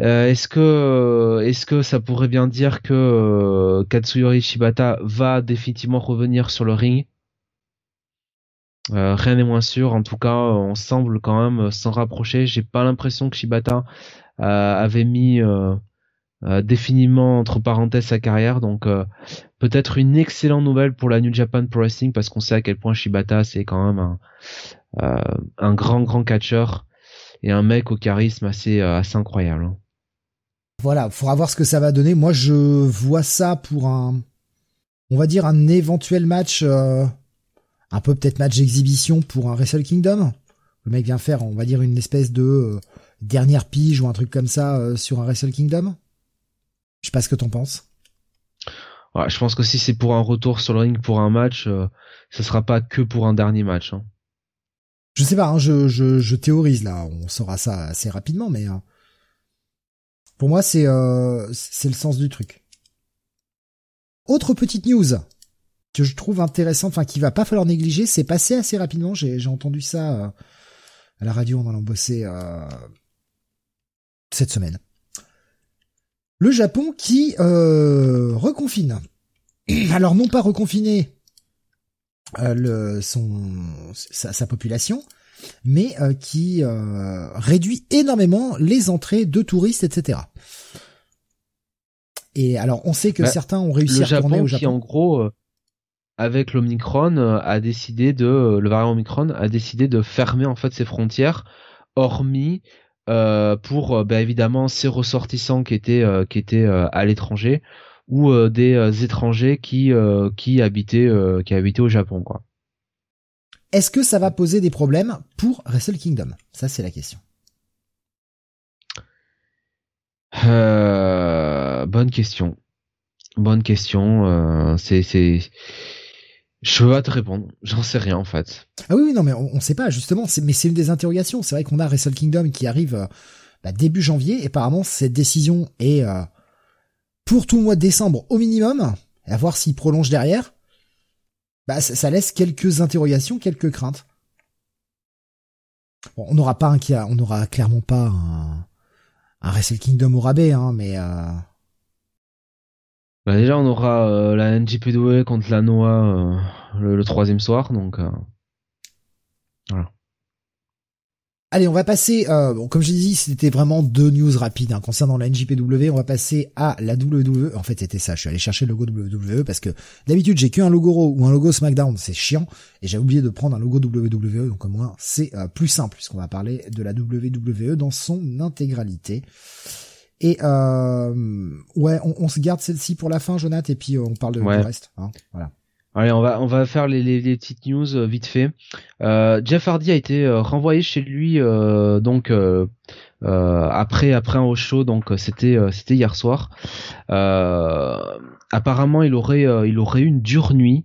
euh, 0.00 0.28
est-ce 0.28 0.46
que 0.46 0.60
euh, 0.60 1.40
est-ce 1.40 1.66
que 1.66 1.82
ça 1.82 1.98
pourrait 2.00 2.28
bien 2.28 2.46
dire 2.46 2.82
que 2.82 2.94
euh, 2.94 3.84
Katsuyori 3.84 4.40
Shibata 4.40 4.98
va 5.02 5.42
définitivement 5.42 5.98
revenir 5.98 6.50
sur 6.50 6.64
le 6.64 6.74
ring? 6.74 7.06
Rien 8.90 9.34
n'est 9.34 9.44
moins 9.44 9.60
sûr. 9.60 9.92
En 9.92 10.02
tout 10.02 10.16
cas, 10.16 10.34
on 10.34 10.74
semble 10.74 11.20
quand 11.20 11.50
même 11.50 11.70
s'en 11.70 11.90
rapprocher. 11.90 12.46
J'ai 12.46 12.62
pas 12.62 12.84
l'impression 12.84 13.28
que 13.28 13.36
Shibata 13.36 13.84
avait 14.38 15.04
mis 15.04 15.42
définitivement 16.42 17.40
entre 17.40 17.58
parenthèses 17.58 18.06
sa 18.06 18.20
carrière. 18.20 18.60
Donc 18.60 18.86
peut-être 19.58 19.98
une 19.98 20.16
excellente 20.16 20.64
nouvelle 20.64 20.94
pour 20.94 21.10
la 21.10 21.20
New 21.20 21.34
Japan 21.34 21.66
Pro 21.66 21.80
Wrestling 21.80 22.12
parce 22.12 22.28
qu'on 22.28 22.40
sait 22.40 22.54
à 22.54 22.62
quel 22.62 22.76
point 22.76 22.94
Shibata 22.94 23.44
c'est 23.44 23.64
quand 23.64 23.92
même 23.92 24.18
un, 24.98 25.22
un 25.58 25.74
grand 25.74 26.02
grand 26.02 26.24
catcheur 26.24 26.86
et 27.42 27.50
un 27.50 27.62
mec 27.62 27.90
au 27.90 27.96
charisme 27.96 28.46
assez 28.46 28.80
assez 28.80 29.16
incroyable. 29.16 29.64
Hein 29.64 29.76
voilà, 30.80 31.10
faudra 31.10 31.34
voir 31.34 31.50
ce 31.50 31.56
que 31.56 31.64
ça 31.64 31.80
va 31.80 31.90
donner. 31.90 32.14
Moi, 32.14 32.32
je 32.32 32.52
vois 32.52 33.24
ça 33.24 33.56
pour 33.56 33.88
un, 33.88 34.20
on 35.10 35.16
va 35.16 35.26
dire 35.26 35.44
un 35.44 35.66
éventuel 35.66 36.24
match, 36.24 36.62
euh, 36.62 37.04
un 37.90 38.00
peu 38.00 38.14
peut-être 38.14 38.38
match 38.38 38.56
d'exhibition 38.56 39.20
pour 39.20 39.50
un 39.50 39.56
Wrestle 39.56 39.82
Kingdom. 39.82 40.32
Le 40.84 40.92
mec 40.92 41.04
vient 41.04 41.18
faire, 41.18 41.42
on 41.42 41.54
va 41.54 41.64
dire 41.64 41.82
une 41.82 41.98
espèce 41.98 42.30
de 42.30 42.42
euh, 42.42 42.80
dernière 43.22 43.64
pige 43.64 44.00
ou 44.00 44.06
un 44.06 44.12
truc 44.12 44.30
comme 44.30 44.46
ça 44.46 44.76
euh, 44.76 44.94
sur 44.94 45.20
un 45.20 45.24
Wrestle 45.24 45.50
Kingdom. 45.50 45.96
Je 47.00 47.08
sais 47.08 47.12
pas 47.12 47.22
ce 47.22 47.28
que 47.28 47.34
t'en 47.34 47.48
penses. 47.48 47.84
Ouais, 49.14 49.28
je 49.30 49.38
pense 49.38 49.54
que 49.54 49.62
si 49.62 49.78
c'est 49.78 49.94
pour 49.94 50.14
un 50.14 50.20
retour 50.20 50.60
sur 50.60 50.74
le 50.74 50.80
ring 50.80 51.00
pour 51.00 51.20
un 51.20 51.30
match, 51.30 51.64
ce 52.30 52.42
sera 52.42 52.62
pas 52.62 52.80
que 52.80 53.02
pour 53.02 53.26
un 53.26 53.34
dernier 53.34 53.62
match. 53.62 53.92
Hein. 53.92 54.04
Je 55.14 55.24
sais 55.24 55.36
pas, 55.36 55.48
hein, 55.48 55.58
je, 55.58 55.88
je, 55.88 56.18
je, 56.18 56.36
théorise 56.36 56.84
là, 56.84 57.04
on 57.06 57.26
saura 57.28 57.56
ça 57.56 57.86
assez 57.86 58.10
rapidement, 58.10 58.50
mais 58.50 58.66
pour 60.38 60.48
moi, 60.48 60.62
c'est 60.62 60.86
euh, 60.86 61.52
c'est 61.52 61.88
le 61.88 61.94
sens 61.94 62.16
du 62.16 62.28
truc. 62.28 62.64
Autre 64.26 64.54
petite 64.54 64.86
news 64.86 65.16
que 65.92 66.04
je 66.04 66.14
trouve 66.14 66.40
intéressante, 66.40 66.92
enfin 66.92 67.04
qui 67.04 67.18
va 67.18 67.32
pas 67.32 67.44
falloir 67.44 67.66
négliger, 67.66 68.06
c'est 68.06 68.24
passé 68.24 68.54
assez 68.54 68.78
rapidement. 68.78 69.14
J'ai 69.14 69.46
entendu 69.48 69.80
ça 69.80 70.14
euh, 70.14 70.28
à 71.18 71.24
la 71.24 71.32
radio, 71.32 71.58
en 71.60 71.76
a 71.76 71.80
bossé 71.80 72.24
euh, 72.24 72.68
cette 74.32 74.50
semaine. 74.50 74.78
Le 76.38 76.50
Japon 76.50 76.92
qui 76.96 77.34
euh, 77.40 78.34
reconfine. 78.36 79.00
Alors 79.92 80.14
non 80.14 80.28
pas 80.28 80.40
reconfiner 80.40 81.12
le, 82.36 83.00
son 83.00 83.52
sa, 83.94 84.32
sa 84.32 84.46
population, 84.46 85.02
mais 85.64 85.94
euh, 86.00 86.14
qui 86.14 86.62
euh, 86.62 87.28
réduit 87.34 87.86
énormément 87.90 88.56
les 88.58 88.90
entrées 88.90 89.26
de 89.26 89.42
touristes, 89.42 89.84
etc. 89.84 90.18
Et 92.34 92.58
alors, 92.58 92.82
on 92.84 92.92
sait 92.92 93.12
que 93.12 93.22
bah, 93.22 93.28
certains 93.28 93.58
ont 93.58 93.72
réussi 93.72 94.02
à 94.02 94.20
tourner 94.20 94.40
au 94.40 94.46
Japon. 94.46 94.58
Qui, 94.58 94.66
en 94.66 94.78
gros, 94.78 95.20
euh, 95.20 95.32
avec 96.16 96.52
l'Omicron, 96.52 97.16
a 97.16 97.60
décidé 97.60 98.12
de, 98.12 98.58
le 98.60 98.68
variant 98.68 98.92
Omicron 98.92 99.30
a 99.30 99.48
décidé 99.48 99.88
de 99.88 100.02
fermer 100.02 100.46
en 100.46 100.56
fait 100.56 100.72
ses 100.72 100.84
frontières, 100.84 101.44
hormis 101.96 102.62
pour 103.62 104.04
bah, 104.04 104.20
évidemment 104.20 104.68
ses 104.68 104.88
ressortissants 104.88 105.64
qui 105.64 105.74
étaient 105.74 106.04
qui 106.28 106.38
étaient 106.38 106.66
à 106.66 107.04
l'étranger 107.04 107.62
ou 108.06 108.32
des 108.48 109.04
étrangers 109.04 109.58
qui 109.58 109.92
qui 110.36 110.62
habitaient 110.62 111.10
qui 111.44 111.54
habitaient 111.54 111.80
au 111.80 111.88
Japon 111.88 112.22
quoi. 112.22 112.42
Est-ce 113.72 113.90
que 113.90 114.02
ça 114.02 114.18
va 114.18 114.30
poser 114.30 114.60
des 114.60 114.70
problèmes 114.70 115.18
pour 115.36 115.62
Wrestle 115.66 115.98
Kingdom? 115.98 116.30
Ça, 116.52 116.68
c'est 116.68 116.82
la 116.82 116.90
question. 116.90 117.18
Euh, 120.44 121.84
bonne 121.86 122.10
question. 122.10 122.56
Bonne 123.36 123.62
question. 123.62 124.26
Euh, 124.26 124.76
c'est, 124.78 125.02
c'est. 125.02 125.40
Je 126.62 126.82
peux 126.82 126.90
pas 126.90 127.02
te 127.02 127.10
répondre. 127.10 127.46
J'en 127.62 127.82
sais 127.82 127.98
rien 127.98 128.16
en 128.16 128.24
fait. 128.24 128.68
Ah 128.88 128.96
oui, 128.96 129.02
oui 129.06 129.12
non, 129.12 129.22
mais 129.22 129.32
on, 129.32 129.54
ne 129.54 129.60
sait 129.60 129.74
pas 129.74 129.90
justement. 129.90 130.26
Mais 130.42 130.52
c'est 130.52 130.68
une 130.68 130.74
des 130.74 130.90
interrogations. 130.90 131.42
C'est 131.42 131.54
vrai 131.54 131.64
qu'on 131.64 131.78
a 131.78 131.86
Wrestle 131.86 132.14
Kingdom 132.14 132.50
qui 132.50 132.66
arrive 132.66 132.94
euh, 132.94 133.06
bah, 133.62 133.72
début 133.72 134.02
janvier. 134.02 134.42
Et 134.42 134.46
apparemment, 134.46 134.82
cette 134.82 135.12
décision 135.12 135.68
est 135.78 136.04
pour 137.24 137.46
tout 137.46 137.58
le 137.58 137.62
mois 137.62 137.76
de 137.76 137.80
décembre 137.80 138.26
au 138.28 138.38
minimum. 138.38 138.94
Et 139.26 139.32
à 139.32 139.36
voir 139.36 139.56
s'il 139.56 139.74
prolonge 139.74 140.10
derrière 140.10 140.52
bah, 141.68 141.82
ça, 141.82 142.08
laisse 142.08 142.32
quelques 142.32 142.80
interrogations, 142.80 143.38
quelques 143.38 143.70
craintes. 143.70 144.06
On 146.16 146.34
n'aura 146.34 146.58
pas 146.58 146.68
un, 146.74 147.04
on 147.04 147.14
n'aura 147.14 147.46
clairement 147.46 147.82
pas 147.82 148.06
un, 148.06 148.66
un 149.42 149.50
Wrestle 149.50 149.78
Kingdom 149.78 150.14
au 150.14 150.20
rabais, 150.20 150.52
hein, 150.52 150.72
mais 150.72 150.96
euh... 150.96 151.30
bah 153.28 153.36
déjà 153.36 153.58
on 153.58 153.66
aura 153.66 154.08
euh, 154.08 154.34
la 154.36 154.58
NJPW 154.58 155.22
contre 155.24 155.50
la 155.50 155.60
Noah 155.60 155.90
euh, 155.90 156.80
le, 156.80 156.96
le, 156.96 157.04
troisième 157.04 157.40
soir, 157.40 157.74
donc 157.74 157.98
euh, 157.98 158.08
voilà. 159.68 159.90
Allez, 161.50 161.68
on 161.68 161.72
va 161.72 161.84
passer, 161.84 162.26
euh, 162.30 162.54
bon, 162.54 162.68
comme 162.68 162.80
je 162.80 162.90
dit, 162.90 163.14
c'était 163.14 163.50
vraiment 163.50 163.82
deux 163.82 164.10
news 164.10 164.38
rapides 164.38 164.72
hein, 164.72 164.80
concernant 164.80 165.18
la 165.18 165.28
NJPW. 165.28 165.90
On 165.90 165.96
va 165.96 166.04
passer 166.04 166.52
à 166.56 166.74
la 166.80 166.94
WWE. 166.94 167.54
En 167.54 167.62
fait, 167.62 167.80
c'était 167.80 167.98
ça. 167.98 168.14
Je 168.14 168.20
suis 168.20 168.28
allé 168.30 168.38
chercher 168.38 168.64
le 168.64 168.70
logo 168.70 168.84
WWE 168.86 169.44
parce 169.44 169.60
que 169.60 169.70
d'habitude, 170.06 170.38
j'ai 170.38 170.48
qu'un 170.48 170.70
logo 170.70 170.90
Raw 170.90 171.14
ou 171.16 171.26
un 171.26 171.30
logo 171.30 171.52
SmackDown. 171.52 171.96
C'est 171.98 172.14
chiant. 172.14 172.46
Et 172.82 172.88
j'ai 172.88 172.98
oublié 172.98 173.22
de 173.22 173.30
prendre 173.30 173.56
un 173.56 173.58
logo 173.58 173.78
WWE. 173.78 174.48
Donc 174.48 174.64
au 174.64 174.68
moins, 174.68 174.94
c'est 174.98 175.34
euh, 175.34 175.48
plus 175.48 175.68
simple 175.68 175.96
puisqu'on 175.96 176.18
va 176.18 176.28
parler 176.28 176.64
de 176.70 176.82
la 176.82 176.92
WWE 176.92 177.76
dans 177.76 177.90
son 177.90 178.40
intégralité. 178.40 179.22
Et 180.20 180.36
euh, 180.42 181.14
ouais, 181.76 182.00
on, 182.02 182.28
se 182.28 182.40
garde 182.40 182.60
celle-ci 182.60 182.96
pour 182.96 183.08
la 183.08 183.20
fin, 183.20 183.38
Jonathan, 183.38 183.72
et 183.72 183.76
puis 183.76 183.96
euh, 183.96 184.02
on 184.02 184.14
parle 184.14 184.34
de, 184.34 184.40
du 184.40 184.46
reste. 184.46 184.90
Hein, 184.96 185.10
voilà. 185.32 185.52
Allez, 185.98 186.12
on 186.12 186.20
va 186.20 186.40
on 186.40 186.46
va 186.46 186.64
faire 186.64 186.86
les, 186.86 187.02
les, 187.02 187.36
petites 187.36 187.66
news 187.66 187.96
euh, 187.96 188.06
vite 188.06 188.26
fait. 188.26 188.52
Euh, 189.02 189.40
Jeff 189.44 189.66
Hardy 189.66 189.90
a 189.90 189.94
été 189.94 190.24
euh, 190.24 190.42
renvoyé 190.42 190.80
chez 190.80 191.00
lui 191.00 191.40
donc 192.00 192.32
après 193.22 194.12
après 194.12 194.38
un 194.38 194.54
show 194.54 194.84
donc 194.84 195.06
c'était 195.16 195.58
c'était 195.72 195.94
hier 195.94 196.14
soir. 196.14 196.50
apparemment 197.08 199.02
il 199.02 199.14
aurait 199.14 199.46
il 199.68 199.78
aurait 199.78 200.02
eu 200.02 200.06
une 200.06 200.20
dure 200.20 200.54
nuit. 200.54 200.84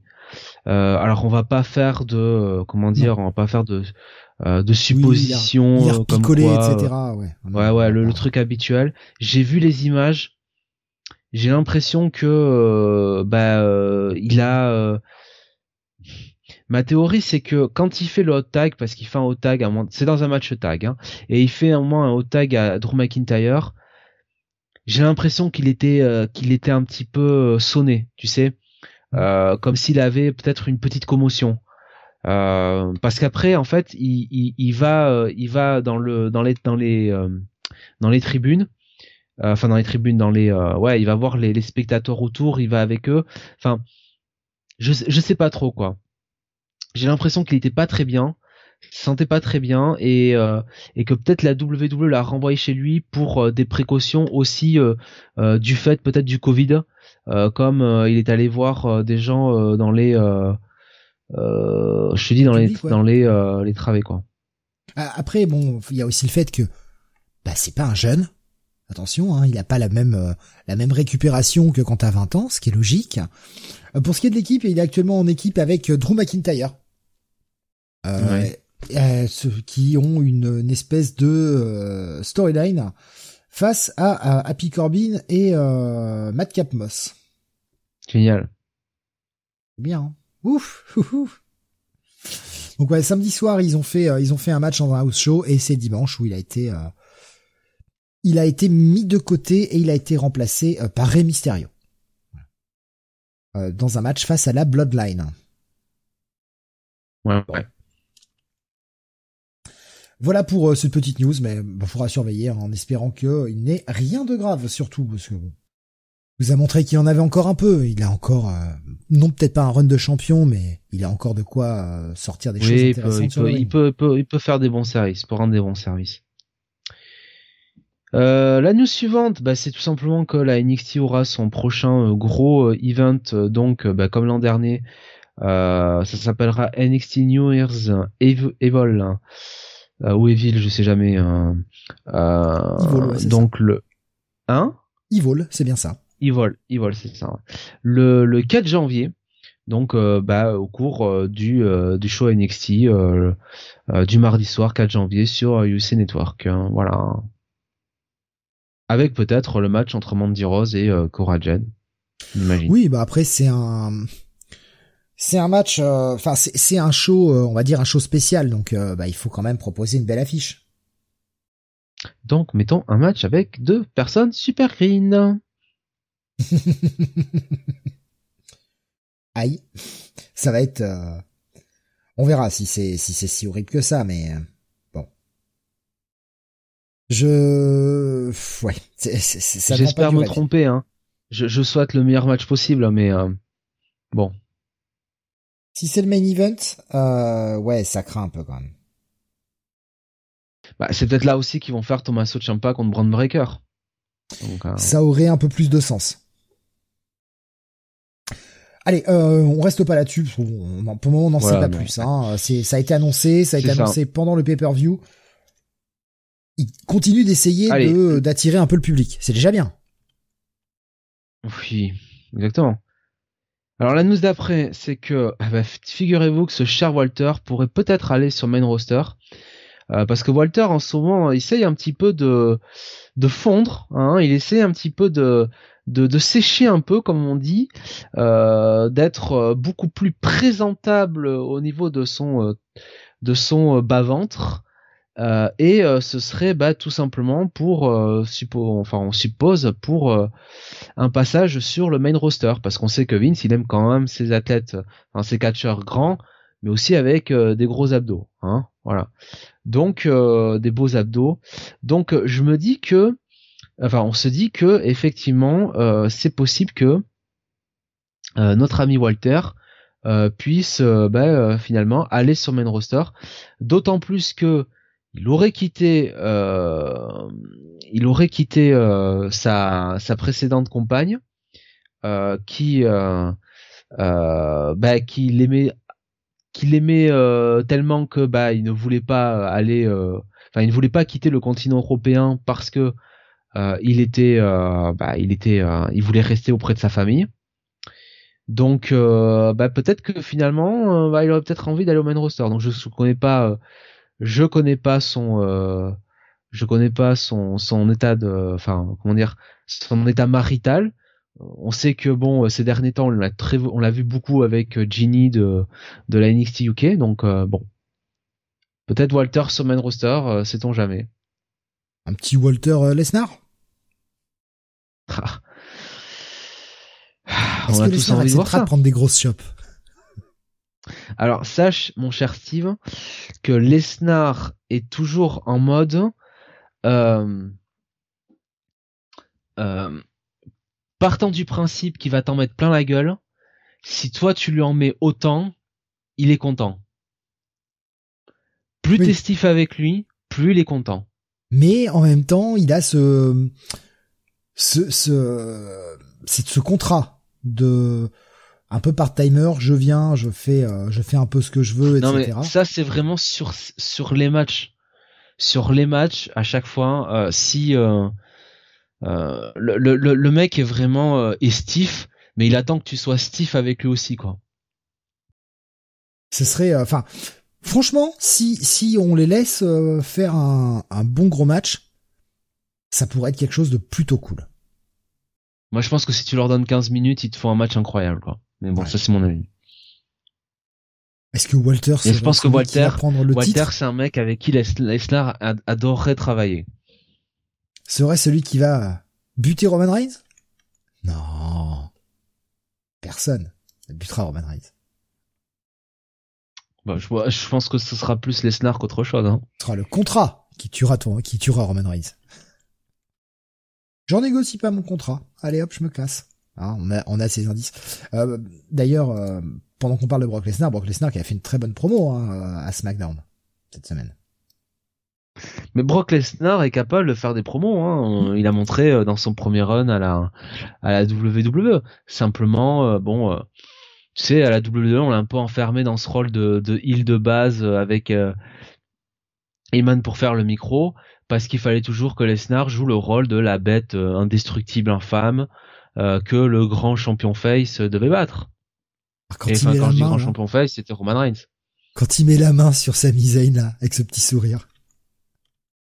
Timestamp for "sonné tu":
27.60-28.28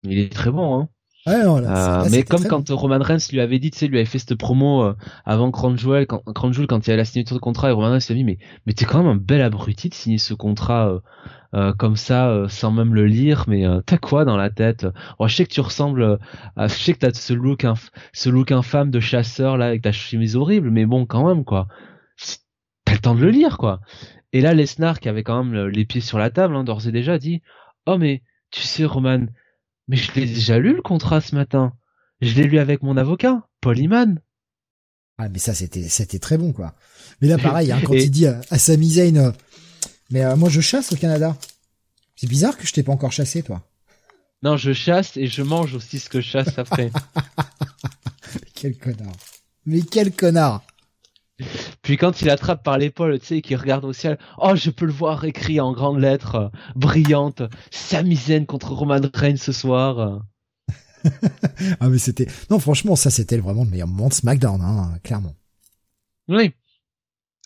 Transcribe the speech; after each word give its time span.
Il 0.05 0.19
est 0.19 0.33
très 0.33 0.51
bon, 0.51 0.81
hein. 0.81 0.89
Ouais, 1.27 1.43
euh, 1.45 2.09
mais 2.11 2.23
comme 2.23 2.45
quand 2.45 2.71
Roman 2.71 3.01
Reigns 3.01 3.19
lui 3.33 3.41
avait 3.41 3.59
dit, 3.59 3.71
tu 3.71 3.79
sais, 3.79 3.87
lui 3.89 3.99
avait 3.99 4.07
fait 4.07 4.19
cette 4.19 4.37
promo 4.37 4.83
euh, 4.83 4.95
avant 5.27 5.51
Crown 5.51 5.77
Jewel, 5.77 6.07
quand 6.07 6.23
Crown 6.33 6.55
Jewel, 6.55 6.69
quand 6.69 6.87
il 6.87 6.91
y 6.91 6.93
a 6.93 6.97
la 6.97 7.05
signature 7.05 7.37
de 7.37 7.41
contrat, 7.41 7.69
et 7.69 7.73
Roman 7.73 7.91
Reigns 7.91 8.07
lui 8.09 8.13
a 8.13 8.15
dit, 8.15 8.25
mais, 8.25 8.39
mais 8.67 8.73
t'es 8.73 8.85
quand 8.85 8.99
même 8.99 9.09
un 9.09 9.17
bel 9.17 9.43
abruti 9.43 9.89
de 9.89 9.95
signer 9.95 10.19
ce 10.19 10.33
contrat 10.33 11.03
euh, 11.55 11.73
comme 11.75 11.97
ça 11.97 12.45
sans 12.49 12.71
même 12.71 12.95
le 12.95 13.07
lire 13.07 13.45
mais 13.49 13.65
t'as 13.85 13.99
quoi 13.99 14.25
dans 14.25 14.37
la 14.37 14.49
tête? 14.51 14.87
Oh, 15.19 15.29
je 15.29 15.35
sais 15.35 15.45
que 15.45 15.53
tu 15.53 15.61
ressembles 15.61 16.19
à 16.57 16.69
je 16.69 16.75
sais 16.75 16.93
que 16.93 16.99
t'as 16.99 17.13
ce 17.13 17.33
look 17.33 17.67
ce 18.13 18.29
look 18.31 18.53
infâme 18.53 18.91
de 18.91 19.01
chasseur 19.01 19.57
là 19.57 19.67
avec 19.67 19.83
ta 19.83 19.93
chemise 19.93 20.37
horrible 20.37 20.71
mais 20.71 20.87
bon 20.87 21.05
quand 21.05 21.27
même 21.27 21.45
quoi. 21.45 21.67
T'as 22.85 22.93
le 22.93 23.01
temps 23.01 23.15
de 23.15 23.21
le 23.21 23.31
lire 23.31 23.59
quoi. 23.59 23.81
Et 24.33 24.41
là 24.41 24.55
Lesnar 24.55 25.01
qui 25.01 25.09
avait 25.09 25.25
quand 25.25 25.43
même 25.43 25.67
les 25.67 25.85
pieds 25.85 26.01
sur 26.01 26.19
la 26.19 26.31
table 26.31 26.55
hein, 26.55 26.65
d'ores 26.65 26.87
et 26.87 26.93
déjà 26.93 27.19
dit 27.19 27.43
oh 27.87 27.99
mais 27.99 28.23
tu 28.51 28.63
sais 28.63 28.85
Roman 28.85 29.27
mais 29.89 29.97
je 29.97 30.13
l'ai 30.13 30.27
déjà 30.27 30.59
lu 30.59 30.75
le 30.75 30.83
contrat 30.83 31.21
ce 31.21 31.35
matin 31.35 31.73
je 32.21 32.35
l'ai 32.35 32.45
lu 32.45 32.59
avec 32.59 32.83
mon 32.83 32.97
avocat 32.97 33.43
Paul 33.61 33.79
Iman 33.79 34.21
ah 35.19 35.29
mais 35.29 35.39
ça 35.39 35.55
c'était 35.55 35.89
c'était 35.89 36.19
très 36.19 36.39
bon 36.39 36.53
quoi 36.53 36.75
mais 37.21 37.29
là 37.29 37.39
pareil 37.43 37.73
hein, 37.73 37.81
quand 37.85 37.95
il 37.95 38.11
dit 38.11 38.27
à, 38.27 38.41
à 38.51 38.59
Sami 38.59 38.91
Zayn 38.91 39.33
mais 40.11 40.25
euh, 40.25 40.37
moi, 40.37 40.49
je 40.49 40.61
chasse 40.61 40.93
au 40.93 40.97
Canada. 40.97 41.37
C'est 42.17 42.29
bizarre 42.29 42.57
que 42.57 42.67
je 42.67 42.73
t'ai 42.73 42.83
pas 42.83 42.93
encore 42.93 43.13
chassé, 43.13 43.43
toi. 43.43 43.63
Non, 44.43 44.57
je 44.57 44.73
chasse 44.73 45.17
et 45.17 45.27
je 45.27 45.43
mange 45.43 45.75
aussi 45.75 45.99
ce 45.99 46.09
que 46.09 46.21
je 46.21 46.29
chasse 46.29 46.59
après. 46.59 46.91
quel 48.55 48.77
connard. 48.77 49.17
Mais 49.67 49.83
quel 49.83 50.13
connard. 50.13 50.63
Puis 51.83 51.97
quand 51.97 52.21
il 52.21 52.31
attrape 52.31 52.65
par 52.65 52.79
l'épaule, 52.79 53.19
tu 53.21 53.27
sais, 53.27 53.43
qu'il 53.43 53.57
regarde 53.57 53.85
au 53.85 53.93
ciel, 53.93 54.19
oh, 54.39 54.55
je 54.57 54.71
peux 54.71 54.87
le 54.87 54.93
voir 54.93 55.25
écrit 55.25 55.61
en 55.61 55.73
grandes 55.73 56.01
lettres, 56.01 56.35
euh, 56.35 56.49
brillantes, 56.75 57.43
Samizen 57.71 58.47
contre 58.47 58.73
Roman 58.73 59.01
Reigns 59.15 59.37
ce 59.37 59.53
soir. 59.53 60.23
ah 61.81 61.89
mais 61.89 61.99
c'était, 61.99 62.27
non 62.51 62.59
franchement 62.59 62.97
ça 62.97 63.09
c'était 63.09 63.39
vraiment 63.39 63.63
le 63.63 63.71
meilleur 63.71 63.87
moment 63.87 64.09
de 64.09 64.15
SmackDown, 64.15 64.61
hein, 64.61 64.99
clairement. 65.05 65.37
Oui. 66.27 66.53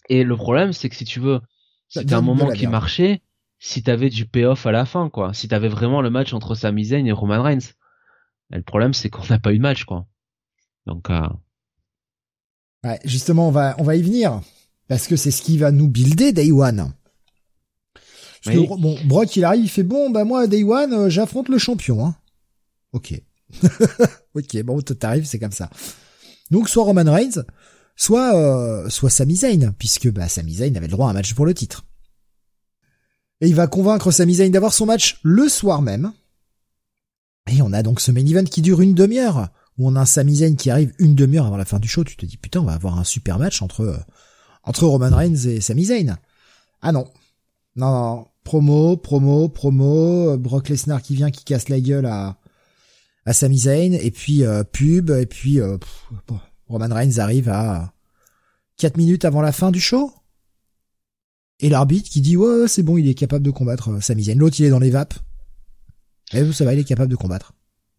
Et 0.09 0.25
le 0.25 0.37
problème 0.37 0.73
c'est 0.73 0.89
que 0.89 0.97
si 0.97 1.05
tu 1.05 1.21
veux, 1.21 1.41
c'était 1.89 2.15
un 2.15 2.23
moment 2.23 2.51
qui 2.51 2.67
marchait 2.67 3.23
si 3.65 3.81
t'avais 3.85 4.11
du 4.11 4.27
payoff 4.27 4.67
à 4.67 4.73
la 4.73 4.85
fin, 4.85 5.09
quoi. 5.09 5.33
Si 5.35 5.47
t'avais 5.47 5.69
vraiment 5.69 6.03
le 6.03 6.11
match 6.11 6.33
entre 6.33 6.57
Sami 6.57 6.87
Zayn 6.87 7.07
et 7.07 7.13
Roman 7.13 7.41
Reigns. 7.41 7.75
le 8.51 8.61
problème, 8.61 8.93
c'est 8.93 9.09
qu'on 9.09 9.25
n'a 9.31 9.39
pas 9.39 9.53
eu 9.53 9.59
de 9.59 9.63
match, 9.63 9.85
quoi. 9.85 10.05
Donc, 10.87 11.11
euh... 11.11 11.29
ouais, 12.85 13.01
justement, 13.05 13.49
on 13.49 13.51
va, 13.51 13.75
on 13.79 13.85
va 13.85 13.97
y 13.97 14.03
venir. 14.03 14.41
Parce 14.89 15.07
que 15.07 15.17
c'est 15.17 15.31
ce 15.31 15.43
qui 15.43 15.59
va 15.59 15.71
nous 15.71 15.89
builder 15.89 16.33
Day 16.33 16.53
One. 16.53 16.93
bon, 18.47 18.99
Brock, 19.05 19.37
il 19.37 19.45
arrive, 19.45 19.65
il 19.65 19.69
fait 19.71 19.83
bon, 19.83 20.11
bah 20.11 20.25
moi, 20.25 20.47
Day 20.47 20.65
One, 20.65 20.93
euh, 20.93 21.09
j'affronte 21.09 21.49
le 21.49 21.59
champion, 21.59 22.05
hein. 22.05 22.17
Ok. 22.93 23.15
ok, 24.35 24.63
bon, 24.65 24.81
t'arrives, 24.83 25.25
c'est 25.25 25.39
comme 25.39 25.53
ça. 25.53 25.71
Donc, 26.51 26.69
soit 26.69 26.85
Roman 26.85 27.11
Reigns, 27.11 27.43
soit 27.97 28.35
euh, 28.37 28.89
soit 28.91 29.11
Sami 29.11 29.37
Zayn, 29.37 29.73
puisque 29.79 30.11
bah, 30.11 30.29
Sami 30.29 30.55
Zayn 30.55 30.77
avait 30.77 30.87
le 30.87 30.93
droit 30.93 31.07
à 31.07 31.11
un 31.11 31.15
match 31.15 31.35
pour 31.35 31.47
le 31.47 31.55
titre. 31.55 31.87
Et 33.41 33.49
il 33.49 33.55
va 33.55 33.67
convaincre 33.67 34.11
Sami 34.11 34.35
Zayn 34.35 34.51
d'avoir 34.51 34.73
son 34.73 34.87
match 34.87 35.19
le 35.23 35.49
soir 35.49 35.83
même. 35.83 36.13
Et 37.51 37.61
on 37.63 37.73
a 37.73 37.83
donc 37.83 38.01
ce 38.01 38.13
main 38.13 38.25
event 38.25 38.45
qui 38.45 38.63
dure 38.63 38.81
une 38.81 38.95
demi-heure, 38.95 39.49
où 39.79 39.89
on 39.89 39.97
a 39.97 40.01
un 40.01 40.07
Sami 40.07 40.57
qui 40.57 40.71
arrive 40.71 40.93
une 40.99 41.15
demi-heure 41.15 41.47
avant 41.47 41.57
la 41.57 41.65
fin 41.65 41.79
du 41.79 41.89
show. 41.89 42.05
Tu 42.05 42.17
te 42.17 42.27
dis 42.27 42.37
putain, 42.37 42.61
on 42.61 42.65
va 42.65 42.75
avoir 42.75 42.99
un 42.99 43.05
super 43.05 43.39
match 43.39 43.63
entre 43.63 43.83
euh, 43.83 43.97
entre 44.65 44.87
Roman 44.87 45.15
Reigns 45.15 45.47
et 45.47 45.61
Sami 45.61 45.87
Zayn. 45.87 46.19
Ah 46.83 46.93
non, 46.93 47.07
non, 47.77 47.91
non, 47.91 48.27
promo, 48.45 48.97
promo, 48.97 49.49
promo, 49.49 50.37
Brock 50.39 50.69
Lesnar 50.69 51.03
qui 51.03 51.15
vient, 51.15 51.31
qui 51.31 51.45
casse 51.45 51.69
la 51.69 51.81
gueule 51.81 52.07
à 52.07 52.39
à 53.25 53.33
Sami 53.33 53.59
Zayn, 53.59 53.93
et 53.93 54.11
puis 54.11 54.45
euh, 54.45 54.65
pub, 54.65 55.11
et 55.11 55.27
puis 55.27 55.61
Roman 56.67 56.93
Reigns 56.93 57.19
arrive 57.19 57.49
à 57.49 57.93
4 58.79 58.97
minutes 58.97 59.25
avant 59.25 59.43
la 59.43 59.53
fin 59.53 59.71
du 59.71 59.81
show. 59.81 60.13
Et 61.61 61.69
l'arbitre 61.69 62.11
qui 62.11 62.21
dit 62.21 62.37
ouais 62.37 62.67
c'est 62.67 62.83
bon 62.83 62.99
il 62.99 63.09
est 63.09 63.15
capable 63.15 63.45
de 63.45 63.51
combattre 63.51 63.91
euh, 63.91 64.01
Sami 64.01 64.25
Zayn. 64.25 64.37
L'autre 64.37 64.57
il 64.59 64.67
est 64.67 64.71
dans 64.71 64.81
les 64.81 64.91
vapes. 64.91 65.15
Et 66.33 66.53
ça 66.53 66.65
va 66.65 66.75
il 66.75 66.81
est 66.81 66.85
capable 66.85 67.11
de 67.11 67.17
combattre. 67.17 67.53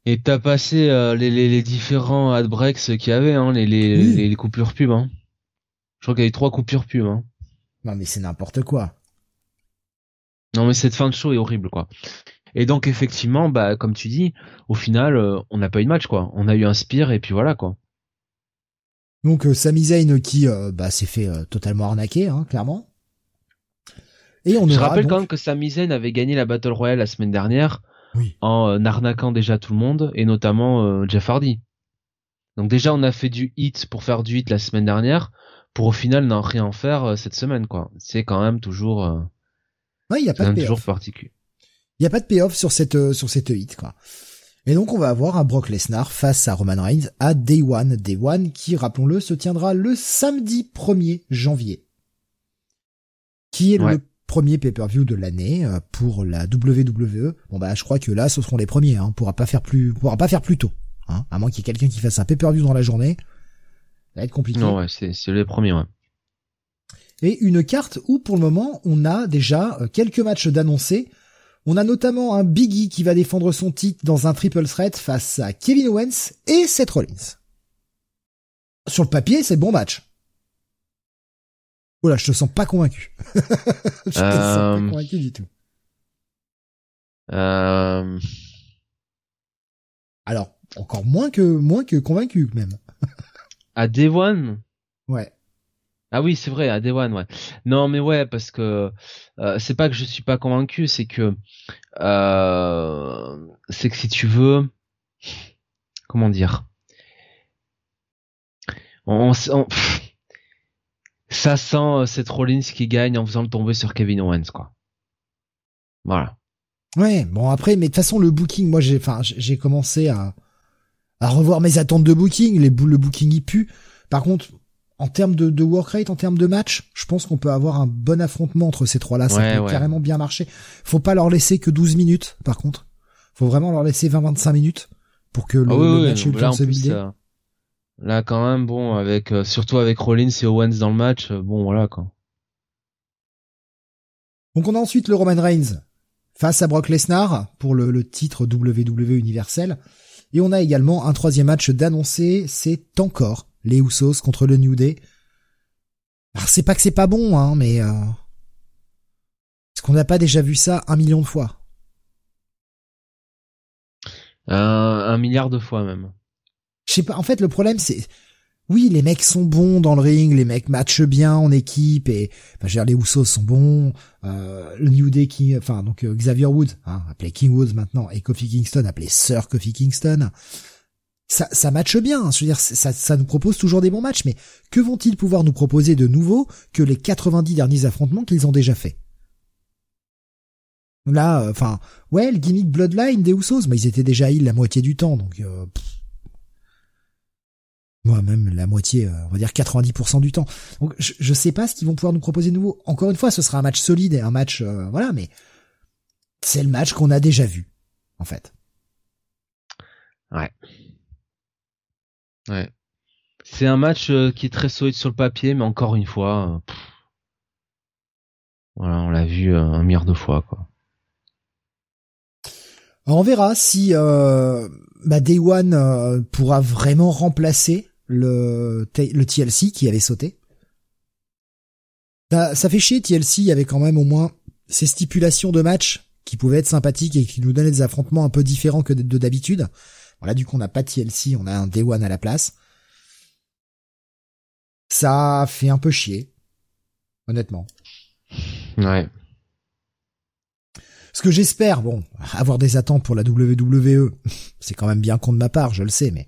Et 0.05 0.21
t'as 0.21 0.39
passé 0.39 0.89
euh, 0.89 1.15
les, 1.15 1.29
les, 1.29 1.47
les, 1.47 1.63
différents 1.63 2.33
ad 2.33 2.47
breaks 2.47 2.97
qu'il 2.97 3.09
y 3.09 3.11
avait 3.11 3.33
hein, 3.33 3.53
les, 3.53 3.65
les, 3.65 3.95
les, 3.95 4.35
coupures 4.35 4.73
pub. 4.73 4.91
Hein. 4.91 5.09
Je 5.99 6.05
crois 6.05 6.15
qu'il 6.15 6.23
y 6.23 6.25
a 6.25 6.29
eu 6.29 6.33
trois 6.33 6.51
coupures 6.51 6.85
pub. 6.85 7.05
Hein. 7.05 7.23
Non 7.85 7.95
mais 7.95 8.05
c'est 8.05 8.19
n'importe 8.19 8.63
quoi. 8.63 8.93
Non 10.55 10.67
mais 10.67 10.73
cette 10.73 10.95
fin 10.95 11.09
de 11.09 11.13
show 11.13 11.31
est 11.33 11.37
horrible 11.37 11.69
quoi. 11.69 11.87
Et 12.53 12.65
donc 12.65 12.87
effectivement 12.87 13.49
bah 13.49 13.77
comme 13.77 13.93
tu 13.93 14.09
dis 14.09 14.33
au 14.67 14.75
final 14.75 15.15
euh, 15.15 15.39
on 15.49 15.57
n'a 15.57 15.69
pas 15.69 15.81
eu 15.81 15.85
de 15.85 15.89
match 15.89 16.07
quoi. 16.07 16.29
On 16.33 16.47
a 16.47 16.55
eu 16.55 16.65
un 16.65 16.73
spire 16.73 17.11
et 17.11 17.19
puis 17.19 17.33
voilà 17.33 17.55
quoi. 17.55 17.77
Donc 19.23 19.45
euh, 19.45 19.53
Sami 19.53 19.85
Zayn 19.85 20.19
qui 20.19 20.47
euh, 20.47 20.71
bah, 20.73 20.91
s'est 20.91 21.05
fait 21.05 21.27
euh, 21.27 21.45
totalement 21.45 21.85
arnaquer, 21.85 22.27
hein, 22.27 22.45
clairement. 22.49 22.89
Et 24.45 24.57
on 24.57 24.67
Je 24.67 24.77
rappelle 24.77 25.07
quand 25.07 25.19
même 25.19 25.27
que 25.27 25.37
Sami 25.37 25.71
Zayn 25.71 25.91
avait 25.91 26.11
gagné 26.11 26.35
la 26.35 26.45
Battle 26.45 26.73
Royale 26.73 26.99
la 26.99 27.05
semaine 27.05 27.31
dernière 27.31 27.81
en 28.41 28.85
arnaquant 28.85 29.31
déjà 29.31 29.57
tout 29.57 29.73
le 29.73 29.79
monde 29.79 30.11
et 30.15 30.25
notamment 30.25 31.07
Jeff 31.07 31.29
Hardy. 31.29 31.59
Donc 32.57 32.69
déjà 32.69 32.93
on 32.93 33.03
a 33.03 33.11
fait 33.11 33.29
du 33.29 33.53
hit 33.57 33.85
pour 33.87 34.03
faire 34.03 34.23
du 34.23 34.37
hit 34.37 34.49
la 34.49 34.59
semaine 34.59 34.85
dernière 34.85 35.31
pour 35.73 35.87
au 35.87 35.91
final 35.91 36.25
n'en 36.25 36.41
rien 36.41 36.71
faire 36.71 37.17
cette 37.17 37.35
semaine 37.35 37.67
quoi. 37.67 37.91
C'est 37.97 38.23
quand 38.23 38.41
même 38.41 38.59
toujours 38.59 38.99
Ouais, 40.09 40.19
il 40.21 40.25
y 40.25 40.29
a 40.29 40.33
pas 40.33 40.51
de 40.51 40.61
toujours 40.61 40.81
particulier. 40.81 41.31
Il 41.99 42.03
y 42.03 42.05
a 42.07 42.09
pas 42.09 42.19
de 42.19 42.25
payoff 42.25 42.55
sur 42.55 42.71
cette 42.71 43.13
sur 43.13 43.29
cette 43.29 43.49
hit 43.49 43.75
quoi. 43.75 43.95
Et 44.65 44.75
donc 44.75 44.93
on 44.93 44.97
va 44.97 45.09
avoir 45.09 45.37
un 45.37 45.43
Brock 45.43 45.67
Lesnar 45.69 46.11
face 46.11 46.47
à 46.47 46.53
Roman 46.53 46.81
Reigns 46.81 47.09
à 47.19 47.33
Day 47.33 47.61
One. 47.61 47.97
Day 47.97 48.17
One 48.21 48.51
qui, 48.53 48.77
rappelons-le, 48.77 49.19
se 49.19 49.33
tiendra 49.33 49.73
le 49.73 49.93
samedi 49.95 50.71
1er 50.73 51.23
janvier. 51.29 51.85
Qui 53.51 53.75
est 53.75 53.77
le 53.77 54.01
premier 54.33 54.57
pay-per-view 54.57 55.05
de 55.05 55.13
l'année 55.13 55.63
euh, 55.63 55.79
pour 55.91 56.25
la 56.25 56.45
WWE. 56.45 57.35
Bon 57.51 57.59
bah 57.59 57.75
je 57.75 57.83
crois 57.83 57.99
que 57.99 58.11
là 58.11 58.29
ce 58.29 58.41
seront 58.41 58.57
les 58.57 58.65
premiers, 58.65 58.97
hein. 58.97 59.05
on 59.09 59.11
pourra 59.11 59.33
pas 59.33 59.45
faire 59.45 59.61
plus, 59.61 59.93
pourra 59.93 60.17
pas 60.17 60.27
faire 60.27 60.41
plus 60.41 60.57
tôt. 60.57 60.71
Hein. 61.07 61.25
À 61.29 61.37
moins 61.37 61.51
qu'il 61.51 61.59
y 61.59 61.61
ait 61.61 61.71
quelqu'un 61.71 61.87
qui 61.87 61.99
fasse 61.99 62.17
un 62.17 62.25
pay-per-view 62.25 62.65
dans 62.65 62.73
la 62.73 62.81
journée. 62.81 63.15
Ça 64.15 64.21
va 64.21 64.23
être 64.23 64.31
compliqué. 64.31 64.59
Non 64.59 64.77
ouais, 64.77 64.87
c'est, 64.89 65.13
c'est 65.13 65.31
les 65.31 65.45
premiers 65.45 65.71
ouais. 65.71 65.83
Et 67.21 67.37
une 67.45 67.63
carte 67.63 67.99
où 68.07 68.17
pour 68.17 68.35
le 68.35 68.41
moment 68.41 68.81
on 68.85 69.05
a 69.05 69.27
déjà 69.27 69.77
euh, 69.81 69.87
quelques 69.87 70.17
matchs 70.17 70.47
d'annoncés 70.47 71.09
on 71.67 71.77
a 71.77 71.83
notamment 71.83 72.33
un 72.33 72.43
Biggie 72.43 72.89
qui 72.89 73.03
va 73.03 73.13
défendre 73.13 73.51
son 73.51 73.71
titre 73.71 74.03
dans 74.03 74.25
un 74.25 74.33
triple 74.33 74.65
threat 74.65 74.97
face 74.97 75.37
à 75.37 75.53
Kevin 75.53 75.89
Owens 75.89 76.33
et 76.47 76.65
Seth 76.65 76.89
Rollins. 76.89 77.37
Sur 78.89 79.03
le 79.03 79.09
papier, 79.09 79.43
c'est 79.43 79.57
bon 79.57 79.71
match. 79.71 80.01
Oula, 82.03 82.17
je 82.17 82.25
te 82.25 82.31
sens 82.33 82.49
pas 82.49 82.65
convaincu. 82.65 83.15
je 83.35 84.09
te 84.09 84.11
sens 84.11 84.21
pas 84.21 84.75
euh, 84.75 84.89
convaincu 84.89 85.19
du 85.19 85.31
tout. 85.31 85.47
Euh... 87.31 88.19
Alors, 90.25 90.53
encore 90.75 91.05
moins 91.05 91.29
que 91.29 91.41
moins 91.41 91.85
que 91.85 91.95
convaincu 91.95 92.49
même. 92.53 92.77
à 93.75 93.87
Day 93.87 94.09
One? 94.09 94.61
Ouais. 95.07 95.31
Ah 96.11 96.21
oui, 96.21 96.35
c'est 96.35 96.51
vrai, 96.51 96.67
à 96.69 96.81
Day 96.81 96.91
One, 96.91 97.13
ouais. 97.13 97.25
Non, 97.65 97.87
mais 97.87 97.99
ouais, 97.99 98.25
parce 98.25 98.51
que 98.51 98.91
euh, 99.39 99.57
c'est 99.57 99.73
pas 99.73 99.87
que 99.87 99.95
je 99.95 100.03
suis 100.03 100.23
pas 100.23 100.37
convaincu, 100.37 100.87
c'est 100.87 101.05
que 101.05 101.35
euh, 102.01 103.47
c'est 103.69 103.89
que 103.89 103.95
si 103.95 104.09
tu 104.09 104.27
veux, 104.27 104.69
comment 106.07 106.29
dire, 106.29 106.65
on, 109.07 109.31
ça 111.35 111.57
sent 111.57 111.77
euh, 111.77 112.05
cette 112.05 112.29
Rollins 112.29 112.61
qui 112.61 112.87
gagne 112.87 113.17
en 113.17 113.25
faisant 113.25 113.41
le 113.41 113.47
tomber 113.47 113.73
sur 113.73 113.93
Kevin 113.93 114.21
Owens, 114.21 114.51
quoi. 114.53 114.73
Voilà. 116.05 116.37
Ouais, 116.97 117.25
bon 117.25 117.49
après, 117.49 117.75
mais 117.75 117.87
de 117.87 117.91
toute 117.91 117.95
façon 117.95 118.19
le 118.19 118.29
booking, 118.29 118.69
moi 118.69 118.81
j'ai, 118.81 118.97
enfin, 118.97 119.19
j'ai 119.21 119.57
commencé 119.57 120.09
à 120.09 120.35
à 121.23 121.29
revoir 121.29 121.61
mes 121.61 121.77
attentes 121.77 122.03
de 122.03 122.13
booking. 122.13 122.59
Les 122.59 122.69
le 122.69 122.97
booking 122.97 123.33
y 123.33 123.41
pue. 123.41 123.69
Par 124.09 124.23
contre, 124.23 124.47
en 124.99 125.07
termes 125.07 125.35
de, 125.35 125.49
de 125.49 125.63
work 125.63 125.89
rate, 125.89 126.09
en 126.09 126.15
termes 126.15 126.37
de 126.37 126.47
match, 126.47 126.91
je 126.93 127.05
pense 127.05 127.25
qu'on 127.25 127.37
peut 127.37 127.51
avoir 127.51 127.79
un 127.81 127.87
bon 127.87 128.21
affrontement 128.21 128.67
entre 128.67 128.85
ces 128.85 128.99
trois-là. 128.99 129.29
Ça 129.29 129.57
peut 129.57 129.69
carrément 129.69 129.99
bien 129.99 130.17
marcher. 130.17 130.47
Faut 130.83 130.99
pas 130.99 131.15
leur 131.15 131.29
laisser 131.29 131.59
que 131.59 131.71
12 131.71 131.95
minutes, 131.95 132.37
par 132.43 132.57
contre. 132.57 132.85
Faut 133.33 133.47
vraiment 133.47 133.71
leur 133.71 133.83
laisser 133.83 134.09
20-25 134.09 134.53
minutes 134.53 134.89
pour 135.31 135.47
que 135.47 135.57
le, 135.57 135.71
ah 135.71 136.09
match 136.09 136.27
ait 136.27 136.29
le 136.29 136.39
temps 136.39 136.51
de 136.51 136.55
se 136.55 136.63
builder. 136.63 137.07
Là, 137.99 138.23
quand 138.23 138.43
même, 138.45 138.65
bon, 138.65 138.95
avec 138.95 139.31
euh, 139.31 139.43
surtout 139.43 139.77
avec 139.77 139.97
Rollins 139.99 140.29
et 140.29 140.45
Owens 140.45 140.79
dans 140.79 140.89
le 140.89 140.95
match, 140.95 141.31
euh, 141.31 141.41
bon, 141.41 141.63
voilà 141.63 141.87
quoi. 141.87 142.11
Donc 144.55 144.67
on 144.67 144.75
a 144.75 144.79
ensuite 144.79 145.07
le 145.07 145.15
Roman 145.15 145.41
Reigns 145.41 145.81
face 146.35 146.61
à 146.61 146.67
Brock 146.67 146.89
Lesnar 146.89 147.47
pour 147.57 147.75
le, 147.75 147.91
le 147.91 148.07
titre 148.07 148.45
WWE 148.45 149.17
universel. 149.17 149.77
Et 150.31 150.41
on 150.41 150.51
a 150.51 150.61
également 150.61 151.05
un 151.05 151.13
troisième 151.13 151.47
match 151.47 151.69
d'annoncer, 151.69 152.45
c'est 152.47 152.99
encore 152.99 153.47
les 153.63 153.79
Usos 153.79 154.21
contre 154.21 154.47
le 154.47 154.57
New 154.57 154.75
Day. 154.75 154.95
Alors 156.35 156.47
c'est 156.47 156.63
pas 156.63 156.73
que 156.75 156.81
c'est 156.81 156.91
pas 156.91 157.07
bon, 157.07 157.37
hein, 157.37 157.55
mais 157.55 157.81
euh... 157.81 157.91
est-ce 159.75 159.83
qu'on 159.83 159.93
n'a 159.93 160.05
pas 160.05 160.17
déjà 160.17 160.41
vu 160.41 160.55
ça 160.55 160.83
un 160.87 160.95
million 160.95 161.21
de 161.21 161.25
fois? 161.25 161.59
Un 164.47 165.17
milliard 165.19 165.49
de 165.49 165.59
fois 165.59 165.83
même. 165.83 166.11
Je 166.93 167.01
sais 167.01 167.03
pas. 167.03 167.17
En 167.17 167.23
fait, 167.23 167.41
le 167.41 167.47
problème 167.47 167.79
c'est 167.79 168.05
oui, 168.69 168.87
les 168.89 169.01
mecs 169.01 169.23
sont 169.23 169.43
bons 169.43 169.81
dans 169.81 169.95
le 169.95 170.01
ring, 170.01 170.33
les 170.33 170.45
mecs 170.45 170.69
matchent 170.69 171.01
bien 171.01 171.35
en 171.35 171.51
équipe 171.51 172.07
et 172.07 172.29
ben, 172.61 172.67
je 172.67 172.79
veux 172.79 172.85
dire, 172.85 172.95
les 172.95 173.01
Usos 173.01 173.25
sont 173.25 173.41
bons. 173.41 173.93
Euh, 174.23 174.73
le 174.79 174.89
New 174.89 175.09
Day 175.09 175.27
qui, 175.27 175.57
enfin 175.57 175.83
donc 175.83 176.03
euh, 176.03 176.13
Xavier 176.13 176.45
Woods, 176.45 176.77
hein, 176.85 177.01
appelé 177.09 177.31
King 177.31 177.51
Woods 177.51 177.73
maintenant, 177.73 178.09
et 178.09 178.21
Kofi 178.21 178.47
Kingston 178.47 178.85
appelé 178.85 179.07
Sir 179.09 179.49
Kofi 179.49 179.73
Kingston 179.73 180.29
ça, 181.27 181.47
ça 181.51 181.71
matche 181.71 181.97
bien. 181.97 182.29
Je 182.31 182.41
veux 182.41 182.45
dire, 182.45 182.59
ça, 182.59 182.93
ça 182.93 183.17
nous 183.17 183.25
propose 183.25 183.57
toujours 183.57 183.81
des 183.81 183.89
bons 183.89 184.01
matchs, 184.01 184.23
mais 184.25 184.35
que 184.69 184.79
vont-ils 184.79 185.17
pouvoir 185.17 185.43
nous 185.43 185.53
proposer 185.53 185.95
de 185.95 186.07
nouveau 186.07 186.47
que 186.73 186.83
les 186.83 186.95
90 186.95 187.55
derniers 187.55 187.85
affrontements 187.85 188.23
qu'ils 188.23 188.45
ont 188.45 188.51
déjà 188.51 188.75
fait 188.75 188.97
Là, 191.05 191.41
euh, 191.41 191.51
enfin, 191.51 191.79
ouais, 192.11 192.31
le 192.31 192.37
gimmick 192.37 192.69
Bloodline 192.69 193.23
des 193.23 193.33
Usos, 193.33 193.67
mais 193.67 193.77
ils 193.77 193.87
étaient 193.87 194.03
déjà 194.03 194.31
heal 194.31 194.43
la 194.43 194.53
moitié 194.53 194.81
du 194.81 194.95
temps, 194.95 195.17
donc 195.17 195.39
euh, 195.39 195.65
moi 198.03 198.21
même 198.21 198.53
la 198.53 198.67
moitié, 198.67 199.07
euh, 199.07 199.25
on 199.25 199.29
va 199.29 199.37
dire 199.37 199.49
90% 199.49 200.21
du 200.21 200.31
temps. 200.31 200.45
Donc 200.81 200.93
je, 200.97 201.13
je 201.19 201.33
sais 201.33 201.51
pas 201.51 201.67
ce 201.67 201.75
qu'ils 201.75 201.87
vont 201.87 201.95
pouvoir 201.95 202.13
nous 202.13 202.19
proposer 202.19 202.51
de 202.51 202.55
nouveau. 202.55 202.81
Encore 202.85 203.09
une 203.09 203.17
fois, 203.17 203.31
ce 203.31 203.41
sera 203.41 203.57
un 203.57 203.61
match 203.61 203.79
solide 203.79 204.13
et 204.13 204.21
un 204.21 204.31
match, 204.31 204.61
voilà, 204.61 205.11
mais 205.13 205.29
c'est 206.41 206.63
le 206.63 206.69
match 206.69 206.93
qu'on 206.93 207.11
a 207.11 207.19
déjà 207.19 207.45
vu, 207.45 207.69
en 208.19 208.25
fait. 208.25 208.53
Ouais. 210.31 210.51
Ouais. 212.49 212.69
C'est 213.43 213.67
un 213.67 213.77
match 213.77 214.09
euh, 214.09 214.31
qui 214.31 214.45
est 214.45 214.53
très 214.53 214.69
solide 214.69 214.95
sur 214.95 215.09
le 215.09 215.15
papier, 215.15 215.53
mais 215.53 215.63
encore 215.63 215.95
une 215.95 216.05
fois, 216.05 216.49
euh, 216.67 216.73
voilà, 218.75 218.99
on 219.01 219.09
l'a 219.09 219.25
vu 219.25 219.53
euh, 219.53 219.61
un 219.61 219.83
milliard 219.83 220.05
de 220.05 220.13
fois, 220.13 220.41
quoi. 220.41 220.67
on 223.05 223.21
verra 223.21 223.53
si 223.53 223.93
euh, 223.93 224.67
bah, 225.05 225.19
Day 225.19 225.39
One 225.39 226.25
pourra 226.31 226.61
vraiment 226.61 227.11
remplacer 227.11 227.89
le, 228.07 228.87
le 228.97 229.25
TLC 229.25 229.71
qui 229.71 229.87
avait 229.87 229.99
sauté. 229.99 230.37
Bah, 232.31 232.55
ça 232.55 232.69
fait 232.69 232.79
chier, 232.79 233.01
TLC, 233.01 233.51
avait 233.51 233.65
quand 233.65 233.79
même 233.79 233.97
au 233.97 234.03
moins 234.03 234.31
ces 234.67 234.87
stipulations 234.87 235.51
de 235.51 235.61
match 235.61 236.09
qui 236.25 236.37
pouvaient 236.37 236.59
être 236.59 236.67
sympathiques 236.67 237.15
et 237.15 237.25
qui 237.25 237.41
nous 237.41 237.53
donnaient 237.53 237.71
des 237.71 237.81
affrontements 237.81 238.23
un 238.23 238.29
peu 238.29 238.43
différents 238.43 238.81
que 238.81 238.93
de 238.93 239.17
d'habitude. 239.17 239.67
Voilà, 240.19 240.33
du 240.33 240.45
coup, 240.45 240.55
on 240.55 240.59
n'a 240.59 240.67
pas 240.67 240.83
TLC, 240.83 241.35
on 241.37 241.47
a 241.47 241.51
un 241.53 241.67
Day 241.67 241.83
One 241.83 242.03
à 242.03 242.09
la 242.09 242.17
place. 242.17 242.53
Ça 244.89 245.45
fait 245.47 245.69
un 245.69 245.77
peu 245.77 245.91
chier, 245.91 246.33
honnêtement. 247.27 247.67
Ouais. 248.77 249.09
Ce 251.13 251.21
que 251.21 251.29
j'espère, 251.29 251.81
bon, 251.81 252.03
avoir 252.31 252.57
des 252.57 252.77
attentes 252.77 253.03
pour 253.03 253.15
la 253.15 253.23
WWE, 253.23 254.11
c'est 254.59 254.73
quand 254.73 254.87
même 254.87 255.01
bien 255.01 255.17
con 255.17 255.33
de 255.33 255.37
ma 255.37 255.49
part, 255.49 255.73
je 255.73 255.83
le 255.83 255.89
sais, 255.89 256.09
mais 256.09 256.27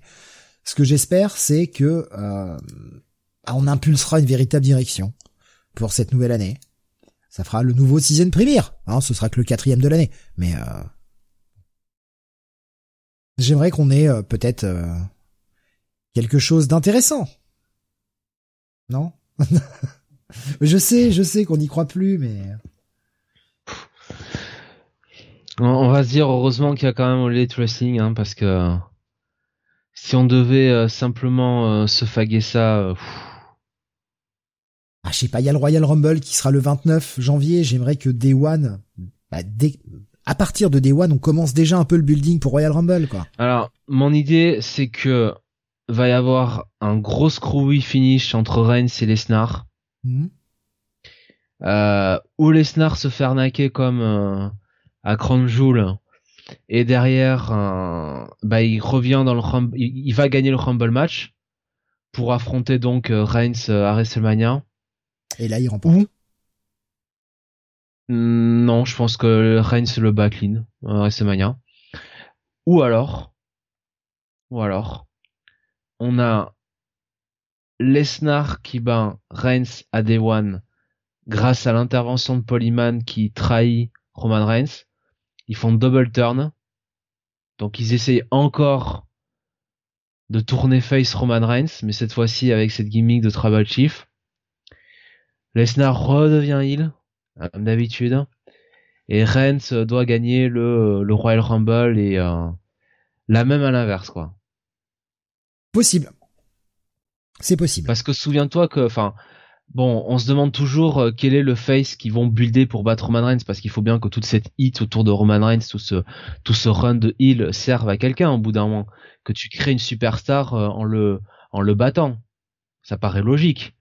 ce 0.66 0.74
que 0.74 0.84
j'espère, 0.84 1.38
c'est 1.38 1.68
que 1.68 2.06
euh, 2.12 2.58
on 3.48 3.66
impulsera 3.66 4.20
une 4.20 4.26
véritable 4.26 4.64
direction 4.64 5.14
pour 5.74 5.94
cette 5.94 6.12
nouvelle 6.12 6.32
année. 6.32 6.60
Ça 7.30 7.44
fera 7.44 7.62
le 7.62 7.72
nouveau 7.72 7.98
season 7.98 8.28
premier, 8.28 8.60
hein, 8.86 9.00
ce 9.00 9.14
sera 9.14 9.30
que 9.30 9.40
le 9.40 9.44
quatrième 9.44 9.80
de 9.80 9.88
l'année, 9.88 10.10
mais 10.36 10.54
euh, 10.56 10.82
J'aimerais 13.38 13.70
qu'on 13.70 13.90
ait 13.90 14.08
euh, 14.08 14.22
peut-être 14.22 14.64
euh, 14.64 14.94
quelque 16.14 16.38
chose 16.38 16.68
d'intéressant. 16.68 17.28
Non? 18.88 19.12
Je 20.60 20.76
sais, 20.76 21.12
je 21.12 21.22
sais 21.22 21.44
qu'on 21.44 21.56
n'y 21.56 21.68
croit 21.68 21.86
plus, 21.86 22.18
mais... 22.18 22.42
On 25.60 25.88
va 25.88 26.02
se 26.02 26.08
dire 26.10 26.28
heureusement 26.28 26.74
qu'il 26.74 26.84
y 26.84 26.88
a 26.88 26.92
quand 26.92 27.06
même 27.06 27.28
le 27.28 27.46
tracing, 27.46 28.00
hein, 28.00 28.12
parce 28.12 28.34
que 28.34 28.76
si 30.06 30.14
on 30.14 30.24
devait 30.24 30.70
euh, 30.70 30.86
simplement 30.86 31.86
se 31.88 32.04
faguer 32.04 32.40
ça... 32.40 32.94
Ah, 35.02 35.10
je 35.10 35.16
sais 35.16 35.28
pas, 35.28 35.40
il 35.40 35.46
y 35.46 35.48
a 35.48 35.52
le 35.52 35.58
Royal 35.58 35.84
Rumble 35.84 36.20
qui 36.20 36.36
sera 36.36 36.52
le 36.52 36.60
29 36.60 37.20
janvier. 37.20 37.64
J'aimerais 37.64 37.96
que 37.96 38.10
Day 38.10 38.32
One, 38.32 38.80
bah, 39.32 39.42
dès, 39.44 39.80
à 40.24 40.36
partir 40.36 40.70
de 40.70 40.78
Day 40.78 40.92
One, 40.92 41.12
on 41.12 41.18
commence 41.18 41.54
déjà 41.54 41.76
un 41.78 41.84
peu 41.84 41.96
le 41.96 42.02
building 42.02 42.38
pour 42.38 42.52
Royal 42.52 42.70
Rumble, 42.70 43.08
quoi. 43.08 43.26
Alors, 43.38 43.72
mon 43.88 44.12
idée, 44.12 44.58
c'est 44.60 44.88
que 44.88 45.34
va 45.88 46.08
y 46.08 46.12
avoir 46.12 46.66
un 46.80 46.96
gros 46.96 47.30
screwy 47.30 47.80
finish 47.80 48.34
entre 48.34 48.62
Reigns 48.62 48.88
et 49.00 49.06
Lesnar. 49.06 49.66
Mmh. 50.04 50.26
Euh, 51.62 52.18
où 52.38 52.52
Lesnar 52.52 52.96
se 52.96 53.08
fait 53.08 53.24
arnaquer 53.24 53.70
comme 53.70 54.00
euh, 54.00 54.48
à 55.02 55.16
Crown 55.16 55.48
Jewel. 55.48 55.94
Et 56.68 56.84
derrière, 56.84 57.52
euh, 57.52 58.24
bah, 58.42 58.62
il 58.62 58.80
revient 58.80 59.22
dans 59.24 59.34
le 59.34 59.40
Rumble, 59.40 59.76
il, 59.78 60.12
va 60.12 60.28
gagner 60.28 60.50
le 60.50 60.56
Rumble 60.56 60.90
match 60.90 61.34
pour 62.12 62.32
affronter 62.32 62.78
donc 62.78 63.08
Reigns 63.10 63.68
à 63.68 63.92
WrestleMania. 63.92 64.62
Et 65.38 65.48
là, 65.48 65.58
il 65.58 65.68
remporte. 65.68 66.08
Hmm, 68.08 68.64
non, 68.64 68.84
je 68.84 68.94
pense 68.94 69.16
que 69.16 69.58
Reigns 69.58 69.98
le 69.98 70.12
bat 70.12 70.30
clean 70.30 70.64
à 70.86 70.94
WrestleMania. 71.00 71.58
Ou 72.66 72.82
alors, 72.82 73.32
ou 74.50 74.60
alors, 74.60 75.06
on 75.98 76.18
a 76.18 76.54
Lesnar 77.78 78.62
qui 78.62 78.80
bat 78.80 79.18
Reigns 79.30 79.82
à 79.92 80.02
Day 80.02 80.18
One 80.18 80.62
grâce 81.26 81.66
à 81.66 81.72
l'intervention 81.72 82.36
de 82.36 82.42
Polyman 82.42 83.04
qui 83.04 83.32
trahit 83.32 83.90
Roman 84.14 84.46
Reigns. 84.46 84.85
Ils 85.48 85.56
font 85.56 85.72
double 85.72 86.10
turn. 86.10 86.52
Donc 87.58 87.78
ils 87.78 87.94
essayent 87.94 88.24
encore 88.30 89.06
de 90.28 90.40
tourner 90.40 90.80
face 90.80 91.14
Roman 91.14 91.46
Reigns, 91.46 91.82
mais 91.82 91.92
cette 91.92 92.12
fois-ci 92.12 92.52
avec 92.52 92.70
cette 92.70 92.88
gimmick 92.88 93.22
de 93.22 93.30
Tribal 93.30 93.66
Chief. 93.66 94.08
Lesnar 95.54 95.98
redevient 95.98 96.60
heel, 96.62 96.92
comme 97.52 97.64
d'habitude. 97.64 98.26
Et 99.08 99.24
Reigns 99.24 99.84
doit 99.84 100.04
gagner 100.04 100.48
le, 100.48 101.02
le 101.04 101.14
Royal 101.14 101.40
Rumble 101.40 101.98
et 101.98 102.18
euh, 102.18 102.48
la 103.28 103.44
même 103.44 103.62
à 103.62 103.70
l'inverse, 103.70 104.10
quoi. 104.10 104.34
Possible. 105.72 106.10
C'est 107.40 107.56
possible. 107.56 107.86
Parce 107.86 108.02
que 108.02 108.12
souviens-toi 108.12 108.68
que, 108.68 108.80
enfin, 108.80 109.14
bon, 109.74 110.04
on 110.06 110.18
se 110.18 110.28
demande 110.28 110.52
toujours 110.52 110.98
euh, 110.98 111.10
quel 111.16 111.34
est 111.34 111.42
le 111.42 111.54
face 111.54 111.96
qu'ils 111.96 112.12
vont 112.12 112.26
builder 112.26 112.66
pour 112.66 112.82
battre 112.84 113.06
Roman 113.06 113.24
Reigns, 113.24 113.44
parce 113.46 113.60
qu'il 113.60 113.70
faut 113.70 113.82
bien 113.82 113.98
que 113.98 114.08
toute 114.08 114.24
cette 114.24 114.50
hit 114.58 114.80
autour 114.82 115.04
de 115.04 115.10
Roman 115.10 115.44
Reigns, 115.44 115.66
tout 115.70 115.78
ce, 115.78 116.02
tout 116.44 116.54
ce 116.54 116.68
run 116.68 116.94
de 116.94 117.14
heal 117.18 117.52
serve 117.52 117.88
à 117.88 117.96
quelqu'un 117.96 118.30
au 118.30 118.38
bout 118.38 118.52
d'un 118.52 118.66
moment. 118.66 118.86
Que 119.24 119.32
tu 119.32 119.48
crées 119.48 119.72
une 119.72 119.78
superstar 119.78 120.54
euh, 120.54 120.68
en 120.68 120.84
le, 120.84 121.20
en 121.52 121.60
le 121.60 121.74
battant. 121.74 122.18
Ça 122.82 122.96
paraît 122.96 123.22
logique. 123.22 123.74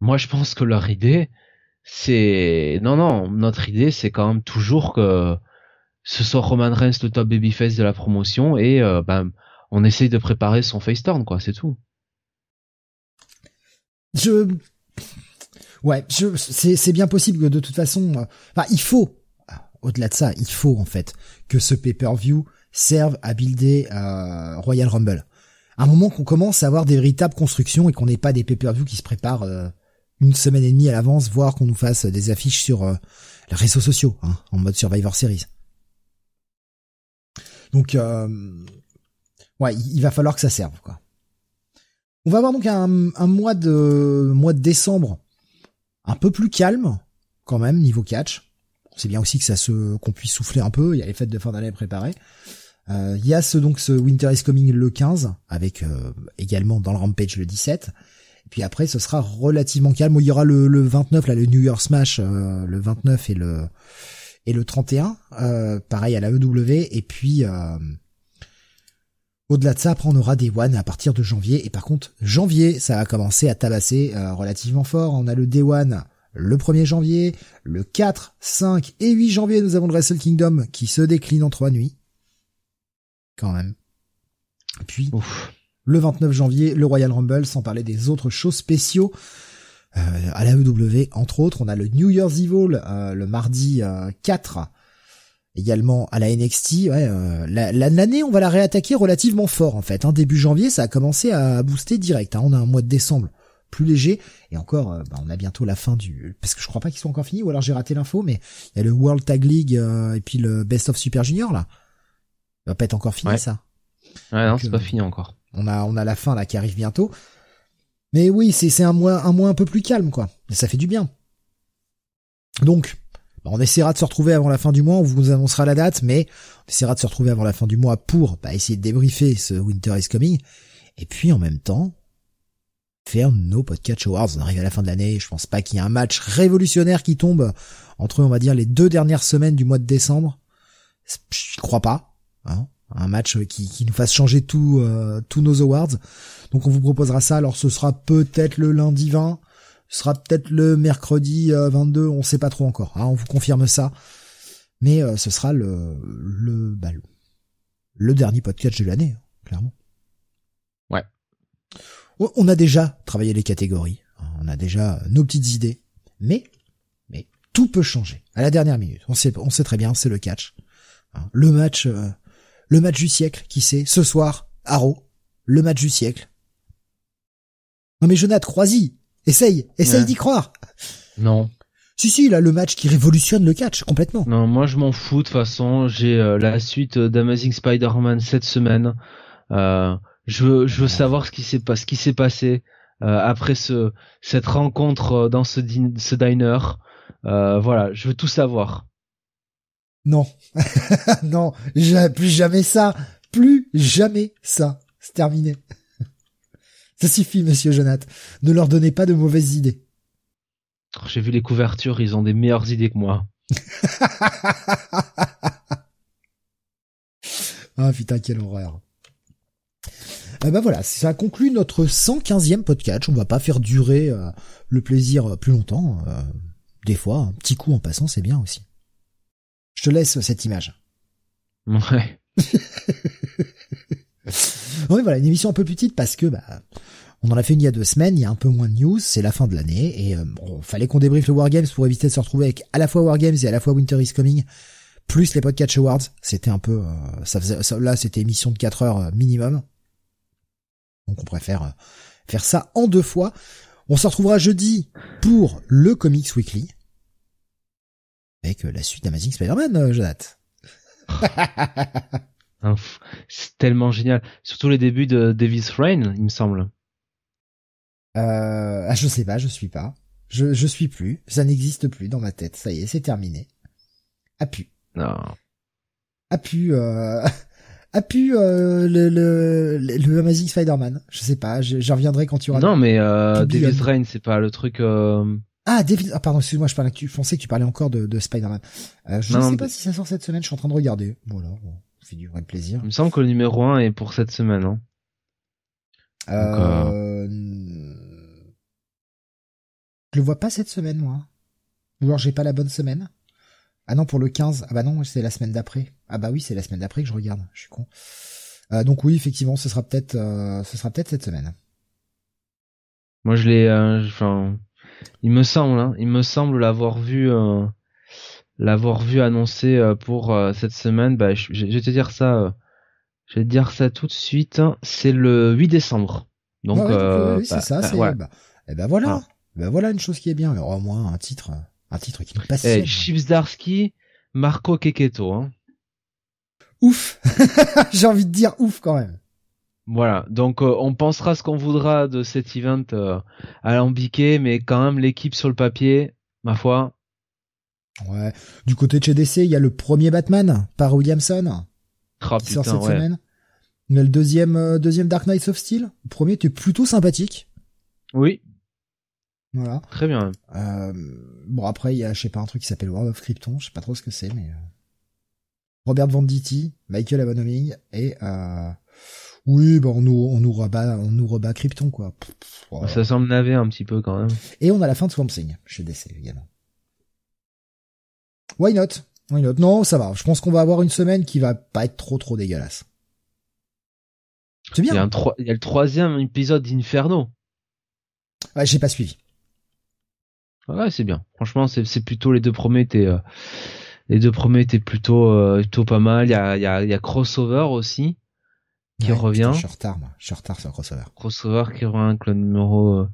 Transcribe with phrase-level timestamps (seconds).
[0.00, 1.30] Moi, je pense que leur idée,
[1.84, 5.36] c'est, non, non, notre idée, c'est quand même toujours que
[6.02, 9.30] ce soit Roman Reigns le top babyface de la promotion et, euh, ben,
[9.70, 11.78] on essaye de préparer son face turn, quoi, c'est tout.
[14.14, 14.46] Je,
[15.82, 18.24] ouais, je, c'est, bien possible que de toute façon, euh,
[18.54, 19.18] enfin, il faut,
[19.80, 21.14] au-delà de ça, il faut en fait
[21.48, 25.26] que ce pay-per-view serve à builder euh, Royal Rumble.
[25.78, 28.44] À un moment qu'on commence à avoir des véritables constructions et qu'on n'ait pas des
[28.44, 29.68] pay-per-view qui se préparent euh,
[30.20, 33.80] une semaine et demie à l'avance, voire qu'on nous fasse des affiches sur les réseaux
[33.80, 35.46] sociaux, hein, en mode Survivor Series.
[37.72, 37.96] Donc,
[39.58, 41.00] ouais, il va falloir que ça serve, quoi.
[42.24, 42.86] On va avoir donc un,
[43.26, 45.18] mois de mois de décembre
[46.04, 46.98] un peu plus calme
[47.44, 48.52] quand même niveau catch.
[48.96, 50.94] C'est bien aussi que ça se qu'on puisse souffler un peu.
[50.94, 52.14] Il y a les fêtes de fin d'année préparées.
[52.90, 56.80] Euh, il y a ce donc ce Winter is Coming le 15 avec euh, également
[56.80, 57.90] dans le Rampage le 17.
[58.44, 60.16] Et puis après ce sera relativement calme.
[60.20, 63.66] Il y aura le, 29 là le New Year Smash euh, le 29 et le
[64.46, 65.16] et le 31
[65.88, 67.44] pareil à la EW et puis
[69.52, 71.66] au-delà de ça, après on aura des One à partir de janvier.
[71.66, 75.14] Et par contre, janvier, ça va commencer à tabasser euh, relativement fort.
[75.14, 76.02] On a le Day One
[76.34, 80.86] le 1er janvier, le 4, 5 et 8 janvier, nous avons le Wrestle Kingdom qui
[80.86, 81.94] se décline en trois nuits.
[83.36, 83.74] Quand même.
[84.80, 85.10] Et puis,
[85.84, 89.12] le 29 janvier, le Royal Rumble, sans parler des autres shows spéciaux.
[89.98, 90.00] Euh,
[90.32, 93.82] à la EW, entre autres, on a le New Year's Evil euh, le mardi
[94.22, 94.70] 4
[95.54, 96.88] également à la NXT.
[96.88, 100.04] Ouais, euh, l'année, on va la réattaquer relativement fort en fait.
[100.04, 100.12] Hein.
[100.12, 102.36] Début janvier, ça a commencé à booster direct.
[102.36, 102.42] Hein.
[102.44, 103.28] On a un mois de décembre
[103.70, 104.20] plus léger
[104.50, 106.36] et encore, euh, bah, on a bientôt la fin du.
[106.40, 108.40] Parce que je crois pas qu'ils soient encore finis ou alors j'ai raté l'info, mais
[108.74, 111.52] il y a le World Tag League euh, et puis le Best of Super Junior
[111.52, 111.66] là.
[112.66, 113.62] Il va pas être encore fini ça.
[114.30, 115.36] Ouais, non, c'est pas fini encore.
[115.54, 117.10] On a on a la fin là qui arrive bientôt.
[118.12, 120.28] Mais oui, c'est c'est un mois un mois un peu plus calme quoi.
[120.50, 121.08] Et ça fait du bien.
[122.60, 122.96] Donc,
[123.44, 125.74] bah, on essaiera de se retrouver avant la fin du mois, on vous annoncera la
[125.74, 126.26] date, mais
[126.66, 129.34] on essaiera de se retrouver avant la fin du mois pour bah, essayer de débriefer
[129.34, 130.38] ce Winter is Coming.
[130.98, 131.94] Et puis en même temps,
[133.08, 134.30] faire nos podcast awards.
[134.36, 136.20] On arrive à la fin de l'année, je pense pas qu'il y ait un match
[136.20, 137.52] révolutionnaire qui tombe
[137.98, 140.38] entre, on va dire, les deux dernières semaines du mois de décembre.
[141.30, 142.14] Je crois pas.
[142.44, 145.88] Hein un match qui, nous fasse changer tout, euh, tous nos awards.
[146.50, 147.36] Donc on vous proposera ça.
[147.36, 149.38] Alors ce sera peut-être le lundi 20
[149.92, 152.96] ce sera peut-être le mercredi 22, euh, on sait pas trop encore.
[152.96, 153.92] Hein, on vous confirme ça.
[154.80, 156.88] Mais euh, ce sera le le, bah,
[157.94, 159.74] le dernier podcast de l'année, hein, clairement.
[160.88, 161.04] Ouais.
[162.18, 164.00] On a déjà travaillé les catégories.
[164.18, 165.82] Hein, on a déjà nos petites idées.
[166.20, 166.44] Mais
[167.10, 169.02] mais tout peut changer à la dernière minute.
[169.08, 170.54] On sait on sait très bien, c'est le catch.
[171.32, 172.08] Le match euh,
[172.68, 175.06] le match du siècle, qui sait Ce soir, Arrow,
[175.44, 176.30] le match du siècle.
[178.00, 178.96] Non mais Jonathan, crois-y
[179.26, 180.52] Essaye, essaye d'y croire.
[181.18, 181.50] Non.
[181.96, 184.24] Si si, là le match qui révolutionne le catch complètement.
[184.26, 185.86] Non, moi je m'en fous de toute façon.
[185.88, 188.94] J'ai euh, la suite d'Amazing Spider-Man cette semaine.
[189.52, 189.94] Euh,
[190.26, 192.62] je veux, je veux savoir ce qui s'est pas, ce qui s'est passé
[193.02, 195.60] euh, après ce cette rencontre euh, dans ce,
[195.96, 196.58] ce diner.
[197.24, 198.86] Euh, voilà, je veux tout savoir.
[200.04, 200.26] Non,
[201.22, 201.52] non,
[202.14, 202.94] plus jamais ça,
[203.30, 204.80] plus jamais ça.
[205.00, 205.56] C'est terminé.
[207.02, 208.06] Ça suffit, monsieur Jonathan.
[208.42, 209.82] Ne leur donnez pas de mauvaises idées.
[210.98, 213.26] Oh, j'ai vu les couvertures, ils ont des meilleures idées que moi.
[217.76, 218.80] ah putain, quelle horreur.
[220.46, 223.08] Eh ben voilà, ça conclut notre 115e podcast.
[223.08, 224.30] On va pas faire durer euh,
[224.68, 226.04] le plaisir plus longtemps.
[226.06, 226.22] Euh,
[226.86, 228.62] des fois, un petit coup en passant, c'est bien aussi.
[229.74, 230.80] Je te laisse cette image.
[231.66, 232.20] Ouais.
[234.90, 236.42] oui, voilà, une émission un peu plus petite parce que bah
[237.22, 238.48] On en a fait une il y a deux semaines, il y a un peu
[238.48, 241.34] moins de news, c'est la fin de l'année, et euh, bon, fallait qu'on débriefe le
[241.34, 243.72] Wargames pour éviter de se retrouver avec à la fois Wargames et à la fois
[243.72, 244.44] Winter is Coming,
[245.06, 246.00] plus les Podcatch Awards.
[246.20, 249.62] C'était un peu, euh, ça faisait, ça, là c'était émission de 4 heures euh, minimum.
[251.08, 251.70] Donc on préfère euh,
[252.26, 253.32] faire ça en deux fois.
[253.88, 254.90] On se retrouvera jeudi
[255.20, 256.68] pour le Comics Weekly.
[258.44, 260.26] Avec la suite d'Amazing Spider-Man, Jonathan.
[263.28, 264.22] C'est tellement génial.
[264.42, 266.70] Surtout les débuts de Davis Rain, il me semble.
[268.16, 269.94] Euh, ah, je sais pas, je suis pas.
[270.28, 271.22] Je, je suis plus.
[271.26, 272.56] Ça n'existe plus dans ma tête.
[272.56, 273.48] Ça y est, c'est terminé.
[274.38, 274.70] A pu.
[274.94, 275.16] Non.
[276.30, 277.22] A pu, euh,
[277.92, 281.02] a pu, euh, le, le, le Amazing Spider-Man.
[281.10, 282.60] Je sais pas, j'en reviendrai quand tu auras.
[282.60, 285.36] Non, mais, euh, Davis Rain, c'est pas le truc, euh...
[285.64, 288.18] Ah, David, ah, pardon, excuse-moi, je parlais, tu pensais que tu parlais encore de, de
[288.18, 288.60] Spider-Man.
[289.10, 290.74] Euh, je ne sais pas si ça sort cette semaine, je suis en train de
[290.74, 291.16] regarder.
[291.26, 292.80] Voilà, bon, fait du vrai plaisir.
[292.82, 294.80] Il me semble que le numéro 1 est pour cette semaine, hein.
[296.28, 297.26] Euh...
[300.12, 301.26] Je le vois pas cette semaine, moi.
[302.00, 303.08] Ou alors j'ai pas la bonne semaine.
[303.86, 304.66] Ah non, pour le 15.
[304.68, 305.92] Ah bah non, c'est la semaine d'après.
[306.08, 307.40] Ah bah oui, c'est la semaine d'après que je regarde.
[307.52, 307.86] Je suis con.
[308.72, 311.54] Euh, donc oui, effectivement, ce sera peut-être, euh, ce sera peut-être cette semaine.
[313.24, 314.58] Moi, je l'ai, euh, enfin,
[315.22, 317.66] il me semble, hein, il me semble l'avoir vu, euh,
[318.62, 321.16] l'avoir vu annoncé euh, pour cette semaine.
[321.16, 322.54] Bah, je, je, vais te dire ça,
[323.26, 324.58] je vais te dire ça tout de suite.
[324.58, 324.76] Hein.
[324.82, 326.26] C'est le 8 décembre.
[326.64, 327.80] Donc, ouais, oui, c'est bah, ça.
[327.80, 328.14] bah, C'est, ouais.
[328.14, 328.28] bah,
[328.68, 329.22] et ben voilà.
[329.56, 330.52] Ben voilà une chose qui est bien.
[330.52, 331.50] Alors, au moins un titre,
[331.90, 332.64] un titre qui me passe.
[332.64, 333.92] Eh, Chips Darsky,
[334.32, 335.32] Marco Keketo.
[335.32, 335.50] Hein.
[336.80, 337.20] Ouf.
[337.92, 339.18] J'ai envie de dire ouf quand même.
[339.86, 343.20] Voilà, donc euh, on pensera ce qu'on voudra de cet event euh,
[343.64, 346.14] alambiqué, mais quand même l'équipe sur le papier,
[346.44, 346.94] ma foi.
[348.08, 348.32] Ouais.
[348.66, 351.64] Du côté de chez DC, il y a le premier Batman par Williamson
[352.30, 352.94] Oh, qui sort cette ouais.
[352.94, 353.18] semaine.
[353.88, 357.48] Mais le deuxième, euh, deuxième Dark Knights of Steel, le premier était plutôt sympathique.
[358.14, 358.40] Oui,
[359.52, 359.80] Voilà.
[359.90, 360.32] très bien.
[360.54, 360.92] Euh,
[361.46, 363.58] bon après il y a je sais pas un truc qui s'appelle World of Krypton,
[363.58, 364.54] je sais pas trop ce que c'est mais euh,
[365.86, 368.70] Robert Venditti, Michael Abonoming et euh,
[369.46, 372.14] oui bah on nous on nous rebat on nous rebat Krypton quoi.
[372.20, 372.88] Pff, pff, voilà.
[372.88, 374.36] Ça semble naver un petit peu quand même.
[374.60, 376.46] Et on a la fin de Swamp Thing chez DC également.
[378.58, 378.88] Why not?
[379.30, 379.54] Why not?
[379.58, 380.12] Non, ça va.
[380.14, 382.84] Je pense qu'on va avoir une semaine qui va pas être trop trop dégueulasse.
[384.72, 385.04] C'est Il y, a bien.
[385.04, 387.28] un il y a le troisième épisode d'Inferno.
[388.56, 389.18] Ouais, j'ai pas suivi.
[390.68, 391.24] Ouais, c'est bien.
[391.34, 393.18] Franchement, c'est plutôt les deux premiers étaient euh,
[394.08, 396.26] les deux premiers étaient plutôt euh, plutôt pas mal.
[396.26, 398.16] Il y a il y a il y a crossover aussi
[399.00, 399.40] qui Ouais, revient.
[399.40, 400.10] putain, je suis en retard, moi.
[400.18, 401.02] Je suis en retard sur crossover.
[401.16, 403.08] crossover qui revient avec le numéro euh,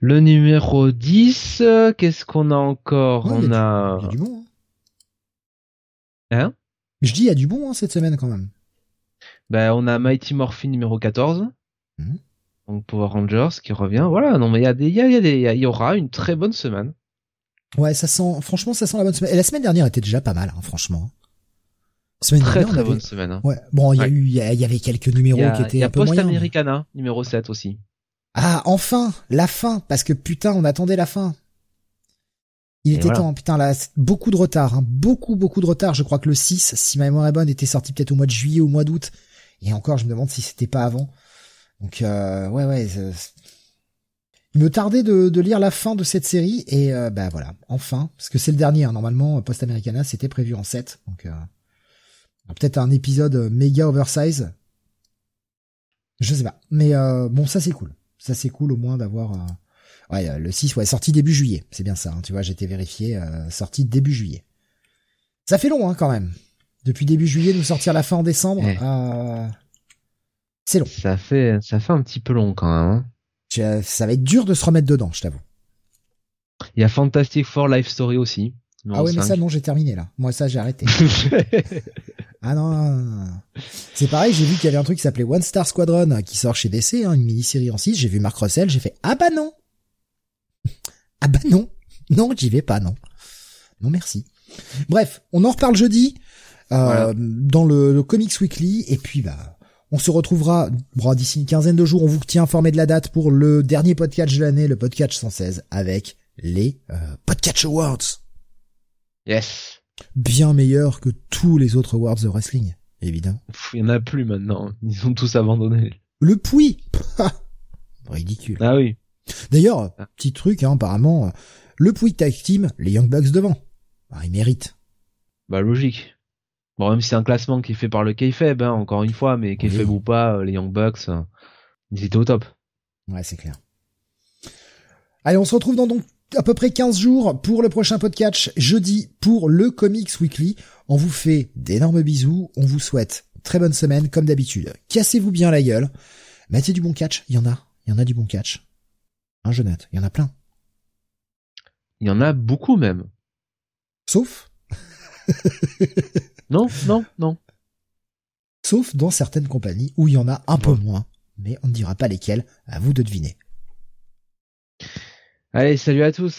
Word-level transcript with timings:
le 0.00 0.20
numéro 0.20 0.92
10 0.92 1.60
euh, 1.62 1.92
qu'est-ce 1.92 2.24
qu'on 2.24 2.50
a 2.50 2.56
encore 2.56 3.26
Ouais, 3.26 3.38
il 3.38 3.44
y 3.44 3.48
on 3.48 3.52
a 3.52 3.98
Il 4.00 4.04
y 4.04 4.06
a 4.06 4.10
du 4.10 4.16
bon, 4.18 4.44
hein. 6.30 6.38
hein 6.38 6.52
Je 7.02 7.12
dis, 7.12 7.22
il 7.22 7.26
y 7.26 7.30
a 7.30 7.34
du 7.34 7.46
bon, 7.46 7.70
hein, 7.70 7.74
cette 7.74 7.92
semaine, 7.92 8.16
quand 8.16 8.26
même. 8.28 8.48
ben 9.50 9.72
on 9.72 9.86
a 9.86 9.98
Mighty 9.98 10.34
Morphin 10.34 10.68
numéro 10.68 10.98
14 10.98 11.46
Mhm. 11.98 12.18
donc 12.68 12.84
Power 12.84 13.08
Rangers 13.08 13.48
qui 13.62 13.72
revient 13.72 14.06
voilà 14.10 14.36
non 14.36 14.50
mais 14.50 14.58
il 14.60 14.64
y 14.64 14.66
a 14.66 14.74
des 14.74 14.88
il 14.88 14.92
y, 14.94 15.00
a, 15.00 15.08
y, 15.08 15.14
a 15.16 15.20
des- 15.22 15.32
il 15.36 15.40
y 15.40 15.48
a- 15.48 15.54
il 15.54 15.60
y 15.60 15.66
aura 15.66 15.96
une 15.96 16.10
très 16.10 16.36
bonne 16.36 16.52
semaine 16.52 16.92
Ouais, 17.78 17.94
ça 17.94 18.06
sent, 18.06 18.40
franchement, 18.42 18.72
ça 18.74 18.86
sent 18.86 18.96
la 18.96 19.04
bonne 19.04 19.12
semaine. 19.12 19.32
Et 19.34 19.36
la 19.36 19.42
semaine 19.42 19.60
dernière 19.60 19.84
était 19.86 20.00
déjà 20.00 20.20
pas 20.22 20.32
mal, 20.34 20.52
hein, 20.56 20.60
franchement. 20.62 21.10
Semaine 22.22 22.42
très 22.42 22.60
dernière, 22.60 22.68
on 22.68 22.72
très 22.72 22.80
avait- 22.80 22.88
bonne 22.90 23.00
semaine 23.00 23.32
hein. 23.32 23.40
Ouais. 23.44 23.56
Bon, 23.72 23.92
il 23.92 23.96
y 23.96 24.00
a 24.00 24.04
Ouais. 24.04 24.10
eu, 24.10 24.24
il 24.26 24.32
y, 24.32 24.64
avait 24.64 24.78
quelques 24.78 25.08
numéros 25.08 25.40
qui 25.56 25.62
étaient 25.62 25.78
y 25.78 25.82
a 25.82 25.86
un 25.86 25.90
peu 25.90 26.00
Post. 26.04 26.16
Americana 26.18 26.86
numéro 26.94 27.22
7 27.24 27.50
aussi 27.50 27.78
Ah, 28.36 28.62
enfin, 28.66 29.12
la 29.30 29.46
fin, 29.46 29.80
parce 29.88 30.04
que 30.04 30.12
putain, 30.12 30.52
on 30.52 30.64
attendait 30.64 30.94
la 30.96 31.06
fin. 31.06 31.34
Il 32.84 32.92
Et 32.92 32.94
était 32.96 33.04
voilà. 33.04 33.18
temps, 33.18 33.34
putain, 33.34 33.56
là, 33.56 33.74
beaucoup 33.96 34.30
de 34.30 34.36
retard, 34.36 34.74
hein, 34.74 34.84
beaucoup, 34.86 35.36
beaucoup 35.36 35.60
de 35.60 35.66
retard. 35.66 35.94
Je 35.94 36.02
crois 36.02 36.18
que 36.18 36.28
le 36.28 36.34
6, 36.34 36.74
si 36.76 36.98
ma 36.98 37.04
mémoire 37.06 37.26
est 37.26 37.32
bonne, 37.32 37.48
était 37.48 37.66
sorti 37.66 37.92
peut-être 37.92 38.12
au 38.12 38.14
mois 38.14 38.26
de 38.26 38.30
juillet 38.30 38.60
ou 38.60 38.66
au 38.66 38.68
mois 38.68 38.84
d'août. 38.84 39.10
Et 39.62 39.72
encore, 39.72 39.96
je 39.98 40.04
me 40.04 40.10
demande 40.10 40.30
si 40.30 40.42
c'était 40.42 40.66
pas 40.66 40.84
avant. 40.84 41.10
Donc, 41.80 42.02
euh, 42.02 42.48
ouais, 42.48 42.64
ouais. 42.66 42.86
Il 44.54 44.62
me 44.62 44.70
tardait 44.70 45.02
de, 45.02 45.28
de 45.28 45.40
lire 45.40 45.58
la 45.58 45.70
fin 45.70 45.94
de 45.94 46.04
cette 46.04 46.26
série, 46.26 46.64
et 46.68 46.92
euh, 46.94 47.10
bah 47.10 47.28
voilà, 47.28 47.54
enfin, 47.68 48.10
parce 48.16 48.28
que 48.30 48.38
c'est 48.38 48.52
le 48.52 48.56
dernier, 48.56 48.84
hein, 48.84 48.92
normalement, 48.92 49.42
Post 49.42 49.62
Americana, 49.62 50.04
c'était 50.04 50.28
prévu 50.28 50.54
en 50.54 50.64
7, 50.64 51.00
donc 51.08 51.26
euh, 51.26 51.30
peut-être 52.48 52.78
un 52.78 52.90
épisode 52.90 53.34
méga 53.52 53.86
oversize. 53.88 54.52
Je 56.20 56.34
sais 56.34 56.44
pas, 56.44 56.60
mais 56.70 56.94
euh, 56.94 57.28
bon, 57.28 57.46
ça 57.46 57.60
c'est 57.60 57.72
cool. 57.72 57.92
Ça 58.18 58.34
c'est 58.34 58.48
cool 58.50 58.72
au 58.72 58.76
moins 58.76 58.96
d'avoir... 58.96 59.32
euh, 59.32 59.46
Ouais, 60.10 60.28
euh, 60.28 60.38
le 60.38 60.52
6, 60.52 60.76
ouais, 60.76 60.86
sorti 60.86 61.10
début 61.10 61.32
juillet. 61.34 61.64
C'est 61.72 61.82
bien 61.82 61.96
ça, 61.96 62.12
hein, 62.12 62.20
tu 62.22 62.32
vois, 62.32 62.42
j'étais 62.42 62.66
vérifié, 62.66 63.16
euh, 63.16 63.50
sorti 63.50 63.84
début 63.84 64.12
juillet. 64.12 64.44
Ça 65.48 65.58
fait 65.58 65.68
long, 65.68 65.88
hein, 65.90 65.94
quand 65.94 66.10
même. 66.10 66.32
Depuis 66.84 67.06
début 67.06 67.26
juillet, 67.26 67.52
nous 67.52 67.64
sortir 67.64 67.92
la 67.92 68.02
fin 68.04 68.16
en 68.16 68.22
décembre, 68.22 68.62
Ouais. 68.62 68.78
euh, 68.80 69.48
c'est 70.64 70.78
long. 70.78 70.86
ça 70.86 71.16
fait 71.16 71.58
ça 71.60 71.80
fait 71.80 71.92
un 71.92 72.02
petit 72.02 72.20
peu 72.20 72.32
long 72.32 72.54
quand 72.54 72.66
même 72.66 72.90
hein. 73.00 73.06
Je- 73.52 73.82
Ça 73.82 74.06
va 74.06 74.12
être 74.12 74.22
dur 74.24 74.44
de 74.44 74.54
se 74.54 74.64
remettre 74.64 74.86
dedans, 74.86 75.10
je 75.12 75.20
t'avoue. 75.22 75.40
il 76.76 76.80
y 76.80 76.84
a 76.84 76.88
Fantastic 76.88 77.44
Four 77.44 77.68
Life 77.68 77.88
Story 77.88 78.16
aussi 78.16 78.54
Ah 78.88 79.02
ouais, 79.02 79.12
mais 79.12 79.22
5. 79.22 79.26
ça, 79.28 79.36
non, 79.36 79.48
j'ai 79.48 79.60
terminé, 79.60 79.94
là. 79.96 80.08
Moi, 80.18 80.30
ça, 80.32 80.46
j'ai 80.46 80.58
arrêté. 80.60 80.86
Ah 82.48 82.54
non, 82.54 82.68
non, 82.70 82.92
non, 82.92 83.24
non. 83.24 83.40
C'est 83.94 84.06
pareil, 84.06 84.32
j'ai 84.32 84.44
vu 84.44 84.54
qu'il 84.54 84.66
y 84.66 84.68
avait 84.68 84.76
un 84.76 84.84
truc 84.84 84.98
qui 84.98 85.02
s'appelait 85.02 85.24
One 85.24 85.42
Star 85.42 85.66
Squadron 85.66 86.12
euh, 86.12 86.20
qui 86.20 86.36
sort 86.36 86.54
chez 86.54 86.68
DC, 86.68 87.04
hein, 87.04 87.12
une 87.14 87.24
mini-série 87.24 87.72
en 87.72 87.76
6. 87.76 87.96
J'ai 87.96 88.06
vu 88.08 88.20
Mark 88.20 88.36
Russell, 88.36 88.70
j'ai 88.70 88.78
fait 88.78 88.94
ah 89.02 89.16
bah 89.16 89.30
non. 89.30 89.52
Ah 91.20 91.28
bah 91.28 91.40
non. 91.50 91.68
Non, 92.10 92.30
j'y 92.36 92.48
vais 92.50 92.62
pas, 92.62 92.78
non. 92.78 92.94
Non, 93.80 93.90
merci. 93.90 94.26
Bref, 94.88 95.22
on 95.32 95.42
en 95.44 95.50
reparle 95.50 95.74
jeudi 95.74 96.14
euh, 96.70 96.84
Voilà. 96.84 97.12
dans 97.16 97.64
le, 97.64 97.92
le 97.92 98.02
Comics 98.04 98.38
Weekly 98.40 98.84
et 98.86 98.96
puis 98.98 99.22
bah 99.22 99.58
on 99.90 99.98
se 99.98 100.10
retrouvera 100.10 100.68
bon, 100.94 101.14
d'ici 101.14 101.40
une 101.40 101.46
quinzaine 101.46 101.74
de 101.74 101.84
jours. 101.84 102.04
On 102.04 102.06
vous 102.06 102.20
tient 102.20 102.44
informé 102.44 102.70
de 102.70 102.76
la 102.76 102.86
date 102.86 103.08
pour 103.08 103.30
le 103.32 103.62
dernier 103.64 103.94
podcast 103.96 104.32
de 104.36 104.40
l'année, 104.40 104.68
le 104.68 104.76
podcast 104.76 105.14
116 105.14 105.64
avec 105.70 106.16
les 106.38 106.80
euh, 106.90 107.16
Podcast 107.24 107.64
Awards 107.64 107.98
yes 109.26 109.80
bien 110.14 110.52
meilleur 110.52 111.00
que 111.00 111.10
tous 111.30 111.58
les 111.58 111.76
autres 111.76 111.94
awards 111.94 112.16
de 112.16 112.28
wrestling, 112.28 112.74
évidemment. 113.00 113.40
Il 113.72 113.80
y 113.80 113.82
en 113.82 113.88
a 113.88 114.00
plus 114.00 114.24
maintenant 114.24 114.72
ils 114.82 115.06
ont 115.06 115.14
tous 115.14 115.36
abandonné 115.36 116.00
Le 116.20 116.40
Ha 117.18 117.32
Ridicule. 118.10 118.58
ah 118.60 118.76
oui 118.76 118.96
D'ailleurs, 119.50 119.92
Ah. 119.98 120.06
petit 120.16 120.32
truc, 120.32 120.62
hein, 120.62 120.72
apparemment, 120.72 121.26
euh, 121.26 121.30
le 121.78 121.92
Puy 121.92 122.14
Tag 122.14 122.32
Team, 122.32 122.68
les 122.78 122.92
Young 122.92 123.08
Bucks 123.10 123.30
devant. 123.32 123.56
Bah, 124.10 124.18
ils 124.24 124.30
méritent. 124.30 124.76
Bah 125.48 125.60
logique. 125.60 126.16
Bon 126.78 126.90
même 126.90 127.00
si 127.00 127.08
c'est 127.08 127.16
un 127.16 127.24
classement 127.24 127.62
qui 127.62 127.72
est 127.72 127.76
fait 127.76 127.88
par 127.88 128.04
le 128.04 128.12
Kayfabe, 128.12 128.62
hein, 128.62 128.70
encore 128.72 129.02
une 129.02 129.12
fois, 129.12 129.36
mais 129.36 129.56
Oui. 129.60 129.82
ou 129.82 130.00
pas, 130.00 130.36
euh, 130.36 130.44
les 130.44 130.52
Young 130.52 130.70
Bucks, 130.72 131.08
euh, 131.08 131.22
ils 131.90 132.04
étaient 132.04 132.16
au 132.16 132.24
top. 132.24 132.44
Ouais, 133.08 133.22
c'est 133.22 133.36
clair. 133.36 133.54
Allez, 135.24 135.38
on 135.38 135.44
se 135.44 135.54
retrouve 135.54 135.74
dans 135.76 135.86
donc 135.86 136.02
à 136.36 136.42
peu 136.42 136.54
près 136.54 136.70
15 136.70 136.98
jours 136.98 137.40
pour 137.40 137.62
le 137.62 137.68
prochain 137.70 137.98
podcast, 137.98 138.52
jeudi 138.56 139.08
pour 139.20 139.48
le 139.48 139.70
Comics 139.70 140.20
Weekly. 140.20 140.56
On 140.88 140.96
vous 140.96 141.08
fait 141.08 141.50
d'énormes 141.56 142.02
bisous, 142.02 142.50
on 142.56 142.66
vous 142.66 142.78
souhaite 142.78 143.24
très 143.42 143.58
bonne 143.58 143.72
semaine 143.72 144.10
comme 144.10 144.26
d'habitude. 144.26 144.74
Cassez-vous 144.88 145.30
bien 145.30 145.50
la 145.50 145.62
gueule. 145.62 145.88
Mettez 146.50 146.74
du 146.74 146.82
bon 146.82 146.92
catch, 146.92 147.24
il 147.28 147.36
y 147.36 147.38
en 147.38 147.46
a, 147.46 147.66
il 147.86 147.90
y 147.90 147.92
en 147.94 147.98
a 147.98 148.04
du 148.04 148.12
bon 148.12 148.26
catch. 148.26 148.66
Hein, 149.44 149.52
Jonathan, 149.52 149.86
il 149.92 149.96
y 149.96 149.98
en 149.98 150.04
a 150.04 150.10
plein. 150.10 150.30
Il 152.00 152.08
y 152.08 152.10
en 152.10 152.20
a 152.20 152.34
beaucoup 152.34 152.76
même. 152.76 153.04
Sauf? 154.08 154.50
Non, 156.48 156.68
non, 156.86 157.04
non. 157.18 157.36
Sauf 158.64 158.94
dans 158.94 159.10
certaines 159.10 159.48
compagnies 159.48 159.92
où 159.96 160.06
il 160.06 160.14
y 160.14 160.16
en 160.16 160.28
a 160.28 160.44
un 160.46 160.58
peu 160.58 160.74
moins. 160.74 161.04
Mais 161.38 161.58
on 161.64 161.66
ne 161.66 161.72
dira 161.72 161.96
pas 161.96 162.06
lesquelles, 162.06 162.46
à 162.68 162.78
vous 162.78 162.92
de 162.92 163.02
deviner. 163.02 163.36
Allez, 165.58 165.78
salut 165.78 166.02
à 166.02 166.12
tous. 166.12 166.34